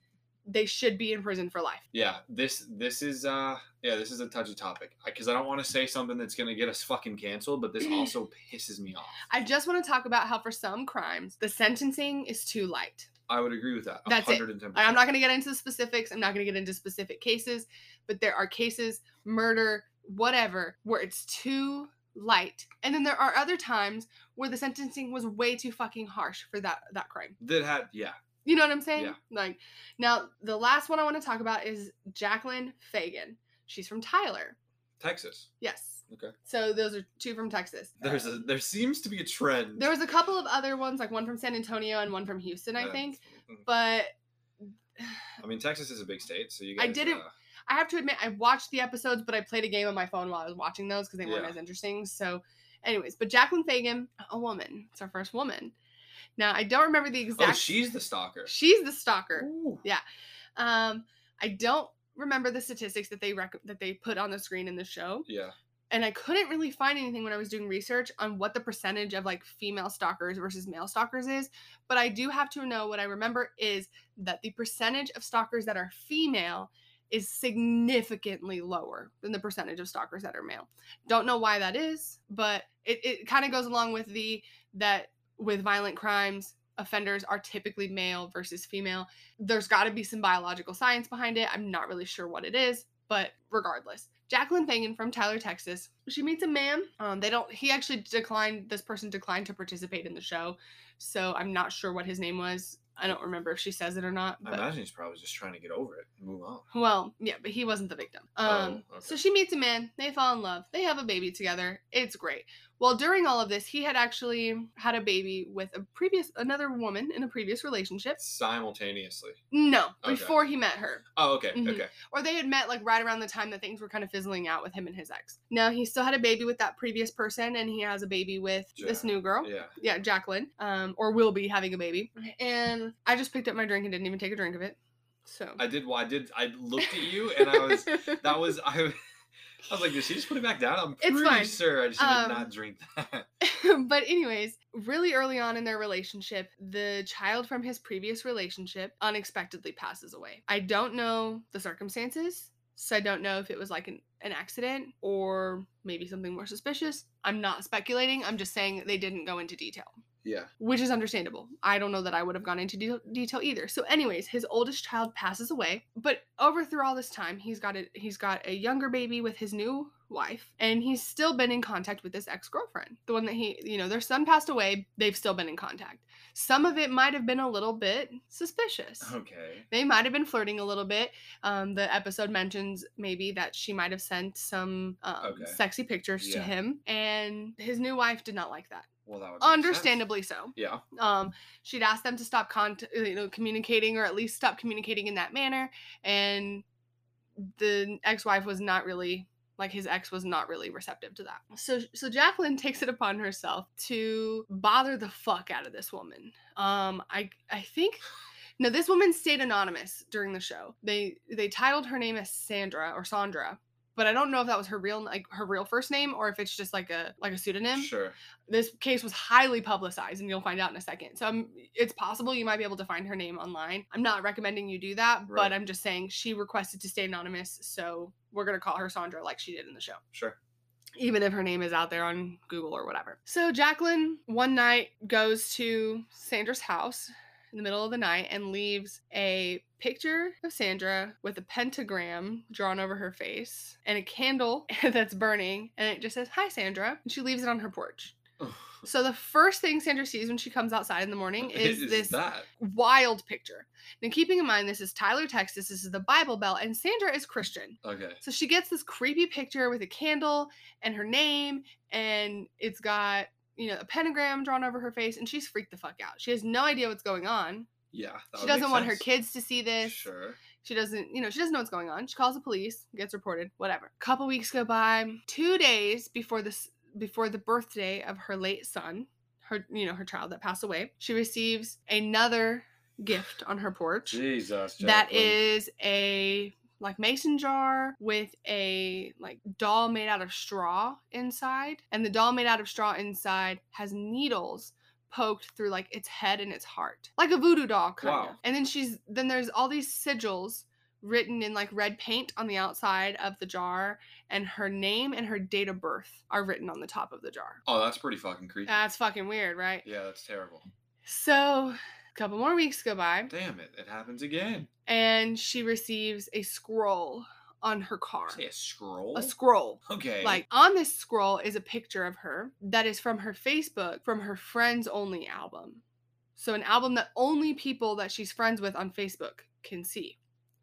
they 0.52 0.66
should 0.66 0.98
be 0.98 1.12
in 1.12 1.22
prison 1.22 1.50
for 1.50 1.60
life. 1.60 1.80
yeah. 1.92 2.16
This 2.28 2.66
this 2.70 3.02
is 3.02 3.24
uh 3.24 3.56
yeah 3.82 3.96
this 3.96 4.10
is 4.10 4.20
a 4.20 4.28
touchy 4.28 4.54
topic 4.54 4.90
because 5.04 5.28
I 5.28 5.32
don't 5.32 5.46
want 5.46 5.64
to 5.64 5.70
say 5.70 5.86
something 5.86 6.18
that's 6.18 6.34
gonna 6.34 6.54
get 6.54 6.68
us 6.68 6.82
fucking 6.82 7.16
canceled, 7.16 7.60
but 7.60 7.72
this 7.72 7.86
also 7.90 8.30
pisses 8.52 8.80
me 8.80 8.94
off. 8.94 9.06
I 9.30 9.42
just 9.42 9.66
want 9.66 9.84
to 9.84 9.90
talk 9.90 10.06
about 10.06 10.26
how 10.26 10.38
for 10.38 10.50
some 10.50 10.86
crimes 10.86 11.36
the 11.40 11.48
sentencing 11.48 12.26
is 12.26 12.44
too 12.44 12.66
light. 12.66 13.08
I 13.28 13.40
would 13.40 13.52
agree 13.52 13.74
with 13.76 13.84
that. 13.84 14.00
That's 14.08 14.28
it. 14.28 14.40
110%. 14.40 14.72
I'm 14.74 14.92
not 14.92 15.04
going 15.04 15.14
to 15.14 15.20
get 15.20 15.30
into 15.30 15.54
specifics. 15.54 16.10
I'm 16.10 16.18
not 16.18 16.34
going 16.34 16.44
to 16.44 16.52
get 16.52 16.58
into 16.58 16.74
specific 16.74 17.20
cases, 17.20 17.68
but 18.08 18.20
there 18.20 18.34
are 18.34 18.44
cases, 18.44 19.02
murder, 19.24 19.84
whatever, 20.02 20.78
where 20.82 21.00
it's 21.00 21.24
too 21.26 21.86
light. 22.16 22.66
And 22.82 22.92
then 22.92 23.04
there 23.04 23.14
are 23.14 23.36
other 23.36 23.56
times 23.56 24.08
where 24.34 24.50
the 24.50 24.56
sentencing 24.56 25.12
was 25.12 25.24
way 25.26 25.54
too 25.54 25.70
fucking 25.70 26.08
harsh 26.08 26.42
for 26.50 26.60
that 26.60 26.80
that 26.92 27.08
crime. 27.08 27.36
that 27.42 27.62
had 27.62 27.82
yeah 27.92 28.14
You 28.44 28.56
know 28.56 28.62
what 28.62 28.70
I'm 28.72 28.80
saying? 28.80 29.04
Yeah. 29.04 29.14
Like 29.30 29.58
now 29.98 30.28
the 30.42 30.56
last 30.56 30.88
one 30.88 30.98
I 30.98 31.04
want 31.04 31.20
to 31.20 31.22
talk 31.26 31.40
about 31.40 31.66
is 31.66 31.90
Jacqueline 32.12 32.72
Fagan. 32.92 33.36
She's 33.66 33.86
from 33.86 34.00
Tyler. 34.00 34.56
Texas. 34.98 35.48
Yes. 35.60 36.02
Okay. 36.12 36.34
So 36.44 36.72
those 36.72 36.94
are 36.96 37.06
two 37.18 37.34
from 37.34 37.48
Texas. 37.50 37.92
There's 38.00 38.26
a 38.26 38.38
there 38.38 38.58
seems 38.58 39.00
to 39.02 39.08
be 39.08 39.20
a 39.20 39.24
trend. 39.24 39.80
There 39.80 39.90
was 39.90 40.00
a 40.00 40.06
couple 40.06 40.36
of 40.38 40.46
other 40.46 40.76
ones, 40.76 40.98
like 41.00 41.10
one 41.10 41.24
from 41.26 41.36
San 41.38 41.54
Antonio 41.54 42.00
and 42.00 42.12
one 42.12 42.26
from 42.26 42.38
Houston, 42.40 42.74
I 42.76 42.90
think. 42.90 43.20
mm, 43.50 43.56
But 43.64 44.06
I 45.42 45.46
mean, 45.46 45.58
Texas 45.58 45.90
is 45.90 46.00
a 46.00 46.04
big 46.04 46.20
state, 46.20 46.52
so 46.52 46.64
you 46.64 46.76
Guys, 46.76 46.88
I 46.88 46.92
didn't- 46.92 47.18
uh, 47.20 47.28
I 47.68 47.74
have 47.74 47.88
to 47.88 47.96
admit, 47.98 48.16
I 48.20 48.30
watched 48.30 48.70
the 48.70 48.80
episodes, 48.80 49.22
but 49.22 49.34
I 49.34 49.40
played 49.42 49.64
a 49.64 49.68
game 49.68 49.86
on 49.86 49.94
my 49.94 50.06
phone 50.06 50.28
while 50.28 50.40
I 50.40 50.46
was 50.46 50.56
watching 50.56 50.88
those 50.88 51.06
because 51.06 51.18
they 51.18 51.26
weren't 51.26 51.44
Yeah. 51.44 51.50
as 51.50 51.56
interesting. 51.56 52.04
So, 52.04 52.42
anyways, 52.84 53.14
but 53.14 53.28
Jacqueline 53.28 53.62
Fagan, 53.64 54.08
a 54.30 54.38
woman. 54.38 54.88
It's 54.90 55.00
our 55.00 55.08
first 55.08 55.32
woman. 55.32 55.72
Now, 56.36 56.52
I 56.54 56.62
don't 56.64 56.84
remember 56.86 57.10
the 57.10 57.20
exact. 57.20 57.50
oh, 57.50 57.52
she's 57.54 57.92
the 57.92 58.00
stalker. 58.00 58.44
she's 58.46 58.82
the 58.84 58.92
stalker. 58.92 59.42
Ooh. 59.44 59.78
Um, 60.56 61.04
I 61.42 61.48
don't 61.48 61.88
remember 62.16 62.50
the 62.50 62.60
statistics 62.60 63.08
that 63.08 63.20
they 63.20 63.32
rec- 63.32 63.60
that 63.64 63.80
they 63.80 63.94
put 63.94 64.18
on 64.18 64.30
the 64.30 64.38
screen 64.38 64.68
in 64.68 64.76
the 64.76 64.84
show, 64.84 65.22
Yeah. 65.26 65.50
and 65.90 66.04
I 66.04 66.10
couldn't 66.10 66.48
really 66.48 66.70
find 66.70 66.98
anything 66.98 67.24
when 67.24 67.32
I 67.32 67.36
was 67.38 67.48
doing 67.48 67.66
research 67.68 68.10
on 68.18 68.36
what 68.38 68.52
the 68.52 68.60
percentage 68.60 69.14
of 69.14 69.24
like 69.24 69.44
female 69.44 69.88
stalkers 69.88 70.36
versus 70.38 70.66
male 70.66 70.86
stalkers 70.88 71.26
is. 71.28 71.50
But 71.88 71.98
I 71.98 72.08
do 72.08 72.28
have 72.28 72.50
to 72.50 72.66
know 72.66 72.88
what 72.88 73.00
I 73.00 73.04
remember 73.04 73.52
is 73.58 73.88
that 74.18 74.42
the 74.42 74.50
percentage 74.50 75.10
of 75.12 75.22
stalkers 75.24 75.64
that 75.66 75.76
are 75.76 75.90
female 76.06 76.70
is 77.10 77.28
significantly 77.28 78.60
lower 78.60 79.10
than 79.20 79.32
the 79.32 79.38
percentage 79.38 79.80
of 79.80 79.88
stalkers 79.88 80.22
that 80.22 80.36
are 80.36 80.42
male. 80.42 80.68
Don't 81.08 81.26
know 81.26 81.38
why 81.38 81.58
that 81.58 81.74
is, 81.76 82.18
but 82.30 82.64
it, 82.84 83.00
it 83.04 83.26
kind 83.26 83.44
of 83.44 83.50
goes 83.50 83.66
along 83.66 83.92
with 83.92 84.06
the 84.06 84.42
that 84.74 85.08
with 85.40 85.62
violent 85.62 85.96
crimes, 85.96 86.54
offenders 86.78 87.24
are 87.24 87.38
typically 87.38 87.88
male 87.88 88.28
versus 88.32 88.64
female. 88.64 89.06
There's 89.38 89.68
got 89.68 89.84
to 89.84 89.90
be 89.90 90.02
some 90.02 90.20
biological 90.20 90.74
science 90.74 91.08
behind 91.08 91.36
it. 91.38 91.48
I'm 91.52 91.70
not 91.70 91.88
really 91.88 92.04
sure 92.04 92.28
what 92.28 92.44
it 92.44 92.54
is, 92.54 92.84
but 93.08 93.30
regardless. 93.50 94.08
Jacqueline 94.28 94.66
Fagan 94.66 94.94
from 94.94 95.10
Tyler, 95.10 95.38
Texas. 95.38 95.88
She 96.08 96.22
meets 96.22 96.42
a 96.44 96.46
man. 96.46 96.82
Um, 97.00 97.18
they 97.20 97.30
don't. 97.30 97.50
He 97.52 97.70
actually 97.72 98.04
declined. 98.08 98.68
This 98.70 98.80
person 98.82 99.10
declined 99.10 99.46
to 99.46 99.54
participate 99.54 100.06
in 100.06 100.14
the 100.14 100.20
show, 100.20 100.56
so 100.98 101.34
I'm 101.36 101.52
not 101.52 101.72
sure 101.72 101.92
what 101.92 102.06
his 102.06 102.20
name 102.20 102.38
was. 102.38 102.78
I 103.02 103.06
don't 103.06 103.22
remember 103.22 103.50
if 103.50 103.58
she 103.58 103.72
says 103.72 103.96
it 103.96 104.04
or 104.04 104.12
not. 104.12 104.36
I 104.44 104.52
imagine 104.54 104.80
he's 104.80 104.90
probably 104.90 105.18
just 105.18 105.34
trying 105.34 105.54
to 105.54 105.58
get 105.58 105.70
over 105.70 105.96
it 105.96 106.06
and 106.18 106.28
move 106.28 106.42
on. 106.42 106.60
well, 106.74 107.14
yeah, 107.18 107.34
but 107.42 107.50
he 107.50 107.64
wasn't 107.64 107.88
the 107.88 107.96
victim. 107.96 108.22
Um, 108.36 108.48
Oh, 108.92 108.96
okay. 108.96 109.00
so 109.00 109.16
she 109.16 109.32
meets 109.32 109.52
a 109.54 109.56
man, 109.56 109.90
they 109.96 110.12
fall 110.12 110.34
in 110.34 110.42
love, 110.42 110.64
they 110.70 110.82
have 110.82 110.98
a 110.98 111.02
baby 111.04 111.32
together. 111.32 111.80
It's 111.92 112.14
great. 112.14 112.44
Well, 112.80 112.96
during 112.96 113.26
all 113.26 113.40
of 113.40 113.50
this, 113.50 113.66
he 113.66 113.82
had 113.84 113.94
actually 113.94 114.56
had 114.74 114.94
a 114.94 115.00
baby 115.02 115.46
with 115.52 115.68
a 115.76 115.82
previous 115.94 116.32
another 116.36 116.72
woman 116.72 117.10
in 117.14 117.22
a 117.22 117.28
previous 117.28 117.62
relationship. 117.62 118.16
Simultaneously. 118.18 119.32
No, 119.52 119.88
Okay. 120.02 120.12
before 120.14 120.44
he 120.46 120.56
met 120.56 120.72
her. 120.72 121.04
Oh, 121.16 121.34
okay. 121.34 121.50
Mhm. 121.50 121.68
Okay. 121.74 121.86
Or 122.12 122.22
they 122.22 122.34
had 122.34 122.46
met 122.48 122.68
like 122.68 122.80
right 122.82 123.04
around 123.04 123.20
the 123.20 123.28
time 123.28 123.50
that 123.50 123.60
things 123.60 123.80
were 123.80 123.88
kind 123.88 124.02
of 124.02 124.10
fizzling 124.10 124.48
out 124.48 124.62
with 124.62 124.72
him 124.72 124.86
and 124.86 124.96
his 124.96 125.10
ex. 125.10 125.38
Now 125.50 125.70
he 125.70 125.84
still 125.84 126.04
had 126.04 126.14
a 126.14 126.18
baby 126.18 126.44
with 126.44 126.58
that 126.58 126.76
previous 126.78 127.10
person 127.10 127.56
and 127.56 127.68
he 127.68 127.80
has 127.82 128.02
a 128.02 128.06
baby 128.06 128.38
with 128.38 128.66
this 128.76 129.04
new 129.04 129.20
girl 129.20 129.46
Yeah. 129.48 129.64
yeah, 129.80 129.98
Jacqueline, 129.98 130.50
um, 130.58 130.94
or 130.96 131.12
will 131.12 131.32
be 131.32 131.48
having 131.48 131.74
a 131.74 131.78
baby. 131.78 132.10
And 132.40 132.94
I 133.06 133.14
just 133.14 133.32
picked 133.32 133.46
up 133.48 133.54
my 133.54 133.66
drink 133.66 133.84
and 133.84 133.92
didn't 133.92 134.06
even 134.06 134.18
take 134.18 134.32
a 134.32 134.36
drink 134.36 134.56
of 134.56 134.62
it. 134.62 134.78
So 135.26 135.54
I 135.60 135.66
did. 135.66 135.86
Well, 135.86 135.96
I 135.96 136.04
did. 136.04 136.30
I 136.34 136.46
looked 136.58 136.92
at 136.94 137.02
you 137.12 137.30
and 137.38 137.48
I 137.48 137.58
was. 137.58 137.84
That 138.22 138.40
was. 138.40 138.58
I. 138.64 138.92
I 139.70 139.74
was 139.74 139.80
like, 139.80 139.92
did 139.92 140.04
she 140.04 140.14
just 140.14 140.28
put 140.28 140.36
it 140.36 140.42
back 140.42 140.60
down? 140.60 140.78
I'm 140.78 140.92
It's 141.00 141.10
pretty 141.10 141.24
fine. 141.24 141.44
sure 141.44 141.82
I 141.82 141.88
just 141.88 142.02
Um, 142.02 142.28
did 142.28 142.34
not 142.34 142.50
drink 142.50 142.78
that. 142.96 143.26
but 143.88 144.02
anyways, 144.06 144.58
really 144.72 145.12
early 145.14 145.38
on 145.38 145.56
in 145.56 145.64
their 145.64 145.78
relationship, 145.78 146.50
the 146.60 147.04
child 147.06 147.46
from 147.48 147.62
his 147.62 147.78
previous 147.78 148.24
relationship 148.24 148.94
unexpectedly 149.00 149.72
passes 149.72 150.14
away. 150.14 150.42
I 150.48 150.60
don't 150.60 150.94
know 150.94 151.42
the 151.52 151.60
circumstances, 151.60 152.50
so 152.76 152.96
I 152.96 153.00
don't 153.00 153.22
know 153.22 153.38
if 153.38 153.50
it 153.50 153.58
was 153.58 153.70
like 153.70 153.88
an, 153.88 154.00
an 154.22 154.32
accident 154.32 154.88
or 155.00 155.66
maybe 155.84 156.06
something 156.06 156.34
more 156.34 156.46
suspicious. 156.46 157.04
I'm 157.24 157.40
not 157.40 157.64
speculating. 157.64 158.24
I'm 158.24 158.36
just 158.38 158.52
saying 158.54 158.84
they 158.86 158.98
didn't 158.98 159.24
go 159.24 159.38
into 159.38 159.56
detail. 159.56 159.92
Yeah. 160.24 160.44
which 160.58 160.80
is 160.80 160.90
understandable. 160.90 161.48
I 161.62 161.78
don't 161.78 161.92
know 161.92 162.02
that 162.02 162.14
I 162.14 162.22
would 162.22 162.34
have 162.34 162.44
gone 162.44 162.58
into 162.58 162.76
de- 162.76 163.00
detail 163.12 163.40
either. 163.42 163.68
So, 163.68 163.82
anyways, 163.82 164.26
his 164.28 164.46
oldest 164.50 164.84
child 164.84 165.14
passes 165.14 165.50
away, 165.50 165.84
but 165.96 166.22
over 166.38 166.64
through 166.64 166.84
all 166.86 166.94
this 166.94 167.10
time, 167.10 167.38
he's 167.38 167.58
got 167.60 167.76
a 167.76 167.88
he's 167.94 168.16
got 168.16 168.46
a 168.46 168.52
younger 168.54 168.88
baby 168.90 169.20
with 169.20 169.36
his 169.36 169.52
new 169.52 169.90
wife, 170.08 170.50
and 170.58 170.82
he's 170.82 171.02
still 171.02 171.36
been 171.36 171.52
in 171.52 171.62
contact 171.62 172.02
with 172.02 172.12
this 172.12 172.26
ex 172.28 172.48
girlfriend, 172.48 172.96
the 173.06 173.12
one 173.12 173.24
that 173.26 173.34
he 173.34 173.60
you 173.64 173.78
know 173.78 173.88
their 173.88 174.00
son 174.00 174.24
passed 174.26 174.48
away. 174.48 174.86
They've 174.98 175.16
still 175.16 175.34
been 175.34 175.48
in 175.48 175.56
contact. 175.56 175.98
Some 176.32 176.64
of 176.64 176.78
it 176.78 176.90
might 176.90 177.12
have 177.14 177.26
been 177.26 177.40
a 177.40 177.48
little 177.48 177.72
bit 177.72 178.10
suspicious. 178.28 179.02
Okay. 179.12 179.64
They 179.70 179.84
might 179.84 180.04
have 180.04 180.12
been 180.12 180.24
flirting 180.24 180.60
a 180.60 180.64
little 180.64 180.84
bit. 180.84 181.10
Um, 181.42 181.74
the 181.74 181.92
episode 181.92 182.30
mentions 182.30 182.84
maybe 182.96 183.32
that 183.32 183.54
she 183.54 183.72
might 183.72 183.90
have 183.90 184.00
sent 184.02 184.36
some 184.38 184.96
um, 185.02 185.16
Okay. 185.32 185.44
sexy 185.56 185.82
pictures 185.84 186.28
to 186.30 186.40
him, 186.40 186.80
and 186.86 187.52
his 187.58 187.78
new 187.80 187.96
wife 187.96 188.22
did 188.24 188.34
not 188.34 188.50
like 188.50 188.68
that. 188.70 188.84
Well, 189.10 189.18
that 189.20 189.32
would. 189.32 189.40
make 189.40 189.42
sense. 189.42 189.52
Understandably 189.52 190.22
so. 190.22 190.52
Yeah. 190.54 190.78
Um, 191.00 191.32
she'd 191.62 191.82
asked 191.82 192.04
them 192.04 192.16
to 192.16 192.24
stop 192.24 192.48
con- 192.48 192.78
you 192.94 193.16
know, 193.16 193.28
communicating, 193.28 193.96
or 193.96 194.04
at 194.04 194.14
least 194.14 194.36
stop 194.36 194.56
communicating 194.56 195.08
in 195.08 195.14
that 195.16 195.34
manner, 195.34 195.68
and 196.04 196.62
the 197.58 197.98
ex-wife 198.04 198.44
was 198.44 198.60
not 198.60 198.84
really 198.84 199.26
like 199.58 199.72
his 199.72 199.86
ex 199.86 200.10
was 200.10 200.24
not 200.24 200.48
really 200.48 200.70
receptive 200.70 201.14
to 201.16 201.24
that. 201.24 201.40
So 201.56 201.80
so 201.92 202.08
Jacqueline 202.08 202.56
takes 202.56 202.82
it 202.82 202.88
upon 202.88 203.18
herself 203.18 203.66
to 203.88 204.46
bother 204.48 204.96
the 204.96 205.08
fuck 205.08 205.50
out 205.50 205.66
of 205.66 205.72
this 205.72 205.92
woman. 205.92 206.32
Um 206.56 207.02
I 207.10 207.30
I 207.50 207.60
think 207.60 207.98
no 208.58 208.70
this 208.70 208.88
woman 208.88 209.12
stayed 209.12 209.40
anonymous 209.40 210.04
during 210.10 210.32
the 210.32 210.40
show. 210.40 210.74
They 210.82 211.16
they 211.30 211.48
titled 211.48 211.86
her 211.86 211.98
name 211.98 212.16
as 212.16 212.30
Sandra 212.30 212.92
or 212.94 213.04
Sandra, 213.04 213.58
but 214.00 214.06
I 214.06 214.14
don't 214.14 214.30
know 214.30 214.40
if 214.40 214.46
that 214.46 214.56
was 214.56 214.66
her 214.68 214.78
real 214.78 215.04
like 215.04 215.26
her 215.28 215.44
real 215.44 215.66
first 215.66 215.90
name 215.90 216.14
or 216.16 216.30
if 216.30 216.38
it's 216.38 216.56
just 216.56 216.72
like 216.72 216.88
a 216.88 217.14
like 217.20 217.34
a 217.34 217.36
pseudonym. 217.36 217.82
Sure. 217.82 218.14
This 218.48 218.70
case 218.80 219.02
was 219.02 219.12
highly 219.12 219.60
publicized, 219.60 220.22
and 220.22 220.30
you'll 220.30 220.40
find 220.40 220.58
out 220.58 220.70
in 220.70 220.76
a 220.78 220.80
second. 220.80 221.16
So 221.16 221.26
um, 221.26 221.48
it's 221.74 221.92
possible 221.92 222.34
you 222.34 222.46
might 222.46 222.56
be 222.56 222.64
able 222.64 222.78
to 222.78 222.86
find 222.86 223.06
her 223.06 223.14
name 223.14 223.36
online. 223.36 223.84
I'm 223.92 224.00
not 224.00 224.22
recommending 224.22 224.70
you 224.70 224.78
do 224.78 224.94
that, 224.94 225.24
Right. 225.28 225.36
but 225.50 225.52
I'm 225.52 225.66
just 225.66 225.82
saying 225.82 226.08
she 226.08 226.32
requested 226.32 226.80
to 226.80 226.88
stay 226.88 227.04
anonymous, 227.04 227.58
so 227.60 228.10
we're 228.32 228.46
gonna 228.46 228.58
call 228.58 228.78
her 228.78 228.88
Sandra 228.88 229.22
like 229.22 229.38
she 229.38 229.54
did 229.54 229.66
in 229.66 229.74
the 229.74 229.80
show 229.82 229.96
Sure. 230.12 230.38
even 230.96 231.22
if 231.22 231.34
her 231.34 231.42
name 231.42 231.60
is 231.60 231.74
out 231.74 231.90
there 231.90 232.04
on 232.04 232.38
Google 232.48 232.72
or 232.72 232.86
whatever. 232.86 233.18
So 233.26 233.52
Jacqueline 233.52 234.16
one 234.24 234.54
night 234.54 234.92
goes 235.06 235.52
to 235.56 236.04
Sandra's 236.08 236.60
house 236.60 237.10
in 237.52 237.56
the 237.56 237.62
middle 237.62 237.84
of 237.84 237.90
the 237.90 237.98
night 237.98 238.28
and 238.30 238.52
leaves 238.52 239.00
a 239.14 239.62
picture 239.78 240.30
of 240.44 240.52
Sandra 240.52 241.14
with 241.22 241.38
a 241.38 241.42
pentagram 241.42 242.44
drawn 242.52 242.78
over 242.78 242.94
her 242.96 243.12
face 243.12 243.78
and 243.86 243.98
a 243.98 244.02
candle 244.02 244.66
that's 244.82 245.14
burning 245.14 245.70
and 245.78 245.88
it 245.88 246.02
just 246.02 246.14
says 246.14 246.28
hi 246.28 246.48
Sandra 246.48 246.98
and 247.02 247.12
she 247.12 247.20
leaves 247.20 247.42
it 247.42 247.48
on 247.48 247.58
her 247.60 247.70
porch. 247.70 248.14
So 248.84 249.02
the 249.02 249.12
first 249.12 249.60
thing 249.60 249.80
Sandra 249.80 250.06
sees 250.06 250.28
when 250.28 250.38
she 250.38 250.48
comes 250.50 250.72
outside 250.72 251.02
in 251.02 251.10
the 251.10 251.16
morning 251.16 251.50
is, 251.50 251.90
this 251.90 252.08
that? 252.08 252.44
wild 252.74 253.26
picture. 253.26 253.66
Now 254.02 254.08
keeping 254.10 254.38
in 254.38 254.46
mind 254.46 254.68
this 254.68 254.80
is 254.80 254.92
Tyler, 254.92 255.26
Texas, 255.26 255.68
this 255.68 255.84
is 255.84 255.90
the 255.90 256.00
Bible 256.00 256.36
Belt 256.36 256.58
and 256.62 256.74
Sandra 256.74 257.14
is 257.14 257.26
Christian. 257.26 257.76
Okay. 257.84 258.12
So 258.20 258.30
she 258.30 258.46
gets 258.46 258.70
this 258.70 258.82
creepy 258.82 259.26
picture 259.26 259.68
with 259.68 259.82
a 259.82 259.86
candle 259.86 260.48
and 260.82 260.94
her 260.94 261.04
name, 261.04 261.62
and 261.92 262.46
it's 262.58 262.80
got, 262.80 263.26
you 263.60 263.68
know, 263.68 263.76
a 263.78 263.84
pentagram 263.84 264.42
drawn 264.42 264.64
over 264.64 264.80
her 264.80 264.90
face, 264.90 265.18
and 265.18 265.28
she's 265.28 265.46
freaked 265.46 265.70
the 265.70 265.76
fuck 265.76 266.00
out. 266.02 266.14
She 266.16 266.30
has 266.30 266.42
no 266.42 266.64
idea 266.64 266.88
what's 266.88 267.02
going 267.02 267.26
on. 267.26 267.66
Yeah. 267.92 268.12
that 268.32 268.40
she 268.40 268.46
doesn't 268.46 268.70
want 268.70 268.86
her 268.86 268.96
kids 268.96 269.32
to 269.32 269.40
see 269.42 269.60
this. 269.60 269.92
Sure. 269.92 270.34
She 270.62 270.74
doesn't, 270.74 271.14
you 271.14 271.20
know, 271.20 271.28
she 271.28 271.38
doesn't 271.38 271.52
know 271.52 271.58
what's 271.58 271.70
going 271.70 271.90
on. 271.90 272.06
She 272.06 272.14
calls 272.14 272.34
the 272.34 272.40
police, 272.40 272.86
gets 272.96 273.12
reported, 273.12 273.50
whatever. 273.58 273.90
Couple 273.98 274.26
weeks 274.26 274.50
go 274.50 274.64
by. 274.64 275.12
Two 275.26 275.58
days 275.58 276.08
before 276.08 276.40
this 276.40 276.70
before 276.96 277.28
the 277.28 277.38
birthday 277.38 278.02
of 278.02 278.16
her 278.16 278.36
late 278.36 278.64
son, 278.64 279.06
her 279.40 279.66
you 279.70 279.84
know, 279.84 279.94
her 279.94 280.04
child 280.04 280.32
that 280.32 280.40
passed 280.40 280.64
away, 280.64 280.92
she 280.98 281.12
receives 281.12 281.78
another 281.88 282.64
gift 283.04 283.42
on 283.46 283.58
her 283.58 283.70
porch 283.70 284.12
Jesus. 284.12 284.76
that 284.76 285.10
Jacqueline. 285.10 285.22
is 285.22 285.70
a 285.82 286.54
like 286.80 286.98
mason 286.98 287.36
jar 287.38 287.94
with 288.00 288.34
a 288.48 289.12
like 289.20 289.38
doll 289.58 289.88
made 289.88 290.08
out 290.08 290.22
of 290.22 290.32
straw 290.32 290.96
inside 291.12 291.76
and 291.92 292.04
the 292.04 292.10
doll 292.10 292.32
made 292.32 292.46
out 292.46 292.60
of 292.60 292.68
straw 292.68 292.92
inside 292.94 293.60
has 293.70 293.92
needles 293.92 294.72
poked 295.12 295.50
through 295.56 295.68
like 295.70 295.88
its 295.94 296.08
head 296.08 296.40
and 296.40 296.52
its 296.52 296.64
heart 296.64 297.10
like 297.18 297.30
a 297.30 297.36
voodoo 297.36 297.66
doll 297.66 297.92
kind 297.92 298.12
Wow. 298.14 298.28
of 298.30 298.36
and 298.44 298.54
then 298.54 298.64
she's 298.64 298.98
then 299.08 299.28
there's 299.28 299.48
all 299.50 299.68
these 299.68 299.92
sigils 299.92 300.64
written 301.02 301.42
in 301.42 301.54
like 301.54 301.68
red 301.72 301.98
paint 301.98 302.30
on 302.36 302.46
the 302.46 302.56
outside 302.58 303.16
of 303.16 303.34
the 303.40 303.46
jar 303.46 303.98
and 304.28 304.46
her 304.46 304.68
name 304.68 305.12
and 305.12 305.26
her 305.26 305.38
date 305.38 305.68
of 305.68 305.80
birth 305.80 306.22
are 306.30 306.44
written 306.44 306.68
on 306.70 306.78
the 306.80 306.86
top 306.86 307.12
of 307.12 307.22
the 307.22 307.30
jar 307.30 307.56
Oh, 307.66 307.80
that's 307.80 307.98
pretty 307.98 308.18
fucking 308.18 308.48
creepy. 308.48 308.66
that's 308.66 308.96
fucking 308.96 309.26
weird 309.26 309.56
right 309.56 309.82
yeah, 309.86 310.04
that's 310.04 310.24
terrible. 310.26 310.62
so 311.04 311.74
a 312.10 312.18
couple 312.18 312.38
more 312.38 312.54
weeks 312.54 312.82
go 312.82 312.94
by 312.94 313.26
Damn 313.28 313.60
it! 313.60 313.70
It 313.78 313.88
happens 313.88 314.22
again. 314.22 314.66
and 314.86 315.38
she 315.38 315.62
receives 315.62 316.28
a 316.32 316.42
scroll 316.42 317.24
on 317.62 317.82
her 317.82 317.98
car. 317.98 318.30
Say 318.30 318.46
a 318.46 318.52
scroll. 318.52 319.16
A 319.18 319.22
scroll. 319.22 319.82
Okay. 319.90 320.24
Like 320.24 320.46
on 320.50 320.74
this 320.74 320.96
scroll 320.96 321.38
is 321.38 321.56
a 321.56 321.60
picture 321.60 322.04
of 322.06 322.16
her 322.16 322.52
that 322.62 322.86
is 322.86 322.98
from 322.98 323.18
her 323.18 323.34
Facebook 323.34 324.02
from 324.02 324.20
her 324.20 324.34
Friends 324.36 324.88
Only 324.88 325.26
album. 325.28 325.82
So 326.36 326.54
an 326.54 326.62
album 326.62 326.94
that 326.94 327.08
only 327.16 327.52
people 327.52 327.96
that 327.96 328.10
she's 328.10 328.32
friends 328.32 328.62
with 328.62 328.74
on 328.74 328.90
Facebook 328.90 329.40
can 329.62 329.84
see. 329.84 330.16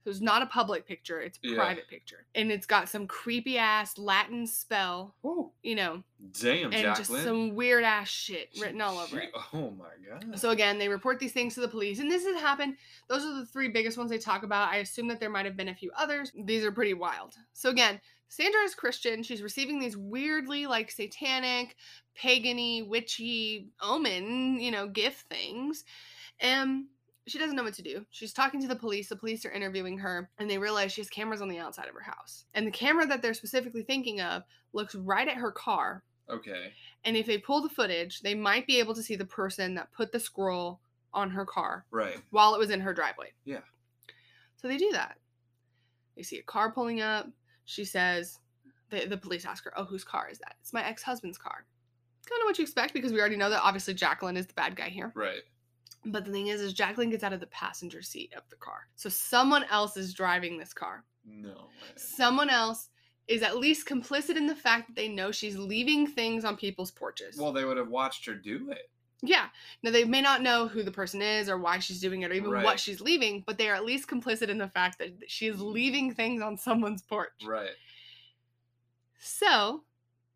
So 0.08 0.12
it's 0.12 0.22
not 0.22 0.42
a 0.42 0.46
public 0.46 0.86
picture, 0.88 1.20
it's 1.20 1.38
a 1.44 1.50
Yeah. 1.50 1.56
private 1.56 1.90
picture. 1.90 2.26
And 2.34 2.50
it's 2.50 2.66
got 2.66 2.88
some 2.88 3.08
creepy 3.08 3.58
ass 3.58 3.98
Latin 3.98 4.48
spell, 4.48 5.18
Whoa. 5.20 5.52
you 5.64 5.76
know, 5.76 6.02
Damn, 6.32 6.72
and 6.72 6.96
just 6.96 7.12
some 7.12 7.56
weird 7.56 7.84
ass 7.84 8.08
shit 8.08 8.48
written 8.58 8.80
all 8.80 9.00
over 9.00 9.20
it. 9.20 9.34
Oh 9.54 9.72
my 9.72 9.90
god. 10.10 10.40
So 10.40 10.52
again, 10.52 10.78
they 10.78 10.88
report 10.88 11.20
these 11.20 11.34
things 11.34 11.56
to 11.56 11.60
the 11.60 11.68
police, 11.68 12.00
and 12.00 12.10
this 12.10 12.26
has 12.26 12.40
happened. 12.40 12.78
Those 13.10 13.26
are 13.26 13.34
the 13.34 13.46
three 13.46 13.68
biggest 13.68 13.98
ones 13.98 14.10
they 14.10 14.18
talk 14.18 14.44
about. 14.44 14.70
I 14.72 14.78
assume 14.78 15.10
that 15.10 15.20
there 15.20 15.30
might 15.30 15.46
have 15.46 15.58
been 15.58 15.68
a 15.68 15.76
few 15.76 15.92
others. 15.98 16.32
These 16.42 16.64
are 16.64 16.72
pretty 16.72 16.94
wild. 16.94 17.36
So 17.52 17.70
again, 17.70 18.00
Sandra 18.30 18.62
is 18.62 18.76
Christian. 18.76 19.24
She's 19.24 19.42
receiving 19.42 19.78
these 19.78 19.98
weirdly 19.98 20.68
like 20.68 20.90
satanic, 20.90 21.76
pagany, 22.18 22.88
witchy 22.88 23.68
omen, 23.82 24.62
you 24.62 24.72
know, 24.72 24.88
gift 24.88 25.28
things, 25.28 25.84
and 26.40 26.86
she 27.28 27.38
doesn't 27.40 27.56
know 27.56 27.64
what 27.64 27.74
to 27.76 27.82
do. 27.82 28.06
She's 28.10 28.34
talking 28.34 28.62
to 28.62 28.68
the 28.68 28.76
police. 28.76 29.10
The 29.10 29.16
police 29.16 29.46
are 29.46 29.52
interviewing 29.52 29.98
her, 30.00 30.30
and 30.38 30.50
they 30.50 30.58
realize 30.58 30.92
she 30.92 31.02
has 31.02 31.10
cameras 31.10 31.42
on 31.42 31.50
the 31.50 31.60
outside 31.60 31.88
of 31.88 31.94
her 31.94 32.02
house. 32.02 32.46
And 32.54 32.66
the 32.66 32.72
camera 32.72 33.06
that 33.08 33.22
they're 33.22 33.34
specifically 33.34 33.84
thinking 33.84 34.22
of 34.22 34.44
looks 34.74 34.96
right 34.96 35.28
at 35.28 35.38
her 35.38 35.52
car 35.52 36.04
okay. 36.30 36.72
and 37.06 37.16
if 37.18 37.26
they 37.26 37.38
pull 37.38 37.62
the 37.62 37.70
footage, 37.70 38.22
they 38.22 38.36
might 38.36 38.66
be 38.68 38.80
able 38.80 38.94
to 38.96 39.04
see 39.04 39.16
the 39.16 39.26
person 39.26 39.76
that 39.76 39.92
put 39.92 40.12
the 40.12 40.20
scroll 40.20 40.80
on 41.14 41.30
her 41.32 41.46
car 41.46 41.86
Right. 41.92 42.18
while 42.32 42.54
it 42.56 42.60
was 42.60 42.70
in 42.70 42.82
her 42.82 42.94
driveway. 42.94 43.32
Yeah. 43.46 43.62
So 44.58 44.68
they 44.68 44.78
do 44.78 44.92
that. 44.92 45.18
They 46.16 46.24
see 46.24 46.38
a 46.40 46.44
car 46.44 46.72
pulling 46.72 47.02
up. 47.02 47.28
She 47.66 47.86
says, 47.86 48.40
the, 48.90 49.06
the 49.06 49.18
police 49.18 49.46
ask 49.46 49.64
her, 49.66 49.74
Oh, 49.78 49.84
whose 49.86 50.04
car 50.04 50.30
is 50.32 50.40
that? 50.40 50.56
It's 50.62 50.74
my 50.74 50.86
ex 50.86 51.04
husband's 51.04 51.38
car. 51.38 51.66
Kind 52.30 52.42
of 52.42 52.46
what 52.46 52.58
you 52.58 52.64
expect 52.64 52.94
because 52.94 53.14
we 53.14 53.20
already 53.20 53.38
know 53.38 53.50
that 53.50 53.62
obviously 53.64 53.94
Jacqueline 53.94 54.36
is 54.38 54.48
the 54.48 54.54
bad 54.54 54.76
guy 54.76 54.90
here. 54.90 55.12
Right. 55.16 55.42
But 56.10 56.26
the 56.26 56.32
thing 56.32 56.48
is, 56.48 56.62
is 56.62 56.74
Jacqueline 56.74 57.10
gets 57.10 57.24
out 57.24 57.34
of 57.34 57.40
the 57.40 57.48
passenger 57.48 58.02
seat 58.02 58.34
of 58.36 58.44
the 58.50 58.56
car. 58.56 58.88
So 58.96 59.10
someone 59.10 59.66
else 59.66 59.98
is 59.98 60.14
driving 60.14 60.58
this 60.58 60.74
car. 60.74 61.04
No 61.26 61.50
way. 61.50 61.94
Someone 61.98 62.50
else 62.50 62.90
is 63.28 63.44
at 63.44 63.58
least 63.58 63.88
complicit 63.88 64.38
in 64.38 64.48
the 64.48 64.56
fact 64.56 64.88
that 64.88 64.96
they 64.96 65.10
know 65.10 65.32
she's 65.32 65.58
leaving 65.58 66.08
things 66.08 66.46
on 66.46 66.56
people's 66.56 66.92
porches. 66.92 67.38
Well, 67.38 67.52
they 67.52 67.66
would 67.66 67.76
have 67.78 67.90
watched 67.90 68.26
her 68.26 68.34
do 68.34 68.72
it. 68.72 68.90
Yeah. 69.22 69.48
Now 69.84 69.92
they 69.92 70.06
may 70.06 70.22
not 70.22 70.42
know 70.42 70.68
who 70.68 70.84
the 70.84 70.92
person 70.92 71.22
is 71.22 71.50
or 71.50 71.58
why 71.58 71.80
she's 71.80 72.00
doing 72.00 72.22
it 72.22 72.32
or 72.32 72.36
even 72.36 72.52
Right. 72.52 72.64
what 72.64 72.80
she's 72.80 73.02
leaving, 73.02 73.44
but 73.46 73.58
they 73.58 73.68
are 73.68 73.76
at 73.76 73.84
least 73.84 74.08
complicit 74.08 74.48
in 74.48 74.60
the 74.60 74.70
fact 74.70 75.00
that 75.00 75.30
she 75.30 75.48
is 75.48 75.60
leaving 75.60 76.14
things 76.14 76.42
on 76.42 76.58
someone's 76.58 77.02
porch. 77.02 77.44
Right. 77.44 77.76
So 79.20 79.84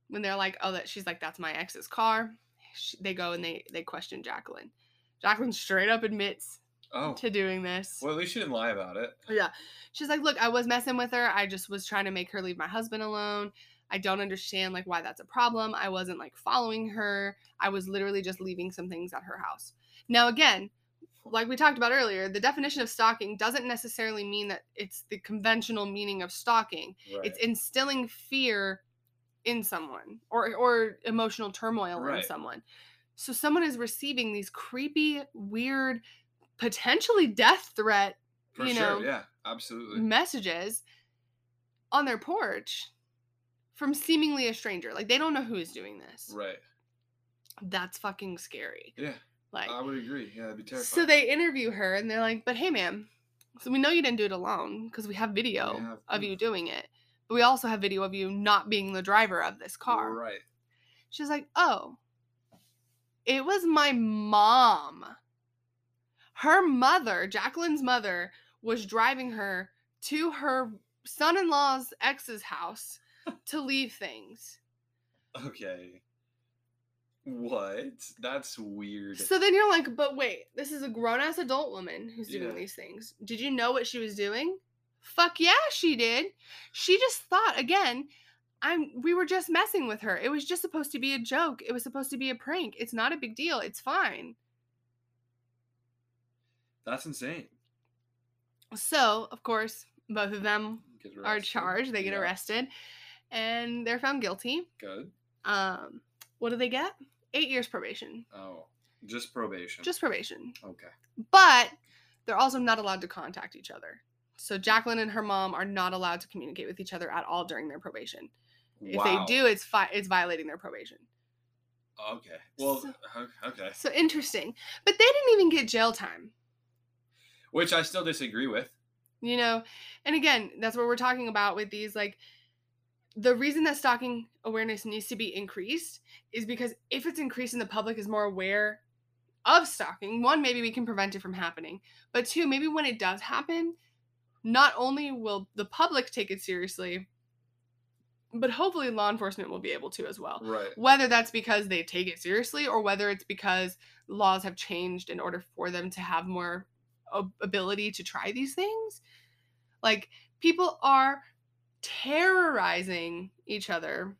when 0.09 0.21
they're 0.21 0.35
like, 0.35 0.57
"Oh, 0.61 0.71
that," 0.73 0.89
she's 0.89 1.05
like, 1.05 1.19
"That's 1.21 1.39
my 1.39 1.53
ex's 1.53 1.87
car," 1.87 2.35
sh 2.73 2.95
they 2.99 3.13
go 3.13 3.31
and 3.33 3.43
they 3.45 3.63
they 3.71 3.83
question 3.83 4.23
Jacqueline. 4.23 4.71
Jacqueline 5.21 5.53
straight 5.53 5.89
up 5.89 6.03
admits 6.03 6.59
Oh. 6.93 7.13
to 7.13 7.29
doing 7.29 7.61
this. 7.61 7.99
Well, 8.01 8.11
at 8.11 8.17
least 8.17 8.33
she 8.33 8.39
didn't 8.39 8.51
lie 8.51 8.71
about 8.71 8.97
it. 8.97 9.11
Yeah. 9.29 9.51
She's 9.93 10.09
like, 10.09 10.21
"Look, 10.21 10.37
I 10.41 10.49
was 10.49 10.67
messing 10.67 10.97
with 10.97 11.11
her. 11.11 11.29
I 11.33 11.47
just 11.47 11.69
was 11.69 11.85
trying 11.85 12.05
to 12.05 12.11
make 12.11 12.31
her 12.31 12.41
leave 12.41 12.57
my 12.57 12.67
husband 12.67 13.01
alone. 13.01 13.53
I 13.89 13.97
don't 13.97 14.19
understand 14.19 14.73
like 14.73 14.85
why 14.87 15.01
that's 15.01 15.21
a 15.21 15.25
problem. 15.25 15.73
I 15.73 15.87
wasn't 15.89 16.19
like 16.19 16.35
following 16.35 16.89
her. 16.89 17.37
I 17.59 17.69
was 17.69 17.87
literally 17.87 18.21
just 18.21 18.41
leaving 18.41 18.71
some 18.71 18.89
things 18.89 19.13
at 19.13 19.23
her 19.23 19.37
house." 19.37 19.73
Now 20.09 20.27
again, 20.27 20.69
like 21.23 21.47
we 21.47 21.55
talked 21.55 21.77
about 21.77 21.91
earlier, 21.93 22.27
the 22.27 22.39
definition 22.41 22.81
of 22.81 22.89
stalking 22.89 23.37
doesn't 23.37 23.65
necessarily 23.67 24.25
mean 24.25 24.49
that 24.49 24.63
it's 24.75 25.05
the 25.09 25.19
conventional 25.19 25.85
meaning 25.85 26.21
of 26.23 26.31
stalking. 26.31 26.95
Right. 27.13 27.25
It's 27.25 27.37
instilling 27.39 28.07
fear 28.09 28.81
in 29.45 29.63
someone 29.63 30.19
or 30.29 30.53
or 30.55 30.97
emotional 31.05 31.51
turmoil 31.51 32.05
in 32.05 32.23
someone. 32.23 32.63
So 33.15 33.33
someone 33.33 33.63
is 33.63 33.77
receiving 33.77 34.33
these 34.33 34.49
creepy, 34.49 35.21
weird, 35.33 36.01
potentially 36.57 37.27
death 37.27 37.71
threat 37.75 38.17
For 38.53 38.65
you 38.65 38.73
sure. 38.73 38.99
know, 39.01 39.05
yeah. 39.05 39.23
Absolutely. 39.45 39.99
messages 39.99 40.83
on 41.91 42.05
their 42.05 42.17
porch 42.17 42.91
from 43.75 43.93
seemingly 43.93 44.47
a 44.47 44.53
stranger. 44.53 44.93
Like 44.93 45.07
they 45.07 45.17
don't 45.17 45.33
know 45.33 45.43
who 45.43 45.55
is 45.55 45.71
doing 45.71 45.99
this. 45.99 46.31
Right. 46.33 46.57
That's 47.61 47.97
fucking 47.97 48.37
scary. 48.37 48.93
Yeah. 48.97 49.13
Like 49.51 49.69
I 49.69 49.81
would 49.81 49.97
agree. 49.97 50.31
Yeah, 50.35 50.43
that'd 50.43 50.57
be 50.57 50.63
terrifying. 50.63 50.85
so 50.85 51.05
they 51.05 51.29
interview 51.29 51.71
her 51.71 51.95
and 51.95 52.09
they're 52.09 52.21
like, 52.21 52.45
"But 52.45 52.55
hey, 52.55 52.69
ma'am, 52.69 53.09
so 53.59 53.69
we 53.69 53.79
know 53.79 53.89
you 53.89 54.01
didn't 54.01 54.17
do 54.17 54.25
it 54.25 54.31
alone 54.31 54.87
because 54.87 55.07
we 55.07 55.15
have 55.15 55.31
video 55.31 55.77
have 55.79 55.99
of 56.07 56.23
you 56.23 56.35
doing 56.35 56.67
it, 56.67 56.87
but 57.27 57.35
we 57.35 57.41
also 57.41 57.67
have 57.67 57.81
video 57.81 58.03
of 58.03 58.13
you 58.13 58.31
not 58.31 58.69
being 58.69 58.93
the 58.93 59.01
driver 59.01 59.43
of 59.43 59.59
this 59.59 59.75
car." 59.75 60.13
Right. 60.13 60.39
She's 61.09 61.29
like, 61.29 61.47
"Oh, 61.55 61.97
it 63.25 63.45
was 63.45 63.63
my 63.65 63.91
mom. 63.91 65.05
Her 66.33 66.65
mother, 66.65 67.27
Jacqueline's 67.27 67.83
mother, 67.83 68.31
was 68.61 68.85
driving 68.85 69.31
her 69.31 69.69
to 70.03 70.31
her 70.31 70.71
son-in-law's 71.05 71.93
ex's 72.01 72.41
house 72.43 72.99
to 73.47 73.61
leave 73.61 73.93
things." 73.93 74.57
Okay. 75.45 76.01
What? 77.23 77.93
That's 78.19 78.57
weird. 78.57 79.19
So 79.19 79.37
then 79.37 79.53
you're 79.53 79.69
like, 79.69 79.95
but 79.95 80.15
wait, 80.15 80.45
this 80.55 80.71
is 80.71 80.81
a 80.81 80.89
grown 80.89 81.19
ass 81.19 81.37
adult 81.37 81.71
woman 81.71 82.11
who's 82.15 82.29
doing 82.29 82.49
Yeah. 82.49 82.55
these 82.55 82.73
things. 82.73 83.13
Did 83.23 83.39
you 83.39 83.51
know 83.51 83.71
what 83.71 83.85
she 83.85 83.99
was 83.99 84.15
doing? 84.15 84.57
Fuck 85.01 85.39
yeah, 85.39 85.51
she 85.71 85.95
did. 85.95 86.27
She 86.71 86.97
just 86.97 87.21
thought 87.23 87.53
again, 87.57 88.07
I'm 88.61 89.01
we 89.01 89.13
were 89.13 89.25
just 89.25 89.49
messing 89.49 89.87
with 89.87 90.01
her. 90.01 90.17
It 90.17 90.29
was 90.29 90.45
just 90.45 90.61
supposed 90.61 90.91
to 90.91 90.99
be 90.99 91.13
a 91.13 91.19
joke. 91.19 91.61
It 91.65 91.71
was 91.71 91.83
supposed 91.83 92.09
to 92.11 92.17
be 92.17 92.29
a 92.29 92.35
prank. 92.35 92.75
It's 92.77 92.93
not 92.93 93.11
a 93.13 93.17
big 93.17 93.35
deal. 93.35 93.59
It's 93.59 93.79
fine. 93.79 94.35
That's 96.85 97.05
insane. 97.05 97.45
So, 98.75 99.27
of 99.31 99.43
course, 99.43 99.85
both 100.09 100.31
of 100.33 100.43
them 100.43 100.79
are 101.23 101.39
charged. 101.39 101.91
They 101.91 102.03
get 102.03 102.13
Yeah. 102.13 102.19
arrested, 102.19 102.67
and 103.29 103.85
they're 103.85 103.99
found 103.99 104.21
guilty. 104.21 104.67
Good. 104.79 105.11
Um, 105.45 106.01
what 106.39 106.49
do 106.49 106.55
they 106.55 106.69
get? 106.69 106.95
Eight 107.33 107.49
years 107.49 107.67
probation. 107.67 108.25
Oh, 108.33 108.65
just 109.05 109.33
probation. 109.33 109.83
Just 109.83 109.99
probation. 109.99 110.53
okay. 110.63 110.87
But 111.31 111.71
they're 112.25 112.37
also 112.37 112.59
not 112.59 112.79
allowed 112.79 113.01
to 113.01 113.07
contact 113.07 113.55
each 113.55 113.71
other. 113.71 114.01
So 114.37 114.57
Jacqueline 114.57 114.99
and 114.99 115.11
her 115.11 115.21
mom 115.21 115.53
are 115.53 115.65
not 115.65 115.93
allowed 115.93 116.21
to 116.21 116.27
communicate 116.27 116.67
with 116.67 116.79
each 116.79 116.93
other 116.93 117.11
at 117.11 117.25
all 117.25 117.45
during 117.45 117.67
their 117.67 117.79
probation. 117.79 118.29
If 118.81 118.95
Wow. 118.97 119.25
they 119.25 119.33
do, 119.33 119.45
it's 119.45 119.63
fi- 119.63 119.89
it's 119.93 120.07
violating 120.07 120.47
their 120.47 120.57
probation. 120.57 120.97
Okay. 122.11 122.37
Well, 122.57 122.81
So- 122.81 123.27
okay. 123.45 123.69
So 123.75 123.91
interesting. 123.91 124.55
But 124.85 124.97
they 124.97 125.05
didn't 125.05 125.33
even 125.33 125.49
get 125.49 125.67
jail 125.67 125.91
time. 125.91 126.31
Which 127.51 127.73
I 127.73 127.81
still 127.83 128.03
disagree 128.03 128.47
with. 128.47 128.69
You 129.19 129.37
know, 129.37 129.63
and 130.05 130.15
again, 130.15 130.51
that's 130.59 130.75
what 130.75 130.87
we're 130.87 130.95
talking 130.95 131.27
about 131.27 131.55
with 131.55 131.69
these 131.69 131.95
like 131.95 132.17
the 133.15 133.35
reason 133.35 133.65
that 133.65 133.75
stalking 133.77 134.29
awareness 134.45 134.85
needs 134.85 135.07
to 135.07 135.15
be 135.17 135.35
increased 135.35 135.99
is 136.31 136.45
because 136.45 136.73
if 136.89 137.05
it's 137.05 137.19
increased 137.19 137.53
and 137.53 137.61
the 137.61 137.65
public 137.67 137.97
is 137.97 138.07
more 138.07 138.23
aware 138.23 138.81
of 139.45 139.67
stalking, 139.67 140.21
one, 140.21 140.41
maybe 140.41 140.61
we 140.61 140.71
can 140.71 140.85
prevent 140.85 141.13
it 141.13 141.21
from 141.21 141.33
happening. 141.33 141.81
But 142.13 142.25
two, 142.25 142.47
maybe 142.47 142.67
when 142.69 142.85
it 142.85 142.97
does 142.99 143.19
happen, 143.21 143.75
not 144.43 144.73
only 144.77 145.11
will 145.11 145.49
the 145.55 145.65
public 145.65 146.09
take 146.09 146.31
it 146.31 146.41
seriously, 146.41 147.07
but 148.33 148.51
hopefully 148.51 148.89
law 148.89 149.09
enforcement 149.09 149.49
will 149.49 149.59
be 149.59 149.71
able 149.71 149.89
to 149.91 150.07
as 150.07 150.19
well. 150.19 150.39
Right. 150.43 150.69
Whether 150.75 151.07
that's 151.07 151.31
because 151.31 151.67
they 151.67 151.83
take 151.83 152.07
it 152.07 152.19
seriously 152.19 152.67
or 152.67 152.81
whether 152.81 153.09
it's 153.09 153.23
because 153.23 153.77
laws 154.07 154.43
have 154.43 154.55
changed 154.55 155.09
in 155.09 155.19
order 155.19 155.43
for 155.55 155.69
them 155.69 155.89
to 155.91 156.01
have 156.01 156.27
more 156.27 156.65
ability 157.41 157.91
to 157.91 158.03
try 158.03 158.31
these 158.31 158.53
things. 158.53 159.01
Like 159.83 160.09
people 160.39 160.79
are 160.81 161.21
terrorizing 161.81 163.31
each 163.45 163.69
other 163.69 164.15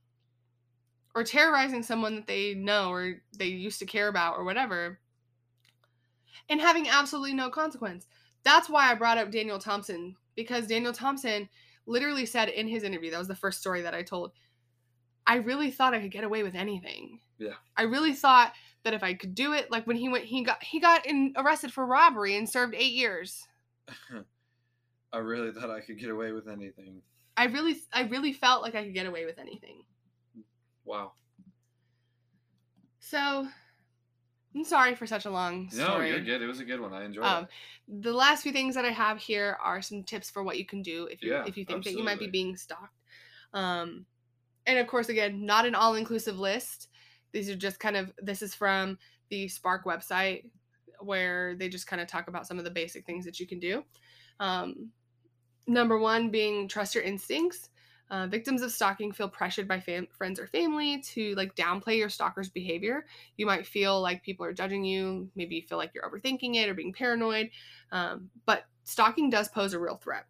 or 1.16 1.24
terrorizing 1.24 1.84
someone 1.84 2.16
that 2.16 2.28
they 2.28 2.54
know 2.54 2.92
or 2.92 3.22
they 3.38 3.46
used 3.46 3.80
to 3.80 3.86
care 3.86 4.08
about 4.08 4.38
or 4.38 4.44
whatever 4.44 5.00
and 6.50 6.60
having 6.60 6.88
absolutely 6.90 7.34
no 7.34 7.50
consequence. 7.50 8.08
That's 8.44 8.70
why 8.70 8.92
I 8.92 8.96
brought 8.96 9.18
up 9.18 9.32
Daniel 9.32 9.60
Thompson 9.60 10.16
because 10.36 10.68
Daniel 10.68 10.94
Thompson 10.94 11.48
literally 11.92 12.26
said 12.26 12.50
in 12.50 12.68
his 12.68 12.84
interview, 12.84 13.12
that 13.12 13.20
was 13.20 13.28
the 13.28 13.36
first 13.36 13.60
story 13.60 13.82
that 13.82 13.94
I 13.94 14.02
told. 14.02 14.32
I 15.28 15.36
really 15.36 15.70
thought 15.70 15.94
I 15.94 16.00
could 16.00 16.12
get 16.12 16.24
away 16.24 16.42
with 16.42 16.56
anything. 16.56 17.20
Yeah. 17.38 17.54
I 17.78 17.84
really 17.84 18.14
thought 18.14 18.54
that 18.84 18.94
if 18.94 19.04
I 19.04 19.14
could 19.14 19.36
do 19.36 19.54
it, 19.54 19.70
like 19.70 19.86
when 19.86 19.98
he 19.98 20.10
went, 20.10 20.26
he 20.26 20.44
got 20.44 20.64
he 20.64 20.80
got 20.80 21.06
in, 21.06 21.34
arrested 21.36 21.72
for 21.72 21.86
robbery 21.86 22.36
and 22.36 22.50
served 22.50 22.74
eight 22.76 22.94
years. 22.94 23.48
I 25.14 25.18
really 25.18 25.52
thought 25.52 25.70
I 25.70 25.82
could 25.82 26.00
get 26.00 26.10
away 26.10 26.32
with 26.32 26.48
anything. 26.48 27.02
I 27.36 27.46
really, 27.46 27.76
I 27.94 28.04
really 28.04 28.34
felt 28.34 28.62
like 28.62 28.76
I 28.76 28.84
could 28.84 28.94
get 28.94 29.06
away 29.06 29.26
with 29.26 29.40
anything. 29.40 29.84
Wow. 30.86 31.14
So, 33.00 33.48
I'm 34.54 34.64
sorry 34.66 34.96
for 34.96 35.08
such 35.08 35.26
a 35.26 35.32
long 35.32 35.70
story. 35.70 35.88
No, 35.88 36.06
you're 36.16 36.20
good. 36.26 36.42
It 36.42 36.48
was 36.48 36.60
a 36.60 36.66
good 36.66 36.80
one. 36.82 36.94
I 36.94 37.06
enjoyed 37.06 37.24
Um, 37.26 37.44
it. 37.46 38.02
the 38.04 38.12
last 38.14 38.44
few 38.44 38.52
things 38.52 38.76
that 38.76 38.84
I 38.84 38.90
have 38.92 39.18
here 39.18 39.58
are 39.64 39.82
some 39.82 40.04
tips 40.04 40.30
for 40.30 40.44
what 40.44 40.58
you 40.58 40.66
can 40.66 40.82
do 40.82 41.06
if 41.06 41.24
you 41.24 41.32
Yeah, 41.32 41.46
if 41.48 41.56
you 41.58 41.64
think 41.64 41.84
that 41.86 41.94
you 41.94 42.04
might 42.04 42.20
be 42.20 42.28
being 42.28 42.56
stalked. 42.58 43.00
Um, 43.54 44.06
and 44.66 44.78
of 44.78 44.88
course, 44.88 45.10
again, 45.10 45.46
not 45.46 45.66
an 45.66 45.74
all 45.76 45.96
inclusive 45.96 46.38
list. 46.38 46.90
These 47.32 47.50
are 47.50 47.56
just 47.56 47.80
kind 47.80 47.96
of 47.96 48.12
this 48.18 48.42
is 48.42 48.54
from 48.54 48.98
the 49.30 49.46
SPARC 49.48 49.84
website 49.86 50.50
where 51.00 51.56
they 51.56 51.70
just 51.70 51.88
kind 51.88 52.02
of 52.02 52.08
talk 52.08 52.28
about 52.28 52.46
some 52.46 52.58
of 52.60 52.66
the 52.66 52.70
basic 52.72 53.06
things 53.06 53.26
that 53.26 53.40
you 53.40 53.48
can 53.48 53.60
do. 53.60 53.84
Um, 54.40 54.92
number 55.66 55.98
one 55.98 56.30
being 56.30 56.68
trust 56.68 56.94
your 56.94 57.04
instincts. 57.06 57.70
Uh, 58.12 58.28
victims 58.28 58.62
of 58.62 58.74
stalking 58.74 59.10
feel 59.14 59.30
pressured 59.30 59.70
by 59.70 59.80
fam- 59.80 60.06
friends 60.12 60.38
or 60.38 60.46
family 60.46 61.02
to 61.02 61.34
like 61.36 61.56
downplay 61.56 61.98
your 61.98 62.10
stalker's 62.10 62.50
behavior. 62.50 63.06
You 63.38 63.46
might 63.46 63.66
feel 63.66 64.02
like 64.02 64.22
people 64.22 64.46
are 64.46 64.52
judging 64.54 64.84
you. 64.84 65.30
Maybe 65.34 65.56
you 65.56 65.62
feel 65.62 65.78
like 65.78 65.92
you're 65.96 66.04
overthinking 66.04 66.56
it 66.58 66.68
or 66.68 66.74
being 66.74 66.92
paranoid. 66.92 67.52
Um, 67.94 68.30
but 68.46 68.66
stalking 68.84 69.30
does 69.30 69.48
pose 69.48 69.74
a 69.74 69.80
real 69.80 69.96
threat. 69.96 70.26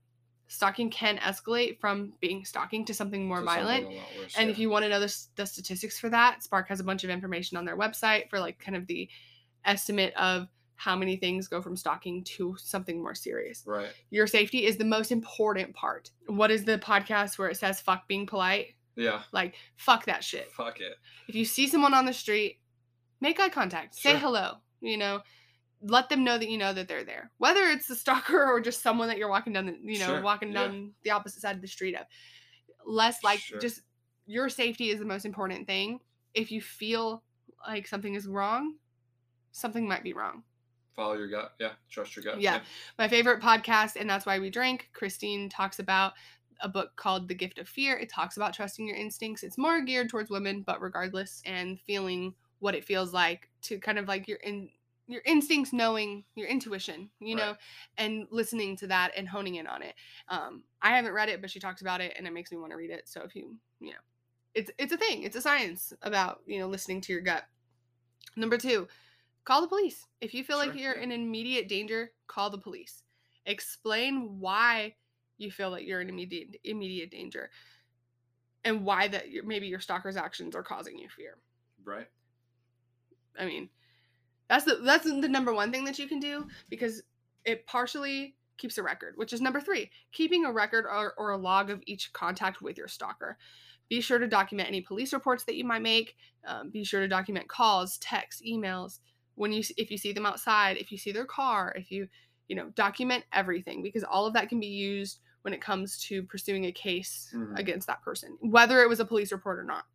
Stalking 0.47 0.91
can 0.91 1.17
escalate 1.17 1.79
from 1.79 2.13
being 2.19 2.45
stalking 2.45 2.85
to 2.85 2.93
something 2.93 3.27
more 3.27 3.39
To 3.39 3.45
violent. 3.45 3.85
something 3.85 4.01
worse, 4.19 4.35
And 4.37 4.47
yeah. 4.47 4.51
if 4.51 4.59
you 4.59 4.69
want 4.69 4.83
to 4.83 4.89
know 4.89 4.99
the, 4.99 5.17
the 5.35 5.47
statistics 5.47 5.97
for 5.99 6.09
that, 6.09 6.41
SPARC 6.43 6.67
has 6.67 6.79
a 6.79 6.83
bunch 6.83 7.03
of 7.03 7.09
information 7.09 7.57
on 7.57 7.65
their 7.65 7.77
website 7.77 8.29
for 8.29 8.39
like 8.39 8.59
kind 8.59 8.75
of 8.77 8.85
the 8.85 9.09
estimate 9.65 10.13
of 10.13 10.49
how 10.81 10.95
many 10.95 11.15
things 11.15 11.47
go 11.47 11.61
from 11.61 11.75
stalking 11.77 12.23
to 12.23 12.55
something 12.57 13.03
more 13.03 13.13
serious. 13.13 13.61
Right. 13.67 13.91
Your 14.09 14.25
safety 14.25 14.65
is 14.65 14.77
the 14.77 14.83
most 14.83 15.11
important 15.11 15.75
part. 15.75 16.09
What 16.25 16.49
is 16.49 16.65
the 16.65 16.79
podcast 16.79 17.37
where 17.37 17.49
it 17.49 17.57
says 17.57 17.79
fuck 17.79 18.07
being 18.07 18.25
polite? 18.25 18.73
Yeah. 18.95 19.21
Like, 19.31 19.53
fuck 19.75 20.05
that 20.05 20.23
shit. 20.23 20.51
Fuck 20.51 20.79
it. 20.79 20.93
If 21.27 21.35
you 21.35 21.45
see 21.45 21.67
someone 21.67 21.93
on 21.93 22.05
the 22.05 22.13
street, 22.13 22.61
make 23.19 23.39
eye 23.39 23.49
contact, 23.49 23.93
say 23.93 24.09
Sure. 24.13 24.19
hello, 24.19 24.53
you 24.79 24.97
know, 24.97 25.21
let 25.83 26.09
them 26.09 26.23
know 26.23 26.39
that 26.39 26.49
you 26.49 26.57
know 26.57 26.73
that 26.73 26.87
they're 26.87 27.03
there. 27.03 27.29
Whether 27.37 27.61
it's 27.65 27.87
a 27.91 27.95
stalker 27.95 28.43
or 28.51 28.59
just 28.59 28.81
someone 28.81 29.07
that 29.09 29.19
you're 29.19 29.29
walking 29.29 29.53
down 29.53 29.67
the, 29.67 29.77
you 29.83 29.99
know, 29.99 30.07
Sure, 30.07 30.21
walking 30.23 30.51
yeah. 30.51 30.63
down 30.65 30.93
the 31.03 31.11
opposite 31.11 31.41
side 31.41 31.55
of 31.55 31.61
the 31.61 31.67
street 31.67 31.93
of. 31.95 32.07
Less 32.87 33.23
like 33.23 33.37
Sure. 33.37 33.59
just 33.59 33.81
your 34.25 34.49
safety 34.49 34.89
is 34.89 34.97
the 34.97 35.05
most 35.05 35.25
important 35.27 35.67
thing. 35.67 35.99
If 36.33 36.51
you 36.51 36.59
feel 36.59 37.21
like 37.67 37.85
something 37.85 38.15
is 38.15 38.25
wrong, 38.25 38.77
something 39.51 39.87
might 39.87 40.03
be 40.03 40.13
wrong. 40.13 40.41
Follow 40.95 41.13
your 41.13 41.27
gut. 41.29 41.53
Yeah. 41.59 41.71
Trust 41.89 42.15
your 42.15 42.23
gut. 42.23 42.41
Yeah. 42.41 42.61
My 42.99 43.07
favorite 43.07 43.41
podcast, 43.41 43.95
and 43.99 44.09
that's 44.09 44.25
why 44.25 44.39
we 44.39 44.49
drink. 44.49 44.89
Christine 44.93 45.49
talks 45.49 45.79
about 45.79 46.13
a 46.61 46.69
book 46.69 46.91
called 46.95 47.27
The 47.27 47.35
Gift 47.35 47.59
of 47.59 47.67
Fear. 47.67 47.97
It 47.97 48.09
talks 48.09 48.37
about 48.37 48.53
trusting 48.53 48.85
your 48.85 48.97
instincts. 48.97 49.43
It's 49.43 49.57
more 49.57 49.81
geared 49.81 50.09
towards 50.09 50.29
women, 50.29 50.61
but 50.61 50.81
regardless, 50.81 51.41
and 51.45 51.79
feeling 51.79 52.35
what 52.59 52.75
it 52.75 52.85
feels 52.85 53.13
like 53.13 53.49
to 53.63 53.79
kind 53.79 53.97
of 53.97 54.07
like 54.07 54.27
your 54.27 54.37
in 54.37 54.69
your 55.07 55.21
instincts 55.25 55.73
knowing 55.73 56.23
your 56.35 56.47
intuition 56.47 57.09
you 57.19 57.35
know 57.35 57.47
Right. 57.47 57.57
and 57.97 58.27
listening 58.29 58.77
to 58.77 58.87
that 58.87 59.11
and 59.17 59.27
honing 59.27 59.55
in 59.55 59.65
on 59.67 59.81
it 59.81 59.95
um 60.29 60.63
i 60.81 60.95
haven't 60.95 61.11
read 61.13 61.27
it 61.27 61.41
but 61.41 61.49
she 61.49 61.59
talks 61.59 61.81
about 61.81 61.99
it 62.01 62.13
and 62.17 62.27
it 62.27 62.31
makes 62.33 62.51
me 62.51 62.57
want 62.57 62.71
to 62.71 62.77
read 62.77 62.91
it 62.91 63.09
so 63.09 63.21
if 63.23 63.35
you 63.35 63.57
you 63.79 63.89
know 63.89 63.97
it's 64.53 64.69
it's 64.77 64.93
a 64.93 64.97
thing 64.97 65.23
it's 65.23 65.35
a 65.35 65.41
science 65.41 65.91
about 66.03 66.41
you 66.45 66.59
know 66.59 66.67
listening 66.67 67.01
to 67.01 67.11
your 67.11 67.21
gut 67.21 67.43
number 68.37 68.57
two 68.59 68.87
call 69.43 69.61
the 69.61 69.67
police 69.67 70.05
if 70.19 70.33
you 70.33 70.43
feel 70.43 70.57
like 70.57 70.75
you're 70.75 70.93
in 70.93 71.11
immediate 71.11 71.67
danger 71.67 72.11
call 72.27 72.49
the 72.49 72.57
police 72.57 73.03
explain 73.45 74.39
why 74.39 74.93
you 75.37 75.49
feel 75.51 75.71
that 75.71 75.83
you're 75.83 76.01
in 76.01 76.09
immediate 76.09 76.57
immediate 76.63 77.09
danger 77.09 77.49
and 78.63 78.85
why 78.85 79.07
that 79.07 79.25
maybe 79.43 79.67
your 79.67 79.79
stalker's 79.79 80.17
actions 80.17 80.55
are 80.55 80.63
causing 80.63 80.97
you 80.97 81.09
fear 81.09 81.37
Right. 81.83 82.07
I 83.39 83.45
mean, 83.45 83.69
that's 84.49 84.65
the 84.65 84.75
that's 84.83 85.05
the 85.05 85.29
number 85.29 85.53
one 85.53 85.71
thing 85.71 85.85
that 85.85 85.99
you 85.99 86.07
can 86.07 86.19
do 86.19 86.47
because 86.69 87.03
it 87.45 87.65
partially 87.65 88.35
keeps 88.57 88.77
a 88.77 88.83
record, 88.83 89.13
which 89.15 89.33
is 89.33 89.41
number 89.41 89.61
three, 89.61 89.89
keeping 90.11 90.45
a 90.45 90.51
record 90.51 90.85
or, 90.85 91.13
or 91.17 91.31
a 91.31 91.37
log 91.37 91.69
of 91.69 91.81
each 91.87 92.13
contact 92.13 92.61
with 92.61 92.77
your 92.77 92.87
stalker. 92.87 93.37
Be 93.89 94.01
sure 94.01 94.19
to 94.19 94.27
document 94.27 94.69
any 94.69 94.81
police 94.81 95.13
reports 95.13 95.43
that 95.45 95.55
you 95.55 95.63
might 95.63 95.81
make. 95.81 96.15
Um, 96.45 96.69
be 96.69 96.83
sure 96.83 97.01
to 97.01 97.07
document 97.07 97.47
calls, 97.47 97.97
texts, 97.97 98.41
emails. 98.47 98.99
When 99.35 99.51
you 99.51 99.63
if 99.77 99.89
you 99.91 99.97
see 99.97 100.13
them 100.13 100.25
outside, 100.25 100.77
if 100.77 100.91
you 100.91 100.97
see 100.97 101.11
their 101.11 101.25
car, 101.25 101.73
if 101.75 101.91
you 101.91 102.07
you 102.47 102.55
know 102.55 102.69
document 102.71 103.23
everything 103.33 103.81
because 103.81 104.03
all 104.03 104.25
of 104.25 104.33
that 104.33 104.49
can 104.49 104.59
be 104.59 104.67
used 104.67 105.19
when 105.43 105.53
it 105.53 105.61
comes 105.61 105.97
to 106.03 106.23
pursuing 106.23 106.65
a 106.65 106.71
case 106.71 107.31
Mhm. 107.33 107.57
against 107.57 107.87
that 107.87 108.01
person, 108.03 108.37
whether 108.41 108.81
it 108.81 108.89
was 108.89 108.99
a 108.99 109.05
police 109.05 109.31
report 109.31 109.57
or 109.57 109.63
not. 109.63 109.85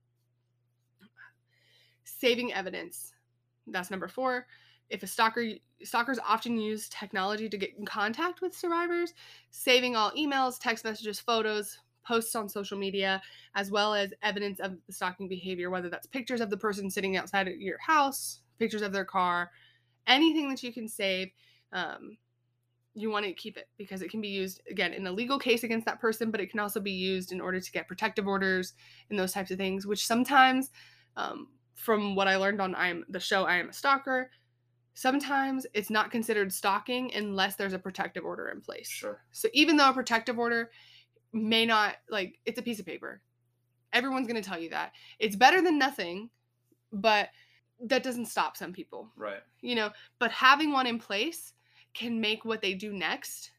Saving 2.05 2.53
evidence. 2.53 3.15
That's 3.67 3.91
number 3.91 4.09
four. 4.09 4.47
If 4.89 5.03
a 5.03 5.07
stalker 5.07 5.45
stalkers 5.83 6.19
often 6.21 6.59
use 6.59 6.89
technology 6.89 7.49
to 7.49 7.59
get 7.59 7.77
in 7.77 7.85
contact 7.85 8.41
with 8.41 8.57
survivors, 8.57 9.13
saving 9.51 9.97
all 9.97 10.13
emails, 10.13 10.59
text 10.61 10.85
messages, 10.85 11.19
photos, 11.19 11.79
posts 12.05 12.37
on 12.37 12.49
social 12.49 12.79
media, 12.79 13.21
as 13.57 13.71
well 13.73 13.93
as 13.93 14.15
evidence 14.23 14.61
of 14.61 14.77
the 14.87 14.93
stalking 14.93 15.29
behavior, 15.29 15.71
whether 15.71 15.91
that's 15.91 16.07
pictures 16.07 16.41
of 16.41 16.51
the 16.51 16.57
person 16.57 16.89
sitting 16.89 17.17
outside 17.17 17.49
of 17.49 17.61
your 17.61 17.79
house, 17.79 18.41
pictures 18.59 18.83
of 18.83 18.93
their 18.93 19.05
car, 19.05 19.51
anything 20.07 20.49
that 20.51 20.63
you 20.63 20.73
can 20.73 20.89
save. 20.89 21.31
Um, 21.73 22.19
you 22.95 23.11
want 23.11 23.27
to 23.27 23.33
keep 23.35 23.59
it 23.59 23.69
because 23.77 24.01
it 24.01 24.11
can 24.11 24.23
be 24.23 24.29
used 24.29 24.63
again 24.71 24.95
in 24.95 25.07
a 25.07 25.13
legal 25.13 25.39
case 25.39 25.65
against 25.65 25.85
that 25.85 26.01
person, 26.01 26.31
but 26.31 26.41
it 26.41 26.51
can 26.51 26.61
also 26.61 26.81
be 26.81 26.93
used 26.93 27.31
in 27.31 27.43
order 27.43 27.61
to 27.61 27.73
get 27.73 27.87
protective 27.87 28.27
orders 28.27 28.73
and 29.11 29.19
those 29.19 29.33
types 29.33 29.51
of 29.51 29.59
things, 29.59 29.87
which 29.87 30.07
sometimes 30.07 30.71
um, 31.17 31.49
from 31.75 32.15
what 32.15 32.27
I 32.27 32.37
learned 32.37 32.63
on 32.63 32.75
I 32.75 32.89
am 32.89 33.05
the 33.11 33.21
show 33.21 33.45
I 33.45 33.57
am 33.57 33.69
a 33.69 33.73
stalker, 33.75 34.31
sometimes 34.95 35.67
it's 35.75 35.91
not 35.91 36.11
considered 36.11 36.51
stalking 36.51 37.13
unless 37.15 37.57
there's 37.57 37.75
a 37.75 37.79
protective 37.79 38.25
order 38.25 38.49
in 38.49 38.63
place. 38.63 38.89
Sure. 38.89 39.21
So 39.31 39.49
even 39.53 39.77
though 39.77 39.91
a 39.91 39.95
protective 39.95 40.39
order 40.39 40.71
may 41.37 41.67
not 41.67 41.97
like 42.11 42.39
it's 42.45 42.59
a 42.59 42.63
piece 42.63 42.81
of 42.81 42.87
paper. 42.87 43.21
Everyone's 43.93 44.27
going 44.27 44.43
to 44.43 44.49
tell 44.49 44.59
you 44.59 44.71
that. 44.71 44.93
It's 45.19 45.37
better 45.37 45.63
than 45.63 45.79
nothing, 45.79 46.31
but 46.93 47.29
that 47.81 48.03
doesn't 48.03 48.27
stop 48.27 48.57
some 48.57 48.73
people. 48.73 49.11
Right. 49.17 49.43
You 49.61 49.75
know, 49.75 49.91
but 50.19 50.31
having 50.31 50.73
one 50.73 50.87
in 50.87 50.99
place 50.99 51.53
can 51.95 52.21
make 52.21 52.45
what 52.45 52.63
they 52.63 52.75
do 52.75 52.93
next 52.93 53.51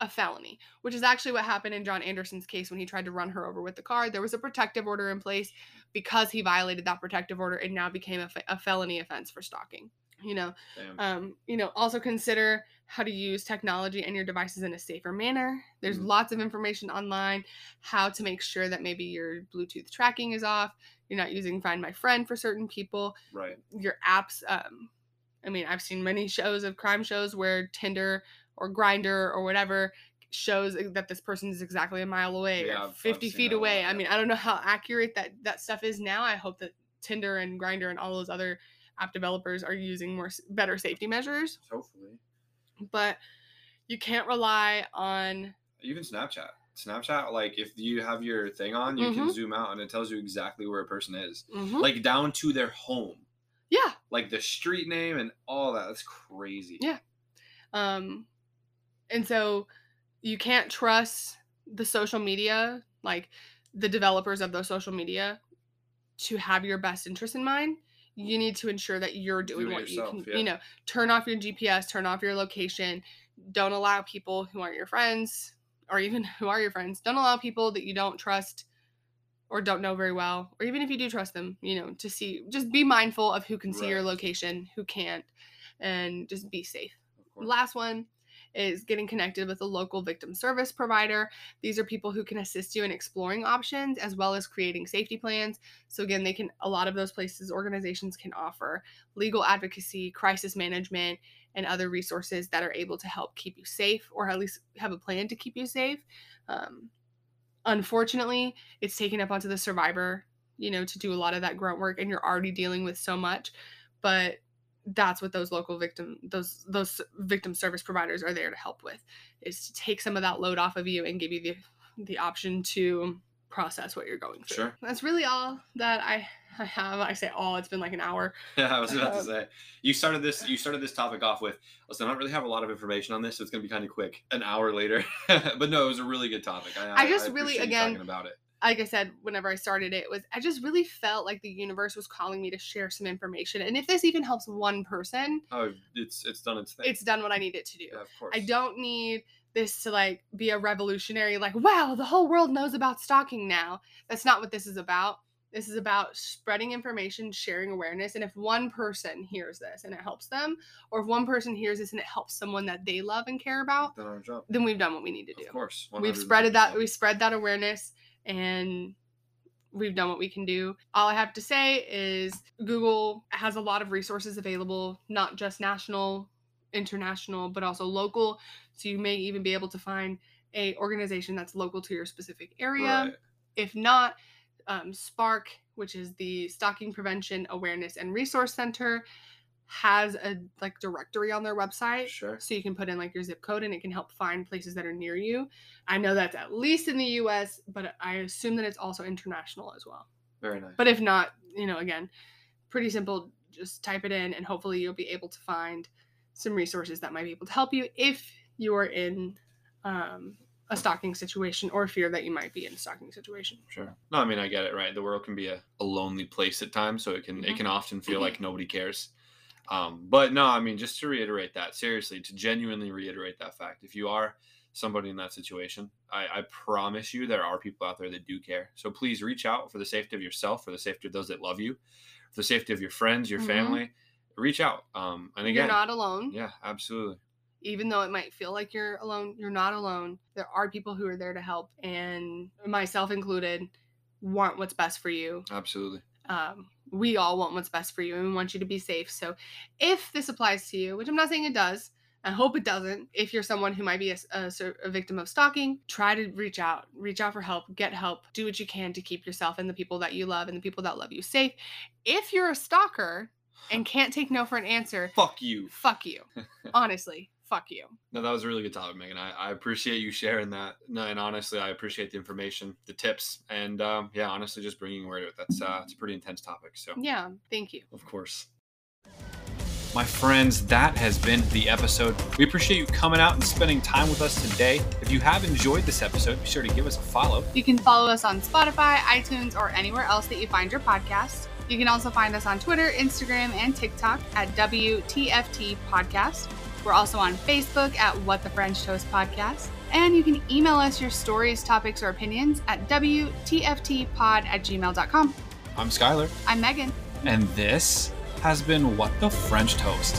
a 0.00 0.08
felony, 0.08 0.58
which 0.82 0.94
is 0.94 1.02
actually 1.02 1.32
what 1.32 1.44
happened 1.44 1.74
in 1.74 1.84
John 1.84 2.02
Anderson's 2.02 2.46
case 2.46 2.70
when 2.70 2.78
he 2.78 2.84
tried 2.84 3.06
to 3.06 3.12
run 3.12 3.30
her 3.30 3.46
over 3.46 3.62
with 3.62 3.76
the 3.76 3.82
car. 3.82 4.10
There 4.10 4.20
was 4.20 4.34
a 4.34 4.38
protective 4.38 4.86
order 4.86 5.10
in 5.10 5.20
place 5.20 5.52
because 5.94 6.30
he 6.30 6.42
violated 6.42 6.84
that 6.84 7.00
protective 7.00 7.40
order. 7.40 7.56
It 7.56 7.72
now 7.72 7.88
became 7.88 8.20
a, 8.20 8.28
fe- 8.28 8.42
a 8.48 8.58
felony 8.58 9.00
offense 9.00 9.30
for 9.30 9.40
stalking. 9.40 9.90
You 10.22 10.34
know, 10.34 10.54
Damn. 10.76 10.98
um, 10.98 11.36
you 11.46 11.56
know, 11.56 11.70
also 11.74 11.98
consider 12.00 12.64
how 12.86 13.02
to 13.02 13.10
use 13.10 13.42
technology 13.44 14.02
and 14.04 14.14
your 14.14 14.24
devices 14.24 14.62
in 14.62 14.74
a 14.74 14.78
safer 14.78 15.12
manner. 15.12 15.62
There's 15.80 15.98
Mhm. 15.98 16.06
lots 16.06 16.32
of 16.32 16.40
information 16.40 16.90
online 16.90 17.44
how 17.80 18.08
to 18.10 18.22
make 18.22 18.40
sure 18.40 18.68
that 18.68 18.82
maybe 18.82 19.04
your 19.04 19.42
Bluetooth 19.54 19.90
tracking 19.90 20.32
is 20.32 20.42
off. 20.44 20.74
You're 21.08 21.18
not 21.18 21.32
using 21.32 21.60
Find 21.60 21.80
My 21.80 21.92
Friend 21.92 22.26
for 22.26 22.36
certain 22.36 22.66
people. 22.68 23.14
right. 23.32 23.58
Your 23.70 23.96
apps. 24.06 24.42
Um, 24.48 24.88
I 25.44 25.50
mean, 25.50 25.66
I've 25.66 25.82
seen 25.82 26.02
many 26.02 26.26
shows 26.28 26.64
of 26.64 26.76
crime 26.76 27.04
shows 27.04 27.36
where 27.36 27.68
Tinder 27.68 28.24
or 28.56 28.72
Grindr 28.72 29.32
or 29.32 29.44
whatever 29.44 29.92
shows 30.30 30.74
that 30.74 31.06
this 31.08 31.20
person 31.20 31.48
is 31.50 31.62
exactly 31.62 32.02
a 32.02 32.06
mile 32.06 32.36
away 32.36 32.66
Yeah, 32.66 32.72
or 32.72 32.76
I've- 32.78 32.86
I've 32.88 32.96
50 32.96 33.30
feet 33.30 33.48
that 33.50 33.54
a 33.54 33.56
lot, 33.56 33.60
away. 33.60 33.78
I 33.84 33.90
yeah. 33.90 33.92
mean, 33.92 34.06
I 34.08 34.16
don't 34.16 34.26
know 34.28 34.34
how 34.34 34.60
accurate 34.62 35.14
that 35.14 35.30
that 35.42 35.60
stuff 35.60 35.84
is 35.84 36.00
now. 36.00 36.22
I 36.22 36.34
hope 36.34 36.58
that 36.58 36.72
Tinder 37.00 37.36
and 37.38 37.60
Grindr 37.60 37.90
and 37.90 37.98
all 37.98 38.12
those 38.14 38.28
other 38.28 38.58
app 38.98 39.12
developers 39.12 39.62
are 39.62 39.72
using 39.74 40.16
more 40.16 40.30
better 40.50 40.76
safety 40.78 41.06
measures, 41.06 41.58
Hopefully. 41.70 42.18
but 42.90 43.18
you 43.86 43.98
can't 43.98 44.26
rely 44.26 44.86
on 44.92 45.54
Even 45.80 46.02
Snapchat. 46.02 46.48
Snapchat, 46.76 47.32
like 47.32 47.58
if 47.58 47.72
you 47.76 48.02
have 48.02 48.22
your 48.22 48.50
thing 48.50 48.74
on, 48.74 48.96
you 48.98 49.06
Mm-hmm. 49.06 49.18
can 49.24 49.32
zoom 49.32 49.52
out 49.52 49.72
and 49.72 49.80
it 49.80 49.88
tells 49.88 50.10
you 50.10 50.18
exactly 50.18 50.66
where 50.66 50.80
a 50.80 50.86
person 50.86 51.14
is, 51.14 51.44
Mhm. 51.54 51.80
like 51.80 52.02
down 52.02 52.32
to 52.32 52.52
their 52.52 52.68
home, 52.68 53.16
yeah. 53.70 53.92
like 54.10 54.28
the 54.30 54.40
street 54.40 54.86
name 54.86 55.18
and 55.18 55.32
all 55.48 55.72
that. 55.72 55.86
That's 55.86 56.02
crazy. 56.02 56.78
Yeah. 56.80 56.98
Um 57.72 58.26
and 59.10 59.26
so 59.26 59.66
you 60.22 60.36
can't 60.38 60.70
trust 60.70 61.36
the 61.66 61.84
social 61.84 62.18
media, 62.18 62.84
like 63.02 63.28
the 63.74 63.88
developers 63.88 64.40
of 64.40 64.52
those 64.52 64.68
social 64.68 64.92
media 64.92 65.40
to 66.18 66.36
have 66.36 66.64
your 66.64 66.78
best 66.78 67.06
interest 67.06 67.34
in 67.34 67.44
mind. 67.44 67.78
You 68.18 68.38
need 68.38 68.56
to 68.56 68.68
ensure 68.70 68.98
that 68.98 69.16
you're 69.16 69.42
doing 69.42 69.70
what 69.70 69.82
yourself, 69.82 70.14
you 70.14 70.22
can, 70.22 70.32
yeah. 70.32 70.38
you 70.38 70.44
know, 70.44 70.58
turn 70.86 71.10
off 71.10 71.26
your 71.26 71.36
GPS, 71.36 71.86
turn 71.88 72.06
off 72.06 72.22
your 72.22 72.34
location. 72.34 73.02
Don't 73.52 73.72
allow 73.72 74.00
people 74.02 74.44
who 74.46 74.60
aren't 74.62 74.74
your 74.76 74.86
friends 74.86 75.52
or 75.90 75.98
even 75.98 76.24
who 76.38 76.48
are 76.48 76.60
your 76.60 76.70
friends. 76.70 77.00
Don't 77.00 77.16
allow 77.16 77.36
people 77.36 77.72
that 77.72 77.84
you 77.84 77.94
don't 77.94 78.18
trust 78.18 78.64
or 79.48 79.60
don't 79.60 79.80
know 79.80 79.94
very 79.94 80.12
well, 80.12 80.50
or 80.58 80.66
even 80.66 80.82
if 80.82 80.90
you 80.90 80.98
do 80.98 81.08
trust 81.08 81.32
them, 81.32 81.56
you 81.60 81.80
know, 81.80 81.94
to 81.98 82.10
see 82.10 82.44
just 82.48 82.72
be 82.72 82.82
mindful 82.82 83.32
of 83.32 83.46
who 83.46 83.56
can 83.56 83.72
see 83.72 83.86
your 83.86 84.02
location, 84.02 84.68
who 84.74 84.84
can't, 84.84 85.24
and 85.78 86.28
just 86.28 86.50
be 86.50 86.64
safe. 86.64 86.90
Last 87.36 87.76
one 87.76 88.06
is 88.56 88.84
getting 88.84 89.06
connected 89.06 89.46
with 89.46 89.60
a 89.60 89.64
local 89.64 90.02
victim 90.02 90.34
service 90.34 90.72
provider. 90.72 91.30
These 91.62 91.78
are 91.78 91.84
people 91.84 92.10
who 92.10 92.24
can 92.24 92.38
assist 92.38 92.74
you 92.74 92.84
in 92.84 92.90
exploring 92.90 93.44
options 93.44 93.98
as 93.98 94.16
well 94.16 94.34
as 94.34 94.46
creating 94.46 94.86
safety 94.86 95.16
plans. 95.16 95.60
So 95.88 96.02
again, 96.02 96.24
they 96.24 96.32
can 96.32 96.50
a 96.60 96.68
lot 96.68 96.88
of 96.88 96.94
those 96.94 97.12
places 97.12 97.52
organizations 97.52 98.16
can 98.16 98.32
offer 98.32 98.82
legal 99.14 99.44
advocacy, 99.44 100.10
crisis 100.10 100.56
management, 100.56 101.18
and 101.54 101.66
other 101.66 101.88
resources 101.88 102.48
that 102.48 102.62
are 102.62 102.72
able 102.72 102.98
to 102.98 103.08
help 103.08 103.34
keep 103.36 103.56
you 103.56 103.64
safe 103.64 104.08
or 104.12 104.28
at 104.28 104.38
least 104.38 104.60
have 104.76 104.92
a 104.92 104.98
plan 104.98 105.28
to 105.28 105.36
keep 105.36 105.56
you 105.56 105.66
safe. 105.66 106.00
Um, 106.48 106.90
unfortunately, 107.64 108.54
it's 108.80 108.96
taken 108.96 109.20
up 109.20 109.30
onto 109.30 109.48
the 109.48 109.58
survivor, 109.58 110.24
you 110.58 110.70
know, 110.70 110.84
to 110.84 110.98
do 110.98 111.12
a 111.12 111.14
lot 111.14 111.34
of 111.34 111.42
that 111.42 111.56
grunt 111.56 111.78
work 111.78 112.00
and 112.00 112.08
you're 112.10 112.24
already 112.24 112.52
dealing 112.52 112.84
with 112.84 112.98
so 112.98 113.16
much, 113.16 113.52
but 114.02 114.36
that's 114.94 115.20
what 115.20 115.32
those 115.32 115.50
local 115.50 115.78
victim 115.78 116.16
those 116.22 116.64
those 116.68 117.00
victim 117.18 117.54
service 117.54 117.82
providers 117.82 118.22
are 118.22 118.32
there 118.32 118.50
to 118.50 118.56
help 118.56 118.82
with 118.84 119.04
is 119.42 119.66
to 119.66 119.72
take 119.72 120.00
some 120.00 120.16
of 120.16 120.22
that 120.22 120.40
load 120.40 120.58
off 120.58 120.76
of 120.76 120.86
you 120.86 121.04
and 121.04 121.18
give 121.20 121.32
you 121.32 121.42
the 121.42 121.56
the 121.98 122.18
option 122.18 122.62
to 122.62 123.20
process 123.48 123.96
what 123.96 124.06
you're 124.06 124.18
going 124.18 124.42
through. 124.42 124.64
Sure. 124.64 124.76
That's 124.82 125.02
really 125.02 125.24
all 125.24 125.58
that 125.76 126.02
I 126.02 126.28
I 126.58 126.64
have. 126.64 127.00
I 127.00 127.12
say 127.12 127.30
all, 127.34 127.56
it's 127.56 127.68
been 127.68 127.80
like 127.80 127.92
an 127.92 128.00
hour. 128.00 128.34
Yeah, 128.56 128.74
I 128.74 128.80
was 128.80 128.92
about 128.92 129.12
to 129.12 129.18
Um, 129.18 129.24
say. 129.26 129.46
You 129.82 129.92
started 129.92 130.22
this. 130.22 130.48
You 130.48 130.56
started 130.56 130.80
this 130.80 130.92
topic 130.92 131.22
off 131.22 131.42
with. 131.42 131.58
Listen, 131.88 132.06
I 132.06 132.10
don't 132.10 132.18
really 132.18 132.30
have 132.32 132.44
a 132.44 132.48
lot 132.48 132.64
of 132.64 132.70
information 132.70 133.14
on 133.14 133.22
this, 133.22 133.36
so 133.36 133.42
it's 133.42 133.50
going 133.50 133.62
to 133.62 133.68
be 133.68 133.70
kind 133.70 133.84
of 133.84 133.90
quick. 133.90 134.24
An 134.30 134.42
hour 134.42 134.72
later, 134.72 135.04
but 135.28 135.68
no, 135.70 135.84
it 135.84 135.88
was 135.88 135.98
a 135.98 136.04
really 136.04 136.28
good 136.28 136.42
topic. 136.44 136.72
I, 136.78 137.04
I 137.04 137.08
just 137.08 137.30
really, 137.30 137.56
appreciate 137.56 137.58
you 137.58 137.64
again, 137.64 137.88
talking 137.92 138.02
about 138.02 138.26
it. 138.26 138.32
Like 138.62 138.80
I 138.80 138.84
said, 138.84 139.12
whenever 139.22 139.48
I 139.48 139.54
started 139.54 139.92
it, 139.92 140.08
was 140.10 140.22
I 140.32 140.40
just 140.40 140.62
really 140.62 140.84
felt 140.84 141.24
like 141.26 141.42
the 141.42 141.48
universe 141.50 141.94
was 141.96 142.06
calling 142.06 142.40
me 142.42 142.50
to 142.50 142.58
share 142.58 142.90
some 142.90 143.06
information. 143.06 143.62
And 143.62 143.76
if 143.76 143.86
this 143.86 144.04
even 144.04 144.22
helps 144.22 144.48
one 144.48 144.84
person, 144.84 145.42
Oh, 145.52 145.72
it's 145.94 146.24
it's 146.26 146.40
done 146.42 146.58
its 146.58 146.72
thing. 146.74 146.86
it's 146.88 147.02
done 147.02 147.22
what 147.22 147.32
I 147.32 147.38
need 147.38 147.54
it 147.54 147.66
to 147.66 147.78
do. 147.78 147.88
yeah, 147.92 148.00
of 148.00 148.08
course. 148.18 148.34
I 148.34 148.40
don't 148.40 148.78
need 148.78 149.24
this 149.54 149.82
to 149.84 149.90
like 149.90 150.24
be 150.36 150.50
a 150.50 150.58
revolutionary, 150.58 151.38
like, 151.38 151.54
wow, 151.54 151.94
the 151.96 152.04
whole 152.04 152.28
world 152.28 152.50
knows 152.50 152.74
about 152.74 153.00
stalking 153.00 153.46
now. 153.48 153.80
That's 154.08 154.24
not 154.24 154.40
what 154.40 154.50
this 154.50 154.66
is 154.66 154.76
about. 154.76 155.18
This 155.52 155.68
is 155.68 155.76
about 155.76 156.14
spreading 156.16 156.72
information, 156.72 157.32
sharing 157.32 157.70
awareness. 157.70 158.14
And 158.14 158.22
if 158.24 158.36
one 158.36 158.70
person 158.70 159.22
hears 159.22 159.58
this 159.58 159.84
and 159.84 159.94
it 159.94 160.00
helps 160.00 160.26
them, 160.26 160.56
or 160.90 161.00
if 161.00 161.06
one 161.06 161.24
person 161.24 161.54
hears 161.54 161.78
this 161.78 161.92
and 161.92 162.00
it 162.00 162.04
helps 162.04 162.34
someone 162.34 162.66
that 162.66 162.84
they 162.84 163.00
love 163.00 163.24
and 163.28 163.40
care 163.42 163.62
about, 163.62 163.96
job. 164.22 164.44
then 164.50 164.64
we've 164.64 164.78
done 164.78 164.92
what 164.92 165.02
we 165.02 165.10
need 165.10 165.26
to 165.26 165.34
do. 165.34 165.44
Of 165.46 165.52
course. 165.52 165.88
we've 166.00 166.14
110%. 166.14 166.26
spreaded 166.28 166.52
that 166.52 166.76
we 166.76 166.86
spread 166.86 167.18
that 167.20 167.32
awareness 167.32 167.92
and 168.26 168.94
we've 169.72 169.94
done 169.94 170.08
what 170.08 170.18
we 170.18 170.28
can 170.28 170.44
do. 170.44 170.76
All 170.94 171.08
i 171.08 171.14
have 171.14 171.32
to 171.34 171.40
say 171.40 171.86
is 171.90 172.34
google 172.64 173.24
has 173.28 173.56
a 173.56 173.60
lot 173.60 173.82
of 173.82 173.92
resources 173.92 174.38
available 174.38 175.00
not 175.08 175.36
just 175.36 175.60
national 175.60 176.28
international 176.72 177.48
but 177.48 177.62
also 177.62 177.84
local. 177.84 178.38
So 178.74 178.88
you 178.88 178.98
may 178.98 179.16
even 179.16 179.42
be 179.42 179.54
able 179.54 179.68
to 179.68 179.78
find 179.78 180.18
a 180.54 180.74
organization 180.76 181.34
that's 181.34 181.54
local 181.54 181.80
to 181.82 181.94
your 181.94 182.06
specific 182.06 182.52
area. 182.58 183.04
Right. 183.04 183.14
if 183.56 183.74
not 183.74 184.14
um, 184.68 184.92
SPARC 184.92 185.44
which 185.76 185.94
is 185.94 186.14
the 186.14 186.48
stalking 186.48 186.92
prevention 186.92 187.46
awareness 187.50 187.96
and 187.96 188.12
resource 188.12 188.54
center 188.54 189.04
has 189.68 190.14
a 190.14 190.36
like 190.60 190.78
directory 190.80 191.32
on 191.32 191.42
their 191.42 191.56
website 191.56 192.06
Sure. 192.08 192.38
so 192.38 192.54
you 192.54 192.62
can 192.62 192.74
put 192.74 192.88
in 192.88 192.98
like 192.98 193.12
your 193.14 193.24
zip 193.24 193.40
code 193.42 193.62
and 193.64 193.74
it 193.74 193.80
can 193.80 193.90
help 193.90 194.12
find 194.12 194.46
places 194.46 194.74
that 194.74 194.86
are 194.86 194.92
near 194.92 195.16
you. 195.16 195.48
I 195.88 195.98
know 195.98 196.14
that's 196.14 196.36
at 196.36 196.52
least 196.52 196.86
in 196.88 196.96
the 196.96 197.04
US, 197.22 197.60
but 197.66 197.94
I 198.00 198.16
assume 198.16 198.56
that 198.56 198.64
it's 198.64 198.78
also 198.78 199.02
international 199.04 199.72
as 199.74 199.84
well. 199.84 200.06
Very 200.40 200.60
nice. 200.60 200.74
But 200.76 200.86
if 200.88 201.00
not, 201.00 201.32
you 201.54 201.66
know, 201.66 201.78
again, 201.78 202.10
pretty 202.70 202.90
simple. 202.90 203.32
Just 203.50 203.82
type 203.82 204.04
it 204.04 204.12
in 204.12 204.34
and 204.34 204.44
hopefully 204.46 204.80
you'll 204.80 204.92
be 204.94 205.08
able 205.08 205.28
to 205.30 205.38
find 205.40 205.88
some 206.34 206.52
resources 206.54 207.00
that 207.00 207.12
might 207.12 207.24
be 207.24 207.30
able 207.30 207.46
to 207.46 207.52
help 207.52 207.72
you 207.72 207.88
if 207.96 208.30
you're 208.58 208.84
in 208.84 209.38
um, 209.84 210.36
a 210.68 210.76
stalking 210.76 211.14
situation 211.14 211.70
or 211.70 211.86
fear 211.88 212.10
that 212.10 212.24
you 212.24 212.30
might 212.30 212.52
be 212.52 212.66
in 212.66 212.74
a 212.74 212.76
stalking 212.76 213.10
situation. 213.12 213.58
Sure. 213.68 213.96
No, 214.10 214.18
I 214.18 214.24
mean 214.24 214.38
I 214.38 214.48
get 214.48 214.64
it. 214.64 214.74
Right. 214.74 214.94
The 214.94 215.02
world 215.02 215.24
can 215.24 215.34
be 215.34 215.46
a, 215.48 215.62
a 215.80 215.84
lonely 215.84 216.24
place 216.24 216.60
at 216.62 216.72
times, 216.72 217.02
so 217.04 217.12
it 217.12 217.24
can 217.24 217.44
it 217.44 217.52
Mhm. 217.54 217.56
can 217.58 217.66
often 217.66 218.00
feel 218.00 218.20
like 218.20 218.40
nobody 218.40 218.66
cares. 218.66 219.10
Um, 219.68 220.06
but 220.08 220.32
no, 220.32 220.44
I 220.44 220.60
mean 220.60 220.78
just 220.78 221.00
to 221.00 221.08
reiterate 221.08 221.54
that 221.54 221.74
seriously, 221.74 222.20
to 222.20 222.34
genuinely 222.34 222.90
reiterate 222.92 223.38
that 223.38 223.56
fact, 223.56 223.84
if 223.84 223.94
you 223.94 224.08
are 224.08 224.36
somebody 224.72 225.08
in 225.10 225.16
that 225.16 225.32
situation, 225.32 225.90
I, 226.12 226.26
I 226.26 226.42
promise 226.50 227.14
you 227.14 227.26
there 227.26 227.44
are 227.44 227.58
people 227.58 227.86
out 227.86 227.98
there 227.98 228.10
that 228.10 228.26
do 228.26 228.38
care. 228.40 228.70
So 228.74 228.90
please 228.90 229.22
reach 229.22 229.46
out 229.46 229.72
for 229.72 229.78
the 229.78 229.86
safety 229.86 230.14
of 230.16 230.22
yourself, 230.22 230.64
for 230.64 230.70
the 230.70 230.78
safety 230.78 231.08
of 231.08 231.12
those 231.14 231.28
that 231.28 231.40
love 231.40 231.58
you, 231.60 231.74
for 232.30 232.40
the 232.40 232.42
safety 232.44 232.72
of 232.72 232.80
your 232.80 232.90
friends, 232.90 233.30
your 233.30 233.40
Mhm. 233.40 233.46
family. 233.46 233.92
Reach 234.36 234.60
out. 234.60 234.84
Um, 234.94 235.32
and 235.36 235.46
again, 235.46 235.64
you're 235.64 235.72
not 235.72 235.88
alone. 235.88 236.30
yeah, 236.32 236.50
absolutely. 236.62 237.16
even 237.62 237.88
though 237.88 238.02
it 238.02 238.10
might 238.10 238.32
feel 238.34 238.52
like 238.52 238.74
you're 238.74 238.96
alone, 238.96 239.34
you're 239.38 239.50
not 239.50 239.72
alone. 239.72 240.18
There 240.34 240.46
are 240.46 240.70
people 240.70 240.94
who 240.94 241.06
are 241.08 241.16
there 241.16 241.32
to 241.32 241.40
help, 241.40 241.70
and 241.82 242.50
myself 242.66 243.10
included, 243.10 243.66
want 244.20 244.58
what's 244.58 244.74
best 244.74 245.00
for 245.00 245.08
you. 245.10 245.42
Absolutely. 245.50 246.02
Um, 246.28 246.66
we 246.92 247.16
all 247.16 247.36
want 247.38 247.52
what's 247.54 247.68
best 247.68 247.94
for 247.94 248.02
you, 248.02 248.14
and 248.16 248.28
we 248.28 248.32
want 248.34 248.54
you 248.54 248.60
to 248.60 248.66
be 248.66 248.78
safe. 248.78 249.10
So, 249.10 249.34
if 249.80 250.10
this 250.12 250.28
applies 250.28 250.68
to 250.70 250.76
you, 250.76 250.96
which 250.96 251.08
I'm 251.08 251.16
not 251.16 251.28
saying 251.28 251.44
it 251.44 251.54
does, 251.54 251.90
I 252.24 252.30
hope 252.30 252.56
it 252.56 252.64
doesn't. 252.64 253.08
If 253.12 253.32
you're 253.32 253.42
someone 253.42 253.72
who 253.72 253.82
might 253.84 253.98
be 254.00 254.10
a, 254.10 254.16
a 254.32 254.50
a 254.84 254.90
victim 254.90 255.18
of 255.18 255.28
stalking, 255.28 255.78
try 255.88 256.14
to 256.14 256.28
reach 256.32 256.58
out, 256.58 256.86
reach 256.96 257.20
out 257.20 257.32
for 257.32 257.40
help, 257.40 257.64
get 257.76 257.92
help, 257.94 258.20
do 258.34 258.44
what 258.44 258.58
you 258.58 258.66
can 258.66 258.92
to 258.94 259.00
keep 259.02 259.26
yourself 259.26 259.58
and 259.58 259.68
the 259.68 259.74
people 259.74 259.98
that 260.00 260.12
you 260.14 260.26
love 260.26 260.48
and 260.48 260.56
the 260.56 260.60
people 260.62 260.82
that 260.84 260.98
love 260.98 261.12
you 261.12 261.22
safe. 261.22 261.52
If 262.04 262.32
you're 262.32 262.50
a 262.50 262.54
stalker 262.56 263.30
and 263.70 263.84
can't 263.86 264.12
take 264.12 264.30
no 264.30 264.44
for 264.44 264.58
an 264.58 264.64
answer, 264.64 265.10
Fuck 265.14 265.40
you. 265.40 265.68
fuck 265.68 266.04
you. 266.06 266.22
Honestly, 266.74 267.30
fuck 267.48 267.70
you. 267.70 267.84
No, 268.12 268.22
that 268.22 268.30
was 268.30 268.44
a 268.44 268.48
really 268.48 268.62
good 268.62 268.72
topic, 268.72 268.96
Megan. 268.96 269.16
I, 269.16 269.30
I 269.32 269.50
appreciate 269.52 269.98
you 270.00 270.10
sharing 270.10 270.50
that. 270.50 270.74
No, 270.88 271.02
and 271.06 271.18
honestly, 271.18 271.58
I 271.58 271.70
appreciate 271.70 272.10
the 272.10 272.16
information, 272.16 272.76
the 272.86 272.92
tips, 272.92 273.40
and 273.48 273.80
um, 273.80 274.10
yeah, 274.14 274.28
honestly, 274.28 274.62
just 274.62 274.78
bringing 274.78 275.04
aware 275.04 275.20
to 275.20 275.26
it. 275.28 275.34
That's 275.36 275.62
uh, 275.62 275.80
it's 275.84 275.92
a 275.94 275.96
pretty 275.96 276.14
intense 276.14 276.40
topic. 276.40 276.72
So, 276.76 276.92
Yeah, 276.96 277.30
thank 277.50 277.72
you. 277.72 277.82
of 277.92 278.04
course. 278.04 278.46
My 279.94 280.04
friends, 280.04 280.66
that 280.66 280.94
has 280.98 281.16
been 281.16 281.42
the 281.50 281.70
episode. 281.70 282.14
We 282.36 282.44
appreciate 282.44 282.76
you 282.76 282.84
coming 282.86 283.18
out 283.18 283.32
and 283.32 283.42
spending 283.42 283.80
time 283.80 284.10
with 284.10 284.20
us 284.20 284.34
today. 284.50 284.82
If 285.00 285.10
you 285.10 285.20
have 285.20 285.42
enjoyed 285.44 285.84
this 285.84 286.02
episode, 286.02 286.38
be 286.42 286.46
sure 286.46 286.62
to 286.62 286.68
give 286.74 286.86
us 286.86 286.98
a 286.98 287.00
follow. 287.00 287.42
You 287.54 287.62
can 287.62 287.78
follow 287.78 288.10
us 288.10 288.22
on 288.22 288.42
Spotify, 288.42 288.96
iTunes, 288.96 289.56
or 289.56 289.70
anywhere 289.70 290.04
else 290.04 290.26
that 290.26 290.36
you 290.38 290.48
find 290.48 290.70
your 290.70 290.82
podcast. 290.82 291.46
You 291.70 291.78
can 291.78 291.88
also 291.88 292.10
find 292.10 292.36
us 292.36 292.44
on 292.44 292.58
Twitter, 292.58 292.90
Instagram, 292.90 293.50
and 293.54 293.74
TikTok 293.74 294.20
at 294.34 294.48
WTFT 294.54 295.76
Podcast. 295.90 296.50
We're 296.86 296.92
also 296.92 297.18
on 297.18 297.34
Facebook 297.34 297.98
at 297.98 298.16
What 298.18 298.44
the 298.44 298.50
French 298.50 298.84
Toast 298.84 299.10
Podcast. 299.10 299.70
And 299.92 300.14
you 300.14 300.22
can 300.22 300.40
email 300.48 300.76
us 300.76 301.00
your 301.00 301.10
stories, 301.10 301.64
topics, 301.64 302.00
or 302.00 302.10
opinions 302.10 302.62
at 302.68 302.88
WTFTpod 302.88 304.06
at 304.16 304.62
gmail.com. 304.62 305.34
I'm 305.76 305.88
Skyler. 305.88 306.30
I'm 306.46 306.60
Megan. 306.60 306.92
And 307.24 307.42
this 307.56 308.12
has 308.40 308.62
been 308.62 308.96
What 308.96 309.10
the 309.18 309.28
French 309.28 309.74
Toast. 309.74 310.14